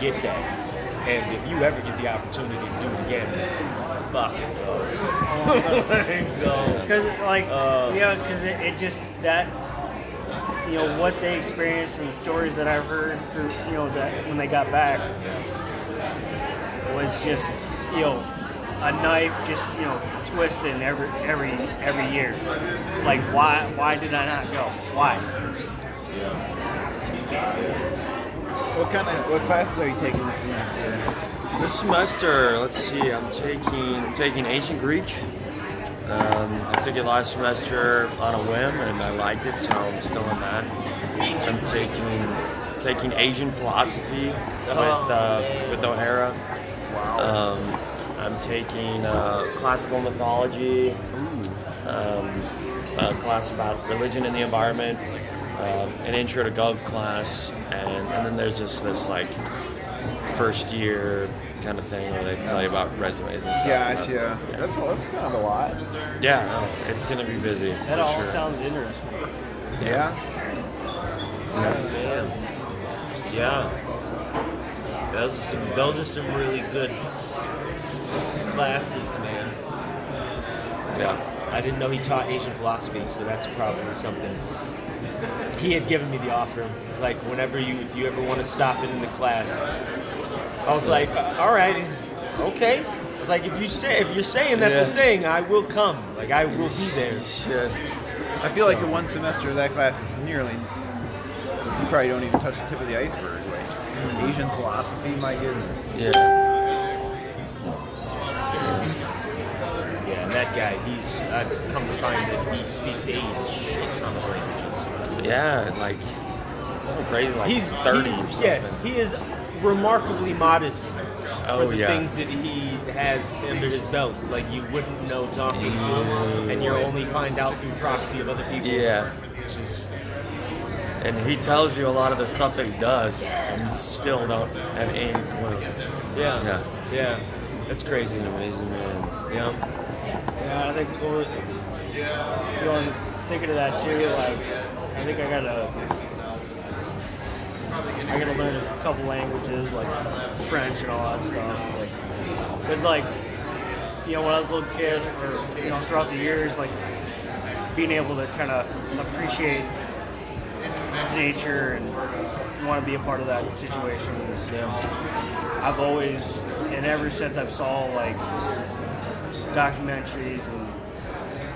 get 0.00 0.22
that. 0.22 0.58
And 1.06 1.36
if 1.36 1.50
you 1.50 1.62
ever 1.62 1.78
get 1.82 1.98
the 2.00 2.08
opportunity 2.08 2.54
to 2.54 2.80
do 2.80 2.88
it 2.88 3.06
again, 3.06 3.91
fuck 4.12 4.34
it, 4.36 6.40
go. 6.40 6.44
go. 6.44 6.80
Because 6.80 7.06
like 7.20 7.46
Uh, 7.48 7.92
yeah, 7.96 8.14
because 8.14 8.42
it, 8.44 8.60
it 8.60 8.78
just 8.78 9.00
that 9.22 9.46
you 10.68 10.74
know 10.74 10.98
what 10.98 11.18
they 11.20 11.36
experienced 11.36 11.98
and 11.98 12.08
the 12.08 12.12
stories 12.12 12.54
that 12.56 12.68
I've 12.68 12.84
heard 12.84 13.18
through 13.30 13.50
you 13.66 13.72
know 13.72 13.88
that 13.90 14.12
when 14.28 14.36
they 14.36 14.46
got 14.46 14.70
back 14.70 15.00
was 16.94 17.24
just 17.24 17.48
you 17.94 18.00
know 18.00 18.18
a 18.82 18.92
knife 19.02 19.36
just 19.46 19.72
you 19.74 19.82
know 19.82 20.00
twisting 20.26 20.82
every 20.82 21.08
every 21.26 21.52
every 21.80 22.10
year. 22.12 22.34
Like 23.04 23.20
why 23.34 23.72
why 23.76 23.96
did 23.96 24.14
I 24.14 24.26
not 24.26 24.52
go? 24.52 24.68
Why? 24.96 25.16
what 28.76 28.90
kind 28.90 29.08
of 29.08 29.30
what 29.30 29.40
classes 29.42 29.78
are 29.78 29.88
you 29.88 29.96
taking 29.98 30.24
this 30.26 30.38
semester? 30.38 31.28
This 31.62 31.78
semester, 31.78 32.58
let's 32.58 32.76
see, 32.76 33.12
I'm 33.12 33.30
taking 33.30 33.94
I'm 33.94 34.14
taking 34.16 34.46
ancient 34.46 34.80
Greek. 34.80 35.04
Um, 36.08 36.60
I 36.66 36.80
took 36.82 36.96
it 36.96 37.04
last 37.04 37.34
semester 37.34 38.08
on 38.18 38.34
a 38.34 38.38
whim, 38.38 38.80
and 38.80 39.00
I 39.00 39.10
liked 39.10 39.46
it, 39.46 39.56
so 39.56 39.70
I'm 39.70 40.00
still 40.00 40.28
in 40.28 40.40
that. 40.40 40.64
I'm 41.20 41.60
taking 41.66 42.80
taking 42.80 43.12
Asian 43.12 43.52
philosophy 43.52 44.26
with 44.26 44.36
uh, 44.68 45.68
with 45.70 45.84
O'Hara. 45.84 46.30
Um, 47.20 47.78
I'm 48.18 48.36
taking 48.38 49.06
uh, 49.06 49.44
classical 49.54 50.00
mythology, 50.00 50.90
um, 51.86 52.42
a 52.98 53.16
class 53.20 53.52
about 53.52 53.88
religion 53.88 54.26
and 54.26 54.34
the 54.34 54.42
environment, 54.42 54.98
um, 55.60 55.92
an 56.06 56.14
intro 56.14 56.42
to 56.42 56.50
Gov 56.50 56.84
class, 56.84 57.52
and, 57.70 58.08
and 58.08 58.26
then 58.26 58.36
there's 58.36 58.58
just 58.58 58.82
this 58.82 59.08
like 59.08 59.28
first 60.34 60.72
year 60.72 61.28
kind 61.62 61.78
of 61.78 61.84
thing 61.86 62.12
where 62.12 62.24
they 62.24 62.36
tell 62.46 62.62
you 62.62 62.68
about 62.68 62.96
resumes 62.98 63.44
and 63.44 63.54
stuff. 63.54 63.66
Gotcha. 63.66 64.38
That's 64.52 64.76
that's 64.76 65.08
kind 65.08 65.26
of 65.26 65.34
a 65.34 65.38
lot. 65.38 65.74
Yeah, 66.20 66.44
no, 66.46 66.90
it's 66.90 67.06
gonna 67.06 67.24
be 67.24 67.38
busy. 67.38 67.72
That 67.72 67.98
all 67.98 68.14
sure. 68.14 68.24
sounds 68.24 68.60
interesting. 68.60 69.12
Yeah. 69.80 70.14
Oh, 71.54 71.60
man. 71.92 73.34
Yeah. 73.34 75.10
Those 75.12 75.38
are 75.38 75.42
some 75.42 75.70
those 75.70 75.98
are 75.98 76.04
some 76.04 76.34
really 76.34 76.60
good 76.72 76.90
classes, 78.52 79.08
man. 79.20 79.48
Yeah. 80.98 81.48
I 81.52 81.60
didn't 81.60 81.78
know 81.78 81.90
he 81.90 81.98
taught 81.98 82.28
Asian 82.28 82.52
philosophy, 82.54 83.04
so 83.06 83.24
that's 83.24 83.46
probably 83.48 83.94
something. 83.94 84.38
He 85.58 85.72
had 85.72 85.86
given 85.86 86.10
me 86.10 86.18
the 86.18 86.32
offer. 86.32 86.68
It's 86.90 87.00
like 87.00 87.16
whenever 87.28 87.58
you, 87.58 87.74
if 87.80 87.94
you 87.94 88.06
ever 88.06 88.22
want 88.22 88.40
to 88.40 88.46
stop 88.46 88.82
it 88.82 88.88
in 88.88 89.00
the 89.00 89.06
class, 89.08 89.50
I 90.66 90.74
was 90.74 90.86
like, 90.88 91.10
all 91.10 91.52
right, 91.52 91.84
okay. 92.38 92.84
I 92.84 93.20
was 93.20 93.28
like, 93.28 93.44
if 93.44 93.60
you 93.60 93.68
say, 93.68 94.00
if 94.00 94.14
you're 94.14 94.24
saying 94.24 94.60
that's 94.60 94.74
a 94.74 94.88
Yeah. 94.90 94.96
thing, 94.96 95.26
I 95.26 95.40
will 95.40 95.64
come. 95.64 96.16
Like 96.16 96.30
I 96.30 96.44
will 96.44 96.68
be 96.68 96.88
there. 96.94 97.20
Shit. 97.20 97.70
I 98.42 98.48
feel 98.48 98.66
like 98.66 98.80
the 98.80 98.86
one 98.86 99.06
semester 99.08 99.48
of 99.48 99.56
that 99.56 99.70
class 99.72 100.00
is 100.00 100.16
nearly. 100.18 100.52
You 100.52 101.88
probably 101.88 102.08
don't 102.08 102.22
even 102.22 102.38
touch 102.40 102.58
the 102.60 102.66
tip 102.66 102.80
of 102.80 102.86
the 102.88 102.96
iceberg. 102.96 103.40
Like 103.46 103.68
mm. 103.68 104.28
Asian 104.28 104.50
philosophy, 104.50 105.10
my 105.16 105.34
goodness. 105.36 105.94
Yeah. 105.96 106.10
Yeah, 110.06 110.24
and 110.24 110.32
that 110.32 110.54
guy, 110.54 110.76
he's 110.84 111.20
I've 111.22 111.48
come 111.72 111.86
to 111.86 111.92
find 111.94 112.30
that 112.30 112.54
he 112.56 112.64
speaks 112.64 113.06
a 113.06 113.52
shit 113.52 113.96
ton 113.96 114.16
of 114.16 114.22
languages. 114.28 115.26
Yeah, 115.26 115.74
like 115.78 115.98
crazy, 117.08 117.32
like 117.34 117.50
he's 117.50 117.70
30 117.70 118.10
he's, 118.10 118.24
or 118.24 118.30
something. 118.32 118.46
Yeah, 118.46 118.82
he 118.82 119.00
is 119.00 119.14
remarkably 119.62 120.34
modest 120.34 120.86
Oh, 121.44 121.64
for 121.66 121.72
the 121.72 121.78
yeah. 121.78 121.86
things 121.88 122.14
that 122.16 122.28
he 122.28 122.68
has 122.92 123.32
under 123.50 123.68
his 123.68 123.84
belt. 123.88 124.14
Like 124.30 124.48
you 124.52 124.62
wouldn't 124.72 125.08
know 125.08 125.26
talking 125.32 125.60
to 125.62 125.68
him, 125.68 126.50
and 126.50 126.62
you 126.62 126.70
only 126.70 127.04
find 127.06 127.38
out 127.38 127.58
through 127.60 127.72
proxy 127.72 128.20
of 128.20 128.28
other 128.28 128.44
people. 128.50 128.68
Yeah. 128.68 129.10
which 129.40 129.56
is 129.56 129.84
And 131.04 131.16
he 131.28 131.36
tells 131.36 131.76
you 131.76 131.88
a 131.88 131.90
lot 131.90 132.12
of 132.12 132.18
the 132.18 132.26
stuff 132.26 132.54
that 132.56 132.66
he 132.66 132.78
does, 132.78 133.22
and 133.22 133.68
you 133.68 133.74
still 133.74 134.24
don't 134.28 134.48
have 134.76 134.88
any 134.94 135.12
clue. 135.12 135.60
yeah, 136.16 136.42
Yeah. 136.44 136.62
yeah. 136.92 137.18
That's 137.66 137.82
He's 137.82 137.90
crazy. 137.90 138.18
an 138.20 138.26
amazing 138.28 138.70
man. 138.70 139.08
Yeah, 139.34 139.52
Yeah, 140.44 140.68
I 140.68 140.72
think 140.74 140.88
well, 141.02 141.24
going 142.64 142.92
thinking 143.24 143.50
of 143.50 143.56
that 143.56 143.78
too. 143.80 144.06
Like, 144.06 144.38
I 144.96 145.04
think 145.04 145.18
I 145.18 145.28
got 145.30 145.44
a 145.44 145.68
I 147.72 148.18
gotta 148.18 148.38
learn 148.38 148.56
a 148.56 148.78
couple 148.82 149.04
languages 149.04 149.72
like 149.72 149.88
French 150.48 150.82
and 150.82 150.90
all 150.90 151.02
that 151.02 151.22
stuff. 151.22 151.78
Like, 151.78 152.64
cause 152.66 152.82
like, 152.82 153.04
you 154.06 154.12
know, 154.12 154.22
when 154.22 154.34
I 154.34 154.40
was 154.40 154.50
a 154.50 154.54
little 154.54 154.70
kid, 154.70 155.00
or 155.00 155.60
you 155.62 155.70
know, 155.70 155.80
throughout 155.80 156.08
the 156.08 156.16
years, 156.16 156.58
like 156.58 156.70
being 157.74 157.92
able 157.92 158.16
to 158.16 158.26
kind 158.26 158.50
of 158.50 158.98
appreciate 159.00 159.64
nature 161.14 161.74
and 161.74 162.66
want 162.66 162.80
to 162.80 162.86
be 162.86 162.94
a 162.94 162.98
part 163.00 163.20
of 163.20 163.26
that 163.26 163.52
situation 163.54 164.14
is, 164.14 164.46
you 164.46 164.52
know, 164.52 164.68
I've 165.62 165.80
always, 165.80 166.42
and 166.70 166.84
ever 166.84 167.10
since 167.10 167.36
I've 167.38 167.52
saw 167.52 167.86
like 167.94 168.16
documentaries 169.54 170.48
and 170.48 170.68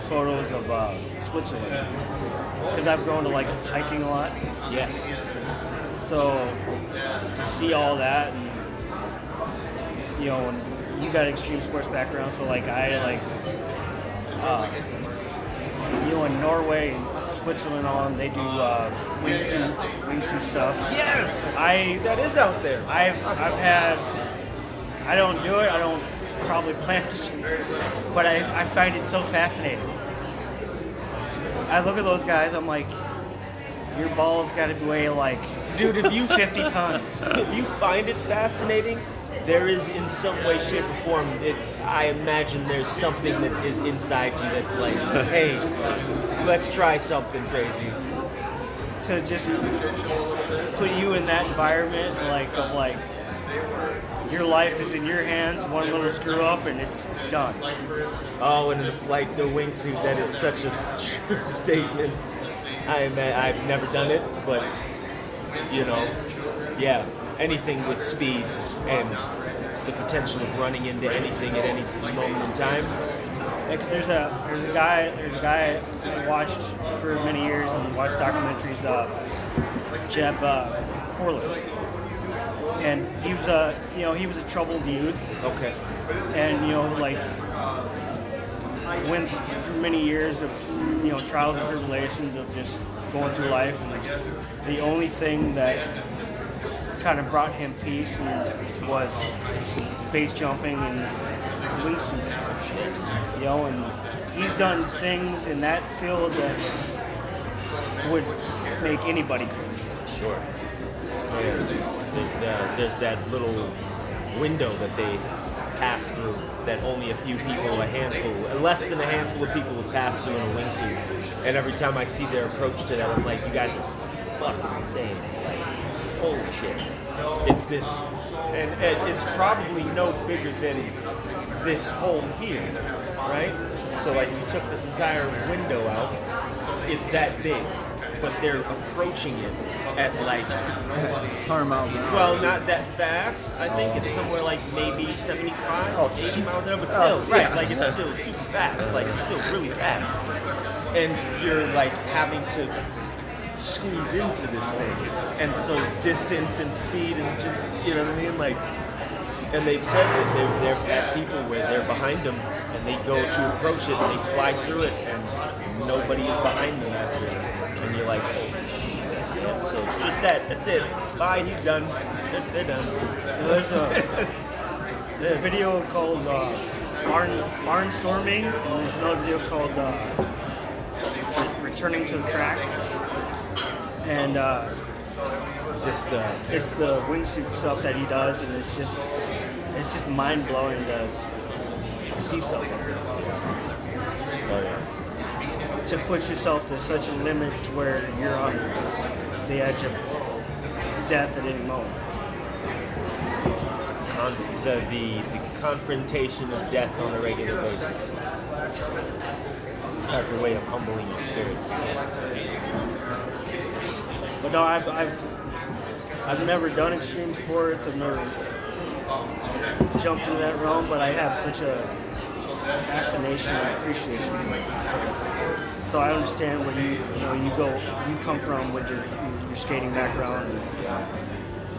photos 0.05 0.53
of 0.53 0.71
uh, 0.71 0.95
Switzerland, 1.19 1.87
because 2.71 2.87
I've 2.87 3.05
grown 3.05 3.25
to 3.25 3.29
like 3.29 3.47
hiking 3.67 4.03
a 4.03 4.11
lot. 4.11 4.33
Yes. 4.73 5.07
So 5.99 6.37
to 7.35 7.45
see 7.45 7.73
all 7.73 7.97
that, 7.97 8.33
and 8.33 10.21
you 10.21 10.27
know, 10.27 10.49
and 10.49 11.05
you 11.05 11.11
got 11.11 11.27
extreme 11.27 11.61
sports 11.61 11.89
background, 11.89 12.33
so 12.33 12.45
like 12.45 12.65
I 12.65 13.03
like, 13.05 13.21
uh, 14.43 14.71
you 16.07 16.13
know, 16.13 16.25
in 16.25 16.41
Norway, 16.41 16.95
and 16.95 17.31
Switzerland, 17.31 17.87
on 17.87 18.17
they 18.17 18.29
do 18.29 18.41
uh, 18.41 18.91
wingsuit 19.23 19.75
wingsuit 20.03 20.43
stuff. 20.43 20.77
Yes. 20.93 21.43
I 21.57 21.99
That 22.03 22.19
is 22.19 22.37
out 22.37 22.63
there. 22.63 22.83
I've 22.87 23.17
I've 23.27 23.59
had 23.59 23.99
I 25.07 25.15
don't 25.15 25.41
do 25.45 25.61
it. 25.61 25.71
I 25.71 25.79
don't 25.79 26.03
probably 26.47 26.75
plan 26.75 27.03
to, 27.09 28.13
but 28.13 28.27
I, 28.27 28.63
I 28.63 28.65
find 28.65 28.97
it 28.97 29.05
so 29.05 29.23
fascinating. 29.23 29.79
I 31.69 31.81
look 31.85 31.97
at 31.97 32.05
those 32.05 32.25
guys. 32.25 32.55
I'm 32.55 32.67
like, 32.67 32.87
your 33.99 34.09
balls 34.17 34.51
got 34.53 34.67
to 34.67 34.75
weigh 34.85 35.09
like, 35.09 35.41
Dude, 35.77 35.99
if 35.99 36.13
you 36.13 36.27
50 36.27 36.69
tons. 36.71 37.23
if 37.23 37.55
you 37.55 37.65
find 37.65 38.09
it 38.09 38.17
fascinating, 38.17 38.99
there 39.45 39.69
is 39.69 39.89
in 39.91 40.09
some 40.09 40.37
way, 40.45 40.59
shape, 40.59 40.85
or 40.85 40.95
form. 41.05 41.29
It, 41.43 41.55
I 41.85 42.07
imagine 42.07 42.67
there's 42.67 42.89
something 42.89 43.41
that 43.43 43.67
is 43.67 43.79
inside 43.81 44.33
you 44.33 44.39
that's 44.39 44.77
like, 44.79 44.95
hey, 45.29 45.59
let's 46.47 46.73
try 46.73 46.97
something 46.97 47.45
crazy. 47.49 47.93
to 49.03 49.25
just 49.27 49.49
put 50.77 50.91
you 50.93 51.13
in 51.13 51.27
that 51.27 51.47
environment, 51.47 52.17
like 52.29 52.53
of 52.57 52.75
like 52.75 52.97
your 54.31 54.45
life 54.45 54.81
is 54.81 54.93
in 54.93 55.05
your 55.05 55.23
hands. 55.23 55.65
One 55.65 55.91
little 55.91 56.11
screw 56.11 56.43
up 56.43 56.65
and 56.65 56.81
it's 56.81 57.07
done. 57.31 57.55
Oh, 58.41 58.71
and 58.71 58.85
the 58.85 58.93
flight, 58.93 59.37
the 59.37 59.43
wingsuit, 59.43 60.03
that 60.03 60.19
is 60.19 60.31
such 60.31 60.65
a 60.65 60.99
true 60.99 61.49
statement. 61.49 62.15
I 62.89 63.05
I've 63.05 63.67
never 63.67 63.87
done 63.93 64.11
it, 64.11 64.23
but 64.45 64.63
you 65.73 65.85
know, 65.85 66.09
yeah, 66.79 67.05
anything 67.39 67.87
with 67.89 68.03
speed 68.03 68.45
and 68.89 69.09
the 69.87 69.93
potential 69.93 70.41
of 70.43 70.59
running 70.59 70.87
into 70.87 71.13
anything 71.13 71.51
at 71.57 71.65
any 71.65 71.83
moment 72.15 72.43
in 72.45 72.53
time. 72.55 72.85
because 73.71 73.91
there's 73.91 74.09
a 74.09 74.31
there's 74.47 74.65
a 74.65 74.73
guy 74.73 75.11
there's 75.17 75.35
a 75.35 75.41
guy 75.41 75.81
I 76.05 76.27
watched 76.29 76.61
for 77.01 77.15
many 77.25 77.45
years 77.45 77.71
and 77.73 77.97
watched 77.97 78.17
documentaries. 78.17 78.85
Uh, 78.85 79.09
Jeb 80.09 80.37
uh, 80.43 80.71
Corliss, 81.17 81.57
and 82.79 83.07
he 83.25 83.35
was 83.35 83.47
a 83.47 83.75
you 83.97 84.03
know 84.03 84.13
he 84.15 84.27
was 84.27 84.37
a 84.37 84.43
troubled 84.43 84.85
youth, 84.87 85.19
Okay. 85.45 85.75
and 86.35 86.65
you 86.67 86.73
know 86.73 86.87
like 86.99 87.19
went 89.09 89.31
through 89.31 89.81
many 89.81 90.05
years 90.05 90.43
of 90.43 90.51
you 91.05 91.13
know 91.13 91.21
trials 91.21 91.57
and 91.57 91.69
tribulations 91.69 92.37
of 92.37 92.53
just 92.55 92.81
going 93.13 93.33
through 93.33 93.49
life, 93.49 93.81
and 93.83 94.69
the 94.69 94.81
only 94.81 95.09
thing 95.09 95.55
that 95.55 96.05
kind 97.01 97.19
of 97.21 97.31
brought 97.31 97.53
him 97.53 97.75
peace 97.85 98.19
and 98.19 98.89
was 98.89 99.33
base 100.13 100.33
jumping 100.33 100.77
and 100.77 100.99
wingsuit. 101.83 102.21
Shit. 102.67 103.39
You 103.39 103.45
know, 103.45 103.67
and 103.67 104.37
he's 104.37 104.55
done 104.55 104.85
things 105.01 105.47
in 105.47 105.61
that 105.61 105.83
field 105.99 106.33
that 106.33 108.11
would 108.11 108.25
make 108.83 109.05
anybody 109.05 109.47
cringe. 109.47 109.81
Sure. 110.19 110.39
Yeah. 111.41 112.11
There's 112.15 112.33
the 112.35 112.77
there's 112.77 112.97
that 112.99 113.31
little 113.31 113.71
window 114.41 114.75
that 114.79 114.97
they 114.97 115.19
pass 115.77 116.11
through 116.11 116.35
that 116.65 116.83
only 116.83 117.11
a 117.11 117.17
few 117.19 117.37
people, 117.39 117.81
a 117.81 117.87
handful, 117.87 118.61
less 118.61 118.89
than 118.89 119.01
a 119.01 119.07
handful 119.07 119.45
of 119.45 119.55
people 119.55 119.75
have 119.83 119.93
passed 119.93 120.25
through 120.25 120.35
in 120.35 120.43
a 120.43 120.55
wingsuit. 120.55 120.97
And 121.45 121.57
every 121.57 121.73
time 121.73 121.97
I 121.97 122.05
see 122.05 122.27
their 122.27 122.47
approach 122.47 122.85
to 122.87 122.97
that, 122.97 123.11
I'm 123.11 123.25
like, 123.25 123.47
you 123.47 123.53
guys 123.53 123.75
are 123.77 124.39
fucking 124.39 124.83
insane. 124.83 125.17
It's 125.29 125.45
like, 125.45 125.59
holy 126.21 126.53
shit. 126.61 126.83
It's 127.49 127.65
this, 127.67 127.97
and, 127.97 128.71
and 128.83 129.09
it's 129.09 129.23
probably 129.37 129.85
no 129.85 130.13
bigger 130.27 130.51
than 130.53 130.93
this 131.65 131.89
hole 131.89 132.23
here, 132.41 132.63
right? 133.17 133.55
So 134.03 134.13
like, 134.13 134.31
you 134.31 134.41
took 134.49 134.69
this 134.71 134.85
entire 134.87 135.29
window 135.49 135.87
out. 135.89 136.13
It's 136.91 137.09
that 137.09 137.43
big, 137.43 137.65
but 138.21 138.39
they're 138.41 138.61
approaching 138.61 139.35
it 139.39 139.53
at 139.97 140.15
like 140.23 140.45
100 140.49 141.65
miles 141.65 141.91
an 141.93 141.99
hour. 141.99 142.13
well, 142.15 142.43
not 142.43 142.67
that 142.67 142.87
fast. 142.97 143.53
I 143.59 143.69
think 143.69 143.97
it's 144.03 144.15
somewhere 144.15 144.43
like 144.43 144.61
maybe 144.75 145.13
75, 145.13 145.95
Oh, 145.99 146.11
80 146.13 146.31
stu- 146.31 146.43
miles 146.45 146.65
an 146.67 146.71
hour, 146.73 146.77
but 146.79 146.89
oh, 146.93 147.19
still, 147.21 147.33
right? 147.33 147.43
yeah. 147.43 147.55
Like 147.55 147.71
it's 147.71 147.93
still 147.93 148.13
super 148.17 148.45
fast. 148.53 148.93
Like 148.93 149.07
it's 149.07 149.23
still 149.25 149.39
really 149.53 149.71
fast. 149.71 150.13
And 150.97 151.45
you're 151.45 151.67
like 151.75 151.93
having 152.13 152.43
to 152.57 152.85
squeeze 153.59 154.15
into 154.15 154.47
this 154.49 154.71
thing, 154.73 154.93
and 155.41 155.55
so 155.55 155.75
distance 156.03 156.61
and 156.61 156.73
speed 156.73 157.17
and 157.17 157.41
just, 157.41 157.87
you 157.87 157.95
know 157.95 158.05
what 158.05 158.15
I 158.15 158.23
mean, 158.23 158.39
like. 158.39 158.57
And 159.55 159.65
they've 159.67 159.83
said 159.83 160.03
that 160.05 160.35
they're, 160.61 160.75
they're 160.85 160.93
at 160.93 161.15
people 161.15 161.41
where 161.49 161.65
they're 161.69 161.87
behind 161.87 162.25
them, 162.27 162.35
and 162.35 162.85
they 162.87 162.97
go 163.07 163.23
to 163.23 163.55
approach 163.57 163.89
it, 163.89 163.95
and 163.95 164.11
they 164.19 164.23
fly 164.35 164.53
through 164.67 164.83
it, 164.83 164.93
and 164.93 165.79
nobody 165.87 166.23
is 166.23 166.37
behind 166.39 166.83
them 166.83 166.93
after. 166.93 167.83
And 167.87 167.97
you're 167.97 168.07
like, 168.07 168.21
oh, 168.25 168.66
so 169.63 169.83
it's 169.83 169.99
just 169.99 170.21
that. 170.23 170.49
That's 170.49 170.67
it. 170.67 170.83
Bye. 171.19 171.43
He's 171.43 171.63
done. 171.65 171.85
They're, 171.85 172.47
they're 172.53 172.67
done. 172.67 172.87
There's 173.47 173.73
a, 173.73 173.89
there's 175.21 175.33
a 175.33 175.39
video 175.39 175.83
called 175.91 176.27
uh, 176.27 176.53
Barn, 177.05 177.31
Barnstorming, 177.65 178.45
and 178.45 178.55
there's 178.55 178.95
another 178.95 179.21
video 179.23 179.39
called 179.49 179.73
uh, 179.77 179.93
Returning 181.63 182.07
to 182.07 182.17
the 182.19 182.25
Crack. 182.25 182.59
And 184.07 184.37
uh, 184.37 184.69
Is 185.75 185.85
this 185.85 186.03
the? 186.05 186.25
it's 186.51 186.71
the 186.73 187.01
wingsuit 187.09 187.51
stuff 187.51 187.83
that 187.83 187.97
he 187.97 188.05
does, 188.07 188.43
and 188.43 188.55
it's 188.55 188.77
just 188.77 188.99
it's 189.77 189.93
just 189.93 190.09
mind 190.09 190.47
blowing 190.47 190.85
to 190.87 191.09
see 192.17 192.41
stuff 192.41 192.63
like 192.63 192.71
that. 192.71 192.81
Oh 194.49 194.61
yeah. 194.63 195.83
To 195.87 195.99
push 196.07 196.29
yourself 196.29 196.67
to 196.69 196.79
such 196.79 197.09
a 197.09 197.13
limit 197.13 197.63
to 197.65 197.71
where 197.73 198.03
you're 198.19 198.35
on 198.35 198.53
the 199.49 199.61
edge 199.65 199.83
of 199.85 199.93
death 201.09 201.37
at 201.37 201.45
any 201.45 201.63
moment. 201.65 201.95
Con- 204.11 204.35
the, 204.65 204.81
the 204.91 205.23
the 205.31 205.61
confrontation 205.61 206.53
of 206.53 206.71
death 206.71 206.99
on 207.01 207.15
a 207.15 207.21
regular 207.21 207.61
basis 207.63 208.15
as 210.09 210.31
a 210.33 210.41
way 210.41 210.55
of 210.55 210.63
humbling 210.65 211.09
your 211.09 211.21
spirits. 211.21 211.71
But 214.43 214.53
no, 214.53 214.63
I've, 214.63 214.89
I've 214.89 216.27
I've 216.27 216.47
never 216.47 216.69
done 216.69 216.93
extreme 216.93 217.35
sports. 217.35 217.87
I've 217.87 217.97
never 217.97 218.17
jumped 220.03 220.27
into 220.27 220.39
that 220.39 220.59
realm, 220.61 220.89
but 220.89 221.01
I 221.01 221.11
have 221.11 221.39
such 221.39 221.61
a 221.61 221.77
fascination 222.87 223.55
and 223.55 223.79
appreciation 223.79 224.31
for 224.31 225.23
it. 225.23 225.26
So, 225.89 226.01
I 226.01 226.13
understand 226.13 226.67
where 226.67 226.79
you 226.81 226.91
you 226.91 227.21
know 227.21 227.33
you 227.33 227.51
go 227.57 227.69
you 228.09 228.17
come 228.23 228.41
from 228.41 228.73
with 228.73 228.89
your 228.91 229.05
your 229.47 229.57
skating 229.57 229.93
background 229.93 230.51
and 230.51 230.59
uh, 230.87 231.07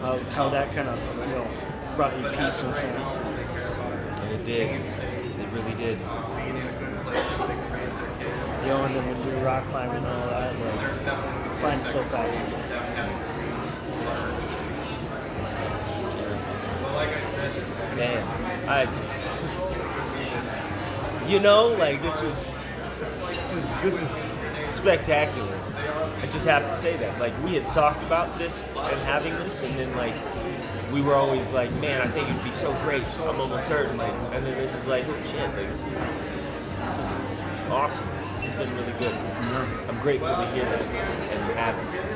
how, 0.00 0.18
how 0.30 0.48
that 0.48 0.72
kind 0.72 0.88
of 0.88 0.98
you 1.18 1.34
know 1.34 1.46
brought 1.94 2.16
you 2.18 2.28
peace 2.30 2.62
in 2.62 2.70
a 2.70 2.74
sense. 2.74 3.16
And 3.16 4.32
it 4.32 4.44
did. 4.44 4.80
It 4.80 5.48
really 5.52 5.74
did. 5.74 5.98
You 8.62 8.74
know, 8.74 8.84
and 8.84 8.94
then 8.94 9.06
when 9.06 9.18
you 9.18 9.24
do 9.24 9.36
rock 9.44 9.66
climbing 9.68 9.96
and 9.96 10.06
all 10.06 10.26
that, 10.28 10.58
like, 10.58 10.80
I 11.06 11.48
find 11.60 11.80
it 11.80 11.86
so 11.86 12.04
fascinating. 12.04 12.54
Man, 17.96 18.22
I. 18.68 18.86
You 21.28 21.40
know, 21.40 21.68
like 21.68 22.00
this 22.02 22.20
was. 22.22 22.57
This 22.98 23.54
is 23.54 23.78
this 23.78 24.02
is 24.02 24.24
spectacular. 24.74 25.56
I 26.20 26.26
just 26.26 26.46
have 26.46 26.68
to 26.68 26.76
say 26.76 26.96
that. 26.96 27.20
Like 27.20 27.32
we 27.44 27.54
had 27.54 27.70
talked 27.70 28.02
about 28.02 28.38
this 28.38 28.66
and 28.76 29.00
having 29.00 29.34
this, 29.34 29.62
and 29.62 29.78
then 29.78 29.96
like 29.96 30.14
we 30.92 31.00
were 31.00 31.14
always 31.14 31.52
like, 31.52 31.70
man, 31.74 32.00
I 32.00 32.08
think 32.08 32.28
it'd 32.28 32.42
be 32.42 32.50
so 32.50 32.72
great. 32.82 33.04
I'm 33.20 33.40
almost 33.40 33.68
certain. 33.68 33.96
Like, 33.96 34.12
and 34.32 34.44
then 34.44 34.58
this 34.58 34.74
is 34.74 34.84
like, 34.86 35.06
oh 35.06 35.22
shit, 35.24 35.38
like 35.54 35.68
this 35.68 35.84
is 35.84 35.92
this 35.92 36.98
is 36.98 37.70
awesome. 37.70 38.08
This 38.34 38.46
has 38.46 38.66
been 38.66 38.76
really 38.76 38.98
good. 38.98 39.14
I'm 39.88 40.00
grateful 40.00 40.28
to 40.28 40.50
hear 40.52 40.64
that 40.64 40.82
and 40.82 41.58
have 41.58 41.78
it. 41.94 42.08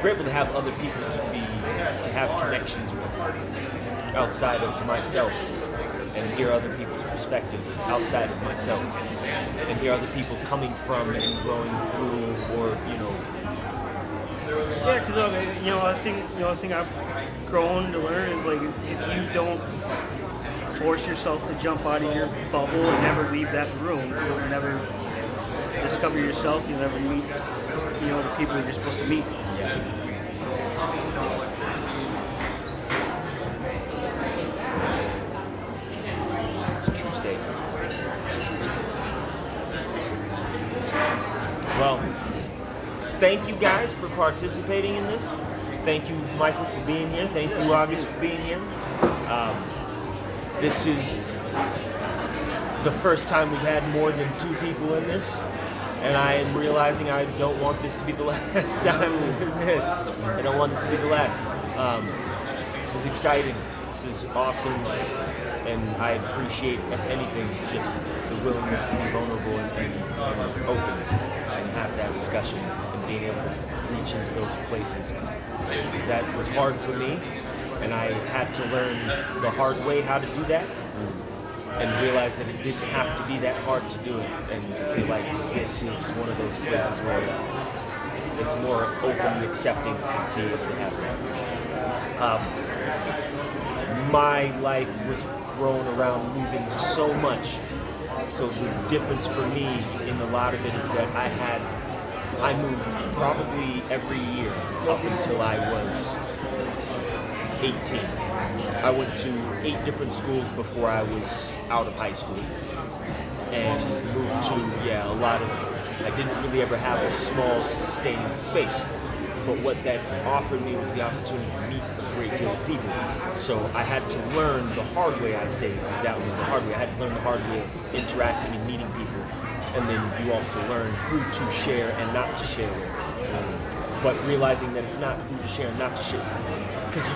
grateful 0.00 0.24
to 0.24 0.32
have 0.32 0.54
other 0.54 0.72
people 0.72 1.02
to 1.10 1.18
be 1.32 1.40
to 1.40 2.10
have 2.12 2.30
connections 2.40 2.92
with 2.92 3.18
outside 4.14 4.60
of 4.62 4.86
myself 4.86 5.32
and 6.14 6.34
hear 6.36 6.50
other 6.50 6.74
people's 6.76 7.02
perspectives 7.02 7.78
outside 7.80 8.30
of 8.30 8.42
myself 8.42 8.82
and 9.22 9.80
hear 9.80 9.92
other 9.92 10.06
people 10.08 10.36
coming 10.44 10.74
from 10.86 11.10
and 11.14 11.42
growing 11.42 11.70
through 11.92 12.34
or 12.56 12.68
you 12.90 12.98
know 12.98 13.14
Yeah, 14.86 15.00
because 15.00 15.16
I 15.16 15.26
uh, 15.26 15.60
you 15.60 15.70
know, 15.70 15.80
I 15.80 15.94
think 15.94 16.16
you 16.34 16.40
know, 16.40 16.50
I 16.50 16.54
think 16.54 16.72
I've 16.72 16.90
grown 17.46 17.92
to 17.92 17.98
learn 17.98 18.30
is 18.30 18.44
like 18.44 18.62
if, 18.62 19.00
if 19.00 19.16
you 19.16 19.32
don't 19.32 19.60
force 20.78 21.08
yourself 21.08 21.46
to 21.48 21.54
jump 21.54 21.84
out 21.84 22.02
of 22.02 22.14
your 22.14 22.28
bubble 22.52 22.80
and 22.80 23.02
never 23.02 23.30
leave 23.32 23.50
that 23.52 23.68
room, 23.80 24.10
you'll 24.26 24.48
never 24.48 24.78
discover 25.82 26.18
yourself. 26.18 26.68
You'll 26.68 26.78
never 26.78 27.00
meet, 27.00 27.24
you 28.02 28.08
know, 28.08 28.22
the 28.22 28.34
people 28.36 28.54
you're 28.60 28.72
supposed 28.72 28.98
to 28.98 29.06
meet. 29.06 29.24
It's 36.76 36.88
a 36.88 36.92
true 36.92 37.12
statement. 37.12 37.56
Well, 41.78 41.98
thank 43.18 43.48
you 43.48 43.56
guys 43.56 43.92
for 43.94 44.08
participating 44.10 44.94
in 44.94 45.02
this. 45.04 45.24
Thank 45.84 46.08
you, 46.08 46.16
Michael, 46.36 46.64
for 46.66 46.80
being 46.86 47.10
here. 47.10 47.26
Thank 47.28 47.50
you, 47.50 47.72
August, 47.72 48.06
for 48.06 48.20
being 48.20 48.40
here. 48.40 48.60
Um, 49.28 49.56
this 50.60 50.86
is 50.86 51.26
the 52.84 52.92
first 53.02 53.28
time 53.28 53.50
we've 53.50 53.60
had 53.60 53.88
more 53.90 54.12
than 54.12 54.28
two 54.38 54.54
people 54.56 54.94
in 54.94 55.04
this, 55.04 55.34
and 56.02 56.16
I 56.16 56.34
am 56.34 56.56
realizing 56.56 57.10
I 57.10 57.24
don't 57.38 57.60
want 57.60 57.82
this 57.82 57.96
to 57.96 58.04
be 58.04 58.12
the 58.12 58.24
last 58.54 58.84
time. 58.84 59.12
I 60.24 60.42
don't 60.42 60.56
want 60.56 60.72
this 60.72 60.82
to 60.82 60.90
be 60.90 60.96
the 60.96 61.06
last. 61.06 61.40
Um, 61.76 62.06
this 62.80 62.94
is 62.94 63.04
exciting. 63.06 63.56
This 63.88 64.04
is 64.04 64.24
awesome, 64.26 64.74
and 65.66 65.82
I 66.00 66.12
appreciate, 66.12 66.78
if 66.92 67.04
anything, 67.06 67.48
just 67.66 67.90
the 68.30 68.36
willingness 68.44 68.84
to 68.84 68.92
be 68.92 69.10
vulnerable 69.10 69.58
and, 69.58 69.72
and, 69.72 70.62
open 70.68 70.78
and 70.78 71.70
have 71.72 71.96
that 71.96 72.14
discussion 72.14 72.58
being 73.08 73.24
able 73.24 73.42
to 73.42 73.50
reach 73.90 74.12
into 74.12 74.32
those 74.34 74.54
places. 74.68 75.12
Because 75.90 76.06
that 76.06 76.36
was 76.36 76.46
hard 76.48 76.76
for 76.76 76.92
me, 76.92 77.18
and 77.80 77.92
I 77.92 78.12
had 78.30 78.54
to 78.54 78.64
learn 78.66 78.96
the 79.42 79.50
hard 79.50 79.84
way 79.84 80.02
how 80.02 80.18
to 80.18 80.26
do 80.34 80.44
that 80.44 80.66
and 81.80 82.02
realize 82.02 82.36
that 82.36 82.46
it 82.46 82.62
didn't 82.62 82.88
have 82.90 83.16
to 83.18 83.24
be 83.24 83.38
that 83.38 83.56
hard 83.62 83.88
to 83.90 83.98
do 83.98 84.18
it. 84.18 84.30
And 84.50 84.62
feel 84.94 85.06
like 85.06 85.24
this 85.32 85.82
is 85.82 86.16
one 86.16 86.28
of 86.28 86.38
those 86.38 86.58
places 86.58 86.98
where 87.00 87.22
it's 88.40 88.56
more 88.56 88.84
open 89.02 89.26
and 89.26 89.44
accepting 89.44 89.94
to 89.94 90.32
be 90.36 90.42
able 90.42 90.58
to 90.58 90.74
have 90.76 90.96
that. 91.00 91.16
Um, 92.22 94.10
my 94.10 94.58
life 94.60 94.90
was 95.06 95.22
grown 95.56 95.86
around 95.98 96.36
moving 96.36 96.70
so 96.70 97.12
much. 97.14 97.56
So 98.28 98.48
the 98.48 98.88
difference 98.88 99.26
for 99.26 99.46
me 99.48 99.82
in 100.06 100.16
a 100.20 100.26
lot 100.30 100.54
of 100.54 100.64
it 100.64 100.74
is 100.74 100.88
that 100.90 101.14
I 101.16 101.28
had, 101.28 101.60
I 102.40 102.54
moved 102.54 102.92
probably 103.14 103.82
every 103.90 104.20
year 104.20 104.52
up 104.88 105.02
until 105.02 105.42
I 105.42 105.58
was 105.72 106.16
18. 107.60 108.00
I 108.84 108.90
went 108.92 109.16
to 109.18 109.60
eight 109.62 109.84
different 109.84 110.12
schools 110.12 110.48
before 110.50 110.88
I 110.88 111.02
was 111.02 111.56
out 111.68 111.88
of 111.88 111.96
high 111.96 112.12
school. 112.12 112.38
And 113.50 113.82
moved 114.14 114.44
to, 114.44 114.86
yeah, 114.86 115.10
a 115.10 115.14
lot 115.14 115.42
of, 115.42 115.50
I 116.04 116.16
didn't 116.16 116.40
really 116.44 116.62
ever 116.62 116.76
have 116.76 117.02
a 117.02 117.08
small, 117.08 117.64
sustaining 117.64 118.34
space. 118.36 118.78
But 119.44 119.58
what 119.60 119.82
that 119.82 120.04
offered 120.24 120.64
me 120.64 120.76
was 120.76 120.92
the 120.92 121.00
opportunity 121.00 121.50
to 121.50 121.60
meet 121.62 121.82
a 121.82 122.14
great 122.14 122.38
deal 122.38 122.52
of 122.52 122.66
people. 122.66 122.92
So 123.36 123.68
I 123.74 123.82
had 123.82 124.08
to 124.10 124.18
learn 124.36 124.76
the 124.76 124.84
hard 124.84 125.20
way, 125.20 125.34
I 125.34 125.48
say. 125.48 125.74
That 126.04 126.22
was 126.22 126.36
the 126.36 126.44
hard 126.44 126.64
way. 126.66 126.74
I 126.74 126.78
had 126.78 126.94
to 126.94 127.00
learn 127.00 127.14
the 127.14 127.20
hard 127.20 127.40
way 127.48 127.62
of 127.64 127.94
interacting 127.94 128.54
and 128.54 128.66
meeting 128.66 128.86
people. 128.92 129.17
And 129.74 129.88
then 129.88 130.26
you 130.26 130.32
also 130.32 130.60
learn 130.68 130.92
who 130.92 131.18
to 131.18 131.52
share 131.52 131.90
and 131.90 132.12
not 132.12 132.36
to 132.38 132.44
share 132.44 132.72
with. 132.72 132.90
Um, 133.34 134.02
but 134.02 134.26
realizing 134.26 134.72
that 134.74 134.84
it's 134.84 134.98
not 134.98 135.18
who 135.18 135.38
to 135.38 135.48
share 135.48 135.68
and 135.68 135.78
not 135.78 135.96
to 135.96 136.02
share. 136.02 136.24
Because 136.86 137.08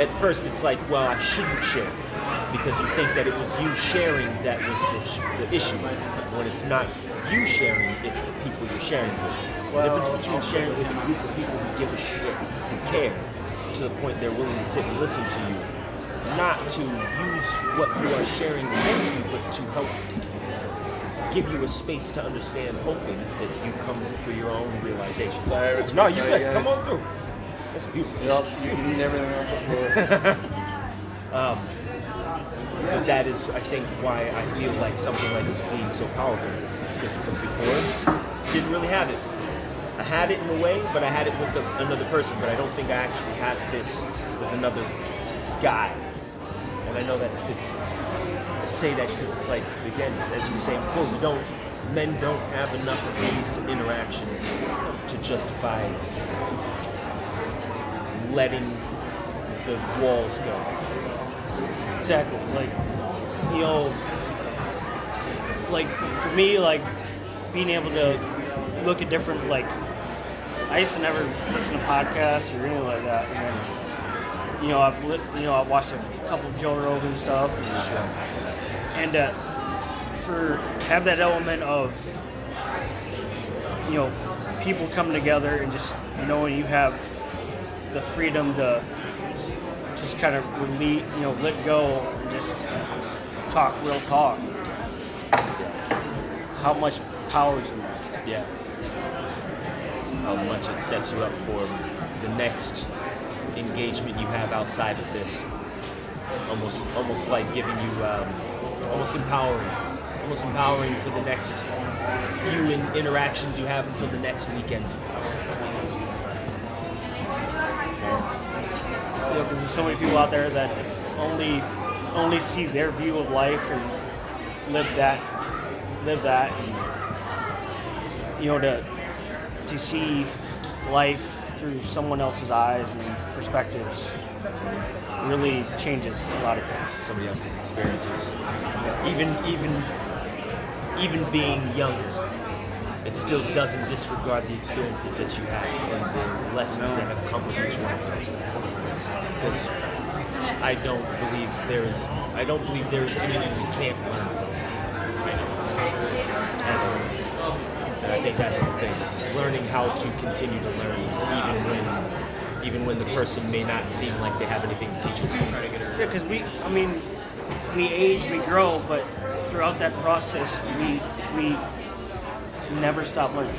at 0.00 0.08
first 0.20 0.46
it's 0.46 0.62
like, 0.62 0.78
well, 0.90 1.06
I 1.06 1.18
shouldn't 1.18 1.64
share 1.64 1.90
because 2.52 2.78
you 2.80 2.86
think 2.96 3.08
that 3.14 3.26
it 3.26 3.34
was 3.34 3.60
you 3.60 3.74
sharing 3.76 4.26
that 4.42 4.58
was 4.60 4.78
the, 5.18 5.46
the 5.46 5.54
issue. 5.54 5.76
When 5.76 6.46
it's 6.46 6.64
not 6.64 6.86
you 7.30 7.44
sharing, 7.46 7.90
it's 8.04 8.20
the 8.20 8.32
people 8.44 8.66
you're 8.70 8.80
sharing 8.80 9.10
with. 9.10 9.58
The 9.72 9.82
difference 9.82 10.26
between 10.26 10.42
sharing 10.42 10.70
with 10.70 10.88
a 10.88 11.06
group 11.06 11.22
of 11.22 11.36
people 11.36 11.58
who 11.58 11.78
give 11.78 11.92
a 11.92 11.96
shit, 11.96 12.34
who 12.34 12.76
care, 12.90 13.12
to 13.74 13.82
the 13.82 13.90
point 14.00 14.18
they're 14.20 14.32
willing 14.32 14.56
to 14.58 14.64
sit 14.64 14.84
and 14.84 14.98
listen 14.98 15.28
to 15.28 15.40
you, 15.50 15.58
not 16.36 16.68
to 16.70 16.80
use 16.80 17.48
what 17.76 17.88
you 18.00 18.08
are 18.14 18.24
sharing 18.24 18.66
against 18.66 19.14
you, 19.14 19.24
but 19.30 19.52
to 19.52 19.62
help 19.76 19.88
give 21.32 21.50
you 21.52 21.62
a 21.62 21.68
space 21.68 22.10
to 22.12 22.22
understand, 22.24 22.76
hoping 22.78 23.18
that 23.18 23.66
you 23.66 23.72
come 23.84 24.00
for 24.24 24.32
your 24.32 24.50
own 24.50 24.80
realization. 24.82 25.44
Sorry, 25.44 25.82
no, 25.94 26.06
you 26.06 26.22
good. 26.22 26.42
guys. 26.42 26.52
Come 26.54 26.66
on 26.66 26.84
through. 26.84 27.02
That's 27.72 27.86
beautiful. 27.86 28.24
Yep, 28.24 28.44
you 28.64 28.70
cleaned 28.70 29.00
everything 29.00 29.32
up 29.34 29.48
before. 29.66 30.36
But 32.90 33.04
that 33.06 33.26
is, 33.26 33.50
I 33.50 33.60
think, 33.60 33.86
why 34.02 34.28
I 34.30 34.42
feel 34.58 34.72
like 34.74 34.96
something 34.96 35.30
like 35.32 35.46
this 35.46 35.62
being 35.64 35.90
so 35.90 36.06
powerful. 36.08 36.50
Because 36.94 37.16
from 37.16 37.34
before, 37.34 38.52
didn't 38.52 38.70
really 38.70 38.88
have 38.88 39.10
it. 39.10 39.18
I 39.98 40.04
had 40.04 40.30
it 40.30 40.38
in 40.38 40.48
a 40.48 40.62
way, 40.62 40.80
but 40.92 41.02
I 41.02 41.10
had 41.10 41.26
it 41.26 41.38
with 41.38 41.52
the, 41.54 41.60
another 41.84 42.04
person. 42.06 42.38
But 42.40 42.48
I 42.48 42.54
don't 42.56 42.72
think 42.72 42.88
I 42.88 42.94
actually 42.94 43.34
had 43.34 43.58
this 43.72 44.00
with 44.40 44.52
another 44.54 44.82
guy. 45.60 45.92
And 46.86 46.96
I 46.96 47.02
know 47.02 47.18
that's 47.18 47.44
it's. 47.46 47.72
I 48.68 48.70
say 48.70 48.92
that 48.96 49.08
because 49.08 49.32
it's 49.32 49.48
like 49.48 49.62
again, 49.86 50.12
as 50.34 50.46
you 50.46 50.54
were 50.54 50.60
saying 50.60 50.80
before, 50.84 51.04
we 51.06 51.18
don't. 51.20 51.42
Men 51.94 52.20
don't 52.20 52.38
have 52.52 52.74
enough 52.74 53.02
of 53.02 53.18
these 53.18 53.56
interactions 53.66 54.46
to 55.10 55.22
justify 55.22 55.82
letting 58.34 58.74
the 59.64 59.80
walls 60.02 60.36
go. 60.40 60.54
Exactly. 61.98 62.38
Like, 62.54 62.68
you 63.54 63.60
know, 63.62 63.84
like 65.70 65.88
for 66.20 66.30
me, 66.36 66.58
like 66.58 66.82
being 67.54 67.70
able 67.70 67.88
to 67.92 68.20
look 68.84 69.00
at 69.00 69.08
different, 69.08 69.48
like, 69.48 69.64
I 70.68 70.80
used 70.80 70.92
to 70.92 70.98
never 70.98 71.24
listen 71.54 71.78
to 71.78 71.84
podcasts 71.84 72.52
or 72.52 72.66
anything 72.66 72.84
like 72.84 73.02
that. 73.04 73.24
And 73.30 73.44
then, 73.46 74.62
you 74.62 74.68
know, 74.68 74.80
I've, 74.80 75.02
li- 75.04 75.20
you 75.36 75.46
know, 75.46 75.54
I've 75.54 75.70
watched 75.70 75.92
a 75.92 75.98
couple 76.26 76.50
of 76.50 76.58
Joe 76.58 76.76
Rogan 76.78 77.16
stuff. 77.16 77.56
And, 77.56 78.37
and 78.98 79.14
uh, 79.14 79.32
for, 80.14 80.56
have 80.88 81.04
that 81.04 81.20
element 81.20 81.62
of, 81.62 81.92
you 83.88 83.94
know, 83.94 84.12
people 84.62 84.86
coming 84.88 85.12
together 85.12 85.56
and 85.56 85.72
just 85.72 85.94
knowing 86.26 86.56
you 86.56 86.64
have 86.64 86.92
the 87.94 88.02
freedom 88.02 88.54
to 88.54 88.82
just 89.96 90.18
kind 90.18 90.34
of 90.34 90.44
release, 90.60 91.02
you 91.14 91.22
know, 91.22 91.32
let 91.40 91.64
go 91.64 92.00
and 92.00 92.30
just 92.30 92.54
talk 93.50 93.74
real 93.84 94.00
talk. 94.00 94.38
How 96.62 96.74
much 96.74 97.00
power 97.28 97.60
is 97.60 97.70
in 97.70 97.78
that? 97.78 98.28
Yeah. 98.28 98.44
How 100.22 100.34
much 100.34 100.68
it 100.68 100.82
sets 100.82 101.12
you 101.12 101.18
up 101.22 101.32
for 101.46 101.66
the 102.22 102.34
next 102.36 102.84
engagement 103.56 104.18
you 104.18 104.26
have 104.26 104.52
outside 104.52 104.98
of 104.98 105.12
this. 105.12 105.42
Almost, 106.48 106.96
almost 106.96 107.28
like 107.28 107.46
giving 107.54 107.76
you, 107.78 108.04
um, 108.04 108.47
almost 108.90 109.14
empowering, 109.14 109.68
almost 110.22 110.44
empowering 110.44 110.94
for 111.02 111.10
the 111.10 111.22
next 111.22 111.54
few 112.44 112.70
in- 112.70 112.96
interactions 112.96 113.58
you 113.58 113.66
have 113.66 113.86
until 113.88 114.08
the 114.08 114.18
next 114.18 114.48
weekend. 114.52 114.84
You 119.28 119.34
know, 119.34 119.42
because 119.42 119.58
there's 119.58 119.70
so 119.70 119.84
many 119.84 119.96
people 119.96 120.18
out 120.18 120.30
there 120.30 120.50
that 120.50 120.70
only 121.16 121.60
only 122.14 122.40
see 122.40 122.66
their 122.66 122.90
view 122.92 123.18
of 123.18 123.30
life 123.30 123.62
and 123.70 124.72
live 124.72 124.86
that, 124.96 125.20
live 126.04 126.22
that, 126.22 126.50
and 126.52 128.44
you 128.44 128.50
know, 128.50 128.58
to 128.58 128.84
to 129.66 129.78
see 129.78 130.26
life 130.90 131.44
through 131.58 131.82
someone 131.82 132.20
else's 132.20 132.50
eyes 132.50 132.94
and 132.94 133.16
perspectives 133.34 134.08
really 135.26 135.64
changes 135.78 136.28
a 136.28 136.42
lot 136.42 136.58
of 136.58 136.64
things. 136.64 136.90
Somebody 137.04 137.28
else's 137.28 137.54
experiences. 137.56 138.32
Even, 139.06 139.28
even, 139.46 139.82
even 141.00 141.30
being 141.30 141.62
younger, 141.76 142.30
it 143.04 143.14
still 143.14 143.42
doesn't 143.54 143.88
disregard 143.88 144.46
the 144.48 144.54
experiences 144.54 145.16
that 145.16 145.36
you 145.38 145.44
have 145.44 145.64
and 145.92 146.50
the 146.50 146.56
lessons 146.56 146.92
that 146.94 147.06
have 147.08 147.30
come 147.30 147.46
with 147.46 147.56
each 147.56 147.78
one 147.78 147.92
of 147.94 148.00
those. 148.12 148.28
Because 149.34 149.68
I 150.62 150.74
don't 150.74 151.04
believe 151.20 151.50
there 151.68 151.84
is, 151.84 151.96
I 152.34 152.44
don't 152.44 152.64
believe 152.66 152.90
there 152.90 153.04
is 153.04 153.16
anything 153.16 153.50
we 153.56 153.64
can't 153.74 153.98
learn 154.12 154.26
from. 154.28 154.48
And 156.68 158.12
I 158.12 158.20
think 158.22 158.36
that's 158.36 158.60
the 158.60 158.72
thing. 158.78 158.94
Learning 159.36 159.64
how 159.64 159.94
to 159.94 160.10
continue 160.18 160.58
to 160.58 160.70
learn, 160.70 161.00
even 161.00 161.64
when 161.64 162.17
even 162.68 162.84
when 162.84 162.98
the 162.98 163.04
person 163.06 163.50
may 163.50 163.64
not 163.64 163.90
seem 163.90 164.14
like 164.20 164.38
they 164.38 164.44
have 164.44 164.62
anything 164.62 164.90
to 164.90 165.08
teach 165.08 165.24
us. 165.24 165.34
Yeah, 165.34 166.04
because 166.04 166.22
we, 166.24 166.42
I 166.42 166.68
mean, 166.68 167.00
we 167.74 167.88
age, 167.88 168.30
we 168.30 168.44
grow, 168.44 168.82
but 168.86 169.06
throughout 169.44 169.78
that 169.78 169.94
process, 170.02 170.60
we 170.76 171.00
we 171.34 171.56
never 172.78 173.06
stop 173.06 173.34
learning. 173.34 173.54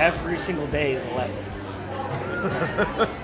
Every 0.00 0.38
single 0.40 0.66
day 0.66 0.94
is 0.94 1.04
a 1.04 1.14
lesson. 1.14 3.08